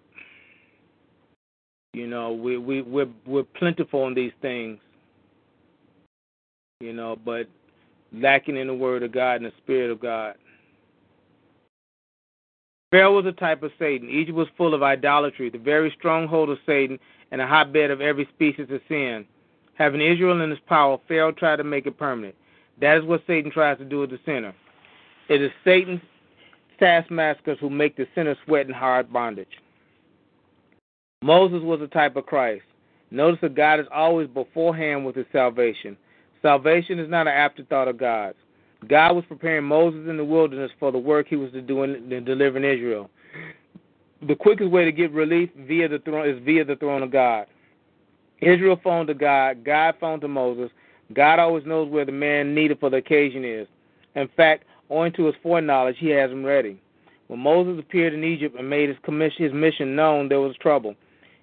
You 1.92 2.06
know, 2.06 2.32
we 2.32 2.58
we 2.58 2.82
we're 2.82 3.08
we're 3.26 3.44
plentiful 3.44 4.06
in 4.06 4.14
these 4.14 4.32
things. 4.42 4.78
You 6.80 6.92
know, 6.92 7.16
but 7.24 7.46
lacking 8.12 8.56
in 8.56 8.66
the 8.66 8.74
Word 8.74 9.02
of 9.02 9.12
God 9.12 9.36
and 9.36 9.46
the 9.46 9.52
Spirit 9.62 9.90
of 9.90 10.00
God. 10.00 10.34
Pharaoh 12.90 13.14
was 13.14 13.26
a 13.26 13.32
type 13.32 13.62
of 13.62 13.72
Satan. 13.78 14.08
Egypt 14.08 14.36
was 14.36 14.46
full 14.56 14.72
of 14.72 14.82
idolatry, 14.82 15.50
the 15.50 15.58
very 15.58 15.92
stronghold 15.98 16.50
of 16.50 16.58
Satan, 16.64 16.98
and 17.32 17.40
a 17.40 17.46
hotbed 17.46 17.90
of 17.90 18.00
every 18.00 18.28
species 18.34 18.66
of 18.70 18.80
sin. 18.88 19.24
Having 19.76 20.00
Israel 20.02 20.40
in 20.40 20.50
his 20.50 20.58
power, 20.68 20.98
Pharaoh 21.08 21.32
tried 21.32 21.56
to 21.56 21.64
make 21.64 21.86
it 21.86 21.98
permanent. 21.98 22.34
That 22.80 22.96
is 22.96 23.04
what 23.04 23.22
Satan 23.26 23.50
tries 23.50 23.78
to 23.78 23.84
do 23.84 24.00
with 24.00 24.10
the 24.10 24.18
sinner. 24.24 24.54
It 25.28 25.42
is 25.42 25.50
Satan's 25.64 26.00
taskmasters 26.78 27.58
who 27.60 27.70
make 27.70 27.96
the 27.96 28.06
sinner 28.14 28.36
sweat 28.44 28.66
in 28.66 28.72
hard 28.72 29.12
bondage. 29.12 29.48
Moses 31.22 31.62
was 31.62 31.80
a 31.80 31.86
type 31.86 32.16
of 32.16 32.26
Christ. 32.26 32.64
Notice 33.10 33.40
that 33.42 33.54
God 33.54 33.80
is 33.80 33.86
always 33.94 34.28
beforehand 34.28 35.06
with 35.06 35.16
his 35.16 35.26
salvation. 35.32 35.96
Salvation 36.42 36.98
is 36.98 37.08
not 37.08 37.26
an 37.26 37.32
afterthought 37.32 37.88
of 37.88 37.96
God's. 37.96 38.36
God 38.88 39.12
was 39.14 39.24
preparing 39.26 39.64
Moses 39.64 40.08
in 40.08 40.16
the 40.16 40.24
wilderness 40.24 40.70
for 40.78 40.92
the 40.92 40.98
work 40.98 41.26
he 41.28 41.36
was 41.36 41.50
to 41.52 41.62
do 41.62 41.84
in, 41.84 42.12
in 42.12 42.24
delivering 42.24 42.64
Israel. 42.64 43.08
The 44.26 44.34
quickest 44.34 44.70
way 44.70 44.84
to 44.84 44.92
get 44.92 45.12
relief 45.12 45.50
via 45.56 45.88
the 45.88 46.00
throne 46.00 46.28
is 46.28 46.42
via 46.44 46.64
the 46.64 46.76
throne 46.76 47.02
of 47.02 47.10
God. 47.10 47.46
Israel 48.40 48.78
phoned 48.82 49.08
to 49.08 49.14
God, 49.14 49.64
God 49.64 49.94
phoned 50.00 50.22
to 50.22 50.28
Moses. 50.28 50.70
God 51.12 51.38
always 51.38 51.64
knows 51.66 51.90
where 51.90 52.04
the 52.04 52.12
man 52.12 52.54
needed 52.54 52.80
for 52.80 52.90
the 52.90 52.96
occasion 52.96 53.44
is. 53.44 53.66
In 54.14 54.28
fact, 54.36 54.64
owing 54.90 55.12
to 55.14 55.26
his 55.26 55.34
foreknowledge, 55.42 55.96
he 55.98 56.08
has 56.10 56.30
him 56.30 56.44
ready. 56.44 56.80
When 57.28 57.40
Moses 57.40 57.78
appeared 57.78 58.14
in 58.14 58.24
Egypt 58.24 58.56
and 58.58 58.68
made 58.68 58.88
his 58.88 58.98
commission, 59.02 59.44
his 59.44 59.52
mission 59.52 59.96
known, 59.96 60.28
there 60.28 60.40
was 60.40 60.56
trouble. 60.56 60.94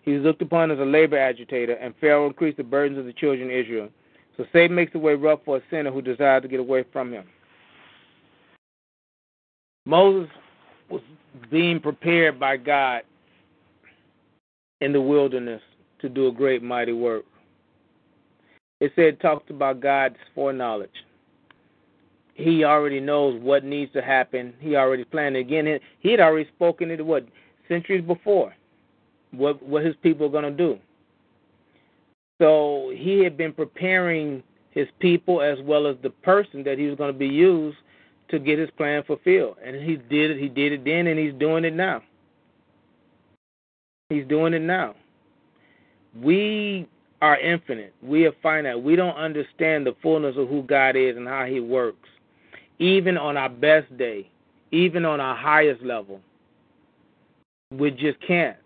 He 0.03 0.13
was 0.13 0.23
looked 0.23 0.41
upon 0.41 0.71
as 0.71 0.79
a 0.79 0.83
labor 0.83 1.17
agitator, 1.17 1.73
and 1.73 1.93
Pharaoh 1.99 2.27
increased 2.27 2.57
the 2.57 2.63
burdens 2.63 2.97
of 2.97 3.05
the 3.05 3.13
children 3.13 3.49
of 3.49 3.55
Israel. 3.55 3.89
So 4.37 4.45
Satan 4.53 4.75
makes 4.75 4.93
the 4.93 4.99
way 4.99 5.13
rough 5.13 5.39
for 5.45 5.57
a 5.57 5.61
sinner 5.69 5.91
who 5.91 6.01
desires 6.01 6.43
to 6.43 6.47
get 6.47 6.59
away 6.59 6.85
from 6.91 7.11
him. 7.11 7.25
Moses 9.85 10.29
was 10.89 11.01
being 11.49 11.79
prepared 11.79 12.39
by 12.39 12.57
God 12.57 13.01
in 14.79 14.93
the 14.93 15.01
wilderness 15.01 15.61
to 16.01 16.09
do 16.09 16.27
a 16.27 16.31
great 16.31 16.63
mighty 16.63 16.93
work. 16.93 17.25
It 18.79 18.91
said 18.95 19.19
talked 19.19 19.49
about 19.49 19.79
God's 19.79 20.17
foreknowledge. 20.33 20.89
He 22.33 22.63
already 22.63 22.99
knows 22.99 23.39
what 23.41 23.63
needs 23.63 23.93
to 23.93 24.01
happen. 24.01 24.53
He 24.59 24.75
already 24.75 25.03
planned 25.03 25.35
it. 25.35 25.41
Again, 25.41 25.79
he 25.99 26.11
had 26.11 26.19
already 26.19 26.49
spoken 26.55 26.89
it 26.89 27.05
what 27.05 27.25
centuries 27.67 28.03
before. 28.03 28.53
What 29.31 29.61
what 29.63 29.85
his 29.85 29.95
people 30.01 30.25
are 30.25 30.31
going 30.31 30.43
to 30.43 30.51
do. 30.51 30.79
So 32.41 32.91
he 32.95 33.23
had 33.23 33.37
been 33.37 33.53
preparing 33.53 34.41
his 34.71 34.87
people 34.99 35.41
as 35.41 35.59
well 35.63 35.85
as 35.85 35.95
the 36.01 36.09
person 36.09 36.63
that 36.63 36.79
he 36.79 36.87
was 36.87 36.97
going 36.97 37.13
to 37.13 37.17
be 37.17 37.27
used 37.27 37.77
to 38.29 38.39
get 38.39 38.57
his 38.57 38.69
plan 38.71 39.03
fulfilled. 39.03 39.57
And 39.63 39.75
he 39.75 39.97
did 39.97 40.31
it. 40.31 40.39
He 40.39 40.49
did 40.49 40.71
it 40.71 40.83
then, 40.83 41.07
and 41.07 41.19
he's 41.19 41.33
doing 41.33 41.65
it 41.65 41.75
now. 41.75 42.01
He's 44.09 44.25
doing 44.25 44.53
it 44.53 44.61
now. 44.61 44.95
We 46.19 46.87
are 47.21 47.39
infinite. 47.39 47.93
We 48.01 48.25
are 48.25 48.33
finite. 48.41 48.81
We 48.81 48.95
don't 48.95 49.15
understand 49.15 49.85
the 49.85 49.95
fullness 50.01 50.35
of 50.37 50.49
who 50.49 50.63
God 50.63 50.95
is 50.95 51.15
and 51.15 51.27
how 51.27 51.45
He 51.45 51.59
works. 51.59 52.09
Even 52.79 53.17
on 53.17 53.37
our 53.37 53.49
best 53.49 53.95
day, 53.97 54.29
even 54.71 55.05
on 55.05 55.19
our 55.19 55.35
highest 55.35 55.83
level, 55.83 56.19
we 57.71 57.91
just 57.91 58.19
can't. 58.25 58.57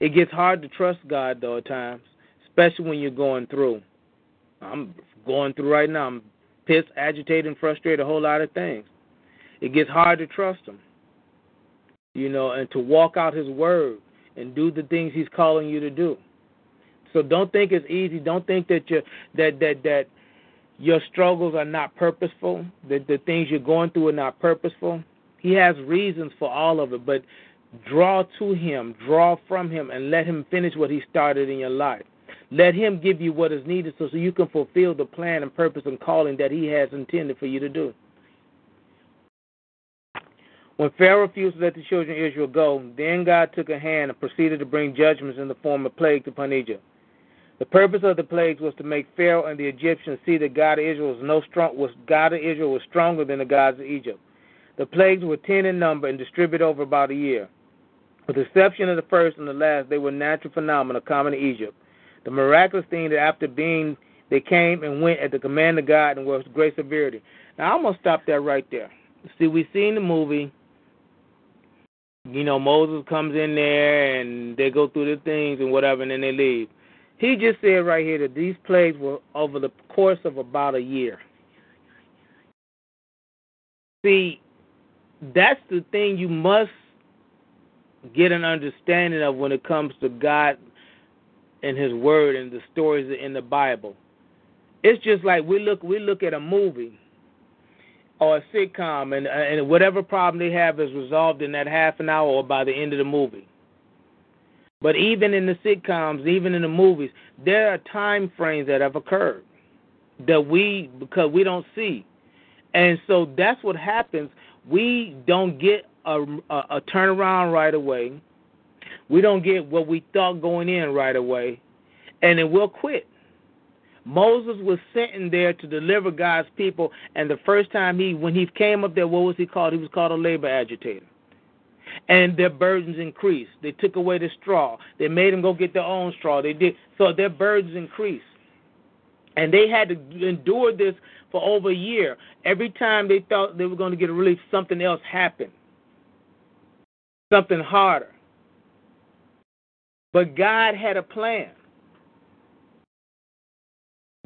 It 0.00 0.10
gets 0.10 0.30
hard 0.30 0.60
to 0.62 0.68
trust 0.68 0.98
God 1.08 1.40
though 1.40 1.58
at 1.58 1.66
times, 1.66 2.02
especially 2.48 2.84
when 2.84 2.98
you're 2.98 3.10
going 3.10 3.46
through. 3.46 3.80
I'm 4.60 4.94
going 5.24 5.54
through 5.54 5.72
right 5.72 5.88
now. 5.88 6.06
I'm 6.08 6.22
pissed, 6.66 6.88
agitated, 6.96 7.46
and 7.46 7.56
frustrated, 7.58 8.00
a 8.00 8.04
whole 8.04 8.20
lot 8.20 8.40
of 8.40 8.50
things. 8.52 8.84
It 9.60 9.72
gets 9.72 9.88
hard 9.88 10.18
to 10.18 10.26
trust 10.26 10.60
Him, 10.66 10.78
you 12.14 12.28
know, 12.28 12.52
and 12.52 12.70
to 12.72 12.78
walk 12.78 13.16
out 13.16 13.34
His 13.34 13.48
word 13.48 13.98
and 14.36 14.54
do 14.54 14.70
the 14.70 14.82
things 14.82 15.12
He's 15.14 15.28
calling 15.34 15.68
you 15.68 15.80
to 15.80 15.90
do. 15.90 16.18
So 17.16 17.22
don't 17.22 17.50
think 17.50 17.72
it's 17.72 17.88
easy. 17.88 18.18
Don't 18.18 18.46
think 18.46 18.68
that 18.68 18.90
you 18.90 19.00
that 19.36 19.58
that 19.60 19.82
that 19.84 20.06
your 20.78 21.00
struggles 21.10 21.54
are 21.54 21.64
not 21.64 21.96
purposeful. 21.96 22.66
That 22.90 23.06
the 23.06 23.16
things 23.24 23.48
you're 23.48 23.58
going 23.58 23.88
through 23.88 24.08
are 24.08 24.12
not 24.12 24.38
purposeful. 24.38 25.02
He 25.38 25.52
has 25.52 25.78
reasons 25.78 26.32
for 26.38 26.52
all 26.52 26.78
of 26.78 26.92
it, 26.92 27.06
but 27.06 27.22
draw 27.88 28.24
to 28.38 28.52
Him, 28.52 28.94
draw 29.06 29.36
from 29.48 29.70
Him, 29.70 29.90
and 29.90 30.10
let 30.10 30.26
Him 30.26 30.44
finish 30.50 30.76
what 30.76 30.90
He 30.90 31.00
started 31.08 31.48
in 31.48 31.58
your 31.58 31.70
life. 31.70 32.02
Let 32.50 32.74
Him 32.74 33.00
give 33.00 33.22
you 33.22 33.32
what 33.32 33.50
is 33.50 33.66
needed 33.66 33.94
so, 33.98 34.10
so 34.10 34.18
you 34.18 34.30
can 34.30 34.48
fulfill 34.48 34.92
the 34.92 35.06
plan 35.06 35.42
and 35.42 35.56
purpose 35.56 35.84
and 35.86 35.98
calling 35.98 36.36
that 36.36 36.50
He 36.50 36.66
has 36.66 36.90
intended 36.92 37.38
for 37.38 37.46
you 37.46 37.60
to 37.60 37.70
do. 37.70 37.94
When 40.76 40.90
Pharaoh 40.98 41.22
refused 41.22 41.56
to 41.56 41.62
let 41.62 41.76
the 41.76 41.84
children 41.84 42.14
of 42.14 42.22
Israel 42.22 42.46
go, 42.46 42.84
then 42.94 43.24
God 43.24 43.52
took 43.54 43.70
a 43.70 43.78
hand 43.78 44.10
and 44.10 44.20
proceeded 44.20 44.58
to 44.58 44.66
bring 44.66 44.94
judgments 44.94 45.38
in 45.38 45.48
the 45.48 45.54
form 45.62 45.86
of 45.86 45.96
plagues 45.96 46.28
upon 46.28 46.52
Egypt. 46.52 46.82
The 47.58 47.66
purpose 47.66 48.02
of 48.02 48.16
the 48.16 48.24
plagues 48.24 48.60
was 48.60 48.74
to 48.76 48.84
make 48.84 49.06
Pharaoh 49.16 49.46
and 49.46 49.58
the 49.58 49.66
Egyptians 49.66 50.18
see 50.26 50.36
that 50.38 50.54
God 50.54 50.78
of 50.78 50.84
Israel 50.84 51.14
was 51.14 51.22
no 51.22 51.40
strong 51.42 51.76
was 51.76 51.90
God 52.06 52.34
of 52.34 52.40
Israel 52.40 52.72
was 52.72 52.82
stronger 52.88 53.24
than 53.24 53.38
the 53.38 53.44
gods 53.46 53.80
of 53.80 53.86
Egypt. 53.86 54.20
The 54.76 54.84
plagues 54.84 55.24
were 55.24 55.38
ten 55.38 55.64
in 55.64 55.78
number 55.78 56.06
and 56.06 56.18
distributed 56.18 56.64
over 56.64 56.82
about 56.82 57.10
a 57.10 57.14
year. 57.14 57.48
With 58.26 58.36
the 58.36 58.42
exception 58.42 58.88
of 58.88 58.96
the 58.96 59.02
first 59.02 59.38
and 59.38 59.48
the 59.48 59.54
last, 59.54 59.88
they 59.88 59.98
were 59.98 60.10
natural 60.10 60.52
phenomena 60.52 61.00
common 61.00 61.32
to 61.32 61.38
Egypt. 61.38 61.74
The 62.24 62.30
miraculous 62.30 62.84
thing 62.90 63.08
that 63.10 63.18
after 63.18 63.48
being 63.48 63.96
they 64.28 64.40
came 64.40 64.82
and 64.82 65.00
went 65.00 65.20
at 65.20 65.30
the 65.30 65.38
command 65.38 65.78
of 65.78 65.86
God 65.86 66.18
and 66.18 66.26
with 66.26 66.52
great 66.52 66.74
severity. 66.76 67.22
Now 67.58 67.76
I'm 67.76 67.82
gonna 67.82 67.96
stop 68.00 68.26
that 68.26 68.40
right 68.40 68.66
there. 68.70 68.90
See, 69.38 69.46
we 69.46 69.68
seen 69.72 69.94
the 69.94 70.00
movie. 70.00 70.52
You 72.28 72.44
know, 72.44 72.58
Moses 72.58 73.06
comes 73.08 73.36
in 73.36 73.54
there 73.54 74.20
and 74.20 74.56
they 74.56 74.70
go 74.70 74.88
through 74.88 75.14
the 75.14 75.22
things 75.22 75.60
and 75.60 75.70
whatever, 75.70 76.02
and 76.02 76.10
then 76.10 76.20
they 76.20 76.32
leave. 76.32 76.68
He 77.18 77.36
just 77.36 77.60
said 77.60 77.86
right 77.86 78.04
here 78.04 78.18
that 78.18 78.34
these 78.34 78.56
plagues 78.64 78.98
were 78.98 79.18
over 79.34 79.58
the 79.58 79.70
course 79.88 80.18
of 80.24 80.36
about 80.36 80.74
a 80.74 80.80
year. 80.80 81.18
See, 84.04 84.40
that's 85.34 85.60
the 85.70 85.84
thing 85.92 86.18
you 86.18 86.28
must 86.28 86.70
get 88.14 88.32
an 88.32 88.44
understanding 88.44 89.22
of 89.22 89.36
when 89.36 89.50
it 89.52 89.64
comes 89.64 89.94
to 90.00 90.08
God 90.08 90.58
and 91.62 91.76
His 91.76 91.92
Word 91.94 92.36
and 92.36 92.52
the 92.52 92.60
stories 92.72 93.10
in 93.22 93.32
the 93.32 93.42
Bible. 93.42 93.96
It's 94.82 95.02
just 95.02 95.24
like 95.24 95.44
we 95.44 95.58
look 95.58 95.82
we 95.82 95.98
look 95.98 96.22
at 96.22 96.34
a 96.34 96.40
movie 96.40 96.98
or 98.20 98.36
a 98.38 98.42
sitcom, 98.54 99.16
and 99.16 99.26
and 99.26 99.68
whatever 99.68 100.02
problem 100.02 100.38
they 100.38 100.54
have 100.54 100.78
is 100.78 100.92
resolved 100.92 101.42
in 101.42 101.52
that 101.52 101.66
half 101.66 101.98
an 101.98 102.08
hour 102.08 102.28
or 102.28 102.44
by 102.44 102.62
the 102.62 102.72
end 102.72 102.92
of 102.92 102.98
the 102.98 103.04
movie. 103.04 103.48
But 104.82 104.96
even 104.96 105.32
in 105.32 105.46
the 105.46 105.54
sitcoms, 105.64 106.26
even 106.26 106.54
in 106.54 106.62
the 106.62 106.68
movies, 106.68 107.10
there 107.44 107.72
are 107.72 107.78
time 107.78 108.30
frames 108.36 108.66
that 108.68 108.80
have 108.80 108.96
occurred 108.96 109.44
that 110.26 110.46
we 110.46 110.90
because 110.98 111.30
we 111.30 111.44
don't 111.44 111.66
see, 111.74 112.04
and 112.74 113.00
so 113.06 113.30
that's 113.36 113.62
what 113.62 113.76
happens. 113.76 114.30
We 114.68 115.16
don't 115.26 115.58
get 115.58 115.86
a, 116.04 116.22
a, 116.50 116.56
a 116.70 116.80
turnaround 116.92 117.52
right 117.52 117.74
away. 117.74 118.20
We 119.08 119.20
don't 119.20 119.42
get 119.42 119.64
what 119.64 119.86
we 119.86 120.04
thought 120.12 120.42
going 120.42 120.68
in 120.68 120.92
right 120.92 121.16
away, 121.16 121.60
and 122.22 122.38
then 122.38 122.50
we'll 122.50 122.68
quit. 122.68 123.06
Moses 124.04 124.56
was 124.62 124.78
sent 124.94 125.12
in 125.12 125.30
there 125.30 125.52
to 125.52 125.66
deliver 125.66 126.10
God's 126.10 126.48
people, 126.56 126.92
and 127.14 127.28
the 127.28 127.38
first 127.44 127.72
time 127.72 127.98
he, 127.98 128.14
when 128.14 128.34
he 128.34 128.46
came 128.46 128.84
up 128.84 128.94
there, 128.94 129.08
what 129.08 129.20
was 129.20 129.36
he 129.36 129.46
called? 129.46 129.72
He 129.72 129.78
was 129.78 129.88
called 129.92 130.12
a 130.12 130.16
labor 130.16 130.48
agitator. 130.48 131.04
And 132.08 132.36
their 132.36 132.50
burdens 132.50 132.98
increased. 132.98 133.50
They 133.62 133.72
took 133.72 133.96
away 133.96 134.18
the 134.18 134.28
straw. 134.40 134.76
They 134.98 135.08
made 135.08 135.32
them 135.32 135.42
go 135.42 135.52
get 135.52 135.72
their 135.72 135.82
own 135.82 136.12
straw. 136.18 136.42
They 136.42 136.52
did 136.52 136.74
so 136.98 137.12
their 137.12 137.28
burdens 137.28 137.76
increased, 137.76 138.24
and 139.36 139.52
they 139.52 139.68
had 139.68 139.88
to 139.88 140.26
endure 140.26 140.74
this 140.74 140.94
for 141.30 141.42
over 141.42 141.70
a 141.70 141.74
year. 141.74 142.16
Every 142.44 142.70
time 142.70 143.08
they 143.08 143.24
thought 143.28 143.58
they 143.58 143.66
were 143.66 143.76
going 143.76 143.90
to 143.90 143.96
get 143.96 144.10
a 144.10 144.12
relief, 144.12 144.38
something 144.50 144.80
else 144.80 145.00
happened, 145.10 145.52
something 147.32 147.60
harder. 147.60 148.12
But 150.12 150.34
God 150.36 150.74
had 150.74 150.96
a 150.96 151.02
plan. 151.02 151.50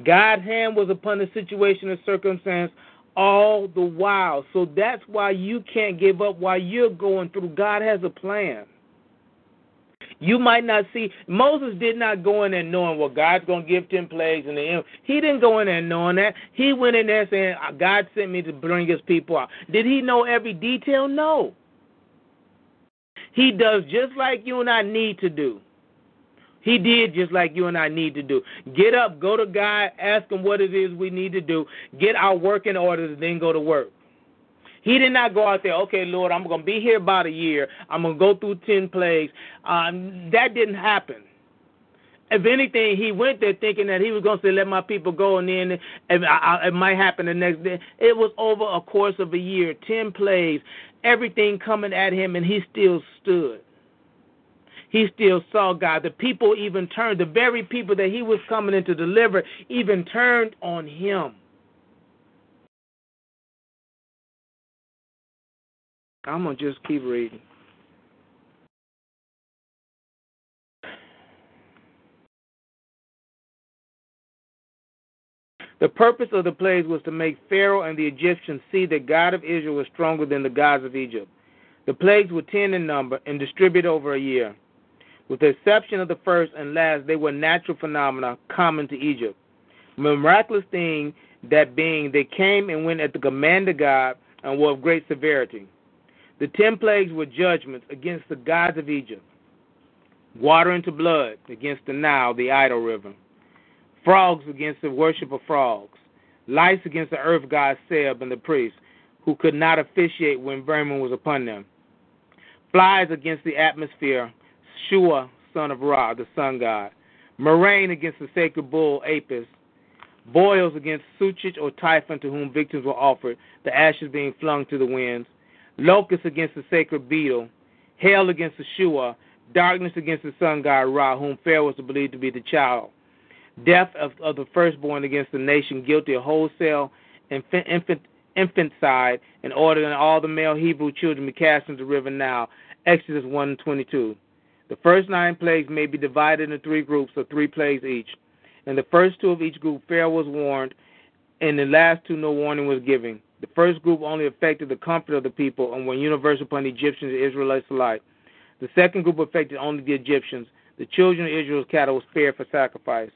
God's 0.04 0.42
hand 0.44 0.76
was 0.76 0.88
upon 0.88 1.18
the 1.18 1.28
situation 1.34 1.90
and 1.90 1.98
circumstance 2.06 2.72
all 3.16 3.68
the 3.68 3.80
while. 3.80 4.44
So 4.52 4.66
that's 4.76 5.02
why 5.06 5.30
you 5.30 5.62
can't 5.72 5.98
give 5.98 6.20
up 6.22 6.38
while 6.38 6.58
you're 6.58 6.90
going 6.90 7.30
through. 7.30 7.50
God 7.50 7.82
has 7.82 8.00
a 8.02 8.10
plan. 8.10 8.66
You 10.22 10.38
might 10.38 10.64
not 10.64 10.84
see 10.92 11.10
Moses 11.26 11.78
did 11.78 11.96
not 11.96 12.22
go 12.22 12.44
in 12.44 12.52
there 12.52 12.62
knowing 12.62 12.98
what 12.98 13.14
God's 13.14 13.46
to 13.46 13.62
give 13.62 13.88
ten 13.88 14.06
plagues 14.06 14.46
and 14.46 14.56
the 14.56 14.62
end. 14.62 14.84
he 15.04 15.14
didn't 15.14 15.40
go 15.40 15.60
in 15.60 15.66
there 15.66 15.80
knowing 15.80 16.16
that. 16.16 16.34
He 16.52 16.74
went 16.74 16.94
in 16.94 17.06
there 17.06 17.26
saying 17.30 17.54
uh, 17.54 17.72
God 17.72 18.06
sent 18.14 18.30
me 18.30 18.42
to 18.42 18.52
bring 18.52 18.86
his 18.86 19.00
people 19.06 19.38
out. 19.38 19.48
Did 19.70 19.86
he 19.86 20.02
know 20.02 20.24
every 20.24 20.52
detail? 20.52 21.08
No. 21.08 21.54
He 23.32 23.50
does 23.50 23.84
just 23.84 24.14
like 24.16 24.42
you 24.44 24.60
and 24.60 24.68
I 24.68 24.82
need 24.82 25.18
to 25.20 25.30
do. 25.30 25.60
He 26.60 26.78
did 26.78 27.14
just 27.14 27.32
like 27.32 27.54
you 27.54 27.66
and 27.66 27.78
I 27.78 27.88
need 27.88 28.14
to 28.14 28.22
do. 28.22 28.42
Get 28.76 28.94
up, 28.94 29.18
go 29.18 29.36
to 29.36 29.46
God, 29.46 29.92
ask 29.98 30.30
him 30.30 30.42
what 30.42 30.60
it 30.60 30.74
is 30.74 30.92
we 30.92 31.10
need 31.10 31.32
to 31.32 31.40
do, 31.40 31.66
get 31.98 32.16
our 32.16 32.36
work 32.36 32.66
in 32.66 32.76
order, 32.76 33.06
and 33.06 33.22
then 33.22 33.38
go 33.38 33.52
to 33.52 33.60
work. 33.60 33.90
He 34.82 34.98
did 34.98 35.12
not 35.12 35.34
go 35.34 35.46
out 35.46 35.62
there, 35.62 35.74
okay, 35.74 36.04
Lord, 36.04 36.32
I'm 36.32 36.46
going 36.46 36.60
to 36.60 36.66
be 36.66 36.80
here 36.80 36.96
about 36.96 37.26
a 37.26 37.30
year. 37.30 37.68
I'm 37.88 38.02
going 38.02 38.14
to 38.14 38.18
go 38.18 38.34
through 38.34 38.56
10 38.66 38.88
plagues. 38.88 39.32
Um, 39.64 40.30
that 40.32 40.54
didn't 40.54 40.74
happen. 40.74 41.22
If 42.30 42.46
anything, 42.46 42.96
he 42.96 43.10
went 43.10 43.40
there 43.40 43.54
thinking 43.54 43.88
that 43.88 44.00
he 44.00 44.12
was 44.12 44.22
going 44.22 44.38
to 44.38 44.46
say, 44.46 44.52
let 44.52 44.68
my 44.68 44.80
people 44.80 45.12
go, 45.12 45.38
and 45.38 45.48
then 45.48 45.72
it, 45.72 45.80
it 46.08 46.74
might 46.74 46.96
happen 46.96 47.26
the 47.26 47.34
next 47.34 47.62
day. 47.62 47.80
It 47.98 48.16
was 48.16 48.30
over 48.38 48.64
a 48.64 48.80
course 48.80 49.16
of 49.18 49.34
a 49.34 49.38
year, 49.38 49.74
10 49.86 50.12
plagues, 50.12 50.62
everything 51.02 51.58
coming 51.58 51.92
at 51.92 52.12
him, 52.12 52.36
and 52.36 52.46
he 52.46 52.60
still 52.70 53.02
stood. 53.20 53.60
He 54.90 55.06
still 55.14 55.42
saw 55.52 55.72
God. 55.72 56.02
The 56.02 56.10
people 56.10 56.54
even 56.56 56.88
turned, 56.88 57.20
the 57.20 57.24
very 57.24 57.62
people 57.62 57.96
that 57.96 58.10
he 58.10 58.22
was 58.22 58.40
coming 58.48 58.74
in 58.74 58.84
to 58.84 58.94
deliver, 58.94 59.42
even 59.68 60.04
turned 60.04 60.56
on 60.62 60.86
him. 60.86 61.34
I'm 66.24 66.44
going 66.44 66.56
to 66.56 66.72
just 66.72 66.84
keep 66.86 67.02
reading. 67.04 67.40
The 75.80 75.88
purpose 75.88 76.28
of 76.32 76.44
the 76.44 76.52
plagues 76.52 76.86
was 76.86 77.00
to 77.04 77.10
make 77.10 77.38
Pharaoh 77.48 77.82
and 77.82 77.98
the 77.98 78.06
Egyptians 78.06 78.60
see 78.70 78.84
that 78.86 79.06
God 79.06 79.32
of 79.32 79.44
Israel 79.44 79.76
was 79.76 79.86
stronger 79.94 80.26
than 80.26 80.42
the 80.42 80.50
gods 80.50 80.84
of 80.84 80.94
Egypt. 80.94 81.28
The 81.86 81.94
plagues 81.94 82.30
were 82.30 82.42
ten 82.42 82.74
in 82.74 82.86
number 82.86 83.18
and 83.26 83.40
distributed 83.40 83.88
over 83.88 84.14
a 84.14 84.20
year. 84.20 84.54
With 85.30 85.38
the 85.38 85.46
exception 85.46 86.00
of 86.00 86.08
the 86.08 86.18
first 86.24 86.52
and 86.58 86.74
last, 86.74 87.06
they 87.06 87.14
were 87.14 87.30
natural 87.30 87.76
phenomena 87.80 88.36
common 88.48 88.88
to 88.88 88.98
Egypt. 88.98 89.36
Miraculous 89.96 90.64
thing 90.72 91.14
that 91.48 91.76
being 91.76 92.10
they 92.10 92.24
came 92.24 92.68
and 92.68 92.84
went 92.84 93.00
at 93.00 93.12
the 93.12 93.20
command 93.20 93.68
of 93.68 93.76
God 93.76 94.16
and 94.42 94.58
were 94.58 94.72
of 94.72 94.82
great 94.82 95.06
severity. 95.06 95.68
The 96.40 96.48
ten 96.48 96.76
plagues 96.76 97.12
were 97.12 97.26
judgments 97.26 97.86
against 97.90 98.28
the 98.28 98.34
gods 98.34 98.76
of 98.76 98.90
Egypt. 98.90 99.22
Water 100.34 100.72
into 100.72 100.90
blood 100.90 101.36
against 101.48 101.86
the 101.86 101.92
Nile, 101.92 102.34
the 102.34 102.50
idol 102.50 102.80
river. 102.80 103.14
Frogs 104.04 104.44
against 104.48 104.82
the 104.82 104.90
worship 104.90 105.30
of 105.30 105.40
frogs. 105.46 105.96
Lice 106.48 106.80
against 106.84 107.12
the 107.12 107.18
earth 107.18 107.48
god 107.48 107.78
Seb 107.88 108.20
and 108.20 108.32
the 108.32 108.36
priests, 108.36 108.78
who 109.24 109.36
could 109.36 109.54
not 109.54 109.78
officiate 109.78 110.40
when 110.40 110.64
vermin 110.64 110.98
was 110.98 111.12
upon 111.12 111.44
them. 111.44 111.66
Flies 112.72 113.08
against 113.12 113.44
the 113.44 113.56
atmosphere, 113.56 114.32
Shua, 114.88 115.28
son 115.52 115.70
of 115.70 115.80
Ra, 115.80 116.14
the 116.14 116.26
sun 116.34 116.58
god. 116.58 116.90
Murrain 117.38 117.90
against 117.90 118.18
the 118.18 118.28
sacred 118.34 118.70
bull 118.70 119.02
Apis. 119.06 119.46
Boils 120.26 120.76
against 120.76 121.04
Suchit 121.18 121.58
or 121.60 121.70
Typhon 121.70 122.20
to 122.20 122.30
whom 122.30 122.52
victims 122.52 122.84
were 122.84 122.94
offered, 122.94 123.36
the 123.64 123.76
ashes 123.76 124.10
being 124.12 124.34
flung 124.38 124.66
to 124.66 124.78
the 124.78 124.86
winds 124.86 125.26
locusts 125.80 126.26
against 126.26 126.54
the 126.54 126.64
sacred 126.70 127.08
beetle, 127.08 127.48
hail 127.96 128.28
against 128.28 128.58
the 128.58 128.64
Shua, 128.76 129.16
darkness 129.54 129.92
against 129.96 130.22
the 130.22 130.34
sun 130.38 130.62
god 130.62 130.82
Ra, 130.82 131.18
whom 131.18 131.38
Pharaoh 131.42 131.66
was 131.66 131.74
believed 131.86 132.12
to 132.12 132.18
be 132.18 132.30
the 132.30 132.42
child, 132.42 132.90
death 133.64 133.90
of, 133.96 134.12
of 134.20 134.36
the 134.36 134.46
firstborn 134.54 135.04
against 135.04 135.32
the 135.32 135.38
nation 135.38 135.82
guilty 135.82 136.14
of 136.14 136.22
wholesale 136.22 136.92
infant, 137.30 137.66
infant, 137.66 138.02
infanticide, 138.36 139.20
and 139.42 139.52
ordering 139.52 139.92
all 139.92 140.20
the 140.20 140.28
male 140.28 140.54
Hebrew 140.54 140.92
children 140.92 141.26
be 141.26 141.32
cast 141.32 141.68
into 141.68 141.84
the 141.84 141.90
river 141.90 142.10
Nile. 142.10 142.48
Exodus 142.86 143.24
1 143.24 143.56
22. 143.58 144.16
The 144.70 144.76
first 144.84 145.08
nine 145.08 145.34
plagues 145.34 145.68
may 145.68 145.86
be 145.86 145.98
divided 145.98 146.44
into 146.44 146.58
three 146.60 146.82
groups 146.82 147.12
of 147.16 147.28
three 147.28 147.48
plagues 147.48 147.84
each. 147.84 148.08
In 148.66 148.76
the 148.76 148.86
first 148.88 149.20
two 149.20 149.30
of 149.30 149.42
each 149.42 149.58
group, 149.58 149.82
Pharaoh 149.88 150.10
was 150.10 150.28
warned. 150.28 150.74
And 151.40 151.58
the 151.58 151.66
last 151.66 152.06
two, 152.06 152.16
no 152.16 152.30
warning 152.30 152.66
was 152.68 152.80
given. 152.80 153.20
The 153.40 153.48
first 153.54 153.82
group 153.82 154.00
only 154.02 154.26
affected 154.26 154.68
the 154.68 154.76
comfort 154.76 155.14
of 155.14 155.24
the 155.24 155.30
people 155.30 155.74
and 155.74 155.86
were 155.86 155.94
universal 155.94 156.44
upon 156.44 156.62
the 156.62 156.68
Egyptians 156.68 157.12
and 157.12 157.20
Israelites 157.20 157.66
alike. 157.70 158.02
The 158.60 158.68
second 158.76 159.02
group 159.02 159.18
affected 159.18 159.58
only 159.58 159.82
the 159.82 159.94
Egyptians. 159.94 160.46
The 160.78 160.86
children 160.86 161.26
of 161.26 161.32
Israel's 161.32 161.66
cattle 161.68 161.96
were 161.96 162.04
spared 162.10 162.36
for 162.36 162.46
sacrifice. 162.52 163.10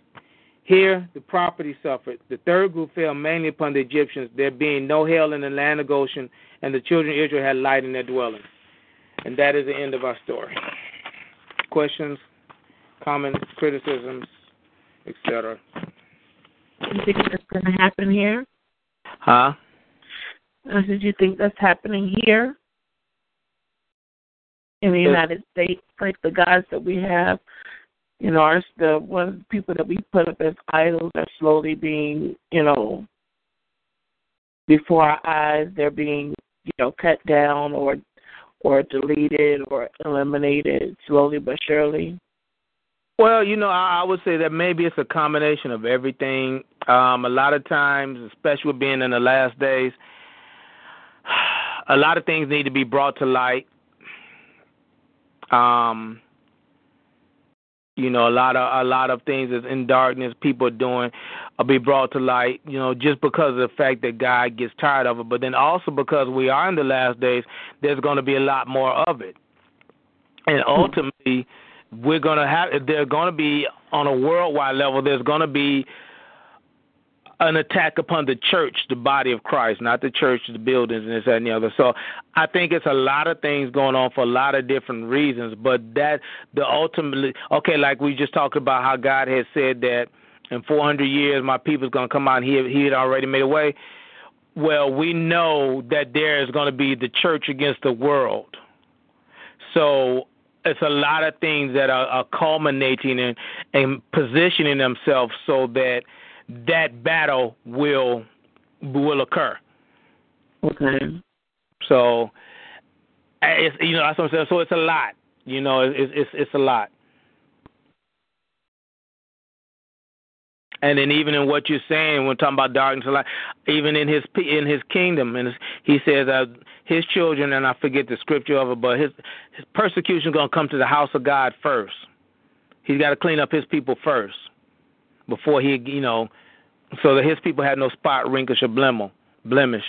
Here, 0.65 1.09
the 1.15 1.21
property 1.21 1.77
suffered. 1.83 2.19
The 2.31 2.39
third 2.39 2.73
group 2.73 2.95
fell 2.95 3.15
mainly 3.15 3.49
upon 3.49 3.75
the 3.75 3.81
Egyptians, 3.81 4.31
there 4.35 4.51
being 4.51 4.87
no 4.87 5.05
hail 5.05 5.35
in 5.35 5.43
the 5.43 5.51
land 5.51 5.79
of 5.79 5.87
Goshen, 5.87 6.31
and 6.63 6.75
the 6.75 6.81
children 6.81 7.13
of 7.15 7.25
Israel 7.25 7.45
had 7.45 7.57
light 7.57 7.85
in 7.85 7.93
their 7.93 8.03
dwelling. 8.03 8.43
And 9.25 9.37
that 9.37 9.55
is 9.55 9.67
the 9.67 9.77
end 9.77 9.95
of 9.95 10.05
our 10.05 10.17
story. 10.25 10.57
Questions, 11.75 12.21
comments, 13.03 13.41
criticisms, 13.57 14.25
etc. 15.09 15.59
You 16.81 17.01
think 17.05 17.17
that's 17.33 17.43
going 17.53 17.65
to 17.65 17.73
happen 17.73 18.13
here? 18.13 18.47
Huh? 19.05 19.55
Uh, 20.73 20.81
did 20.83 21.03
you 21.03 21.13
think 21.19 21.37
that's 21.37 21.59
happening 21.59 22.15
here 22.23 22.55
in 24.83 24.93
the 24.93 25.01
United 25.01 25.43
States? 25.51 25.83
Like 26.01 26.15
the 26.23 26.31
gods 26.31 26.65
that 26.71 26.81
we 26.81 26.95
have, 26.99 27.41
you 28.21 28.31
know, 28.31 28.39
our 28.39 28.63
the 28.79 29.01
one 29.01 29.45
people 29.51 29.75
that 29.75 29.89
we 29.89 29.99
put 30.13 30.29
up 30.29 30.41
as 30.41 30.55
idols 30.73 31.11
are 31.17 31.27
slowly 31.41 31.75
being, 31.75 32.37
you 32.53 32.63
know, 32.63 33.05
before 34.69 35.03
our 35.03 35.27
eyes. 35.27 35.67
They're 35.77 35.91
being, 35.91 36.37
you 36.67 36.73
know, 36.79 36.95
cut 37.03 37.19
down 37.27 37.73
or 37.73 37.97
or 38.65 38.83
deleted 38.83 39.61
or 39.69 39.89
eliminated 40.05 40.97
slowly 41.07 41.39
but 41.39 41.57
surely. 41.67 42.19
Well, 43.19 43.45
you 43.45 43.57
know, 43.57 43.69
I, 43.69 44.01
I 44.01 44.05
would 44.05 44.21
say 44.25 44.37
that 44.39 44.51
maybe 44.51 44.87
it's 44.87 44.99
a 44.99 45.05
combination 45.05 45.71
of 45.71 45.85
everything. 45.85 46.65
Um, 46.89 47.25
a 47.25 47.29
lot 47.29 47.55
of 47.55 47.67
times, 47.69 48.19
especially 48.33 48.73
being 48.73 49.03
in 49.03 49.13
the 49.13 49.21
last 49.21 49.57
days, 49.61 49.93
a 51.89 51.97
lot 51.97 52.19
of 52.19 52.25
things 52.27 52.49
need 52.49 52.65
to 52.65 52.73
be 52.73 52.83
brought 52.83 53.17
to 53.19 53.27
light. 53.27 53.69
Um, 55.53 56.21
you 57.97 58.11
know, 58.11 58.29
a 58.29 58.31
lot 58.31 58.57
of 58.57 58.85
a 58.85 58.89
lot 58.89 59.11
of 59.11 59.23
things 59.23 59.51
that's 59.53 59.67
in 59.71 59.87
darkness. 59.87 60.35
People 60.41 60.67
are 60.67 60.71
doing 60.71 61.11
will 61.59 61.65
be 61.65 61.79
brought 61.79 62.11
to 62.13 62.19
light. 62.19 62.61
You 62.67 62.79
know, 62.79 62.95
just 62.95 63.21
because 63.21 63.51
of 63.51 63.57
the 63.57 63.71
fact 63.77 64.03
that 64.03 64.19
God 64.19 64.57
gets 64.57 64.75
tired 64.81 65.07
of 65.07 65.21
it, 65.21 65.29
but 65.29 65.41
then 65.41 65.55
also 65.55 65.91
because 65.91 66.29
we 66.29 66.49
are 66.49 66.69
in 66.69 66.75
the 66.75 66.85
last 66.85 67.21
days, 67.21 67.45
there's 67.83 68.01
going 68.01 68.17
to 68.17 68.23
be 68.23 68.35
a 68.35 68.41
lot 68.41 68.67
more 68.67 68.93
of 69.09 69.21
it, 69.21 69.37
and 70.47 70.63
hmm. 70.65 70.71
ultimately, 70.71 71.47
we're 71.93 72.19
going 72.19 72.39
to 72.39 72.47
have. 72.47 72.87
They're 72.87 73.07
going 73.07 73.27
to 73.27 73.37
be 73.37 73.67
on 73.93 74.07
a 74.07 74.17
worldwide 74.17 74.77
level. 74.77 75.01
There's 75.01 75.23
going 75.23 75.41
to 75.41 75.47
be 75.47 75.87
an 77.49 77.57
attack 77.57 77.99
upon 77.99 78.27
the 78.27 78.37
church, 78.37 78.77
the 78.89 78.97
body 78.97 79.33
of 79.33 79.43
Christ, 79.43 79.81
not 79.81 80.01
the 80.01 80.11
church, 80.11 80.43
the 80.51 80.59
buildings, 80.59 81.05
and 81.05 81.13
this, 81.13 81.25
that, 81.25 81.37
and 81.37 81.47
the 81.47 81.51
other. 81.51 81.73
So 81.77 81.95
I 82.35 82.47
think 82.47 82.73
it's 82.73 82.87
a 82.87 82.95
lot 82.95 83.27
of 83.27 83.41
things 83.41 83.71
going 83.71 83.95
on 83.95 84.11
for 84.11 84.23
a 84.23 84.27
lot 84.27 84.55
of 84.55 84.67
different 84.67 85.07
reasons. 85.07 85.55
But 85.55 85.95
that 85.95 86.21
the 86.55 86.67
ultimately, 86.67 87.35
okay, 87.51 87.77
like 87.77 88.01
we 88.01 88.15
just 88.15 88.33
talked 88.33 88.57
about 88.57 88.83
how 88.83 88.97
God 88.97 89.29
has 89.29 89.47
said 89.55 89.81
that 89.83 90.07
in 90.51 90.63
400 90.63 91.05
years 91.05 91.43
my 91.43 91.59
people's 91.59 91.91
going 91.91 92.09
to 92.09 92.13
come 92.13 92.29
out 92.29 92.43
he, 92.43 92.63
he 92.69 92.85
had 92.85 92.93
already 92.93 93.27
made 93.27 93.43
a 93.43 93.47
way. 93.47 93.75
Well, 94.57 94.93
we 94.93 95.13
know 95.13 95.83
that 95.91 96.13
there 96.13 96.43
is 96.43 96.51
going 96.51 96.67
to 96.67 96.77
be 96.77 96.95
the 96.95 97.09
church 97.09 97.49
against 97.49 97.83
the 97.83 97.93
world. 97.93 98.57
So 99.73 100.29
it's 100.65 100.81
a 100.83 100.89
lot 100.89 101.25
of 101.25 101.35
things 101.41 101.75
that 101.75 101.91
are, 101.91 102.07
are 102.07 102.25
culminating 102.25 103.19
and, 103.19 103.37
and 103.73 104.01
positioning 104.13 104.79
themselves 104.79 105.33
so 105.47 105.67
that– 105.69 106.03
that 106.49 107.03
battle 107.03 107.57
will 107.65 108.25
will 108.83 109.21
occur. 109.23 109.57
Okay. 110.63 111.21
So 111.89 112.31
it's 113.43 113.77
you 113.81 113.93
know 113.93 114.03
that's 114.03 114.19
what 114.19 114.25
I'm 114.25 114.31
saying. 114.31 114.47
So 114.49 114.61
it's 114.61 114.73
a 114.73 114.77
lot. 114.77 115.15
You 115.45 115.61
know, 115.61 115.81
it's 115.81 116.13
it's 116.15 116.31
it's 116.33 116.55
a 116.55 116.59
lot. 116.59 116.91
And 120.83 120.99
then 120.99 121.11
even 121.11 121.35
in 121.35 121.49
what 121.49 121.71
you're 121.71 121.81
saying, 121.89 122.19
when 122.19 122.27
we're 122.27 122.35
talking 122.35 122.55
about 122.55 122.75
darkness, 122.75 123.07
light, 123.09 123.25
even 123.67 123.97
in 123.97 124.07
his 124.07 124.23
in 124.37 124.67
his 124.67 124.83
kingdom, 124.91 125.35
and 125.37 125.49
he 125.83 125.99
says 126.05 126.29
uh, 126.29 126.45
his 126.85 127.07
children, 127.07 127.55
and 127.55 127.67
I 127.67 127.75
forget 127.81 128.07
the 128.07 128.19
scripture 128.21 128.59
of 128.59 128.71
it, 128.71 128.81
but 128.81 128.99
his 128.99 129.11
his 129.57 129.65
persecution 129.75 130.29
is 130.29 130.35
gonna 130.35 130.49
come 130.51 130.69
to 130.69 130.79
the 130.79 130.87
house 130.87 131.11
of 131.15 131.25
God 131.25 131.55
first. 131.63 131.95
He's 132.83 132.99
got 133.01 133.11
to 133.11 133.17
clean 133.17 133.41
up 133.41 133.51
his 133.51 133.65
people 133.65 133.97
first 134.05 134.37
before 135.29 135.61
he, 135.61 135.77
you 135.87 136.01
know, 136.01 136.29
so 137.03 137.15
that 137.15 137.25
his 137.25 137.39
people 137.43 137.65
had 137.65 137.79
no 137.79 137.89
spot, 137.91 138.31
wrinkle, 138.31 138.57
or 138.61 139.11
blemish. 139.45 139.85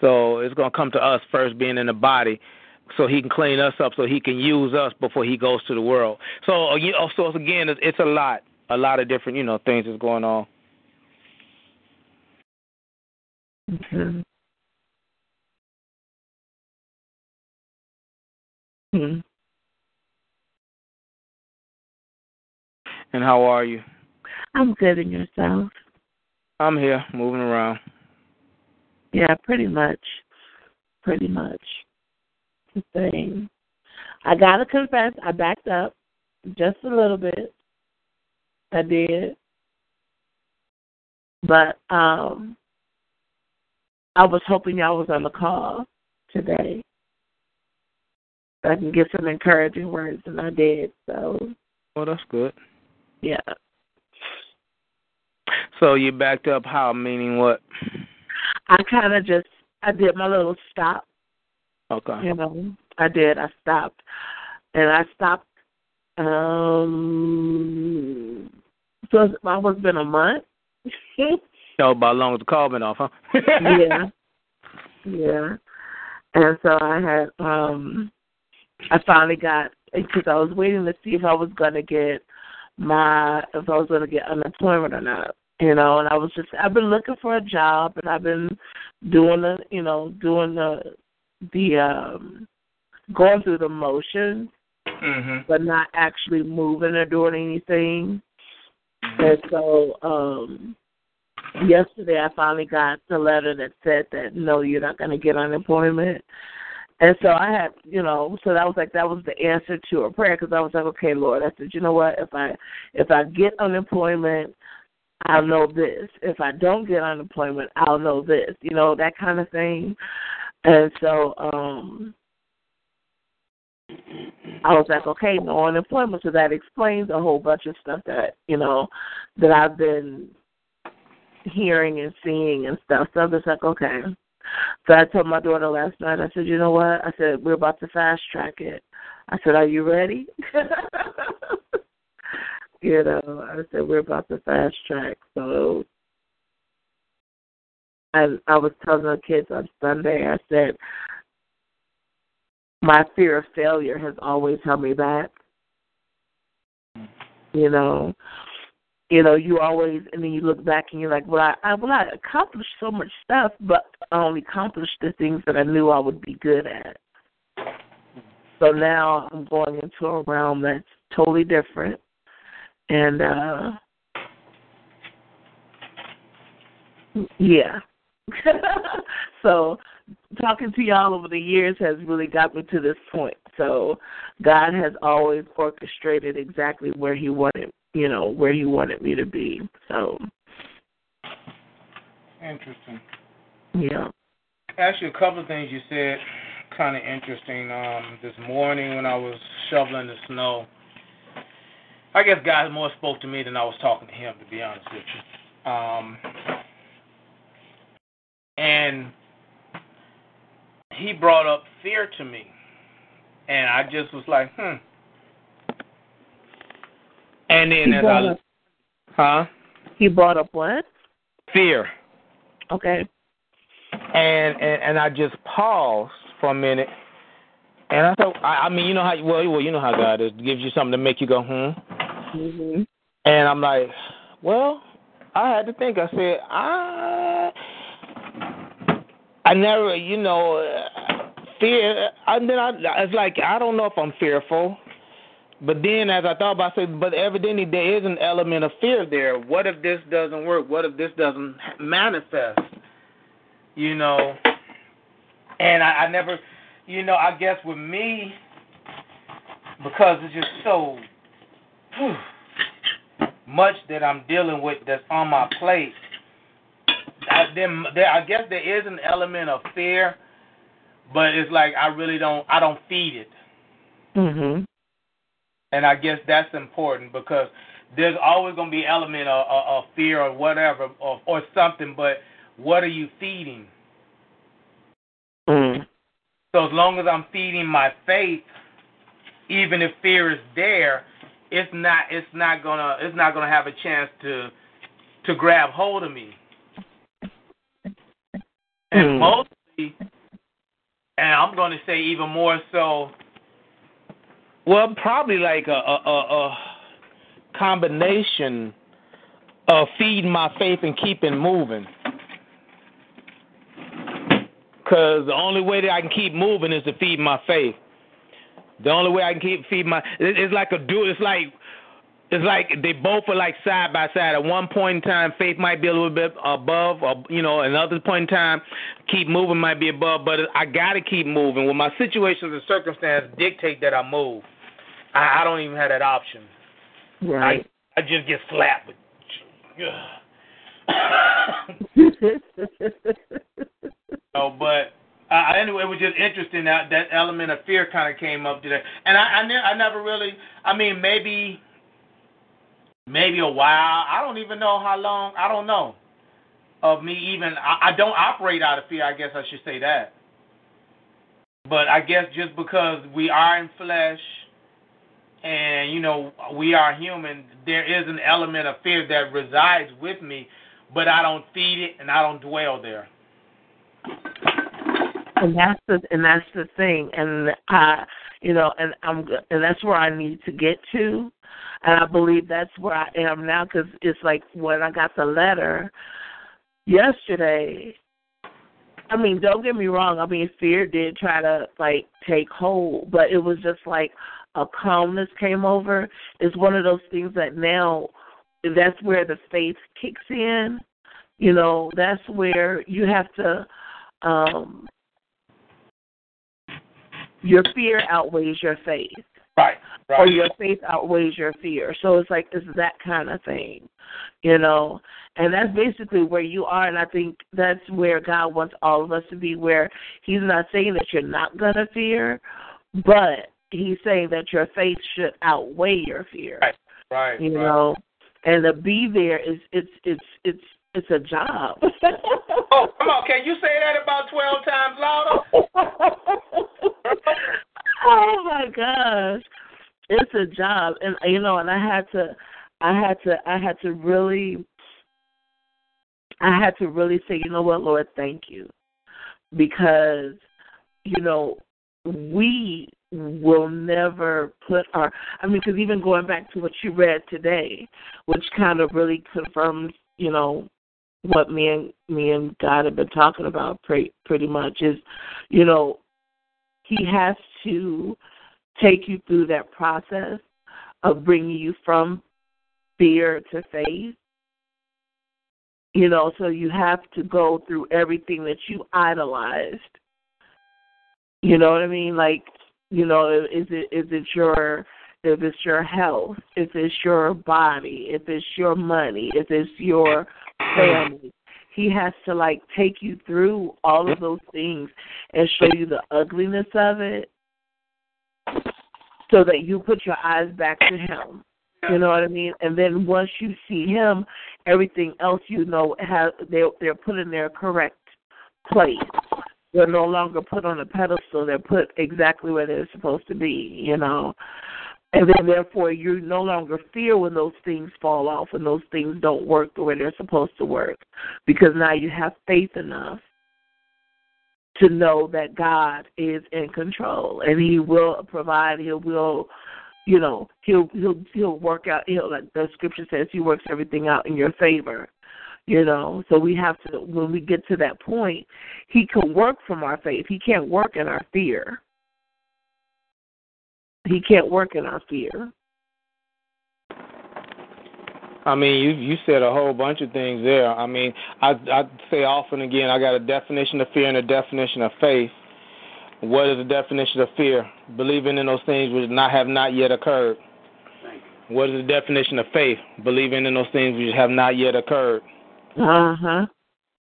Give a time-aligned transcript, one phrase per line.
[0.00, 2.40] So it's going to come to us first, being in the body,
[2.96, 5.74] so he can clean us up, so he can use us before he goes to
[5.74, 6.18] the world.
[6.44, 6.76] So,
[7.16, 10.24] so again, it's, it's a lot, a lot of different, you know, things that's going
[10.24, 10.46] on.
[13.72, 14.22] Okay.
[18.92, 19.20] Hmm.
[23.12, 23.82] And how are you?
[24.56, 25.70] I'm good in yourself.
[26.60, 27.78] I'm here, moving around.
[29.12, 30.00] Yeah, pretty much.
[31.02, 31.60] pretty much
[32.74, 33.50] the thing.
[34.24, 35.92] I gotta confess, I backed up
[36.56, 37.54] just a little bit.
[38.72, 39.36] I did.
[41.42, 42.56] But um
[44.16, 45.84] I was hoping y'all was on the call
[46.32, 46.82] today.
[48.64, 51.38] I can get some encouraging words and I did, so
[51.94, 52.54] Well that's good.
[53.20, 53.36] Yeah.
[55.80, 57.60] So you backed up how meaning what?
[58.68, 59.48] I kinda just
[59.82, 61.06] I did my little stop.
[61.90, 62.20] Okay.
[62.24, 62.74] You know.
[62.98, 64.02] I did, I stopped.
[64.74, 65.46] And I stopped
[66.18, 67.36] um
[69.10, 70.44] so it's almost been a month.
[71.78, 73.08] So about long as the call been off, huh?
[73.34, 74.06] yeah.
[75.04, 75.56] Yeah.
[76.34, 78.10] And so I had um
[78.90, 82.22] I finally got because I was waiting to see if I was gonna get
[82.78, 85.34] my if I was gonna get unemployment or not.
[85.60, 88.48] You know, and I was just I've been looking for a job and I've been
[89.10, 90.94] doing the you know, doing the
[91.52, 92.46] the um
[93.12, 94.48] going through the motions
[94.86, 95.46] Mhm.
[95.46, 98.22] but not actually moving or doing anything.
[99.02, 100.76] And so um
[101.66, 105.36] yesterday I finally got the letter that said that no, you're not going to get
[105.36, 106.24] unemployment.
[107.00, 110.02] And so I had, you know, so that was like that was the answer to
[110.02, 112.54] a prayer because I was like, okay, Lord, I said, you know what, if I
[112.94, 114.54] if I get unemployment,
[115.26, 116.08] I'll know this.
[116.22, 118.56] If I don't get unemployment, I'll know this.
[118.62, 119.94] You know that kind of thing.
[120.64, 122.14] And so um
[124.64, 126.22] I was like, okay, no unemployment.
[126.22, 128.88] So that explains a whole bunch of stuff that, you know,
[129.36, 130.28] that I've been
[131.44, 133.08] hearing and seeing and stuff.
[133.14, 134.00] So I was like, okay.
[134.86, 137.04] So I told my daughter last night, I said, you know what?
[137.04, 138.82] I said, we're about to fast track it.
[139.28, 140.26] I said, are you ready?
[142.80, 145.18] you know, I said, we're about to fast track.
[145.34, 145.84] So
[148.14, 150.76] I, I was telling the kids on Sunday, I said,
[152.82, 155.30] my fear of failure has always held me back.
[156.96, 157.08] Mm.
[157.52, 158.12] You know,
[159.10, 161.74] you know, you always, and then you look back and you're like, well, I, I
[161.74, 165.90] well, I accomplished so much stuff, but I only accomplished the things that I knew
[165.90, 166.96] I would be good at.
[168.58, 172.00] So now I'm going into a realm that's totally different,
[172.88, 173.72] and uh
[177.38, 177.78] yeah.
[179.42, 179.78] so
[180.40, 183.36] talking to y'all over the years has really got me to this point.
[183.56, 183.98] So
[184.42, 189.26] God has always orchestrated exactly where He wanted, you know, where He wanted me to
[189.26, 189.60] be.
[189.88, 190.18] So
[192.42, 193.00] Interesting.
[193.74, 194.08] yeah.
[194.78, 196.18] Actually, a couple of things you said
[196.76, 197.70] kind of interesting.
[197.70, 199.38] Um, this morning when I was
[199.70, 200.66] shoveling the snow,
[202.14, 204.62] I guess God more spoke to me than I was talking to Him, to be
[204.62, 205.70] honest with you.
[205.70, 206.18] Um,
[208.58, 209.12] and
[210.98, 212.46] He brought up fear to me,
[213.48, 214.76] and I just was like, hmm.
[217.48, 218.40] And then He as I, up-
[219.14, 219.44] huh?
[219.98, 220.84] He brought up what?
[221.52, 221.86] Fear.
[222.70, 223.08] Okay.
[224.14, 226.88] and and and I just paused for a minute,
[227.90, 230.20] and I thought, I, I mean, you know how well, well, you know how God
[230.20, 232.38] is, gives you something to make you go, hmm.
[232.38, 232.82] hmm
[233.24, 233.88] And I'm like,
[234.42, 234.82] well,
[235.34, 235.98] I had to think.
[235.98, 237.15] I said, I,
[239.46, 240.60] I never, you know,
[241.60, 242.10] fear.
[242.26, 242.72] And then I,
[243.04, 244.76] it's like I don't know if I'm fearful.
[245.62, 248.64] But then, as I thought about, it, I said, but evidently there is an element
[248.64, 249.38] of fear there.
[249.38, 250.68] What if this doesn't work?
[250.68, 252.58] What if this doesn't manifest?
[253.76, 254.34] You know,
[255.60, 256.38] and I, I never,
[256.86, 258.34] you know, I guess with me,
[259.82, 260.98] because it's just so
[261.96, 262.14] whew,
[263.46, 265.92] much that I'm dealing with that's on my plate.
[267.30, 270.16] I, then there, I guess there is an element of fear,
[271.12, 273.30] but it's like I really don't, I don't feed it.
[274.14, 274.64] Mhm.
[275.72, 277.48] And I guess that's important because
[277.96, 281.94] there's always going to be element of, of, of fear or whatever or, or something,
[281.96, 282.18] but
[282.56, 283.66] what are you feeding?
[285.48, 285.86] Mm.
[286.54, 288.42] So as long as I'm feeding my faith,
[289.48, 291.04] even if fear is there,
[291.50, 294.48] it's not it's not gonna it's not gonna have a chance to
[295.26, 296.30] to grab hold of me.
[298.96, 299.18] And Mm.
[299.18, 299.94] mostly,
[301.18, 303.10] and I'm gonna say even more so.
[304.64, 306.58] Well, probably like a a, a, a
[307.52, 308.72] combination
[309.68, 311.86] of feeding my faith and keeping moving.
[314.82, 317.74] Because the only way that I can keep moving is to feed my faith.
[318.82, 321.52] The only way I can keep feed my it's like a do it's like
[322.30, 324.34] it's like they both are like side by side.
[324.34, 327.60] At one point in time, faith might be a little bit above, or you know,
[327.60, 328.60] another point in time,
[329.08, 330.24] keep moving might be above.
[330.24, 331.66] But I gotta keep moving.
[331.66, 334.42] When my situations and circumstances dictate that I move,
[335.14, 336.42] I, I don't even have that option.
[337.22, 337.64] Right.
[337.96, 338.88] I, I just get slapped.
[338.88, 338.96] With,
[344.34, 344.92] oh, but
[345.30, 348.64] uh, anyway, it was just interesting that that element of fear kind of came up
[348.64, 350.32] today, and I I, ne- I never really.
[350.64, 351.60] I mean, maybe
[353.06, 354.04] maybe a while.
[354.08, 355.34] I don't even know how long.
[355.38, 355.94] I don't know
[356.82, 357.54] of me even.
[357.58, 359.04] I, I don't operate out of fear.
[359.04, 360.12] I guess I should say that.
[361.68, 364.20] But I guess just because we are in flesh
[365.42, 370.22] and you know we are human, there is an element of fear that resides with
[370.22, 370.48] me,
[370.94, 373.08] but I don't feed it and I don't dwell there.
[375.36, 378.04] And that's the and that's the thing, and I,
[378.40, 381.30] you know, and I'm and that's where I need to get to,
[381.82, 385.24] and I believe that's where I am now because it's like when I got the
[385.24, 385.90] letter
[386.86, 387.94] yesterday.
[389.08, 390.18] I mean, don't get me wrong.
[390.18, 394.10] I mean, fear did try to like take hold, but it was just like
[394.56, 396.08] a calmness came over.
[396.40, 398.08] It's one of those things that now
[398.74, 400.80] that's where the faith kicks in.
[401.38, 403.66] You know, that's where you have to
[404.22, 404.88] um
[407.42, 409.10] your fear outweighs your faith.
[409.56, 409.76] Right.
[410.08, 410.20] Right.
[410.20, 411.94] Or your faith outweighs your fear.
[412.00, 413.88] So it's like it's that kind of thing.
[414.42, 415.00] You know?
[415.36, 419.12] And that's basically where you are and I think that's where God wants all of
[419.12, 419.90] us to be where
[420.22, 422.40] he's not saying that you're not gonna fear,
[423.04, 426.58] but he's saying that your faith should outweigh your fear.
[426.62, 426.76] Right.
[427.10, 427.40] Right.
[427.40, 427.64] You right.
[427.64, 427.96] know.
[428.44, 430.62] And to be there is it's it's it's
[430.94, 431.78] it's a job.
[431.82, 433.26] oh, come on!
[433.26, 435.42] Can you say that about twelve times louder?
[438.04, 439.42] oh my gosh,
[440.08, 442.36] it's a job, and you know, and I had to,
[442.80, 444.64] I had to, I had to really,
[446.40, 448.68] I had to really say, you know what, Lord, thank you,
[449.56, 450.34] because,
[451.04, 451.56] you know,
[452.04, 457.22] we will never put our I mean because even going back to what you read
[457.30, 457.88] today
[458.26, 460.68] which kind of really confirms you know
[461.22, 464.96] what me and me and God have been talking about pretty pretty much is
[465.50, 465.98] you know
[466.82, 468.16] he has to
[468.80, 470.38] take you through that process
[471.02, 472.22] of bringing you from
[472.98, 474.14] fear to faith.
[475.94, 479.80] You know so you have to go through everything that you idolized.
[481.42, 482.16] You know what I mean?
[482.16, 482.42] Like
[482.90, 484.86] you know, is it is it your
[485.24, 490.26] if it's your health, if it's your body, if it's your money, if it's your
[490.76, 491.32] family.
[491.74, 494.88] He has to like take you through all of those things
[495.34, 497.30] and show you the ugliness of it
[499.30, 501.42] so that you put your eyes back to him.
[501.90, 502.52] You know what I mean?
[502.60, 504.24] And then once you see him,
[504.66, 507.96] everything else you know has they they're put in their correct
[508.72, 508.96] place
[509.76, 511.44] they're no longer put on a pedestal.
[511.44, 514.32] They're put exactly where they're supposed to be, you know.
[515.12, 519.16] And then therefore you no longer fear when those things fall off and those things
[519.20, 520.96] don't work the way they're supposed to work.
[521.46, 523.20] Because now you have faith enough
[524.80, 529.48] to know that God is in control and He will provide, He will
[530.06, 534.06] you know, he'll he'll he'll work out he'll like the scripture says he works everything
[534.06, 535.08] out in your favor
[535.66, 536.22] you know.
[536.28, 538.46] So we have to when we get to that point
[538.88, 540.26] he can work from our faith.
[540.28, 541.82] He can't work in our fear.
[544.06, 545.52] He can't work in our fear
[548.46, 550.72] I mean, you you said a whole bunch of things there.
[550.72, 554.22] I mean, I I say often again, I got a definition of fear and a
[554.22, 555.30] definition of faith.
[556.20, 557.68] What is the definition of fear?
[557.96, 560.38] Believing in those things which not have not yet occurred.
[561.48, 562.78] What is the definition of faith?
[563.02, 565.22] Believing in those things which have not yet occurred.
[565.76, 566.46] Uh huh.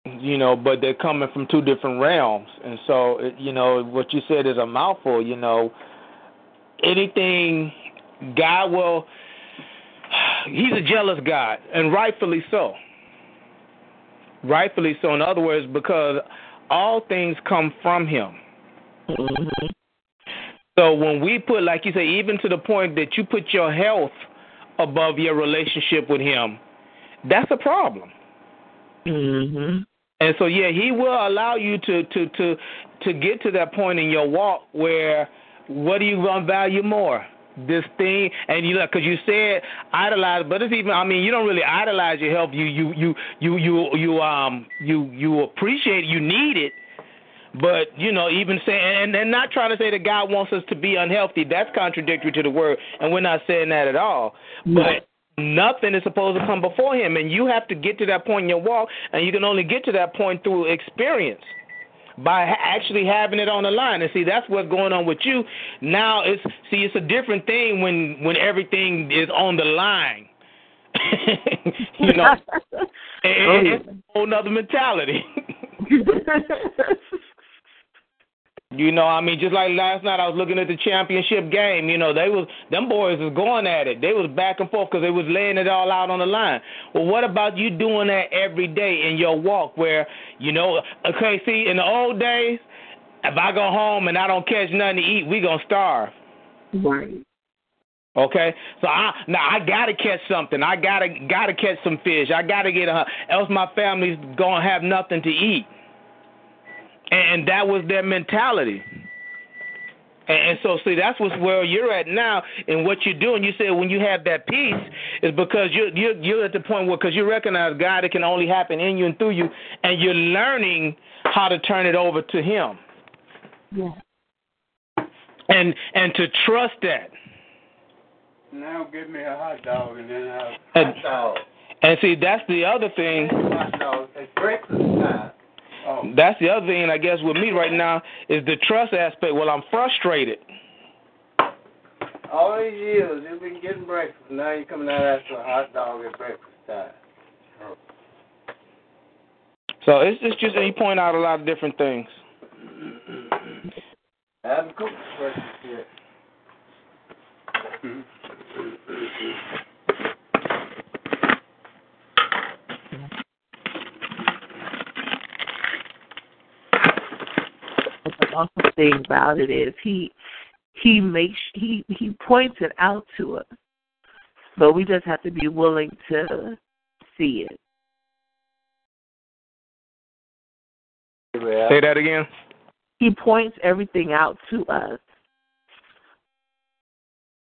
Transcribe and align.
You 0.06 0.38
know, 0.38 0.58
but 0.58 0.82
they're 0.82 0.94
coming 0.94 1.30
from 1.34 1.48
two 1.48 1.62
different 1.62 2.02
realms, 2.02 2.48
and 2.66 2.80
so 2.86 3.32
you 3.38 3.54
know 3.54 3.82
what 3.84 4.12
you 4.12 4.22
said 4.28 4.46
is 4.46 4.58
a 4.58 4.66
mouthful. 4.66 5.26
You 5.26 5.38
know, 5.38 5.72
anything 6.84 7.72
God 8.36 8.72
will. 8.72 9.06
He's 10.48 10.74
a 10.74 10.82
jealous 10.82 11.20
God, 11.26 11.60
and 11.74 11.92
rightfully 11.92 12.44
so. 12.52 12.74
Rightfully 14.44 14.98
so. 15.02 15.14
In 15.14 15.22
other 15.22 15.42
words, 15.42 15.68
because 15.72 16.22
all 16.70 17.02
things 17.08 17.36
come 17.48 17.74
from 17.82 18.08
Him. 18.08 18.36
Mm-hmm. 19.10 19.66
So 20.78 20.94
when 20.94 21.20
we 21.20 21.40
put, 21.40 21.64
like 21.64 21.86
you 21.86 21.92
say, 21.94 22.08
even 22.08 22.38
to 22.40 22.48
the 22.48 22.58
point 22.58 22.96
that 22.96 23.18
you 23.18 23.26
put 23.26 23.52
your 23.52 23.74
health 23.74 24.12
above 24.78 25.20
your 25.20 25.36
relationship 25.36 26.10
with 26.10 26.22
Him, 26.22 26.58
that's 27.30 27.52
a 27.52 27.58
problem. 27.58 28.12
Mhm. 29.06 29.86
And 30.22 30.36
so 30.38 30.46
yeah, 30.46 30.70
he 30.70 30.92
will 30.92 31.28
allow 31.28 31.56
you 31.56 31.78
to 31.78 32.04
to 32.04 32.28
to 32.28 32.58
to 33.02 33.14
get 33.14 33.42
to 33.44 33.52
that 33.52 33.74
point 33.74 34.00
in 34.00 34.10
your 34.10 34.28
walk 34.28 34.64
where 34.74 35.30
what 35.68 36.00
do 36.00 36.06
you 36.06 36.18
gonna 36.18 36.46
value 36.46 36.84
more? 36.84 37.26
This 37.68 37.84
thing, 37.98 38.30
and 38.48 38.66
you 38.66 38.78
like, 38.78 38.92
cause 38.92 39.02
you 39.04 39.16
said 39.26 39.62
idolize, 39.92 40.46
but 40.48 40.62
it's 40.62 40.74
even. 40.74 40.92
I 40.92 41.04
mean, 41.04 41.24
you 41.24 41.32
don't 41.32 41.48
really 41.48 41.64
idolize 41.64 42.20
your 42.20 42.32
health. 42.32 42.52
You 42.54 42.66
you 42.66 42.94
you 42.96 43.16
you 43.40 43.58
you 43.58 43.90
you 43.96 44.22
um 44.22 44.68
you 44.82 45.06
you 45.12 45.42
appreciate, 45.42 46.04
it, 46.04 46.08
you 46.08 46.20
need 46.20 46.58
it, 46.58 46.74
But 47.56 47.98
you 47.98 48.12
know, 48.12 48.30
even 48.30 48.60
saying 48.66 49.04
and, 49.04 49.16
and 49.16 49.32
not 49.32 49.52
trying 49.52 49.72
to 49.72 49.78
say 49.78 49.90
that 49.90 50.04
God 50.04 50.30
wants 50.30 50.54
us 50.54 50.64
to 50.70 50.76
be 50.76 50.96
unhealthy. 50.96 51.44
That's 51.44 51.70
contradictory 51.76 52.32
to 52.34 52.44
the 52.44 52.50
word, 52.50 52.78
and 53.00 53.12
we're 53.12 53.22
not 53.22 53.42
saying 53.48 53.70
that 53.70 53.88
at 53.88 53.96
all. 53.96 54.36
But 54.66 55.08
nothing 55.38 55.96
is 55.96 56.04
supposed 56.04 56.40
to 56.40 56.46
come 56.46 56.62
before 56.62 56.96
Him, 56.96 57.18
and 57.18 57.32
you 57.32 57.48
have 57.48 57.68
to 57.70 57.76
get 57.76 57.98
to 58.00 58.06
that 58.08 58.26
point 58.26 58.44
in 58.44 58.50
your 58.50 58.62
walk, 58.62 58.90
and 59.14 59.26
you 59.26 59.32
can 59.32 59.44
only 59.44 59.64
get 59.64 59.84
to 59.86 59.92
that 59.94 60.14
point 60.16 60.44
through 60.44 60.66
experience 60.66 61.42
by 62.24 62.44
actually 62.44 63.06
having 63.06 63.40
it 63.40 63.50
on 63.50 63.64
the 63.64 63.72
line. 63.72 64.02
And 64.02 64.12
see, 64.14 64.24
that's 64.24 64.48
what's 64.50 64.70
going 64.70 64.94
on 64.94 65.06
with 65.06 65.20
you. 65.24 65.44
Now 65.82 66.24
it's 66.24 66.42
see, 66.70 66.84
it's 66.84 66.96
a 66.96 67.02
different 67.02 67.46
thing 67.46 67.82
when 67.82 68.24
when 68.24 68.36
everything 68.38 69.12
is 69.12 69.30
on 69.30 69.58
the 69.58 69.66
line. 69.66 70.28
you 72.00 72.14
know, 72.14 72.36
and, 73.24 73.68
it, 73.68 73.74
it's 73.74 73.86
oh. 73.88 73.92
a 73.92 74.14
whole 74.14 74.28
nother 74.28 74.50
mentality. 74.50 75.24
You 78.76 78.92
know, 78.92 79.06
I 79.08 79.20
mean, 79.20 79.40
just 79.40 79.52
like 79.52 79.72
last 79.74 80.04
night, 80.04 80.20
I 80.20 80.28
was 80.28 80.38
looking 80.38 80.60
at 80.60 80.68
the 80.68 80.78
championship 80.78 81.50
game. 81.52 81.90
You 81.90 81.98
know, 81.98 82.14
they 82.14 82.30
was 82.30 82.48
them 82.70 82.88
boys 82.88 83.18
was 83.18 83.34
going 83.36 83.66
at 83.66 83.88
it. 83.88 84.00
They 84.00 84.14
was 84.14 84.30
back 84.36 84.60
and 84.60 84.70
forth 84.70 84.90
because 84.92 85.02
they 85.02 85.10
was 85.10 85.26
laying 85.28 85.58
it 85.58 85.68
all 85.68 85.92
out 85.92 86.12
on 86.12 86.20
the 86.20 86.28
line. 86.28 86.62
Well, 86.94 87.06
what 87.06 87.24
about 87.24 87.58
you 87.58 87.72
doing 87.72 88.10
that 88.10 88.32
every 88.32 88.68
day 88.68 89.10
in 89.10 89.18
your 89.18 89.42
walk? 89.42 89.76
Where 89.76 90.06
you 90.38 90.52
know, 90.52 90.84
okay, 91.04 91.42
see, 91.48 91.66
in 91.68 91.78
the 91.78 91.84
old 91.84 92.20
days, 92.20 92.60
if 93.24 93.36
I 93.36 93.52
go 93.54 93.72
home 93.72 94.08
and 94.08 94.16
I 94.16 94.28
don't 94.28 94.48
catch 94.48 94.70
nothing 94.72 94.98
to 94.98 95.02
eat, 95.02 95.28
we 95.28 95.42
gonna 95.42 95.64
starve. 95.66 96.10
Right. 96.72 97.26
Okay, 98.16 98.54
so 98.82 98.88
I 98.88 99.14
now 99.28 99.50
I 99.50 99.66
gotta 99.66 99.96
catch 99.96 100.20
something. 100.30 100.62
I 100.62 100.76
gotta 100.76 101.10
gotta 101.28 101.56
catch 101.56 101.78
some 101.84 101.98
fish. 102.04 102.30
I 102.30 102.44
gotta 102.44 102.72
get 102.72 102.88
a 102.88 103.04
else 103.32 103.50
my 103.50 103.66
family's 103.74 104.20
gonna 104.38 104.62
have 104.62 104.84
nothing 104.84 105.24
to 105.24 105.30
eat. 105.30 105.66
And 107.12 107.48
that 107.48 107.68
was 107.68 107.84
their 107.88 108.04
mentality. 108.04 108.84
And 110.28 110.60
so, 110.62 110.78
see, 110.86 110.94
that's 110.94 111.20
what's 111.20 111.36
where 111.42 111.64
you're 111.64 111.92
at 111.92 112.06
now, 112.06 112.44
and 112.68 112.86
what 112.86 113.04
you're 113.04 113.18
doing. 113.18 113.44
You 113.44 113.52
said 113.58 113.72
when 113.72 113.90
you 113.90 114.00
have 114.00 114.24
that 114.26 114.46
peace, 114.46 114.76
is 115.24 115.32
because 115.36 115.70
you're 115.72 115.90
you're, 115.90 116.16
you're 116.18 116.46
at 116.46 116.54
the 116.54 116.60
point 116.60 116.88
where 116.88 116.98
because 116.98 117.16
you 117.16 117.28
recognize 117.28 117.76
God, 117.80 118.04
it 118.04 118.12
can 118.12 118.24
only 118.24 118.48
happen 118.48 118.80
in 118.80 118.96
you 118.96 119.08
and 119.08 119.18
through 119.18 119.32
you, 119.32 119.50
and 119.84 120.00
you're 120.00 120.14
learning 120.14 120.96
how 121.24 121.48
to 121.48 121.58
turn 121.58 121.88
it 121.88 121.96
over 121.96 122.22
to 122.22 122.44
Him. 122.44 122.78
Yeah. 123.72 123.90
And 125.50 125.74
and 125.96 126.14
to 126.14 126.28
trust 126.46 126.76
that. 126.84 127.10
Now 128.54 128.88
give 128.92 129.10
me 129.10 129.22
a 129.22 129.36
hot 129.36 129.64
dog 129.64 129.98
and 129.98 130.10
then 130.10 130.28
I'll 130.28 130.56
And, 130.76 130.94
and 131.82 131.98
see, 132.02 132.16
that's 132.16 132.44
the 132.48 132.66
other 132.66 132.90
thing. 132.96 133.30
hot 133.30 133.80
dog. 133.80 134.10
It's 134.16 134.32
breakfast 134.36 134.80
time. 134.80 135.32
Oh. 135.90 136.04
That's 136.16 136.40
the 136.40 136.50
other 136.50 136.68
thing, 136.68 136.88
I 136.92 137.00
guess, 137.00 137.18
with 137.24 137.36
me 137.36 137.50
right 137.50 137.74
now 137.74 138.04
is 138.30 138.46
the 138.46 138.58
trust 138.68 138.94
aspect. 138.94 139.34
Well, 139.34 139.50
I'm 139.50 139.64
frustrated. 139.72 140.38
All 142.32 142.60
these 142.60 142.74
years 142.74 143.26
you've 143.28 143.42
been 143.42 143.60
getting 143.60 143.86
breakfast. 143.86 144.30
Now 144.30 144.52
you're 144.52 144.66
coming 144.66 144.88
out 144.88 145.02
after 145.02 145.34
a 145.34 145.44
hot 145.44 145.74
dog 145.74 146.06
at 146.06 146.16
breakfast 146.16 146.52
time. 146.68 146.92
So 149.84 150.02
it's 150.02 150.20
it's 150.22 150.40
just 150.40 150.56
you 150.56 150.74
point 150.78 151.00
out 151.00 151.16
a 151.16 151.20
lot 151.20 151.40
of 151.40 151.48
different 151.48 151.76
things. 151.80 152.06
I 154.44 154.48
haven't 154.48 154.76
cooked 154.76 154.94
breakfast 155.18 155.44
yet. 155.66 155.88
But 168.04 168.14
the 168.20 168.28
awesome 168.36 168.69
thing 168.80 168.94
about 169.06 169.40
it 169.40 169.50
is 169.50 169.74
he 169.84 170.12
he 170.82 171.02
makes 171.02 171.38
he 171.54 171.84
he 171.90 172.16
points 172.26 172.56
it 172.62 172.72
out 172.80 173.06
to 173.18 173.38
us, 173.38 173.46
but 174.58 174.74
we 174.74 174.86
just 174.86 175.06
have 175.06 175.22
to 175.24 175.32
be 175.32 175.50
willing 175.50 175.96
to 176.10 176.58
see 177.18 177.46
it. 177.50 177.60
Say 181.34 181.82
that 181.82 181.98
again. 181.98 182.26
He 183.00 183.12
points 183.12 183.58
everything 183.62 184.14
out 184.14 184.38
to 184.50 184.66
us, 184.68 185.00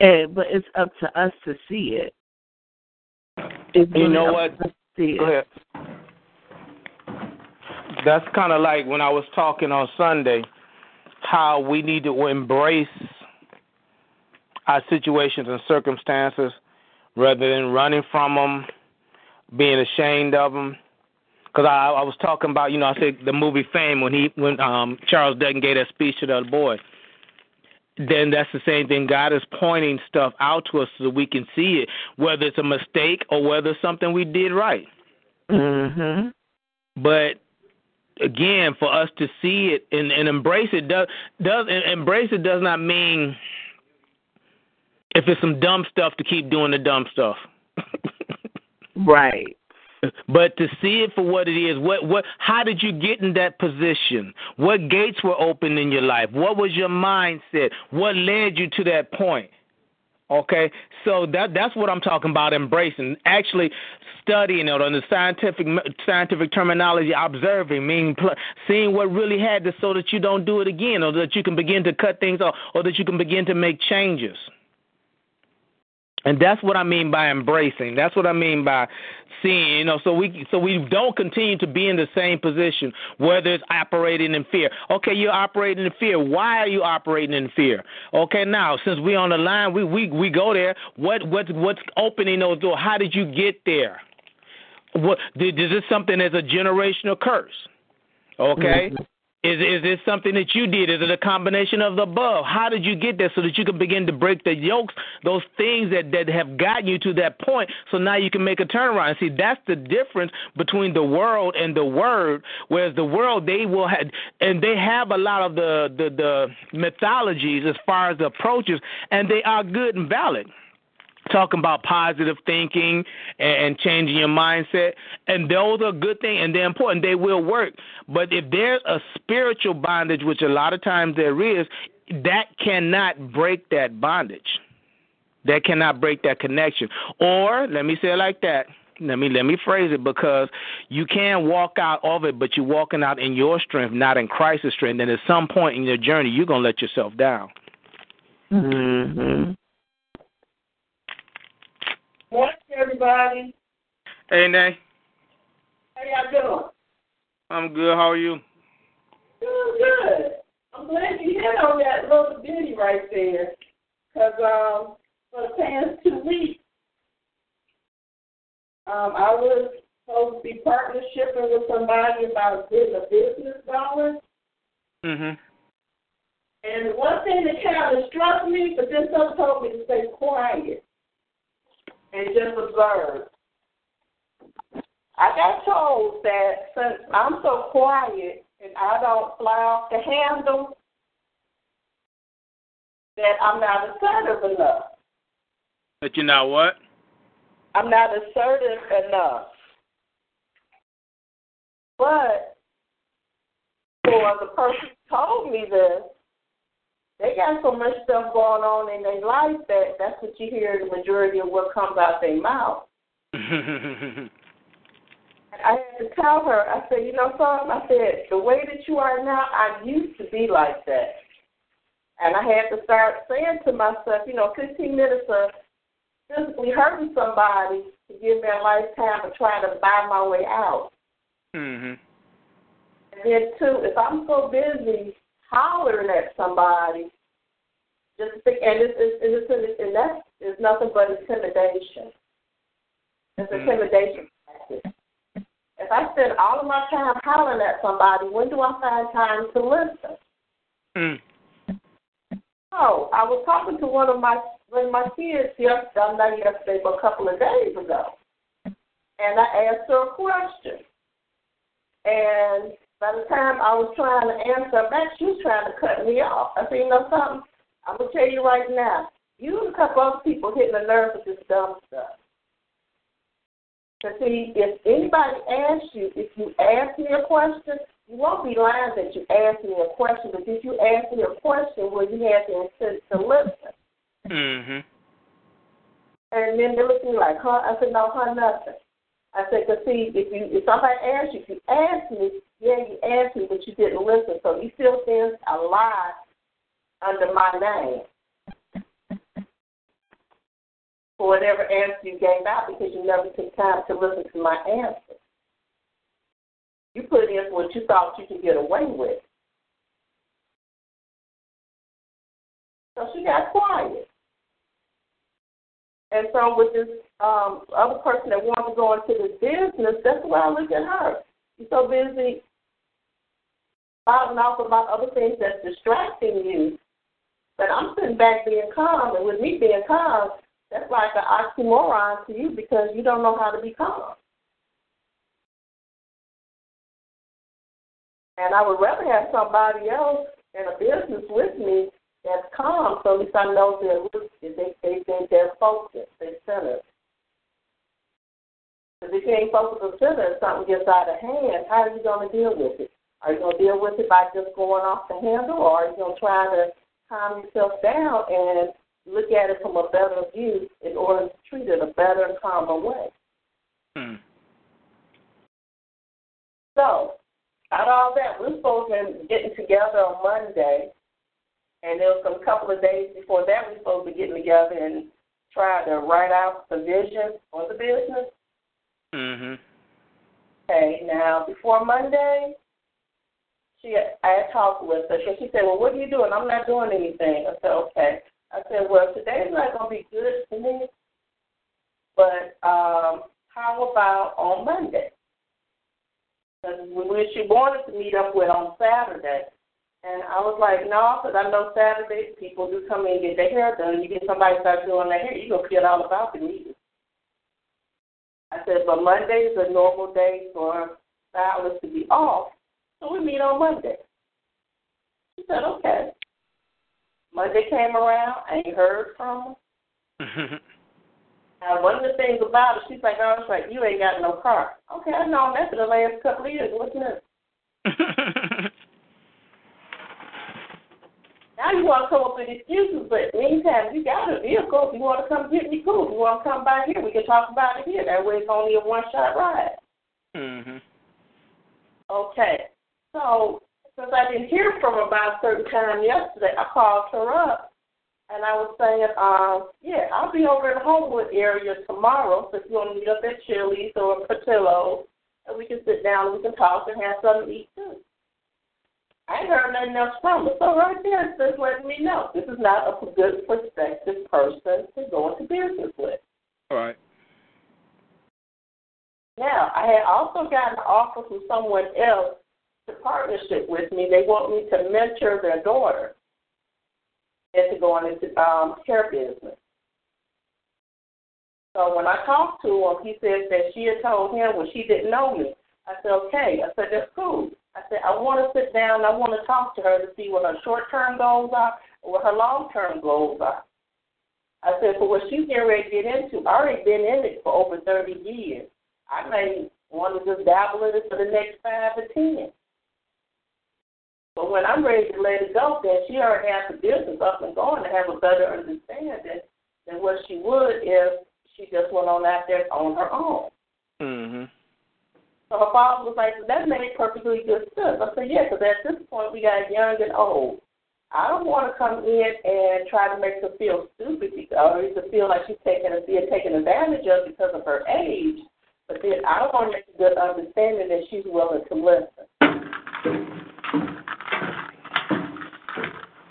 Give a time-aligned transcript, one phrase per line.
[0.01, 2.15] and but it's up to us to see it.
[3.75, 4.59] It's You really know what?
[4.59, 5.31] to See Go it.
[5.31, 5.47] ahead.
[8.05, 10.43] That's kind of like when I was talking on Sunday,
[11.23, 12.89] how we need to embrace
[14.67, 16.53] our situations and circumstances
[17.17, 18.67] rather than running from them,
[19.57, 20.77] being ashamed of them.
[21.47, 24.33] Because I, I was talking about, you know, I said the movie Fame when he
[24.37, 26.79] when um Charles Dutton gave that speech to the other boy.
[27.99, 29.07] Then that's the same thing.
[29.07, 32.57] God is pointing stuff out to us so that we can see it, whether it's
[32.57, 34.87] a mistake or whether it's something we did right.
[35.51, 36.29] Mm-hmm.
[37.03, 37.42] But
[38.21, 41.09] again, for us to see it and, and embrace it does
[41.43, 43.37] does embrace it does not mean
[45.15, 47.37] if it's some dumb stuff to keep doing the dumb stuff.
[48.95, 49.57] Right.
[50.29, 53.35] But to see it for what it is, what what how did you get in
[53.35, 54.35] that position?
[54.57, 56.29] What gates were open in your life?
[56.33, 57.71] What was your mindset?
[57.91, 59.51] What led you to that point?
[60.33, 60.73] Okay,
[61.05, 62.55] so that that's what I'm talking about.
[62.55, 63.71] Embracing, actually
[64.23, 65.67] studying it on the scientific
[66.07, 68.35] scientific terminology, observing, meaning pl-
[68.67, 71.43] seeing what really had this, so that you don't do it again, or that you
[71.43, 74.37] can begin to cut things off, or that you can begin to make changes.
[76.25, 77.95] And that's what I mean by embracing.
[77.97, 78.89] That's what I mean by
[79.43, 82.93] seeing, you know, so we so we don't continue to be in the same position,
[83.19, 84.71] whether it's operating in fear.
[84.91, 86.23] Okay, you're operating in fear.
[86.23, 87.83] Why are you operating in fear?
[88.15, 90.75] Okay, now since we're on the line, we we we go there.
[90.97, 92.79] What what what's opening those doors?
[92.81, 94.01] How did you get there?
[94.95, 97.53] What did, is this something as a generational curse?
[98.39, 98.91] Okay.
[98.91, 99.03] Mm-hmm.
[99.45, 100.89] Is is this something that you did?
[100.89, 102.45] Is it a combination of the above?
[102.45, 105.43] How did you get there so that you can begin to break the yokes, those
[105.57, 108.65] things that that have gotten you to that point, so now you can make a
[108.65, 109.19] turnaround?
[109.19, 112.45] See, that's the difference between the world and the word.
[112.69, 114.07] Whereas the world, they will have,
[114.41, 118.81] and they have a lot of the the, the mythologies as far as the approaches,
[119.11, 120.47] and they are good and valid
[121.31, 123.05] talking about positive thinking
[123.39, 124.93] and, changing your mindset
[125.29, 127.03] and those are good things and they're important.
[127.03, 127.75] They will work.
[128.09, 131.67] But if there's a spiritual bondage which a lot of times there is
[132.25, 134.61] that cannot break that bondage.
[135.45, 136.89] That cannot break that connection.
[137.19, 138.67] Or let me say it like that.
[139.01, 140.49] Let me let me phrase it because
[140.89, 144.29] you can walk out of it but you're walking out in your strength not in
[144.29, 145.01] christ's strength.
[145.01, 147.49] And at some point in your journey you're going to let yourself down.
[148.53, 149.57] Mhm.
[152.33, 153.55] Morning, everybody.
[154.31, 154.79] hey nay
[155.95, 156.03] How
[156.33, 156.65] y'all doing?
[157.51, 158.39] i'm good how are you
[159.39, 160.33] Good,
[160.73, 163.53] I'm glad you hit on that little bitty right there.
[164.15, 164.97] Because um,
[165.31, 166.63] for the past two weeks,
[168.87, 169.73] um, I was
[170.07, 174.21] supposed to be partnershiping with somebody about getting a business going.
[175.05, 175.37] Mhm.
[176.65, 180.05] And one thing that kind of struck me, but then some told me to stay
[180.15, 180.83] quiet
[182.13, 183.29] and just observe.
[185.19, 190.79] I got told that since I'm so quiet and I don't fly off the handle,
[193.17, 194.85] that I'm not assertive enough.
[196.01, 196.75] But you know what?
[197.75, 199.49] I'm not assertive enough.
[201.99, 202.57] But
[204.05, 206.03] for the person who told me this,
[207.23, 210.83] they got so much stuff going on in their life that that's what you hear
[210.83, 212.83] the majority of what comes out their mouth.
[215.63, 217.71] I had to tell her, I said, you know something?
[217.71, 221.23] I said, the way that you are now, I used to be like that.
[222.19, 225.51] And I had to start saying to myself, you know, 15 minutes of
[226.27, 230.91] physically hurting somebody to give me a lifetime of trying to buy my way out.
[231.55, 231.99] Mhm.
[233.13, 235.17] And then, too, if I'm so busy
[235.51, 237.12] hollering at somebody,
[238.19, 242.13] just think, and it's, it's, it's, it's, and that is nothing but intimidation.
[243.39, 244.93] It's intimidation practice.
[245.79, 249.47] If I spend all of my time hollering at somebody, when do I find time
[249.55, 250.17] to listen?
[250.97, 251.19] Mm.
[252.73, 256.81] Oh, I was talking to one of my one of my kids yesterday, not yesterday,
[256.83, 258.17] but a couple of days ago,
[258.65, 260.81] and I asked her a question.
[262.05, 266.07] And by the time I was trying to answer back, she was trying to cut
[266.07, 266.53] me off.
[266.57, 267.43] I said, you know something?
[267.87, 269.09] I'm gonna tell you right now.
[269.39, 272.19] You and a couple other people hitting the nerve with this dumb stuff.
[274.03, 277.79] But see, if anybody asks you, if you ask me a question,
[278.09, 281.23] you won't be lying that you asked me a question, but if you ask me
[281.23, 283.73] a question where you had the intent to listen.
[284.27, 284.85] Mhm.
[286.33, 287.63] And then they look at me like, huh?
[287.63, 288.75] I said, no, huh, nothing.
[289.35, 292.79] I said, because see, if you if somebody asks you, if you ask me, yeah,
[292.79, 294.39] you asked me, but you didn't listen.
[294.43, 296.13] So you still thinks a lie
[297.07, 298.03] under my name
[301.19, 304.57] for whatever answer you gave out because you never took time to listen to my
[304.69, 305.19] answer.
[306.95, 309.21] You put in what you thought you could get away with.
[312.97, 314.09] So she got quiet.
[316.11, 316.89] And so with this
[317.21, 320.85] um, other person that wants to go into this business, that's why I look at
[320.85, 321.17] her.
[321.57, 322.43] She's so busy
[324.03, 326.79] spouting off about other things that's distracting you.
[327.63, 330.31] But I'm sitting back being calm, and with me being calm,
[330.73, 334.15] that's like an oxymoron to you because you don't know how to be calm.
[338.37, 340.27] And I would rather have somebody else
[340.59, 341.91] in a business with me
[342.25, 344.03] that's calm, so at least I know they're
[344.43, 346.83] they they think they're focused, they're centered.
[348.99, 352.03] Because if you ain't focused or centered, something gets out of hand, how are you
[352.03, 352.91] going to deal with it?
[353.21, 355.91] Are you going to deal with it by just going off the handle, or are
[355.91, 356.82] you going to try to
[357.13, 358.71] calm yourself down and
[359.05, 362.39] look at it from a better view in order to treat it a better and
[362.41, 363.07] calmer way?
[363.97, 364.15] Hmm.
[366.75, 367.21] So,
[367.71, 370.89] out of all that, we're supposed to be getting together on Monday,
[371.83, 374.37] and there was some couple of days before that we were supposed to be getting
[374.37, 375.05] together and
[375.53, 378.33] try to write out the vision for the business.
[379.13, 379.59] Mhm.
[380.71, 382.57] Okay, now before Monday,
[383.83, 385.19] she I talked with her.
[385.27, 387.47] So she said, "Well, what are you doing?" I'm not doing anything.
[387.47, 388.21] I said, "Okay."
[388.53, 390.87] I said, "Well, today's not going to be good for me,
[392.17, 395.11] but um, how about on Monday?"
[396.63, 399.43] Because we she wanted to meet up with on Saturday,
[400.05, 403.37] and I was like, "No," because I know Saturday people do come in and get
[403.37, 404.03] their hair done.
[404.03, 406.75] You get somebody start doing their hair, you gonna forget all about the meeting.
[408.53, 410.99] I said, but Monday is a normal day for
[411.31, 412.53] stylists to be off,
[413.03, 413.97] so we meet on Monday.
[415.37, 416.11] She said, okay.
[417.35, 419.57] Monday came around, I ain't heard from
[420.21, 420.61] her.
[421.63, 424.21] Now, one of the things about it, she's like, oh, it's like, you ain't got
[424.21, 424.73] no car.
[424.91, 426.71] Okay, I've known that for the last couple of years.
[426.73, 427.23] What's next?
[431.57, 434.91] now you want to come up with excuses, but meantime, you got a vehicle.
[434.91, 436.11] If you want to come get me, cool.
[436.11, 438.03] If you want to come by here, we can talk about it here.
[438.11, 439.79] That way it's only a one-shot ride.
[440.35, 440.83] Mhm.
[442.11, 442.72] Okay.
[443.13, 443.63] So
[443.99, 447.73] since I didn't hear from her by a certain time yesterday, I called her up
[448.31, 452.49] and I was saying, um, yeah, I'll be over in the Homewood area tomorrow.
[452.51, 455.05] So if you want to meet up at Chili's or Portillo,
[455.47, 457.97] and we can sit down and we can talk and have something to eat too.
[459.29, 460.55] I ain't heard nothing else from her.
[460.59, 464.89] So right there, it's just letting me know this is not a good prospective person
[464.95, 466.21] to go into business with.
[466.71, 466.97] All right.
[469.39, 472.42] Now, I had also gotten an offer from someone else
[472.89, 474.09] to partnership with me.
[474.11, 476.15] They want me to mentor their daughter
[477.55, 479.57] into going into um, hair business.
[481.75, 484.85] So when I talked to him, he said that she had told him when she
[484.85, 485.55] didn't know me.
[485.87, 486.61] I said, okay.
[486.65, 487.51] I said, that's cool.
[487.75, 489.05] I said, I want to sit down.
[489.05, 492.25] I want to talk to her to see what her short-term goals are and what
[492.25, 493.65] her long-term goals are.
[494.63, 497.41] I said, for what she's getting ready to get into, I already been in it
[497.43, 498.69] for over 30 years.
[499.11, 502.53] I may want to just dabble in it for the next five or ten.
[504.35, 507.43] But when I'm ready to let it go, then she already has the business up
[507.43, 509.45] and going to have a better understanding
[509.87, 513.51] than what she would if she just went on out there on her own.
[514.01, 514.51] Mhm.
[515.49, 518.01] So her father was like, that made perfectly good sense.
[518.01, 520.63] I said, yeah, because at this point we got young and old.
[521.13, 524.81] I don't want to come in and try to make her feel stupid because, or
[524.81, 528.41] to feel like she's taking being taken advantage of because of her age.
[528.89, 532.25] But then I don't want to make a good understanding that she's willing to listen.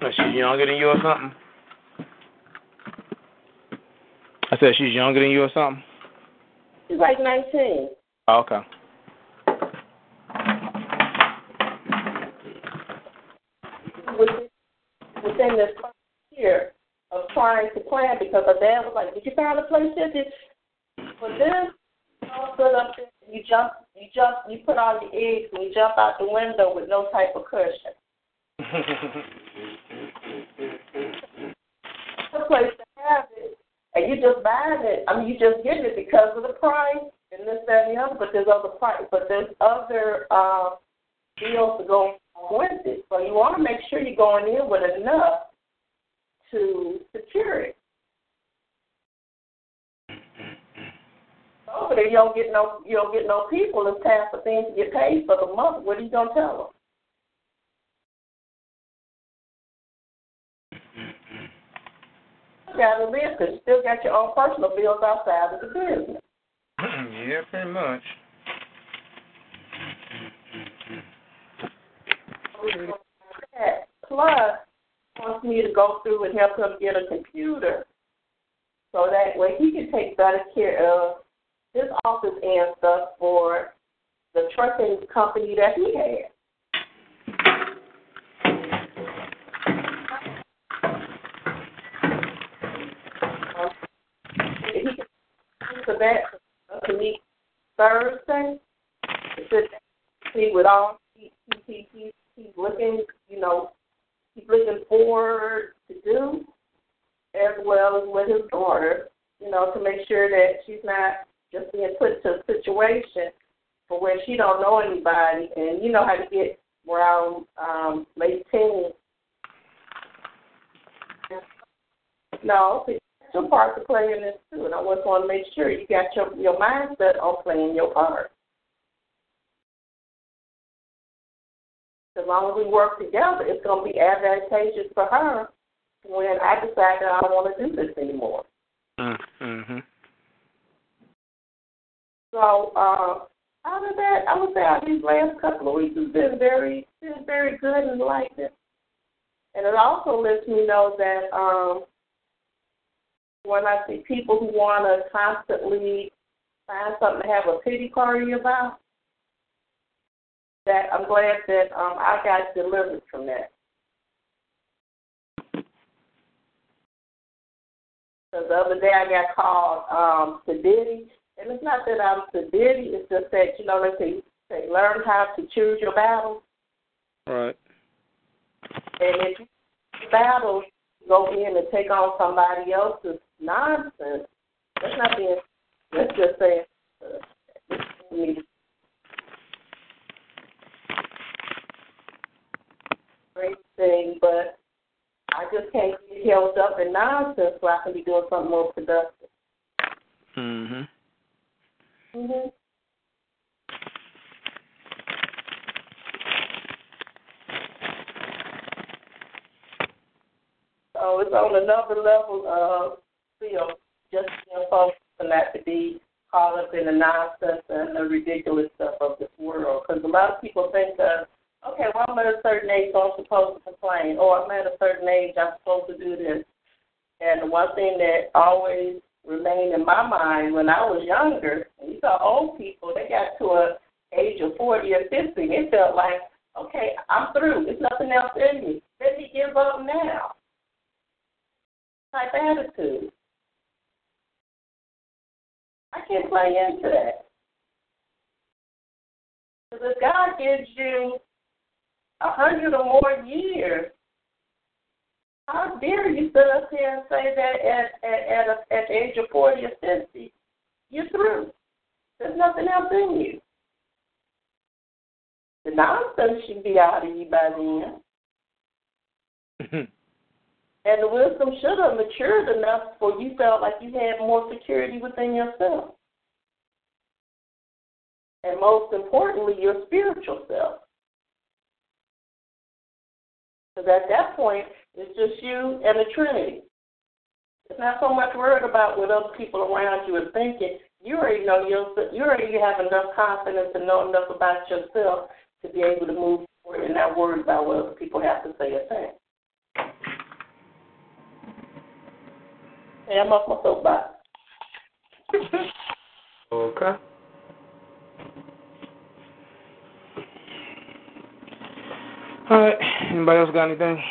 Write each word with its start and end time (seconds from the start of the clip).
Is 0.01 0.15
she 0.15 0.37
younger 0.39 0.65
than 0.65 0.77
you 0.77 0.87
or 0.87 0.95
something? 1.03 1.31
I 4.51 4.57
said 4.59 4.73
she's 4.75 4.93
younger 4.93 5.19
than 5.19 5.29
you 5.29 5.43
or 5.43 5.51
something. 5.53 5.83
She's 6.87 6.97
like 6.97 7.19
19. 7.21 7.89
Oh, 8.27 8.39
okay. 8.39 8.61
Within, 15.23 15.55
this 15.55 15.69
first 15.79 15.95
year 16.31 16.71
of 17.11 17.21
trying 17.33 17.69
to 17.75 17.79
plan, 17.81 18.17
because 18.19 18.43
her 18.47 18.59
dad 18.59 18.81
was 18.81 18.93
like, 18.95 19.13
"Did 19.13 19.25
you 19.25 19.31
find 19.35 19.59
a 19.59 19.63
place 19.63 19.93
yet?" 19.95 20.13
Did 20.13 20.27
for 21.19 21.29
this, 21.29 21.69
you 22.23 22.29
all 22.33 22.53
stood 22.55 22.73
up 22.75 22.95
there, 22.97 23.05
you 23.31 23.43
jump, 23.47 23.73
you 23.95 24.07
jump, 24.13 24.37
you 24.49 24.59
put 24.65 24.77
all 24.77 24.99
your 24.99 25.11
eggs, 25.13 25.49
and 25.53 25.63
you 25.63 25.73
jump 25.73 25.97
out 25.97 26.17
the 26.19 26.25
window 26.27 26.73
with 26.73 26.89
no 26.89 27.07
type 27.11 27.35
of 27.35 27.45
cushion. 27.45 27.93
a 32.33 32.45
place 32.47 32.71
to 32.77 32.85
have 33.01 33.25
it, 33.35 33.57
and 33.95 34.09
you 34.09 34.15
just 34.21 34.43
buying 34.43 34.81
it. 34.83 35.03
I 35.07 35.17
mean, 35.17 35.27
you 35.27 35.33
just 35.39 35.63
getting 35.63 35.85
it 35.85 35.95
because 35.95 36.29
of 36.35 36.43
the 36.43 36.53
price 36.59 37.09
and 37.31 37.47
this, 37.47 37.57
that, 37.67 37.87
and 37.87 37.97
the 37.97 38.01
other. 38.01 38.15
But 38.19 38.29
there's 38.33 38.47
other 38.51 38.69
price, 38.69 39.03
but 39.09 39.25
there's 39.27 39.49
other 39.61 40.27
uh, 40.29 40.71
deals 41.39 41.81
to 41.81 41.87
go 41.87 42.15
with 42.51 42.85
it. 42.85 43.05
So 43.09 43.19
you 43.19 43.33
want 43.33 43.57
to 43.57 43.63
make 43.63 43.77
sure 43.89 43.99
you're 43.99 44.15
going 44.15 44.47
in 44.47 44.69
with 44.69 44.83
enough 44.99 45.49
to 46.51 46.99
secure 47.15 47.61
it. 47.61 47.77
Over 51.73 51.95
there, 51.95 52.07
you 52.07 52.17
don't 52.17 52.35
get 52.35 52.51
no, 52.51 52.81
you 52.85 52.97
don't 52.97 53.13
get 53.13 53.25
no 53.27 53.47
people. 53.49 53.87
It's 53.87 54.03
time 54.03 54.27
for 54.29 54.41
things 54.41 54.65
to 54.69 54.75
get 54.75 54.93
paid 54.93 55.25
for 55.25 55.37
the 55.39 55.53
month. 55.53 55.85
What 55.85 55.97
are 55.97 56.01
you 56.01 56.11
gonna 56.11 56.33
tell 56.35 56.57
them? 56.57 56.80
Gotta 62.77 63.05
live 63.05 63.37
because 63.37 63.53
you 63.53 63.59
still 63.61 63.81
got 63.83 64.03
your 64.03 64.13
own 64.13 64.31
personal 64.35 64.75
bills 64.75 64.99
outside 65.03 65.53
of 65.53 65.61
the 65.61 65.67
business. 65.67 66.21
yeah, 67.27 67.41
pretty 67.49 67.69
much. 67.69 68.01
Plus, 74.07 74.57
wants 75.19 75.43
me 75.43 75.61
to 75.61 75.73
go 75.73 75.99
through 76.03 76.25
and 76.25 76.37
help 76.37 76.57
him 76.57 76.77
get 76.79 76.95
a 76.95 77.07
computer 77.07 77.85
so 78.91 79.07
that 79.09 79.37
way 79.37 79.55
he 79.57 79.71
can 79.71 79.91
take 79.91 80.17
better 80.17 80.41
care 80.53 80.85
of 80.91 81.17
his 81.73 81.85
office 82.03 82.35
and 82.43 82.75
stuff 82.77 83.09
for 83.17 83.73
the 84.33 84.49
trucking 84.53 84.99
company 85.13 85.55
that 85.55 85.75
he 85.75 85.95
has. 85.95 86.31
For 95.91 95.99
that 95.99 96.87
to 96.87 96.97
meet 96.97 97.19
Thursday. 97.77 98.59
To 99.49 99.61
see 100.33 100.51
with 100.53 100.65
all 100.65 100.99
he, 101.15 101.31
he, 101.65 101.87
he, 101.93 102.11
he's 102.35 102.51
looking, 102.57 103.03
you 103.27 103.39
know, 103.39 103.71
he's 104.35 104.45
looking 104.47 104.83
forward 104.87 105.73
to 105.87 105.95
do, 106.03 106.45
as 107.33 107.55
well 107.65 107.97
as 107.97 108.03
with 108.05 108.29
his 108.29 108.49
daughter, 108.51 109.09
you 109.39 109.49
know, 109.49 109.71
to 109.73 109.81
make 109.81 110.07
sure 110.07 110.29
that 110.29 110.59
she's 110.65 110.83
not 110.83 111.25
just 111.51 111.71
being 111.71 111.95
put 111.97 112.21
to 112.23 112.29
a 112.29 112.43
situation 112.45 113.31
for 113.87 113.99
where 113.99 114.17
she 114.25 114.37
don't 114.37 114.61
know 114.61 114.79
anybody, 114.79 115.49
and 115.55 115.83
you 115.83 115.91
know 115.91 116.05
how 116.05 116.15
to 116.15 116.29
get 116.31 116.59
around 116.89 117.45
um, 117.57 118.07
late 118.15 118.45
teens. 118.51 118.93
No, 122.43 122.85
your 123.33 123.47
part 123.49 123.75
to 123.75 123.85
play 123.85 124.13
in 124.15 124.21
this 124.21 124.35
too, 124.51 124.65
and 124.65 124.73
I 124.73 124.79
just 124.81 125.05
want 125.05 125.23
to 125.23 125.27
make 125.27 125.45
sure 125.55 125.69
you 125.69 125.87
got 125.87 126.15
your 126.15 126.35
your 126.37 126.57
mindset 126.59 127.21
on 127.21 127.43
playing 127.43 127.75
your 127.75 127.93
part. 127.93 128.31
As 132.17 132.25
long 132.27 132.51
as 132.51 132.57
we 132.57 132.69
work 132.69 132.99
together, 132.99 133.45
it's 133.47 133.63
going 133.63 133.85
to 133.85 133.93
be 133.93 133.99
advantageous 133.99 134.91
for 134.93 135.05
her 135.05 135.47
when 136.05 136.37
I 136.41 136.55
decide 136.59 136.99
that 136.99 137.11
I 137.11 137.19
don't 137.21 137.31
want 137.31 137.57
to 137.57 137.67
do 137.67 137.75
this 137.75 137.97
anymore. 137.97 138.43
Mm-hmm. 138.99 139.79
So, 142.31 142.71
uh, 142.75 143.25
out 143.65 143.89
of 143.89 143.95
that, 143.95 144.25
I 144.27 144.39
would 144.39 144.53
say 144.53 144.61
out 144.61 144.85
these 144.85 145.03
last 145.03 145.39
couple 145.39 145.69
of 145.69 145.75
weeks 145.75 145.95
has 145.95 146.11
been 146.11 146.39
very, 146.39 146.87
been 147.01 147.25
very 147.25 147.57
good 147.57 147.75
and 147.75 148.01
enlightening. 148.01 148.49
And 149.53 149.65
it 149.65 149.75
also 149.75 150.21
lets 150.21 150.47
me 150.47 150.65
know 150.65 150.95
that 150.97 151.33
um, 151.35 151.83
when 153.43 153.65
I 153.65 153.79
see 153.87 154.03
people 154.07 154.39
who 154.39 154.47
want 154.47 154.85
to 154.85 155.09
constantly 155.11 156.11
find 156.67 156.95
something 156.99 157.23
to 157.23 157.27
have 157.27 157.47
a 157.47 157.59
pity 157.59 157.89
party 157.89 158.33
about, 158.33 158.77
that 160.65 160.85
I'm 160.93 161.07
glad 161.07 161.37
that 161.47 161.71
um, 161.75 161.97
I 161.97 162.19
got 162.23 162.53
delivered 162.53 163.01
from 163.09 163.25
that. 163.25 163.51
Because 168.31 168.45
the 168.47 168.55
other 168.55 168.79
day 168.79 168.91
I 168.95 169.09
got 169.09 169.35
called 169.35 169.83
um, 169.91 170.41
sedity, 170.47 171.07
and 171.37 171.51
it's 171.51 171.63
not 171.63 171.79
that 171.85 171.99
I'm 171.99 172.21
sedity, 172.33 172.93
it's 172.93 173.09
just 173.09 173.31
that, 173.31 173.59
you 173.59 173.65
know, 173.65 173.81
they 173.81 174.05
say, 174.05 174.21
say 174.49 174.69
learn 174.71 175.01
how 175.03 175.27
to 175.35 175.41
choose 175.53 175.79
your 175.81 175.95
battles. 175.95 176.43
Right. 177.27 177.57
And 178.99 179.15
if 179.21 179.39
you 179.39 179.47
battle, 180.11 180.63
go 181.07 181.33
in 181.33 181.57
and 181.57 181.67
take 181.73 181.89
on 181.89 182.13
somebody 182.19 182.71
else's 182.71 183.19
nonsense, 183.41 184.27
that's 184.81 184.93
not 184.97 185.17
being, 185.17 185.37
that's 185.91 186.15
just 186.15 186.39
saying, 186.39 186.63
uh, 187.03 187.17
great 193.33 193.57
thing, 193.75 194.17
but 194.21 194.57
I 195.33 195.45
just 195.51 195.71
can't 195.71 195.95
get 196.09 196.25
held 196.25 196.57
up 196.57 196.77
in 196.79 196.93
nonsense 196.93 197.55
so 197.59 197.67
I 197.67 197.79
can 197.83 197.93
be 197.93 198.03
doing 198.03 198.23
something 198.29 198.51
more 198.51 198.73
productive. 198.73 199.29
Mhm. 200.35 200.87
Mhm. 202.13 202.53
So 210.93 211.19
it's 211.19 211.33
on 211.33 211.55
another 211.55 211.95
level 211.95 212.47
of 212.47 213.01
you 213.41 213.59
just 214.11 214.27
being 214.45 214.65
focused 214.69 214.99
and 215.19 215.29
not 215.29 215.53
to 215.55 215.63
be 215.63 216.01
caught 216.29 216.59
up 216.59 216.73
in 216.73 216.85
the 216.85 216.91
nonsense 216.91 217.63
and 217.69 217.95
the 217.95 218.03
ridiculous 218.03 218.67
stuff 218.75 218.95
of 219.01 219.19
this 219.19 219.29
world. 219.37 219.83
Because 219.87 220.03
a 220.03 220.07
lot 220.07 220.31
of 220.31 220.41
people 220.41 220.69
think 220.71 220.97
that 220.97 221.27
okay, 221.67 221.85
well, 221.93 222.05
I'm 222.07 222.19
at 222.19 222.25
a 222.25 222.41
certain 222.43 222.69
age, 222.69 222.89
so 222.93 222.99
I'm 223.01 223.23
supposed 223.23 223.57
to 223.57 223.63
complain, 223.63 224.17
or 224.17 224.43
I'm 224.43 224.51
at 224.51 224.65
a 224.65 224.77
certain 224.79 225.07
age, 225.07 225.35
I'm 225.37 225.53
supposed 225.59 225.87
to 225.93 225.97
do 225.97 226.15
this. 226.15 226.43
And 227.21 227.51
one 227.51 227.75
thing 227.75 227.97
that 227.99 228.31
always 228.33 228.97
remained 229.27 229.75
in 229.75 229.85
my 229.85 230.07
mind 230.07 230.53
when 230.53 230.69
I 230.69 230.81
was 230.81 231.05
younger, 231.05 231.67
and 231.79 231.93
you 231.93 231.99
saw 232.01 232.17
old 232.17 232.57
people, 232.57 232.93
they 232.95 233.07
got 233.07 233.37
to 233.37 233.51
a 233.53 233.77
age 234.17 234.41
of 234.41 234.57
40 234.57 234.93
or 234.93 235.03
50, 235.09 235.33
they 235.35 235.69
felt 235.69 235.95
like, 235.95 236.19
okay, 236.59 236.91
I'm 237.09 237.31
through. 237.33 237.65
There's 237.65 237.79
nothing 237.79 238.11
else 238.11 238.31
in 238.35 238.61
me. 238.61 238.81
Let 238.99 239.17
me 239.17 239.31
give 239.33 239.55
up 239.55 239.79
now. 239.85 240.33
Type 242.11 242.33
attitude. 242.33 243.11
I 245.93 245.99
can't 246.07 246.29
play 246.29 246.55
into 246.69 246.89
that. 246.89 247.25
Because 249.69 249.87
if 249.95 250.01
God 250.01 250.37
gives 250.37 250.69
you 250.75 251.17
a 252.21 252.31
hundred 252.31 252.73
or 252.73 252.83
more 252.83 253.23
years, 253.25 253.91
how 255.47 255.77
dare 255.79 256.09
you 256.09 256.29
sit 256.33 256.43
up 256.55 256.69
here 256.71 256.97
and 256.97 257.03
say 257.09 257.33
that 257.35 257.59
at 257.65 257.91
at 258.03 258.19
at, 258.31 258.47
a, 258.47 258.73
at 258.73 258.87
the 258.87 258.93
age 258.93 259.17
of 259.17 259.25
forty 259.31 259.63
or 259.65 259.71
fifty, 259.81 260.33
you're 260.89 261.09
through. 261.09 261.51
There's 262.19 262.37
nothing 262.37 262.67
else 262.67 262.91
in 262.91 263.19
you. 263.19 263.41
The 265.65 265.71
nonsense 265.71 266.43
should 266.47 266.63
be 266.63 266.79
out 266.79 267.05
of 267.07 267.15
you 267.15 267.25
by 267.29 267.49
then. 269.69 269.87
and 270.85 271.03
the 271.03 271.07
wisdom 271.07 271.49
should 271.61 271.77
have 271.77 271.97
matured 271.97 272.49
enough 272.57 272.97
for 272.97 273.19
you 273.21 273.35
felt 273.37 273.61
like 273.61 273.75
you 273.81 273.93
had 273.93 274.19
more 274.19 274.51
security 274.51 274.99
within 274.99 275.35
yourself. 275.35 275.93
And 278.43 278.59
most 278.59 278.93
importantly, 278.93 279.53
your 279.59 279.85
spiritual 279.85 280.45
self. 280.47 280.81
Because 283.75 283.89
at 283.89 284.09
that 284.09 284.35
point, 284.35 284.65
it's 284.95 285.15
just 285.15 285.43
you 285.43 285.79
and 285.85 285.99
the 285.99 286.05
Trinity. 286.15 286.61
It's 287.69 287.79
not 287.79 287.97
so 288.01 288.13
much 288.13 288.35
worried 288.35 288.67
about 288.67 288.97
what 288.97 289.11
other 289.11 289.29
people 289.37 289.61
around 289.61 290.07
you 290.07 290.15
are 290.15 290.31
thinking. 290.33 290.79
You 291.03 291.17
already 291.17 291.45
know 291.45 291.67
yourself. 291.67 292.09
You 292.11 292.23
already 292.23 292.51
have 292.59 292.85
enough 292.85 293.15
confidence 293.15 293.69
and 293.75 293.85
know 293.85 294.09
enough 294.09 294.29
about 294.35 294.67
yourself 294.69 295.29
to 295.63 295.71
be 295.71 295.81
able 295.81 296.07
to 296.07 296.13
move 296.13 296.41
forward 296.63 296.83
and 296.83 296.95
not 296.95 297.15
worry 297.15 297.39
about 297.39 297.67
what 297.67 297.77
other 297.77 297.91
people 297.91 298.21
have 298.21 298.43
to 298.43 298.53
say 298.59 298.73
or 298.73 298.81
think. 298.89 299.13
Hey, 303.11 303.19
I'm 303.19 303.33
off 303.33 303.45
my 303.45 303.57
soapbox. 303.61 304.09
okay. 306.53 306.91
All 312.49 312.57
right. 312.57 312.77
Anybody 313.11 313.39
else 313.39 313.49
got 313.51 313.65
anything? 313.65 314.01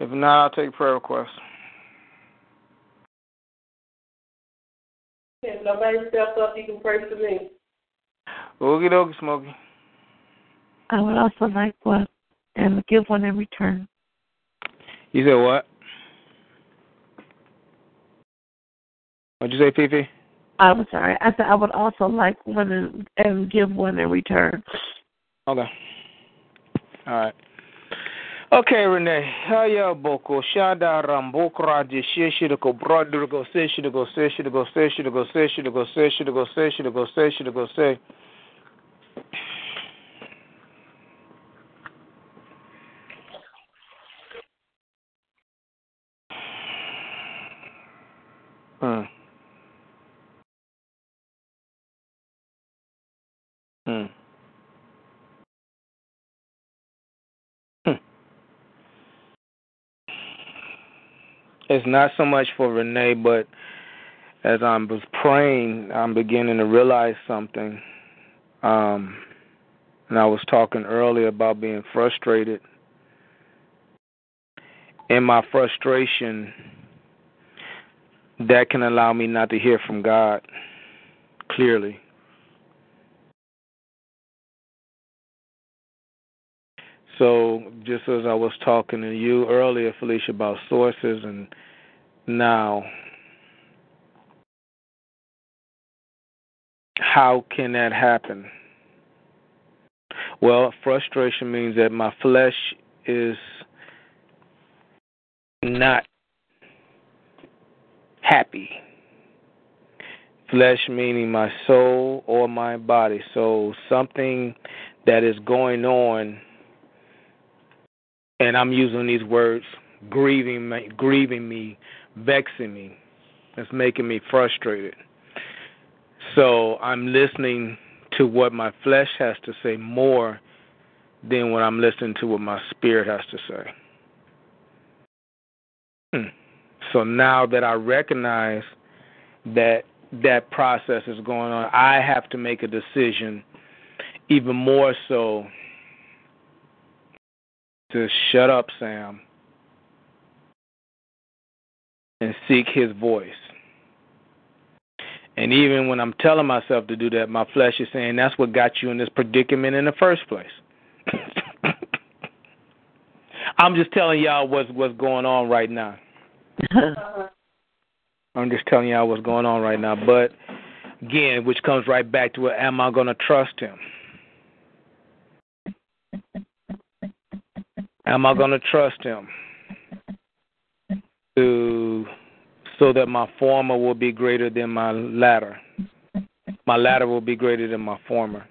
If 0.00 0.10
not, 0.10 0.42
I'll 0.42 0.50
take 0.50 0.72
prayer 0.72 0.94
requests. 0.94 1.28
If 5.44 5.64
nobody 5.64 5.98
steps 6.08 6.32
up, 6.42 6.54
you 6.56 6.64
can 6.64 6.80
pray 6.80 6.98
for 7.08 7.14
me. 7.14 7.50
Okie 8.60 8.90
dokie, 8.90 9.16
Smokey. 9.20 9.54
I 10.90 11.00
would 11.00 11.16
also 11.16 11.46
like 11.46 11.74
one 11.82 12.06
and 12.56 12.84
give 12.86 13.04
one 13.08 13.24
in 13.24 13.36
return. 13.36 13.88
You 15.12 15.24
said 15.26 15.34
what? 15.34 15.66
What'd 19.38 19.58
you 19.58 19.60
say, 19.64 19.72
Fifi? 19.74 20.08
I'm 20.58 20.86
sorry. 20.90 21.16
I 21.20 21.30
said 21.36 21.46
I 21.46 21.54
would 21.54 21.72
also 21.72 22.06
like 22.06 22.44
one 22.46 22.70
and, 22.70 23.08
and 23.16 23.50
give 23.50 23.70
one 23.70 23.98
in 23.98 24.08
return. 24.08 24.62
Okay. 25.48 25.68
All 27.06 27.14
right. 27.14 27.34
Okay, 28.52 28.84
Renee. 28.84 29.28
Haya 29.46 29.94
boko 29.94 30.40
shada 30.54 31.04
rambokra 31.04 31.88
de 31.88 32.02
sheshi 32.14 32.48
de 32.48 32.56
go 32.56 32.72
brother 32.72 33.26
go 33.26 33.44
say 33.52 33.68
she 33.74 33.82
go 33.82 34.06
say 34.14 34.32
she 34.36 34.44
go 34.44 34.64
say 34.72 34.88
she 34.96 35.02
go 35.02 35.24
say 35.34 35.48
she 35.56 35.62
go 35.64 35.84
say 35.94 36.10
she 36.16 36.24
go 36.24 36.46
say 36.54 36.70
she 36.70 36.82
go 36.84 37.06
say 37.14 37.30
she 37.36 37.44
go 37.44 37.66
say. 37.74 37.98
Hmm. 48.80 49.00
Hmm. 53.86 54.04
It's 61.74 61.86
not 61.88 62.12
so 62.16 62.24
much 62.24 62.46
for 62.56 62.72
Renee, 62.72 63.14
but 63.14 63.48
as 64.44 64.62
I 64.62 64.76
was 64.76 65.00
praying, 65.20 65.90
I'm 65.92 66.14
beginning 66.14 66.58
to 66.58 66.64
realize 66.64 67.16
something. 67.26 67.82
Um, 68.62 69.16
and 70.08 70.16
I 70.16 70.24
was 70.26 70.40
talking 70.48 70.84
earlier 70.84 71.26
about 71.26 71.60
being 71.60 71.82
frustrated. 71.92 72.60
In 75.10 75.24
my 75.24 75.44
frustration, 75.50 76.52
that 78.38 78.70
can 78.70 78.84
allow 78.84 79.12
me 79.12 79.26
not 79.26 79.50
to 79.50 79.58
hear 79.58 79.80
from 79.84 80.00
God 80.00 80.42
clearly. 81.50 81.98
So, 87.18 87.64
just 87.82 88.08
as 88.08 88.26
I 88.26 88.34
was 88.34 88.52
talking 88.64 89.00
to 89.02 89.10
you 89.10 89.48
earlier, 89.48 89.92
Felicia, 89.98 90.30
about 90.30 90.58
sources, 90.68 91.24
and 91.24 91.48
now, 92.26 92.84
how 96.98 97.44
can 97.54 97.72
that 97.72 97.92
happen? 97.92 98.46
Well, 100.40 100.72
frustration 100.82 101.50
means 101.50 101.76
that 101.76 101.92
my 101.92 102.14
flesh 102.22 102.54
is 103.06 103.36
not 105.62 106.04
happy. 108.20 108.70
Flesh 110.50 110.78
meaning 110.88 111.30
my 111.30 111.50
soul 111.66 112.22
or 112.26 112.48
my 112.48 112.76
body. 112.76 113.20
So, 113.32 113.74
something 113.88 114.54
that 115.06 115.24
is 115.24 115.36
going 115.44 115.84
on 115.84 116.38
and 118.40 118.56
I'm 118.56 118.72
using 118.72 119.06
these 119.06 119.22
words 119.22 119.64
grieving 120.10 120.68
me, 120.68 120.88
grieving 120.96 121.48
me, 121.48 121.78
vexing 122.16 122.72
me. 122.72 122.96
It's 123.56 123.72
making 123.72 124.08
me 124.08 124.20
frustrated. 124.30 124.94
So 126.34 126.76
I'm 126.78 127.12
listening 127.12 127.78
to 128.18 128.26
what 128.26 128.52
my 128.52 128.72
flesh 128.82 129.08
has 129.18 129.36
to 129.44 129.52
say 129.62 129.76
more 129.76 130.40
than 131.28 131.52
what 131.52 131.62
I'm 131.62 131.80
listening 131.80 132.14
to 132.20 132.26
what 132.26 132.40
my 132.40 132.60
spirit 132.70 133.06
has 133.06 133.20
to 133.30 133.38
say. 133.48 133.74
Hmm. 136.12 136.28
So 136.92 137.04
now 137.04 137.46
that 137.46 137.64
I 137.64 137.72
recognize 137.74 138.62
that 139.46 139.84
that 140.12 140.50
process 140.50 141.02
is 141.06 141.18
going 141.24 141.52
on, 141.52 141.70
I 141.72 142.00
have 142.00 142.28
to 142.30 142.38
make 142.38 142.62
a 142.62 142.68
decision 142.68 143.42
even 144.28 144.56
more 144.56 144.94
so 145.08 145.46
to 147.92 148.08
shut 148.30 148.50
up, 148.50 148.66
Sam, 148.78 149.20
and 152.24 152.34
seek 152.48 152.66
his 152.68 152.90
voice. 152.92 153.28
And 155.36 155.52
even 155.52 155.88
when 155.88 156.00
I'm 156.00 156.14
telling 156.20 156.46
myself 156.46 156.86
to 156.86 156.96
do 156.96 157.10
that, 157.10 157.28
my 157.28 157.44
flesh 157.52 157.74
is 157.80 157.88
saying 157.92 158.16
that's 158.16 158.38
what 158.38 158.52
got 158.52 158.82
you 158.82 158.90
in 158.90 158.98
this 158.98 159.08
predicament 159.08 159.76
in 159.76 159.84
the 159.84 159.92
first 159.92 160.26
place. 160.28 160.46
I'm 163.58 163.74
just 163.74 163.92
telling 163.92 164.20
y'all 164.20 164.48
what's 164.48 164.70
what's 164.70 164.96
going 164.96 165.26
on 165.26 165.48
right 165.48 165.70
now. 165.70 165.98
I'm 168.36 168.50
just 168.50 168.66
telling 168.66 168.88
y'all 168.88 169.08
what's 169.08 169.22
going 169.22 169.44
on 169.46 169.60
right 169.60 169.78
now. 169.78 169.94
But 169.94 170.32
again, 171.02 171.44
which 171.44 171.62
comes 171.62 171.86
right 171.86 172.10
back 172.10 172.34
to 172.34 172.46
it, 172.46 172.56
am 172.58 172.80
I 172.80 172.90
going 172.90 173.06
to 173.06 173.14
trust 173.14 173.60
him? 173.60 173.76
Am 178.06 178.26
I 178.26 178.34
going 178.34 178.50
to 178.50 178.58
trust 178.58 179.02
him 179.02 179.28
to 181.36 182.06
so 182.78 182.92
that 182.92 183.06
my 183.06 183.28
former 183.38 183.76
will 183.76 183.94
be 183.94 184.12
greater 184.12 184.50
than 184.50 184.70
my 184.70 184.92
latter? 184.92 185.60
My 186.66 186.76
latter 186.76 187.06
will 187.06 187.20
be 187.20 187.36
greater 187.36 187.68
than 187.68 187.80
my 187.80 187.98
former. 188.08 188.46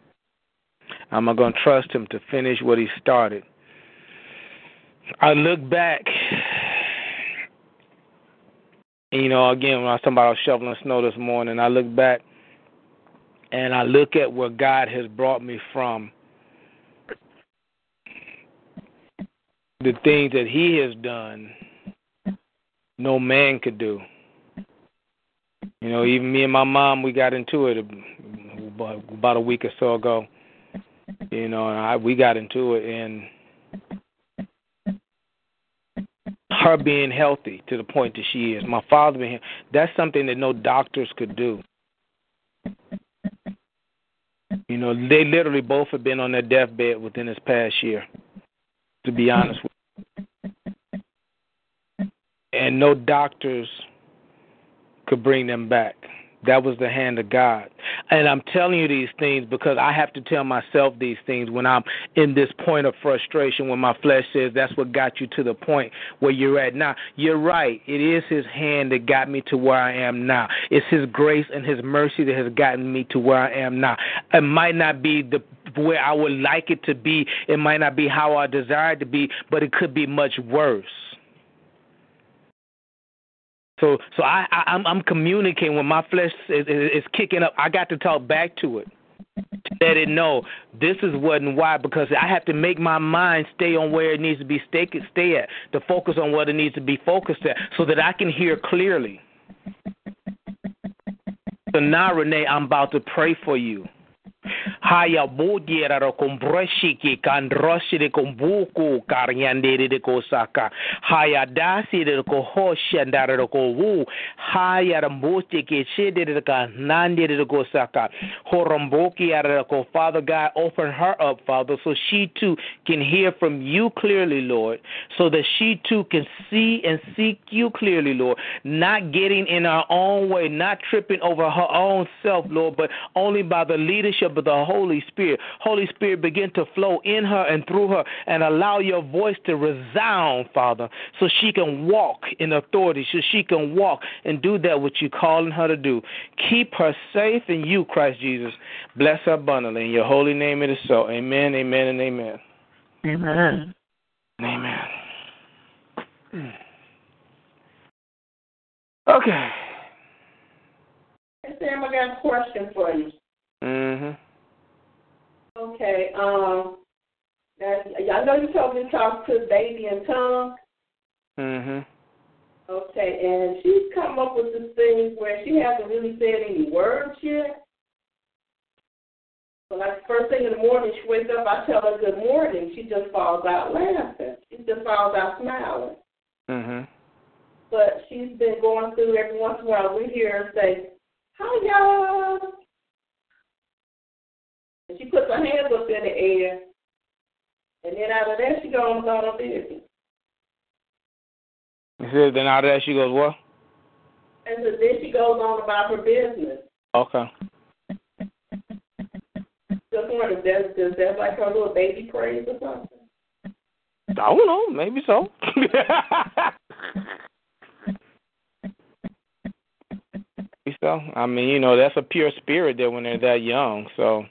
I'm 1.11 1.25
going 1.35 1.53
to 1.53 1.59
trust 1.63 1.91
him 1.91 2.07
to 2.11 2.19
finish 2.31 2.61
what 2.61 2.77
he 2.77 2.87
started? 2.99 3.43
I 5.19 5.33
look 5.33 5.69
back 5.69 6.01
you 9.13 9.29
know, 9.29 9.51
again, 9.51 9.77
when 9.77 9.89
I 9.89 9.93
was 9.93 10.01
talking 10.01 10.13
about 10.13 10.37
shoveling 10.43 10.75
snow 10.81 11.03
this 11.03 11.17
morning, 11.19 11.59
I 11.59 11.67
look 11.67 11.95
back 11.95 12.21
and 13.51 13.71
I 13.71 13.83
look 13.83 14.15
at 14.15 14.33
where 14.33 14.49
God 14.49 14.87
has 14.89 15.05
brought 15.05 15.43
me 15.43 15.59
from. 15.71 16.11
The 19.81 19.93
things 20.03 20.31
that 20.31 20.47
He 20.49 20.77
has 20.77 20.95
done, 21.03 21.51
no 22.97 23.19
man 23.19 23.59
could 23.59 23.77
do. 23.77 23.99
You 25.81 25.89
know, 25.89 26.05
even 26.05 26.31
me 26.31 26.43
and 26.43 26.53
my 26.53 26.63
mom, 26.63 27.03
we 27.03 27.11
got 27.11 27.33
into 27.33 27.67
it 27.67 27.77
about 29.09 29.37
a 29.37 29.41
week 29.41 29.65
or 29.65 29.71
so 29.79 29.95
ago. 29.95 30.25
You 31.31 31.49
know, 31.49 31.67
and 31.69 31.77
I 31.77 31.97
we 31.97 32.15
got 32.15 32.37
into 32.37 32.75
it, 32.75 32.85
and 32.85 33.23
her 36.63 36.77
being 36.77 37.11
healthy 37.11 37.61
to 37.67 37.77
the 37.77 37.83
point 37.83 38.15
that 38.15 38.23
she 38.31 38.53
is, 38.53 38.63
my 38.65 38.81
father 38.89 39.19
being, 39.19 39.39
that's 39.73 39.95
something 39.97 40.25
that 40.27 40.37
no 40.37 40.53
doctors 40.53 41.09
could 41.17 41.35
do. 41.35 41.61
You 44.69 44.77
know, 44.77 44.93
they 44.93 45.25
literally 45.25 45.61
both 45.61 45.89
have 45.89 46.03
been 46.03 46.19
on 46.19 46.31
their 46.31 46.41
deathbed 46.41 47.01
within 47.01 47.25
this 47.25 47.39
past 47.45 47.75
year. 47.83 48.05
To 49.05 49.11
be 49.11 49.29
honest 49.29 49.59
with 49.63 49.71
you. 50.17 50.25
And 52.53 52.79
no 52.79 52.93
doctors 52.93 53.67
could 55.07 55.23
bring 55.23 55.47
them 55.47 55.67
back. 55.67 55.95
That 56.45 56.63
was 56.63 56.77
the 56.77 56.89
hand 56.89 57.19
of 57.19 57.29
God. 57.29 57.69
And 58.09 58.27
I'm 58.27 58.41
telling 58.51 58.79
you 58.79 58.87
these 58.87 59.07
things 59.17 59.47
because 59.49 59.77
I 59.79 59.93
have 59.93 60.11
to 60.13 60.21
tell 60.21 60.43
myself 60.43 60.93
these 60.99 61.17
things 61.25 61.49
when 61.49 61.65
I'm 61.65 61.83
in 62.15 62.35
this 62.35 62.49
point 62.65 62.85
of 62.85 62.93
frustration, 63.01 63.69
when 63.69 63.79
my 63.79 63.97
flesh 64.01 64.25
says 64.33 64.51
that's 64.53 64.75
what 64.75 64.91
got 64.91 65.21
you 65.21 65.27
to 65.27 65.43
the 65.43 65.53
point 65.53 65.93
where 66.19 66.31
you're 66.31 66.59
at 66.59 66.75
now. 66.75 66.95
You're 67.15 67.37
right. 67.37 67.81
It 67.87 68.01
is 68.01 68.23
His 68.27 68.45
hand 68.45 68.91
that 68.91 69.05
got 69.05 69.29
me 69.29 69.41
to 69.47 69.57
where 69.57 69.79
I 69.79 69.95
am 69.95 70.27
now. 70.27 70.49
It's 70.69 70.85
His 70.89 71.05
grace 71.11 71.45
and 71.53 71.65
His 71.65 71.81
mercy 71.81 72.25
that 72.25 72.35
has 72.35 72.51
gotten 72.53 72.91
me 72.91 73.05
to 73.11 73.19
where 73.19 73.39
I 73.39 73.51
am 73.53 73.79
now. 73.79 73.95
It 74.33 74.41
might 74.41 74.75
not 74.75 75.01
be 75.01 75.21
the 75.21 75.41
where 75.75 76.03
I 76.03 76.11
would 76.11 76.33
like 76.33 76.69
it 76.69 76.83
to 76.83 76.93
be, 76.93 77.25
it 77.47 77.57
might 77.57 77.77
not 77.77 77.95
be 77.95 78.07
how 78.07 78.37
I 78.37 78.45
desire 78.45 78.91
it 78.91 78.99
to 78.99 79.07
be, 79.07 79.29
but 79.49 79.63
it 79.63 79.71
could 79.71 79.91
be 79.91 80.05
much 80.05 80.37
worse. 80.37 80.85
So 83.79 83.97
so 84.15 84.23
I, 84.23 84.45
I 84.51 84.63
I'm 84.67 84.85
I'm 84.85 85.01
communicating 85.01 85.75
when 85.75 85.85
my 85.85 86.05
flesh 86.09 86.31
is, 86.49 86.67
is, 86.67 86.91
is 86.97 87.03
kicking 87.13 87.43
up. 87.43 87.53
I 87.57 87.69
got 87.69 87.89
to 87.89 87.97
talk 87.97 88.27
back 88.27 88.55
to 88.57 88.79
it 88.79 88.87
let 89.81 89.97
it 89.97 90.09
know 90.09 90.43
this 90.79 90.97
is 91.01 91.15
what 91.15 91.41
and 91.41 91.57
why 91.57 91.77
because 91.77 92.07
I 92.19 92.27
have 92.27 92.45
to 92.45 92.53
make 92.53 92.79
my 92.79 92.97
mind 92.97 93.47
stay 93.55 93.75
on 93.75 93.91
where 93.91 94.13
it 94.13 94.19
needs 94.19 94.39
to 94.39 94.45
be 94.45 94.61
stay 94.67 94.87
stay 95.11 95.37
at 95.37 95.49
to 95.71 95.79
focus 95.87 96.15
on 96.21 96.31
what 96.31 96.49
it 96.49 96.53
needs 96.53 96.75
to 96.75 96.81
be 96.81 96.99
focused 97.05 97.45
at 97.45 97.57
so 97.77 97.85
that 97.85 97.99
I 97.99 98.13
can 98.13 98.31
hear 98.31 98.57
clearly. 98.57 99.19
So 101.73 101.79
now 101.79 102.13
Renee, 102.13 102.45
I'm 102.45 102.65
about 102.65 102.91
to 102.91 102.99
pray 102.99 103.35
for 103.43 103.57
you. 103.57 103.87
Haya 104.83 105.27
bodiera 105.27 105.99
ro 105.99 106.11
kombrashi 106.11 106.99
ki 106.99 107.17
kan 107.23 107.49
roshi 107.49 107.97
de 107.99 108.09
kombuku 108.09 109.01
karyande 109.07 109.89
de 109.89 109.99
ko 109.99 110.21
saka 110.29 110.69
haya 111.01 111.45
dasi 111.45 112.03
de 112.03 112.21
ko 112.23 112.43
hoshanda 112.53 113.25
ro 113.37 113.47
ko 113.47 113.71
wu 113.71 114.05
haya 114.35 115.01
rambote 115.01 115.63
ke 115.63 115.85
shede 115.95 116.25
de 116.25 116.41
ka 116.41 116.67
nande 116.77 117.27
de 117.27 117.45
ko 117.45 117.63
saka 117.71 118.09
horomboki 118.51 119.31
ara 119.33 119.63
ko 119.63 119.85
father 119.93 120.21
god 120.21 120.51
open 120.55 120.91
her 120.91 121.15
up 121.21 121.39
father 121.47 121.77
so 121.83 121.95
she 122.09 122.27
too 122.39 122.55
can 122.85 123.01
hear 123.01 123.31
from 123.39 123.61
you 123.61 123.89
clearly 123.97 124.41
lord. 124.41 124.79
So 125.17 125.29
that 125.29 125.43
she 125.57 125.81
too 125.87 126.03
can 126.11 126.25
see 126.49 126.81
and 126.85 126.99
seek 127.15 127.39
you 127.49 127.69
clearly 127.69 128.13
lord. 128.13 128.37
Not 128.63 129.11
getting 129.11 129.47
in 129.47 129.63
her 129.63 129.83
own 129.89 130.29
way 130.29 130.47
not 130.49 130.79
tripping 130.89 131.21
over 131.21 131.49
her 131.49 131.71
own 131.71 132.07
self 132.21 132.45
lord 132.49 132.75
but 132.75 132.89
only 133.15 133.43
by 133.43 133.63
the 133.63 133.77
leadership 133.77 134.35
of 134.37 134.45
the 134.45 134.51
Holy 134.51 134.72
Spirit. 135.07 135.39
Holy 135.59 135.87
Spirit, 135.87 136.21
begin 136.21 136.51
to 136.53 136.65
flow 136.73 136.99
in 137.03 137.23
her 137.23 137.43
and 137.43 137.65
through 137.67 137.89
her 137.89 138.03
and 138.27 138.43
allow 138.43 138.79
your 138.79 139.01
voice 139.01 139.37
to 139.45 139.55
resound, 139.55 140.49
Father, 140.53 140.89
so 141.19 141.27
she 141.41 141.51
can 141.51 141.87
walk 141.87 142.21
in 142.39 142.53
authority, 142.53 143.05
so 143.11 143.19
she 143.31 143.43
can 143.43 143.75
walk 143.75 144.01
and 144.25 144.41
do 144.41 144.57
that 144.59 144.81
which 144.81 144.97
you're 145.01 145.09
calling 145.09 145.51
her 145.51 145.67
to 145.67 145.77
do. 145.77 146.01
Keep 146.49 146.73
her 146.75 146.95
safe 147.13 147.43
in 147.47 147.65
you, 147.65 147.85
Christ 147.85 148.19
Jesus. 148.19 148.53
Bless 148.95 149.19
her 149.25 149.33
abundantly. 149.33 149.85
In 149.85 149.91
your 149.91 150.05
holy 150.05 150.33
name 150.33 150.61
it 150.61 150.69
is 150.69 150.77
so. 150.87 151.09
Amen, 151.09 151.55
amen, 151.55 151.87
and 151.87 152.01
amen. 152.01 152.39
Amen. 153.05 153.73
Amen. 154.41 154.79
Okay. 159.07 159.49
Hey, 161.45 161.53
Sam, 161.59 161.83
I 161.83 161.91
got 161.91 162.17
a 162.17 162.21
question 162.21 162.69
for 162.73 162.91
you. 162.91 163.11
Mhm. 163.61 164.17
Okay. 165.57 166.11
Um. 166.15 166.77
I 167.61 168.23
know 168.25 168.35
you 168.35 168.51
told 168.51 168.75
me 168.75 168.83
to 168.83 168.89
talk 168.89 169.25
to 169.27 169.45
baby 169.49 169.85
in 169.85 170.05
tongue. 170.05 170.55
Mhm. 171.39 171.85
Okay, 172.69 173.19
and 173.25 173.61
she's 173.61 173.93
come 173.93 174.17
up 174.19 174.35
with 174.35 174.53
this 174.53 174.75
thing 174.75 175.15
where 175.17 175.43
she 175.45 175.57
hasn't 175.57 175.89
really 175.89 176.17
said 176.17 176.41
any 176.49 176.69
words 176.71 177.17
yet. 177.21 177.63
So 179.69 179.77
like 179.77 180.05
first 180.07 180.29
thing 180.29 180.45
in 180.45 180.51
the 180.51 180.57
morning, 180.57 180.91
she 181.01 181.07
wakes 181.07 181.29
up, 181.29 181.45
I 181.47 181.65
tell 181.65 181.81
her 181.81 181.97
good 181.99 182.17
morning. 182.17 182.71
She 182.75 182.83
just 182.83 183.11
falls 183.11 183.45
out 183.45 183.73
laughing. 183.73 184.37
She 184.49 184.57
just 184.63 184.83
falls 184.83 185.15
out 185.15 185.39
smiling. 185.41 185.95
Mhm. 186.49 186.87
But 187.69 188.05
she's 188.09 188.37
been 188.37 188.59
going 188.61 188.95
through 188.95 189.17
every 189.17 189.39
once 189.39 189.59
in 189.59 189.67
a 189.67 189.69
while. 189.69 189.95
We 189.95 190.07
hear 190.07 190.31
her 190.31 190.51
say, 190.53 190.91
"Hi, 191.37 191.65
y'all," 191.65 192.53
and 194.93 194.99
she 194.99 195.09
puts 195.09 195.27
her 195.27 195.37
hands 195.37 195.73
up 195.73 195.87
in 195.89 196.03
the 196.03 196.09
air, 196.09 196.59
and 197.83 197.97
then 197.97 198.11
out 198.11 198.31
of 198.31 198.37
that 198.37 198.61
she 198.61 198.69
goes 198.69 199.03
on 199.03 199.23
her 199.23 199.37
business. 199.37 199.81
He 201.99 202.05
said, 202.11 202.33
then 202.35 202.47
out 202.47 202.65
of 202.65 202.71
that 202.71 202.81
she 202.85 202.93
goes, 202.93 203.11
what? 203.11 203.35
And 204.45 204.57
so 204.63 204.71
then 204.71 205.01
she 205.01 205.11
goes 205.11 205.39
on 205.39 205.63
about 205.63 205.89
her 205.89 205.97
business. 205.97 206.59
Okay. 206.95 207.31
Just 209.91 210.07
wondering, 210.09 210.43
does 210.43 210.75
does 210.77 210.93
that 210.97 211.17
like 211.17 211.37
her 211.37 211.47
little 211.47 211.73
baby 211.73 212.09
praise 212.11 212.47
or 212.47 212.59
something? 212.59 212.99
I 214.09 214.13
don't 214.13 214.45
know. 214.45 214.67
Maybe 214.69 215.01
so. 215.07 215.29
Maybe 220.65 220.77
so. 220.81 220.99
I 221.15 221.25
mean, 221.25 221.49
you 221.49 221.59
know, 221.59 221.77
that's 221.77 221.97
a 221.97 222.01
pure 222.01 222.31
spirit 222.37 222.77
there 222.77 222.91
when 222.91 223.03
they're 223.03 223.17
that 223.19 223.41
young. 223.41 223.87
So. 223.95 224.25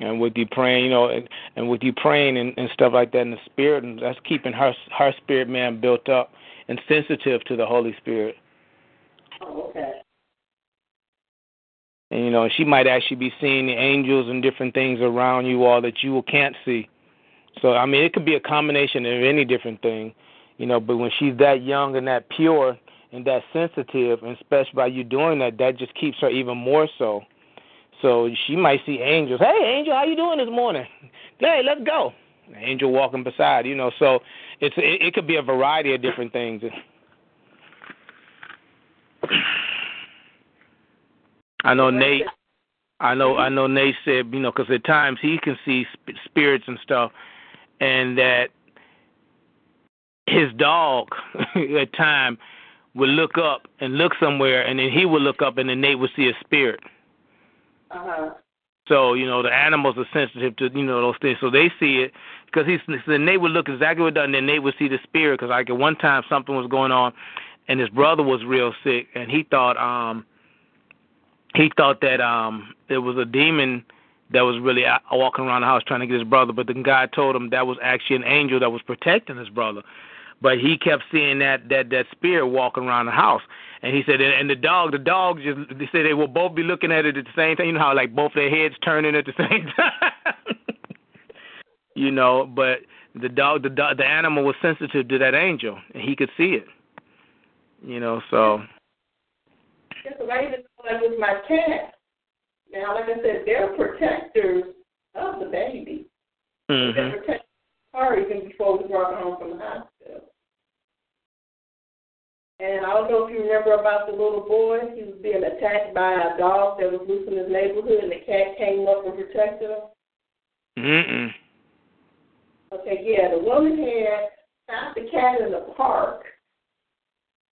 And 0.00 0.20
with 0.20 0.32
you 0.36 0.46
praying, 0.50 0.84
you 0.84 0.90
know, 0.90 1.08
and, 1.10 1.28
and 1.54 1.68
with 1.68 1.82
you 1.82 1.92
praying 1.92 2.36
and, 2.36 2.54
and 2.56 2.68
stuff 2.74 2.92
like 2.92 3.12
that 3.12 3.20
in 3.20 3.30
the 3.30 3.36
spirit, 3.46 3.84
and 3.84 4.00
that's 4.00 4.18
keeping 4.24 4.52
her 4.52 4.74
her 4.98 5.12
spirit 5.18 5.48
man 5.48 5.80
built 5.80 6.08
up 6.08 6.32
and 6.68 6.80
sensitive 6.88 7.44
to 7.44 7.56
the 7.56 7.64
Holy 7.66 7.94
Spirit. 7.98 8.34
Oh, 9.42 9.68
okay. 9.70 9.92
And 12.10 12.24
you 12.24 12.30
know, 12.30 12.48
she 12.48 12.64
might 12.64 12.86
actually 12.86 13.16
be 13.16 13.32
seeing 13.40 13.66
the 13.66 13.74
angels 13.74 14.28
and 14.28 14.42
different 14.42 14.74
things 14.74 15.00
around 15.00 15.46
you 15.46 15.64
all 15.64 15.80
that 15.82 16.02
you 16.02 16.22
can't 16.28 16.56
see. 16.64 16.88
So 17.60 17.74
I 17.74 17.86
mean, 17.86 18.02
it 18.02 18.12
could 18.12 18.24
be 18.24 18.34
a 18.34 18.40
combination 18.40 19.06
of 19.06 19.22
any 19.22 19.44
different 19.44 19.80
thing, 19.82 20.14
you 20.58 20.66
know. 20.66 20.80
But 20.80 20.96
when 20.96 21.10
she's 21.18 21.36
that 21.38 21.62
young 21.62 21.96
and 21.96 22.06
that 22.08 22.28
pure 22.28 22.76
and 23.12 23.24
that 23.26 23.42
sensitive, 23.52 24.22
and 24.22 24.36
especially 24.36 24.72
by 24.74 24.86
you 24.86 25.04
doing 25.04 25.38
that, 25.40 25.58
that 25.58 25.76
just 25.78 25.94
keeps 25.94 26.18
her 26.20 26.30
even 26.30 26.56
more 26.56 26.88
so. 26.98 27.22
So 28.00 28.30
she 28.46 28.56
might 28.56 28.80
see 28.84 28.98
angels. 28.98 29.40
Hey, 29.40 29.76
angel, 29.78 29.94
how 29.94 30.04
you 30.04 30.16
doing 30.16 30.38
this 30.38 30.48
morning? 30.50 30.86
Hey, 31.38 31.62
let's 31.64 31.82
go. 31.84 32.12
Angel 32.56 32.90
walking 32.90 33.22
beside, 33.22 33.66
you 33.66 33.76
know. 33.76 33.92
So 33.98 34.20
it's 34.60 34.74
it, 34.76 35.02
it 35.02 35.14
could 35.14 35.26
be 35.26 35.36
a 35.36 35.42
variety 35.42 35.94
of 35.94 36.02
different 36.02 36.32
things. 36.32 36.62
I 41.64 41.74
know 41.74 41.90
Nate. 41.90 42.24
I 42.98 43.14
know 43.14 43.36
I 43.36 43.48
know 43.48 43.68
Nate 43.68 43.94
said 44.04 44.32
you 44.32 44.40
know 44.40 44.50
because 44.50 44.70
at 44.72 44.84
times 44.84 45.18
he 45.22 45.38
can 45.38 45.56
see 45.64 45.86
sp- 45.94 46.18
spirits 46.24 46.64
and 46.66 46.78
stuff, 46.82 47.12
and 47.80 48.18
that 48.18 48.48
his 50.26 50.52
dog 50.56 51.08
at 51.54 51.92
time 51.94 52.36
would 52.94 53.08
look 53.08 53.38
up 53.38 53.68
and 53.80 53.96
look 53.96 54.12
somewhere, 54.20 54.66
and 54.66 54.78
then 54.78 54.90
he 54.90 55.04
would 55.04 55.22
look 55.22 55.42
up, 55.42 55.58
and 55.58 55.68
then 55.68 55.80
Nate 55.80 55.98
would 55.98 56.10
see 56.14 56.28
a 56.28 56.34
spirit. 56.40 56.80
Uh-huh. 57.90 58.30
So 58.88 59.14
you 59.14 59.26
know 59.26 59.42
the 59.42 59.52
animals 59.52 59.96
are 59.96 60.06
sensitive 60.12 60.56
to 60.56 60.70
you 60.74 60.84
know 60.84 61.00
those 61.00 61.16
things, 61.22 61.38
so 61.40 61.50
they 61.50 61.72
see 61.78 61.98
it 61.98 62.12
because 62.46 62.66
he's 62.66 62.80
then 63.06 63.24
Nate 63.24 63.40
would 63.40 63.52
look 63.52 63.68
exactly 63.68 64.04
what 64.04 64.14
done, 64.14 64.26
and 64.26 64.34
then 64.34 64.46
Nate 64.46 64.62
would 64.62 64.74
see 64.78 64.88
the 64.88 64.98
spirit 65.04 65.38
because 65.38 65.50
like 65.50 65.70
at 65.70 65.78
one 65.78 65.96
time 65.96 66.24
something 66.28 66.54
was 66.56 66.66
going 66.66 66.90
on, 66.90 67.12
and 67.68 67.78
his 67.78 67.88
brother 67.90 68.22
was 68.22 68.44
real 68.44 68.74
sick, 68.82 69.06
and 69.14 69.30
he 69.30 69.44
thought 69.44 69.76
um 69.76 70.26
he 71.54 71.70
thought 71.76 72.00
that 72.00 72.20
um 72.20 72.74
there 72.88 73.00
was 73.00 73.16
a 73.16 73.24
demon 73.24 73.84
that 74.32 74.42
was 74.42 74.58
really 74.58 74.84
walking 75.12 75.44
around 75.44 75.60
the 75.60 75.66
house 75.66 75.82
trying 75.86 76.00
to 76.00 76.06
get 76.06 76.18
his 76.18 76.28
brother. 76.28 76.52
But 76.52 76.66
then 76.66 76.82
God 76.82 77.12
told 77.12 77.36
him 77.36 77.50
that 77.50 77.66
was 77.66 77.78
actually 77.82 78.16
an 78.16 78.24
angel 78.24 78.58
that 78.60 78.70
was 78.72 78.82
protecting 78.82 79.36
his 79.36 79.48
brother. 79.48 79.82
But 80.42 80.58
he 80.58 80.76
kept 80.76 81.04
seeing 81.12 81.38
that 81.38 81.68
that 81.68 81.90
that 81.90 82.06
spirit 82.10 82.48
walking 82.48 82.84
around 82.84 83.06
the 83.06 83.12
house. 83.12 83.42
And 83.82 83.96
he 83.96 84.02
said, 84.06 84.20
and 84.20 84.48
the 84.48 84.54
dog, 84.54 84.92
the 84.92 84.98
dog 84.98 85.38
just 85.42 85.58
they 85.78 85.88
said 85.90 86.04
they 86.04 86.14
will 86.14 86.28
both 86.28 86.54
be 86.54 86.62
looking 86.62 86.92
at 86.92 87.06
it 87.06 87.16
at 87.16 87.24
the 87.24 87.30
same 87.34 87.56
time. 87.56 87.66
You 87.66 87.72
know 87.72 87.80
how 87.80 87.94
like 87.94 88.14
both 88.14 88.32
their 88.34 88.50
heads 88.50 88.74
turning 88.84 89.16
at 89.16 89.24
the 89.24 89.32
same 89.38 89.66
time. 89.76 90.56
you 91.96 92.10
know, 92.10 92.46
but 92.46 92.80
the 93.14 93.28
dog, 93.28 93.62
the 93.62 93.70
dog, 93.70 93.98
the 93.98 94.04
animal 94.04 94.44
was 94.44 94.56
sensitive 94.62 95.08
to 95.08 95.18
that 95.18 95.34
angel, 95.34 95.78
and 95.94 96.02
he 96.02 96.16
could 96.16 96.30
see 96.36 96.54
it. 96.54 96.66
You 97.84 98.00
know, 98.00 98.20
so. 98.30 98.62
Yes, 100.04 100.14
I 100.18 100.40
even 100.42 100.50
know 100.50 100.84
that 100.84 101.00
was 101.00 101.16
my 101.18 101.40
cat. 101.46 101.94
Now, 102.72 102.94
like 102.94 103.04
I 103.04 103.16
said, 103.22 103.42
they're 103.44 103.76
protectors 103.76 104.64
of 105.14 105.40
the 105.40 105.46
baby. 105.46 106.06
Mm-hmm. 106.70 107.00
They 107.00 107.18
protect 107.18 107.44
her 107.94 108.18
even 108.18 108.48
before 108.48 108.78
we 108.78 108.88
brought 108.88 109.14
her 109.14 109.20
home 109.20 109.36
from 109.38 109.58
the 109.58 109.64
hospital. 109.64 110.31
And 112.62 112.86
I 112.86 112.94
don't 112.94 113.10
know 113.10 113.26
if 113.26 113.32
you 113.34 113.42
remember 113.42 113.74
about 113.74 114.06
the 114.06 114.12
little 114.12 114.46
boy. 114.46 114.78
He 114.94 115.02
was 115.02 115.18
being 115.20 115.42
attacked 115.42 115.92
by 115.94 116.14
a 116.14 116.38
dog 116.38 116.78
that 116.78 116.92
was 116.92 117.02
loose 117.08 117.26
in 117.26 117.36
his 117.36 117.50
neighborhood, 117.50 118.04
and 118.04 118.12
the 118.12 118.22
cat 118.22 118.56
came 118.56 118.86
up 118.86 119.04
and 119.04 119.18
protected 119.18 119.70
him. 119.70 119.82
Mm-mm. 120.78 121.28
Okay, 122.72 123.02
yeah, 123.02 123.34
the 123.34 123.42
woman 123.42 123.76
had 123.76 124.30
found 124.70 124.94
the 124.94 125.10
cat 125.10 125.40
in 125.40 125.50
the 125.50 125.74
park, 125.76 126.22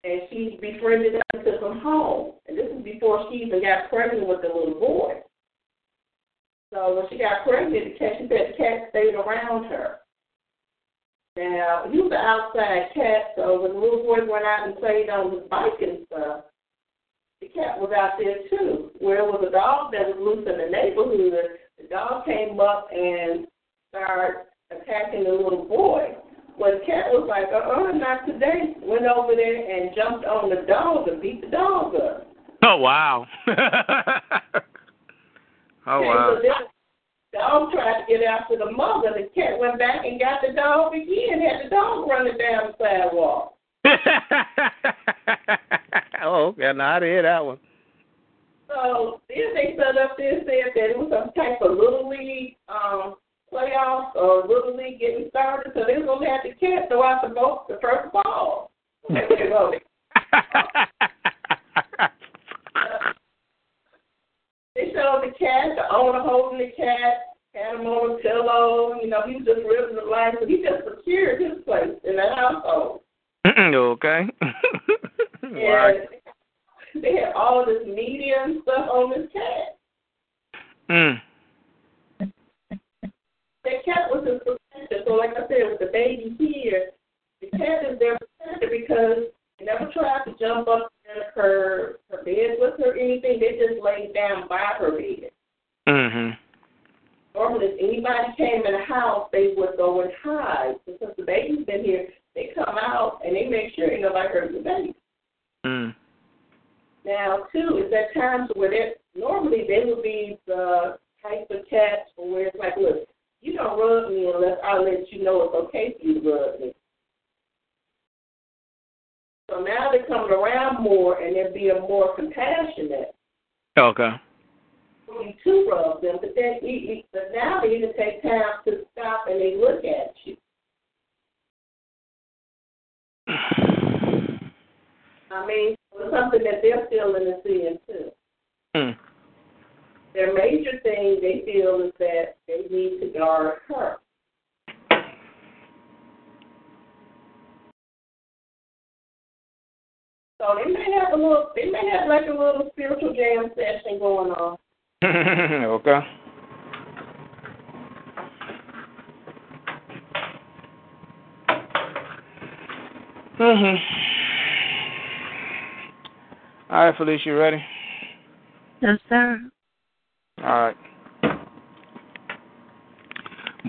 and 0.04 0.22
she 0.30 0.58
befriended 0.60 1.14
him 1.14 1.22
and 1.34 1.44
took 1.44 1.60
him 1.60 1.80
home. 1.80 2.34
And 2.46 2.56
this 2.56 2.70
is 2.70 2.84
before 2.84 3.26
she 3.28 3.38
even 3.38 3.62
got 3.62 3.90
pregnant 3.90 4.28
with 4.28 4.42
the 4.42 4.48
little 4.48 4.78
boy. 4.78 5.14
So 6.72 6.94
when 6.94 7.10
she 7.10 7.18
got 7.18 7.42
pregnant, 7.42 7.94
the 7.94 7.98
cat, 7.98 8.12
she 8.20 8.28
said 8.28 8.54
the 8.54 8.56
cat 8.56 8.86
stayed 8.90 9.14
around 9.18 9.64
her. 9.64 9.99
Now, 11.36 11.84
he 11.90 11.98
was 11.98 12.10
an 12.10 12.18
outside 12.18 12.90
cat, 12.92 13.32
so 13.36 13.62
when 13.62 13.72
the 13.72 13.78
little 13.78 14.02
boy 14.02 14.26
went 14.26 14.44
out 14.44 14.66
and 14.66 14.76
played 14.78 15.08
on 15.08 15.30
his 15.30 15.46
bike 15.48 15.78
and 15.80 16.06
stuff, 16.06 16.50
the 17.40 17.48
cat 17.48 17.78
was 17.78 17.92
out 17.96 18.18
there 18.18 18.44
too. 18.50 18.90
Where 18.98 19.22
it 19.22 19.30
was 19.30 19.44
a 19.46 19.50
dog 19.50 19.92
that 19.92 20.10
was 20.10 20.18
loose 20.18 20.44
in 20.44 20.58
the 20.58 20.68
neighborhood, 20.68 21.56
the 21.78 21.86
dog 21.88 22.26
came 22.26 22.58
up 22.58 22.88
and 22.92 23.46
started 23.88 24.46
attacking 24.70 25.24
the 25.24 25.30
little 25.30 25.64
boy. 25.64 26.18
Well, 26.58 26.78
the 26.78 26.84
cat 26.84 27.08
was 27.08 27.24
like, 27.30 27.48
uh-uh, 27.48 27.96
not 27.96 28.26
today. 28.26 28.76
Went 28.82 29.06
over 29.06 29.34
there 29.34 29.64
and 29.64 29.94
jumped 29.96 30.26
on 30.26 30.50
the 30.50 30.66
dog 30.66 31.08
and 31.08 31.22
beat 31.22 31.40
the 31.40 31.48
dog 31.48 31.94
up. 31.94 32.26
Oh 32.62 32.76
wow. 32.76 33.26
oh 35.86 36.02
wow. 36.02 36.36
So 36.36 36.42
the 36.42 36.52
dog 37.32 37.72
tried 37.72 38.00
to 38.00 38.06
get 38.08 38.22
after 38.22 38.56
the 38.56 38.70
mother. 38.70 39.12
The 39.14 39.28
cat 39.34 39.58
went 39.58 39.78
back 39.78 40.04
and 40.04 40.20
got 40.20 40.40
the 40.46 40.52
dog 40.54 40.94
again. 40.94 41.40
Had 41.40 41.66
the 41.66 41.70
dog 41.70 42.08
running 42.08 42.38
down 42.38 42.70
the 42.70 42.74
sidewalk. 42.78 43.56
oh, 46.22 46.46
okay. 46.46 46.72
Now 46.74 46.96
I 46.96 47.00
hear 47.00 47.22
that 47.22 47.44
one. 47.44 47.58
So 48.68 49.20
then 49.28 49.54
they 49.54 49.74
stood 49.74 49.98
up 49.98 50.16
there 50.16 50.38
and 50.38 50.46
said 50.46 50.72
that 50.74 50.90
it 50.90 50.98
was 50.98 51.10
some 51.10 51.32
type 51.34 51.60
of 51.60 51.76
little 51.76 52.08
league 52.08 52.56
um 52.68 53.16
playoffs 53.52 54.14
or 54.14 54.46
little 54.46 54.76
league 54.76 55.00
getting 55.00 55.28
started, 55.30 55.72
so 55.74 55.84
they 55.86 55.98
were 55.98 56.06
gonna 56.06 56.30
have 56.30 56.44
the 56.44 56.54
cat 56.54 56.88
throw 56.88 57.02
out 57.02 57.22
the 57.26 57.34
boat 57.34 57.66
the 57.68 57.80
first 57.82 58.12
ball. 58.12 58.70
they 64.80 64.92
showed 64.92 65.22
the 65.22 65.32
cat, 65.38 65.76
the 65.76 65.94
owner 65.94 66.20
holding 66.20 66.58
the 66.58 66.72
cat, 66.76 67.36
had 67.54 67.74
him 67.74 67.86
on 67.86 68.18
a 68.18 68.22
pillow, 68.22 69.00
you 69.00 69.08
know, 69.08 69.22
he 69.26 69.34
was 69.36 69.44
just 69.44 69.66
living 69.66 69.96
the 69.96 70.08
life, 70.08 70.34
but 70.38 70.48
he 70.48 70.62
just 70.62 70.84
secured 70.84 71.40
his 71.40 71.64
place 71.64 71.98
in 72.04 72.16
that 72.16 72.38
household. 72.38 73.00
okay. 73.46 74.22
and 75.42 75.54
they 77.02 77.14
had 77.16 77.32
all 77.34 77.66
this 77.66 77.86
media 77.86 78.36
and 78.44 78.62
stuff 78.62 78.88
on 78.88 79.10
this 79.10 79.28
cat. 79.32 79.78
Mm. 80.88 81.20
The 83.64 83.70
cat 83.84 84.08
was 84.10 84.26
his 84.26 84.40
protector. 84.42 85.04
So, 85.06 85.14
like 85.14 85.30
I 85.30 85.46
said, 85.48 85.70
with 85.70 85.80
the 85.80 85.90
baby 85.92 86.34
here, 86.38 86.90
the 87.40 87.50
cat 87.58 87.84
is 87.90 87.98
their 87.98 88.18
protector 88.18 88.68
because 88.70 89.30
they 89.58 89.66
never 89.66 89.90
tried 89.92 90.24
to 90.24 90.34
jump 90.38 90.68
up 90.68 90.90
in 91.14 91.22
her 91.34 91.98
her 92.10 92.24
bed 92.24 92.56
with 92.58 92.74
her 92.78 92.96
anything. 92.96 93.40
They 93.40 93.58
just 93.58 93.82
laid 93.82 94.14
down 94.14 94.48
by 94.48 94.58
her 94.78 94.92
bed. 94.92 95.30
Mhm. 95.88 96.36
Normally, 97.34 97.66
if 97.66 97.78
anybody 97.78 98.34
came 98.36 98.66
in 98.66 98.72
the 98.72 98.84
house, 98.84 99.28
they 99.30 99.54
would 99.56 99.76
go 99.76 100.00
and 100.00 100.12
hide. 100.22 100.76
Because 100.84 101.14
the 101.16 101.22
baby's 101.22 101.64
been 101.64 101.84
here, 101.84 102.08
they 102.34 102.52
come 102.54 102.76
out 102.76 103.20
and 103.24 103.36
they 103.36 103.46
make 103.46 103.74
sure 103.74 103.90
ain't 103.90 104.02
nobody 104.02 104.28
hurt 104.28 104.52
the 104.52 104.58
baby. 104.60 104.94
Mm. 105.64 105.94
Now, 107.04 107.46
too, 107.52 107.82
is 107.84 107.90
there 107.90 108.12
times 108.14 108.50
where 108.54 108.70
they 108.70 108.94
normally 109.14 109.66
they 109.66 109.84
would 109.84 110.02
be 110.02 110.38
the 110.46 110.98
type 111.22 111.50
of 111.50 111.68
cats 111.68 112.10
where 112.16 112.48
it's 112.48 112.56
like, 112.58 112.76
look, 112.76 113.08
you 113.40 113.54
don't 113.54 113.78
rub 113.78 114.10
me 114.10 114.30
unless 114.34 114.58
I 114.64 114.78
let 114.78 115.10
you 115.12 115.24
know 115.24 115.42
it's 115.44 115.54
okay 115.54 115.96
for 115.98 116.06
you 116.06 116.20
to 116.20 116.30
rub 116.30 116.60
me. 116.60 116.74
So 119.50 119.60
now 119.60 119.90
they're 119.90 120.06
coming 120.06 120.30
around 120.30 120.80
more 120.82 121.20
and 121.20 121.34
they're 121.34 121.52
being 121.52 121.80
more 121.80 122.14
compassionate 122.14 123.14
Okay. 123.76 124.10
to 125.44 125.68
rub 125.68 126.00
them. 126.00 126.18
But 126.20 126.34
then, 126.36 126.60
you- 126.62 127.02
but 127.12 127.32
now 127.34 127.60
they 127.60 127.74
even 127.76 127.92
take 127.94 128.22
time 128.22 128.62
to 128.64 128.86
stop 128.92 129.26
and 129.26 129.40
they 129.40 129.56
look 129.56 129.84
at 129.84 130.14
you. 130.24 130.36
I 135.32 135.46
mean, 135.46 135.76
it's 135.94 136.10
something 136.12 136.42
that 136.44 136.62
they're 136.62 136.86
feeling 136.88 137.26
and 137.26 137.42
seeing 137.42 137.78
too. 137.86 138.12
Mm. 138.76 138.98
Their 140.12 140.32
major 140.32 140.78
thing 140.80 141.20
they 141.20 141.42
feel 141.44 141.82
is 141.82 141.92
that 141.98 142.36
they 142.46 142.66
need 142.70 143.00
to 143.00 143.06
guard 143.18 143.58
her. 143.68 143.98
So 150.40 150.54
they 150.56 150.72
may 150.72 150.90
have 150.98 151.12
a 151.12 151.16
little, 151.16 151.50
they 151.54 151.70
may 151.70 151.86
have 151.92 152.08
like 152.08 152.26
a 152.26 152.30
little 152.30 152.70
spiritual 152.72 153.12
jam 153.12 153.50
session 153.54 153.98
going 153.98 154.32
on. 154.32 154.56
okay. 155.04 156.00
Mhm. 163.38 163.76
All 166.70 166.84
right, 166.86 166.96
Felicia, 166.96 167.28
you 167.28 167.36
ready? 167.36 167.62
Yes, 168.80 168.98
sir. 169.10 169.38
All 170.42 170.44
right. 170.44 170.76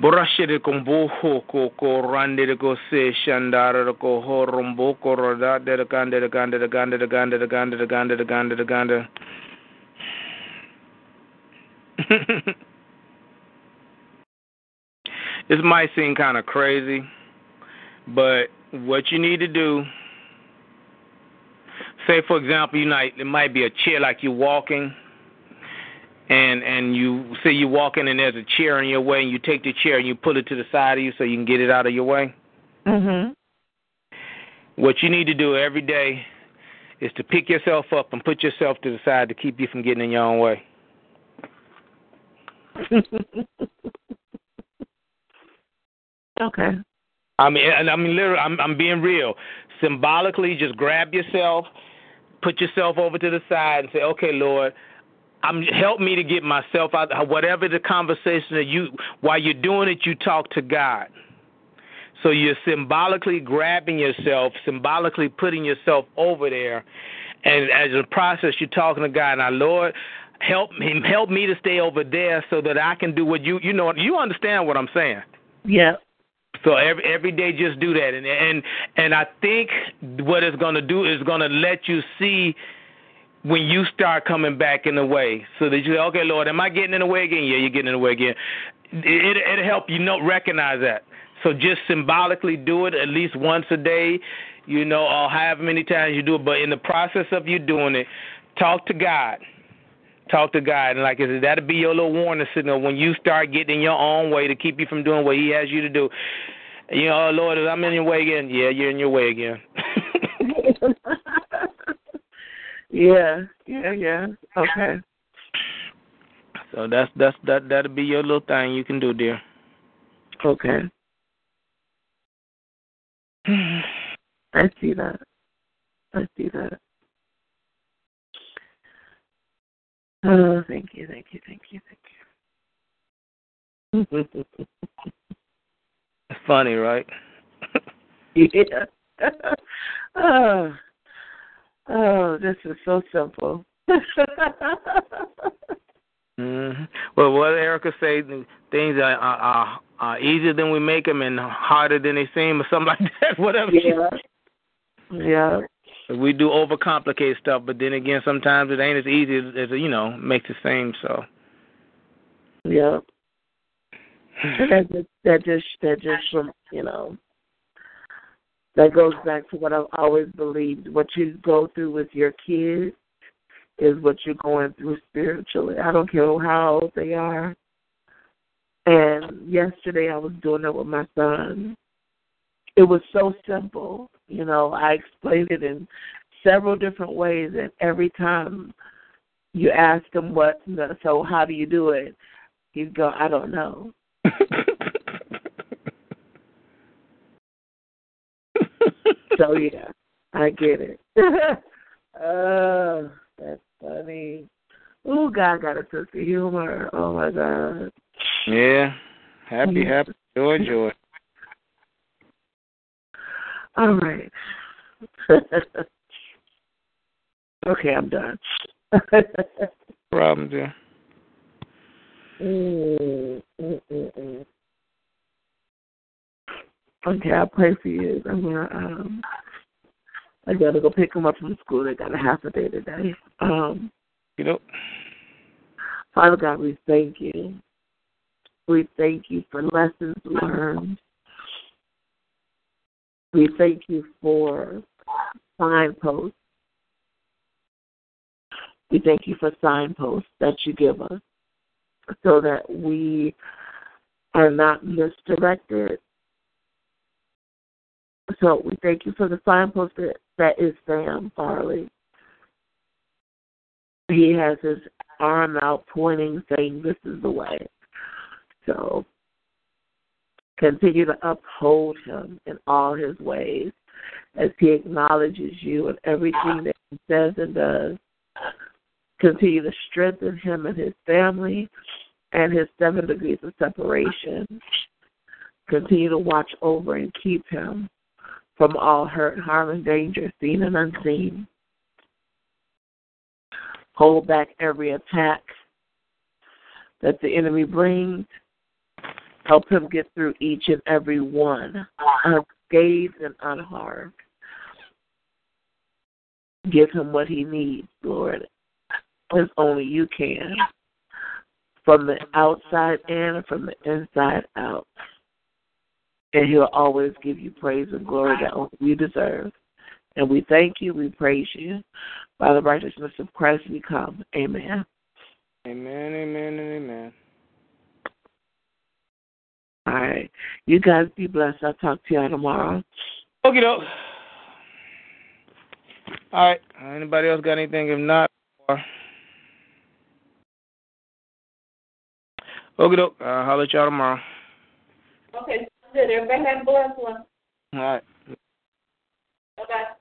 Kumbuhu 0.01 1.45
ko 1.47 1.69
se 2.89 3.11
ko 4.99 5.15
de 5.59 5.75
de 5.77 5.77
de 5.77 6.17
de 6.17 6.27
de 8.07 8.15
de 8.15 8.55
de 8.55 8.65
de. 8.87 9.05
This 15.49 15.59
might 15.63 15.89
seem 15.95 16.15
kind 16.15 16.37
of 16.37 16.45
crazy, 16.45 17.03
but 18.07 18.47
what 18.71 19.11
you 19.11 19.19
need 19.19 19.39
to 19.41 19.47
do, 19.47 19.83
say 22.07 22.21
for 22.27 22.37
example, 22.37 22.79
you 22.79 22.87
might 22.87 23.19
it 23.19 23.25
might 23.25 23.53
be 23.53 23.65
a 23.65 23.69
chair 23.83 23.99
like 23.99 24.23
you're 24.23 24.31
walking, 24.31 24.93
and 26.31 26.63
and 26.63 26.95
you 26.95 27.35
say 27.43 27.51
you 27.51 27.67
walk 27.67 27.97
in 27.97 28.07
and 28.07 28.17
there's 28.17 28.35
a 28.35 28.45
chair 28.57 28.81
in 28.81 28.87
your 28.87 29.01
way, 29.01 29.21
and 29.21 29.29
you 29.29 29.37
take 29.37 29.63
the 29.63 29.73
chair 29.73 29.97
and 29.97 30.07
you 30.07 30.15
pull 30.15 30.37
it 30.37 30.47
to 30.47 30.55
the 30.55 30.63
side 30.71 30.97
of 30.97 31.03
you 31.03 31.11
so 31.17 31.25
you 31.25 31.35
can 31.35 31.43
get 31.43 31.59
it 31.59 31.69
out 31.69 31.85
of 31.85 31.93
your 31.93 32.05
way. 32.05 32.33
Mhm. 32.87 33.35
What 34.77 35.03
you 35.03 35.09
need 35.09 35.27
to 35.27 35.33
do 35.33 35.57
every 35.57 35.81
day 35.81 36.25
is 37.01 37.11
to 37.17 37.23
pick 37.23 37.49
yourself 37.49 37.91
up 37.91 38.13
and 38.13 38.23
put 38.23 38.41
yourself 38.43 38.79
to 38.81 38.91
the 38.91 38.99
side 39.03 39.27
to 39.27 39.35
keep 39.35 39.59
you 39.59 39.67
from 39.67 39.81
getting 39.81 40.05
in 40.05 40.11
your 40.11 40.23
own 40.23 40.39
way. 40.39 40.63
okay. 46.41 46.77
I 47.39 47.49
mean, 47.49 47.69
and 47.69 47.89
I 47.89 47.95
mean, 47.97 48.15
literally, 48.15 48.39
I'm 48.39 48.57
I'm 48.61 48.77
being 48.77 49.01
real. 49.01 49.35
Symbolically, 49.81 50.55
just 50.55 50.77
grab 50.77 51.13
yourself, 51.13 51.65
put 52.41 52.61
yourself 52.61 52.97
over 52.97 53.17
to 53.17 53.29
the 53.29 53.41
side, 53.49 53.83
and 53.83 53.89
say, 53.91 54.01
"Okay, 54.03 54.31
Lord, 54.31 54.73
I'm 55.43 55.63
help 55.63 55.99
me 55.99 56.15
to 56.15 56.23
get 56.23 56.43
myself 56.43 56.93
out. 56.93 57.09
Whatever 57.27 57.67
the 57.67 57.79
conversation 57.79 58.55
that 58.55 58.65
you, 58.65 58.89
while 59.21 59.41
you're 59.41 59.53
doing 59.53 59.89
it, 59.89 60.05
you 60.05 60.15
talk 60.15 60.49
to 60.51 60.61
God. 60.61 61.07
So 62.23 62.29
you're 62.29 62.55
symbolically 62.65 63.39
grabbing 63.39 63.97
yourself, 63.97 64.53
symbolically 64.63 65.29
putting 65.29 65.65
yourself 65.65 66.05
over 66.17 66.49
there, 66.49 66.83
and 67.43 67.71
as 67.71 67.89
a 67.97 68.03
process, 68.11 68.53
you're 68.59 68.69
talking 68.69 69.03
to 69.03 69.09
God. 69.09 69.39
Now, 69.39 69.49
Lord, 69.49 69.95
help 70.39 70.71
him 70.79 71.01
help 71.01 71.29
me 71.29 71.45
to 71.47 71.55
stay 71.59 71.79
over 71.79 72.03
there 72.03 72.45
so 72.49 72.61
that 72.61 72.77
I 72.77 72.95
can 72.95 73.15
do 73.15 73.25
what 73.25 73.41
you 73.41 73.59
you 73.63 73.73
know 73.73 73.93
you 73.95 74.17
understand 74.17 74.67
what 74.67 74.77
I'm 74.77 74.89
saying. 74.93 75.21
Yeah. 75.65 75.93
So 76.63 76.75
every 76.75 77.03
every 77.05 77.31
day, 77.31 77.51
just 77.51 77.79
do 77.79 77.93
that, 77.93 78.13
and 78.13 78.25
and 78.25 78.63
and 78.97 79.15
I 79.15 79.25
think 79.41 79.69
what 80.19 80.43
it's 80.43 80.57
gonna 80.57 80.81
do 80.81 81.05
is 81.05 81.21
gonna 81.23 81.49
let 81.49 81.87
you 81.87 82.01
see 82.19 82.55
when 83.43 83.61
you 83.63 83.85
start 83.93 84.25
coming 84.25 84.57
back 84.57 84.85
in 84.85 84.95
the 84.95 85.05
way, 85.05 85.45
so 85.57 85.69
that 85.69 85.77
you 85.79 85.93
say, 85.95 85.99
okay, 85.99 86.23
Lord, 86.23 86.47
am 86.47 86.59
I 86.59 86.69
getting 86.69 86.93
in 86.93 86.99
the 86.99 87.05
way 87.05 87.23
again? 87.23 87.43
Yeah, 87.43 87.57
you're 87.57 87.69
getting 87.69 87.87
in 87.87 87.93
the 87.93 87.99
way 87.99 88.11
again. 88.11 88.35
It 88.91 89.37
it'll 89.37 89.65
help 89.65 89.85
you 89.89 89.99
know 89.99 90.21
recognize 90.21 90.81
that. 90.81 91.03
So 91.43 91.53
just 91.53 91.81
symbolically 91.87 92.55
do 92.55 92.85
it 92.85 92.93
at 92.93 93.07
least 93.07 93.35
once 93.35 93.65
a 93.71 93.77
day, 93.77 94.19
you 94.67 94.85
know, 94.85 95.03
or 95.07 95.29
however 95.29 95.63
many 95.63 95.83
times 95.83 96.15
you 96.15 96.21
do 96.21 96.35
it. 96.35 96.45
But 96.45 96.59
in 96.59 96.69
the 96.69 96.77
process 96.77 97.25
of 97.31 97.47
you 97.47 97.57
doing 97.57 97.95
it, 97.95 98.05
talk 98.59 98.85
to 98.87 98.93
God. 98.93 99.39
Talk 100.29 100.53
to 100.53 100.61
God, 100.61 100.91
and 100.91 101.01
like 101.01 101.19
I 101.19 101.25
said, 101.25 101.43
that'll 101.43 101.65
be 101.65 101.75
your 101.75 101.93
little 101.93 102.13
warning 102.13 102.47
signal 102.55 102.79
when 102.79 102.95
you 102.95 103.13
start 103.15 103.51
getting 103.51 103.77
in 103.77 103.81
your 103.81 103.99
own 103.99 104.31
way 104.31 104.47
to 104.47 104.55
keep 104.55 104.79
you 104.79 104.85
from 104.85 105.03
doing 105.03 105.25
what 105.25 105.35
He 105.35 105.49
has 105.49 105.69
you 105.69 105.81
to 105.81 105.89
do. 105.89 106.09
You 106.89 107.07
know, 107.07 107.27
oh 107.27 107.31
Lord, 107.31 107.57
I'm 107.57 107.83
in 107.83 107.91
your 107.91 108.03
way 108.03 108.21
again. 108.21 108.49
Yeah, 108.49 108.69
you're 108.69 108.91
in 108.91 108.99
your 108.99 109.09
way 109.09 109.29
again. 109.29 109.59
yeah, 112.91 113.41
yeah, 113.65 113.91
yeah. 113.91 114.27
Okay. 114.57 114.99
So 116.73 116.87
that's 116.87 117.11
that's 117.15 117.37
that 117.45 117.67
that'll 117.69 117.93
be 117.93 118.03
your 118.03 118.23
little 118.23 118.39
thing 118.41 118.73
you 118.73 118.83
can 118.83 118.99
do, 118.99 119.13
dear. 119.13 119.41
Okay. 120.43 120.81
I 123.47 124.69
see 124.79 124.93
that. 124.93 125.19
I 126.13 126.27
see 126.37 126.49
that. 126.49 126.79
Oh, 130.23 130.63
thank 130.67 130.89
you, 130.93 131.07
thank 131.07 131.27
you, 131.31 131.39
thank 131.47 131.61
you, 131.71 131.79
thank 131.87 131.99
you. 134.13 134.27
It's 134.33 134.49
funny, 136.47 136.73
right? 136.75 137.07
yeah. 138.35 138.85
oh, 140.15 140.73
oh, 141.91 142.37
this 142.41 142.55
is 142.65 142.77
so 142.85 143.01
simple. 143.11 143.65
mm-hmm. 146.39 146.83
Well, 147.15 147.33
what 147.33 147.53
Erica 147.53 147.91
say, 147.99 148.21
things 148.21 148.97
are, 148.97 149.17
are, 149.17 149.79
are 149.99 150.19
easier 150.19 150.53
than 150.53 150.71
we 150.71 150.79
make 150.79 151.05
them 151.05 151.21
and 151.21 151.39
harder 151.39 151.99
than 151.99 152.15
they 152.15 152.29
seem, 152.33 152.61
or 152.61 152.67
something 152.69 152.87
like 152.99 153.11
that. 153.21 153.39
Whatever. 153.39 153.71
Yeah. 153.71 154.09
Yeah. 155.11 155.61
We 156.17 156.33
do 156.33 156.49
overcomplicate 156.49 157.39
stuff, 157.39 157.63
but 157.65 157.79
then 157.79 157.93
again, 157.93 158.21
sometimes 158.25 158.71
it 158.71 158.79
ain't 158.79 158.97
as 158.97 159.07
easy 159.07 159.37
as, 159.37 159.45
as 159.57 159.69
you 159.71 159.89
know 159.89 160.17
makes 160.17 160.49
it 160.49 160.57
seem. 160.63 160.93
So. 161.01 161.23
Yeah. 162.63 162.99
that 164.43 164.87
just, 164.91 165.07
that 165.23 165.45
just 165.45 165.65
that 165.81 166.01
just 166.01 166.23
from 166.31 166.51
you 166.71 166.83
know 166.83 167.17
that 168.75 168.93
goes 168.93 169.13
back 169.25 169.49
to 169.49 169.57
what 169.57 169.73
I've 169.73 169.85
always 169.97 170.27
believed. 170.35 170.87
What 170.87 171.07
you 171.15 171.37
go 171.43 171.67
through 171.73 171.91
with 171.91 172.07
your 172.13 172.33
kids 172.45 172.95
is 173.79 174.01
what 174.01 174.17
you're 174.25 174.35
going 174.35 174.73
through 174.73 174.97
spiritually. 175.09 175.75
I 175.77 175.91
don't 175.91 176.09
care 176.11 176.39
how 176.39 176.79
old 176.81 176.91
they 176.95 177.13
are. 177.13 177.55
And 178.85 179.51
yesterday 179.51 180.09
I 180.09 180.17
was 180.17 180.33
doing 180.41 180.63
it 180.63 180.73
with 180.73 180.87
my 180.87 181.05
son. 181.15 181.75
It 182.75 182.83
was 182.83 183.01
so 183.11 183.33
simple. 183.47 184.09
You 184.27 184.45
know, 184.45 184.71
I 184.71 184.93
explained 184.93 185.49
it 185.51 185.63
in 185.63 185.87
several 186.47 186.75
different 186.75 187.13
ways, 187.13 187.51
and 187.59 187.71
every 187.79 188.09
time 188.11 188.73
you 189.53 189.69
ask 189.69 190.05
him 190.13 190.33
what, 190.33 190.61
so 191.03 191.23
how 191.23 191.45
do 191.45 191.53
you 191.53 191.65
do 191.65 191.89
it? 191.89 192.15
He'd 192.71 192.95
go, 192.95 193.11
I 193.13 193.27
don't 193.27 193.51
know. 193.51 193.91
so 199.41 199.53
yeah, 199.57 199.89
I 200.33 200.49
get 200.51 200.81
it. 200.81 200.99
oh, 202.21 203.09
that's 203.37 203.61
funny. 203.81 204.47
Oh, 205.05 205.29
God 205.29 205.61
got 205.61 205.77
a 205.77 205.85
sense 205.89 206.07
of 206.13 206.21
humor. 206.21 206.89
Oh 206.93 207.13
my 207.13 207.31
God. 207.31 207.91
Yeah. 208.47 208.93
Happy, 209.49 209.83
happy, 209.85 210.13
joy, 210.37 210.59
joy. 210.59 210.91
All 213.77 213.95
right. 213.95 214.31
okay, 217.67 217.89
I'm 217.95 218.09
done. 218.09 218.37
Problem, 220.11 220.49
dear. 220.49 220.73
Mm, 222.41 223.41
mm, 223.59 223.81
mm, 223.91 224.11
mm. 224.17 224.45
Okay, 227.05 227.31
I'll 227.31 227.47
pray 227.47 227.75
for 227.81 227.87
you. 227.87 228.21
I'm 228.29 228.43
gonna 228.43 228.69
um 228.71 229.21
I 230.47 230.53
gotta 230.53 230.79
go 230.79 230.89
pick 230.89 231.13
them 231.13 231.25
up 231.25 231.37
from 231.37 231.57
school. 231.63 231.83
They 231.83 231.95
got 231.95 232.13
a 232.13 232.17
half 232.17 232.43
a 232.43 232.51
day 232.51 232.67
today. 232.67 233.13
Um 233.39 233.91
you 234.37 234.43
know 234.43 234.59
Father 236.13 236.37
God, 236.37 236.59
we 236.59 236.77
thank 236.87 237.19
you. 237.19 237.55
We 238.67 238.87
thank 238.97 239.25
you 239.29 239.43
for 239.49 239.63
lessons 239.63 240.15
learned. 240.25 240.97
We 243.33 243.49
thank 243.57 243.83
you 243.87 244.05
for 244.21 244.83
signposts. 245.59 246.35
We 248.91 248.99
thank 248.99 249.25
you 249.25 249.35
for 249.39 249.51
signposts 249.61 250.29
that 250.39 250.55
you 250.65 250.73
give 250.73 251.01
us 251.01 251.21
so 252.23 252.41
that 252.41 252.69
we 252.69 253.33
are 254.33 254.51
not 254.51 254.85
misdirected. 254.85 255.99
So 258.39 258.61
we 258.63 258.75
thank 258.81 259.05
you 259.05 259.13
for 259.17 259.27
the 259.27 259.39
signpost 259.45 259.95
that, 259.97 260.15
that 260.37 260.59
is 260.59 260.73
Sam 260.85 261.31
Farley. 261.35 261.89
He 264.09 264.31
has 264.33 264.57
his 264.61 264.77
arm 265.19 265.57
out 265.61 265.85
pointing, 265.87 266.43
saying, 266.55 266.81
This 266.81 266.95
is 267.05 267.21
the 267.21 267.31
way. 267.31 267.57
So 268.65 269.05
continue 270.57 271.05
to 271.05 271.17
uphold 271.27 271.97
him 272.05 272.39
in 272.45 272.57
all 272.67 272.93
his 272.93 273.17
ways 273.19 273.71
as 274.37 274.49
he 274.59 274.69
acknowledges 274.69 275.53
you 275.61 275.89
in 275.89 275.95
everything 276.03 276.63
that 276.63 276.75
he 276.91 276.99
says 277.09 277.33
and 277.37 277.55
does. 277.55 277.97
Continue 279.19 279.63
to 279.63 279.71
strengthen 279.89 280.37
him 280.37 280.65
and 280.65 280.77
his 280.77 280.93
family 281.05 281.69
and 282.33 282.51
his 282.51 282.67
seven 282.79 283.07
degrees 283.07 283.37
of 283.43 283.53
separation. 283.59 284.47
Continue 285.69 286.09
to 286.09 286.17
watch 286.17 286.49
over 286.61 286.95
and 286.95 287.13
keep 287.21 287.47
him 287.49 287.89
from 288.61 288.77
all 288.77 289.07
hurt, 289.07 289.39
harm, 289.39 289.71
and 289.71 289.83
danger, 289.83 290.31
seen 290.39 290.61
and 290.61 290.77
unseen. 290.77 291.47
Hold 293.93 294.27
back 294.27 294.49
every 294.59 294.91
attack 294.91 295.41
that 297.01 297.19
the 297.21 297.35
enemy 297.35 297.63
brings. 297.63 298.23
Help 299.45 299.67
him 299.67 299.89
get 299.89 300.05
through 300.13 300.35
each 300.39 300.65
and 300.67 300.79
every 300.85 301.19
one, 301.19 301.87
unscathed 302.23 303.15
and 303.23 303.33
unharmed. 303.41 304.13
Give 306.71 306.91
him 306.91 307.11
what 307.11 307.27
he 307.27 307.43
needs, 307.43 307.87
Lord, 308.03 308.47
as 309.35 309.47
only 309.57 309.85
you 309.85 310.07
can, 310.15 310.53
from 311.83 312.05
the 312.05 312.17
outside 312.35 312.99
in 313.09 313.17
and 313.17 313.45
from 313.47 313.65
the 313.65 313.91
inside 313.91 314.45
out. 314.55 314.85
And 316.33 316.49
he'll 316.49 316.69
always 316.71 317.11
give 317.21 317.39
you 317.39 317.51
praise 317.51 317.87
and 317.91 318.05
glory 318.05 318.37
that 318.41 318.53
only 318.53 318.69
you 318.79 318.95
deserve. 318.95 319.51
And 320.15 320.29
we 320.29 320.45
thank 320.49 320.75
you, 320.79 320.93
we 320.93 321.09
praise 321.09 321.47
you. 321.53 321.81
By 322.39 322.53
the 322.53 322.61
righteousness 322.61 323.11
of 323.19 323.33
Christ 323.33 323.63
we 323.69 323.81
come. 323.81 324.23
Amen. 324.35 324.85
Amen, 325.67 326.13
amen, 326.13 326.59
and 326.59 326.59
amen. 326.59 327.13
All 329.87 329.93
right. 329.93 330.29
You 330.65 330.79
guys 330.79 331.07
be 331.15 331.27
blessed. 331.27 331.63
I'll 331.63 331.73
talk 331.75 331.99
to 332.07 332.13
y'all 332.13 332.29
tomorrow. 332.29 332.83
Okay, 333.45 333.59
doke. 333.59 333.83
All 336.33 336.49
right. 336.49 336.61
Anybody 336.81 337.29
else 337.29 337.41
got 337.41 337.53
anything? 337.53 337.89
If 337.89 337.99
not, 337.99 338.29
uh, 338.69 338.75
okay, 342.79 342.95
doke. 342.95 343.15
I'll 343.19 343.45
holler 343.45 343.63
at 343.63 343.73
y'all 343.73 343.85
tomorrow. 343.85 344.19
Okay, 345.41 345.67
good. 345.93 346.09
Everybody 346.09 346.43
have 346.45 346.61
a 346.61 346.65
blessed 346.65 346.99
one. 346.99 347.23
All 347.73 347.79
right. 347.79 348.03
Bye-bye. 349.57 350.00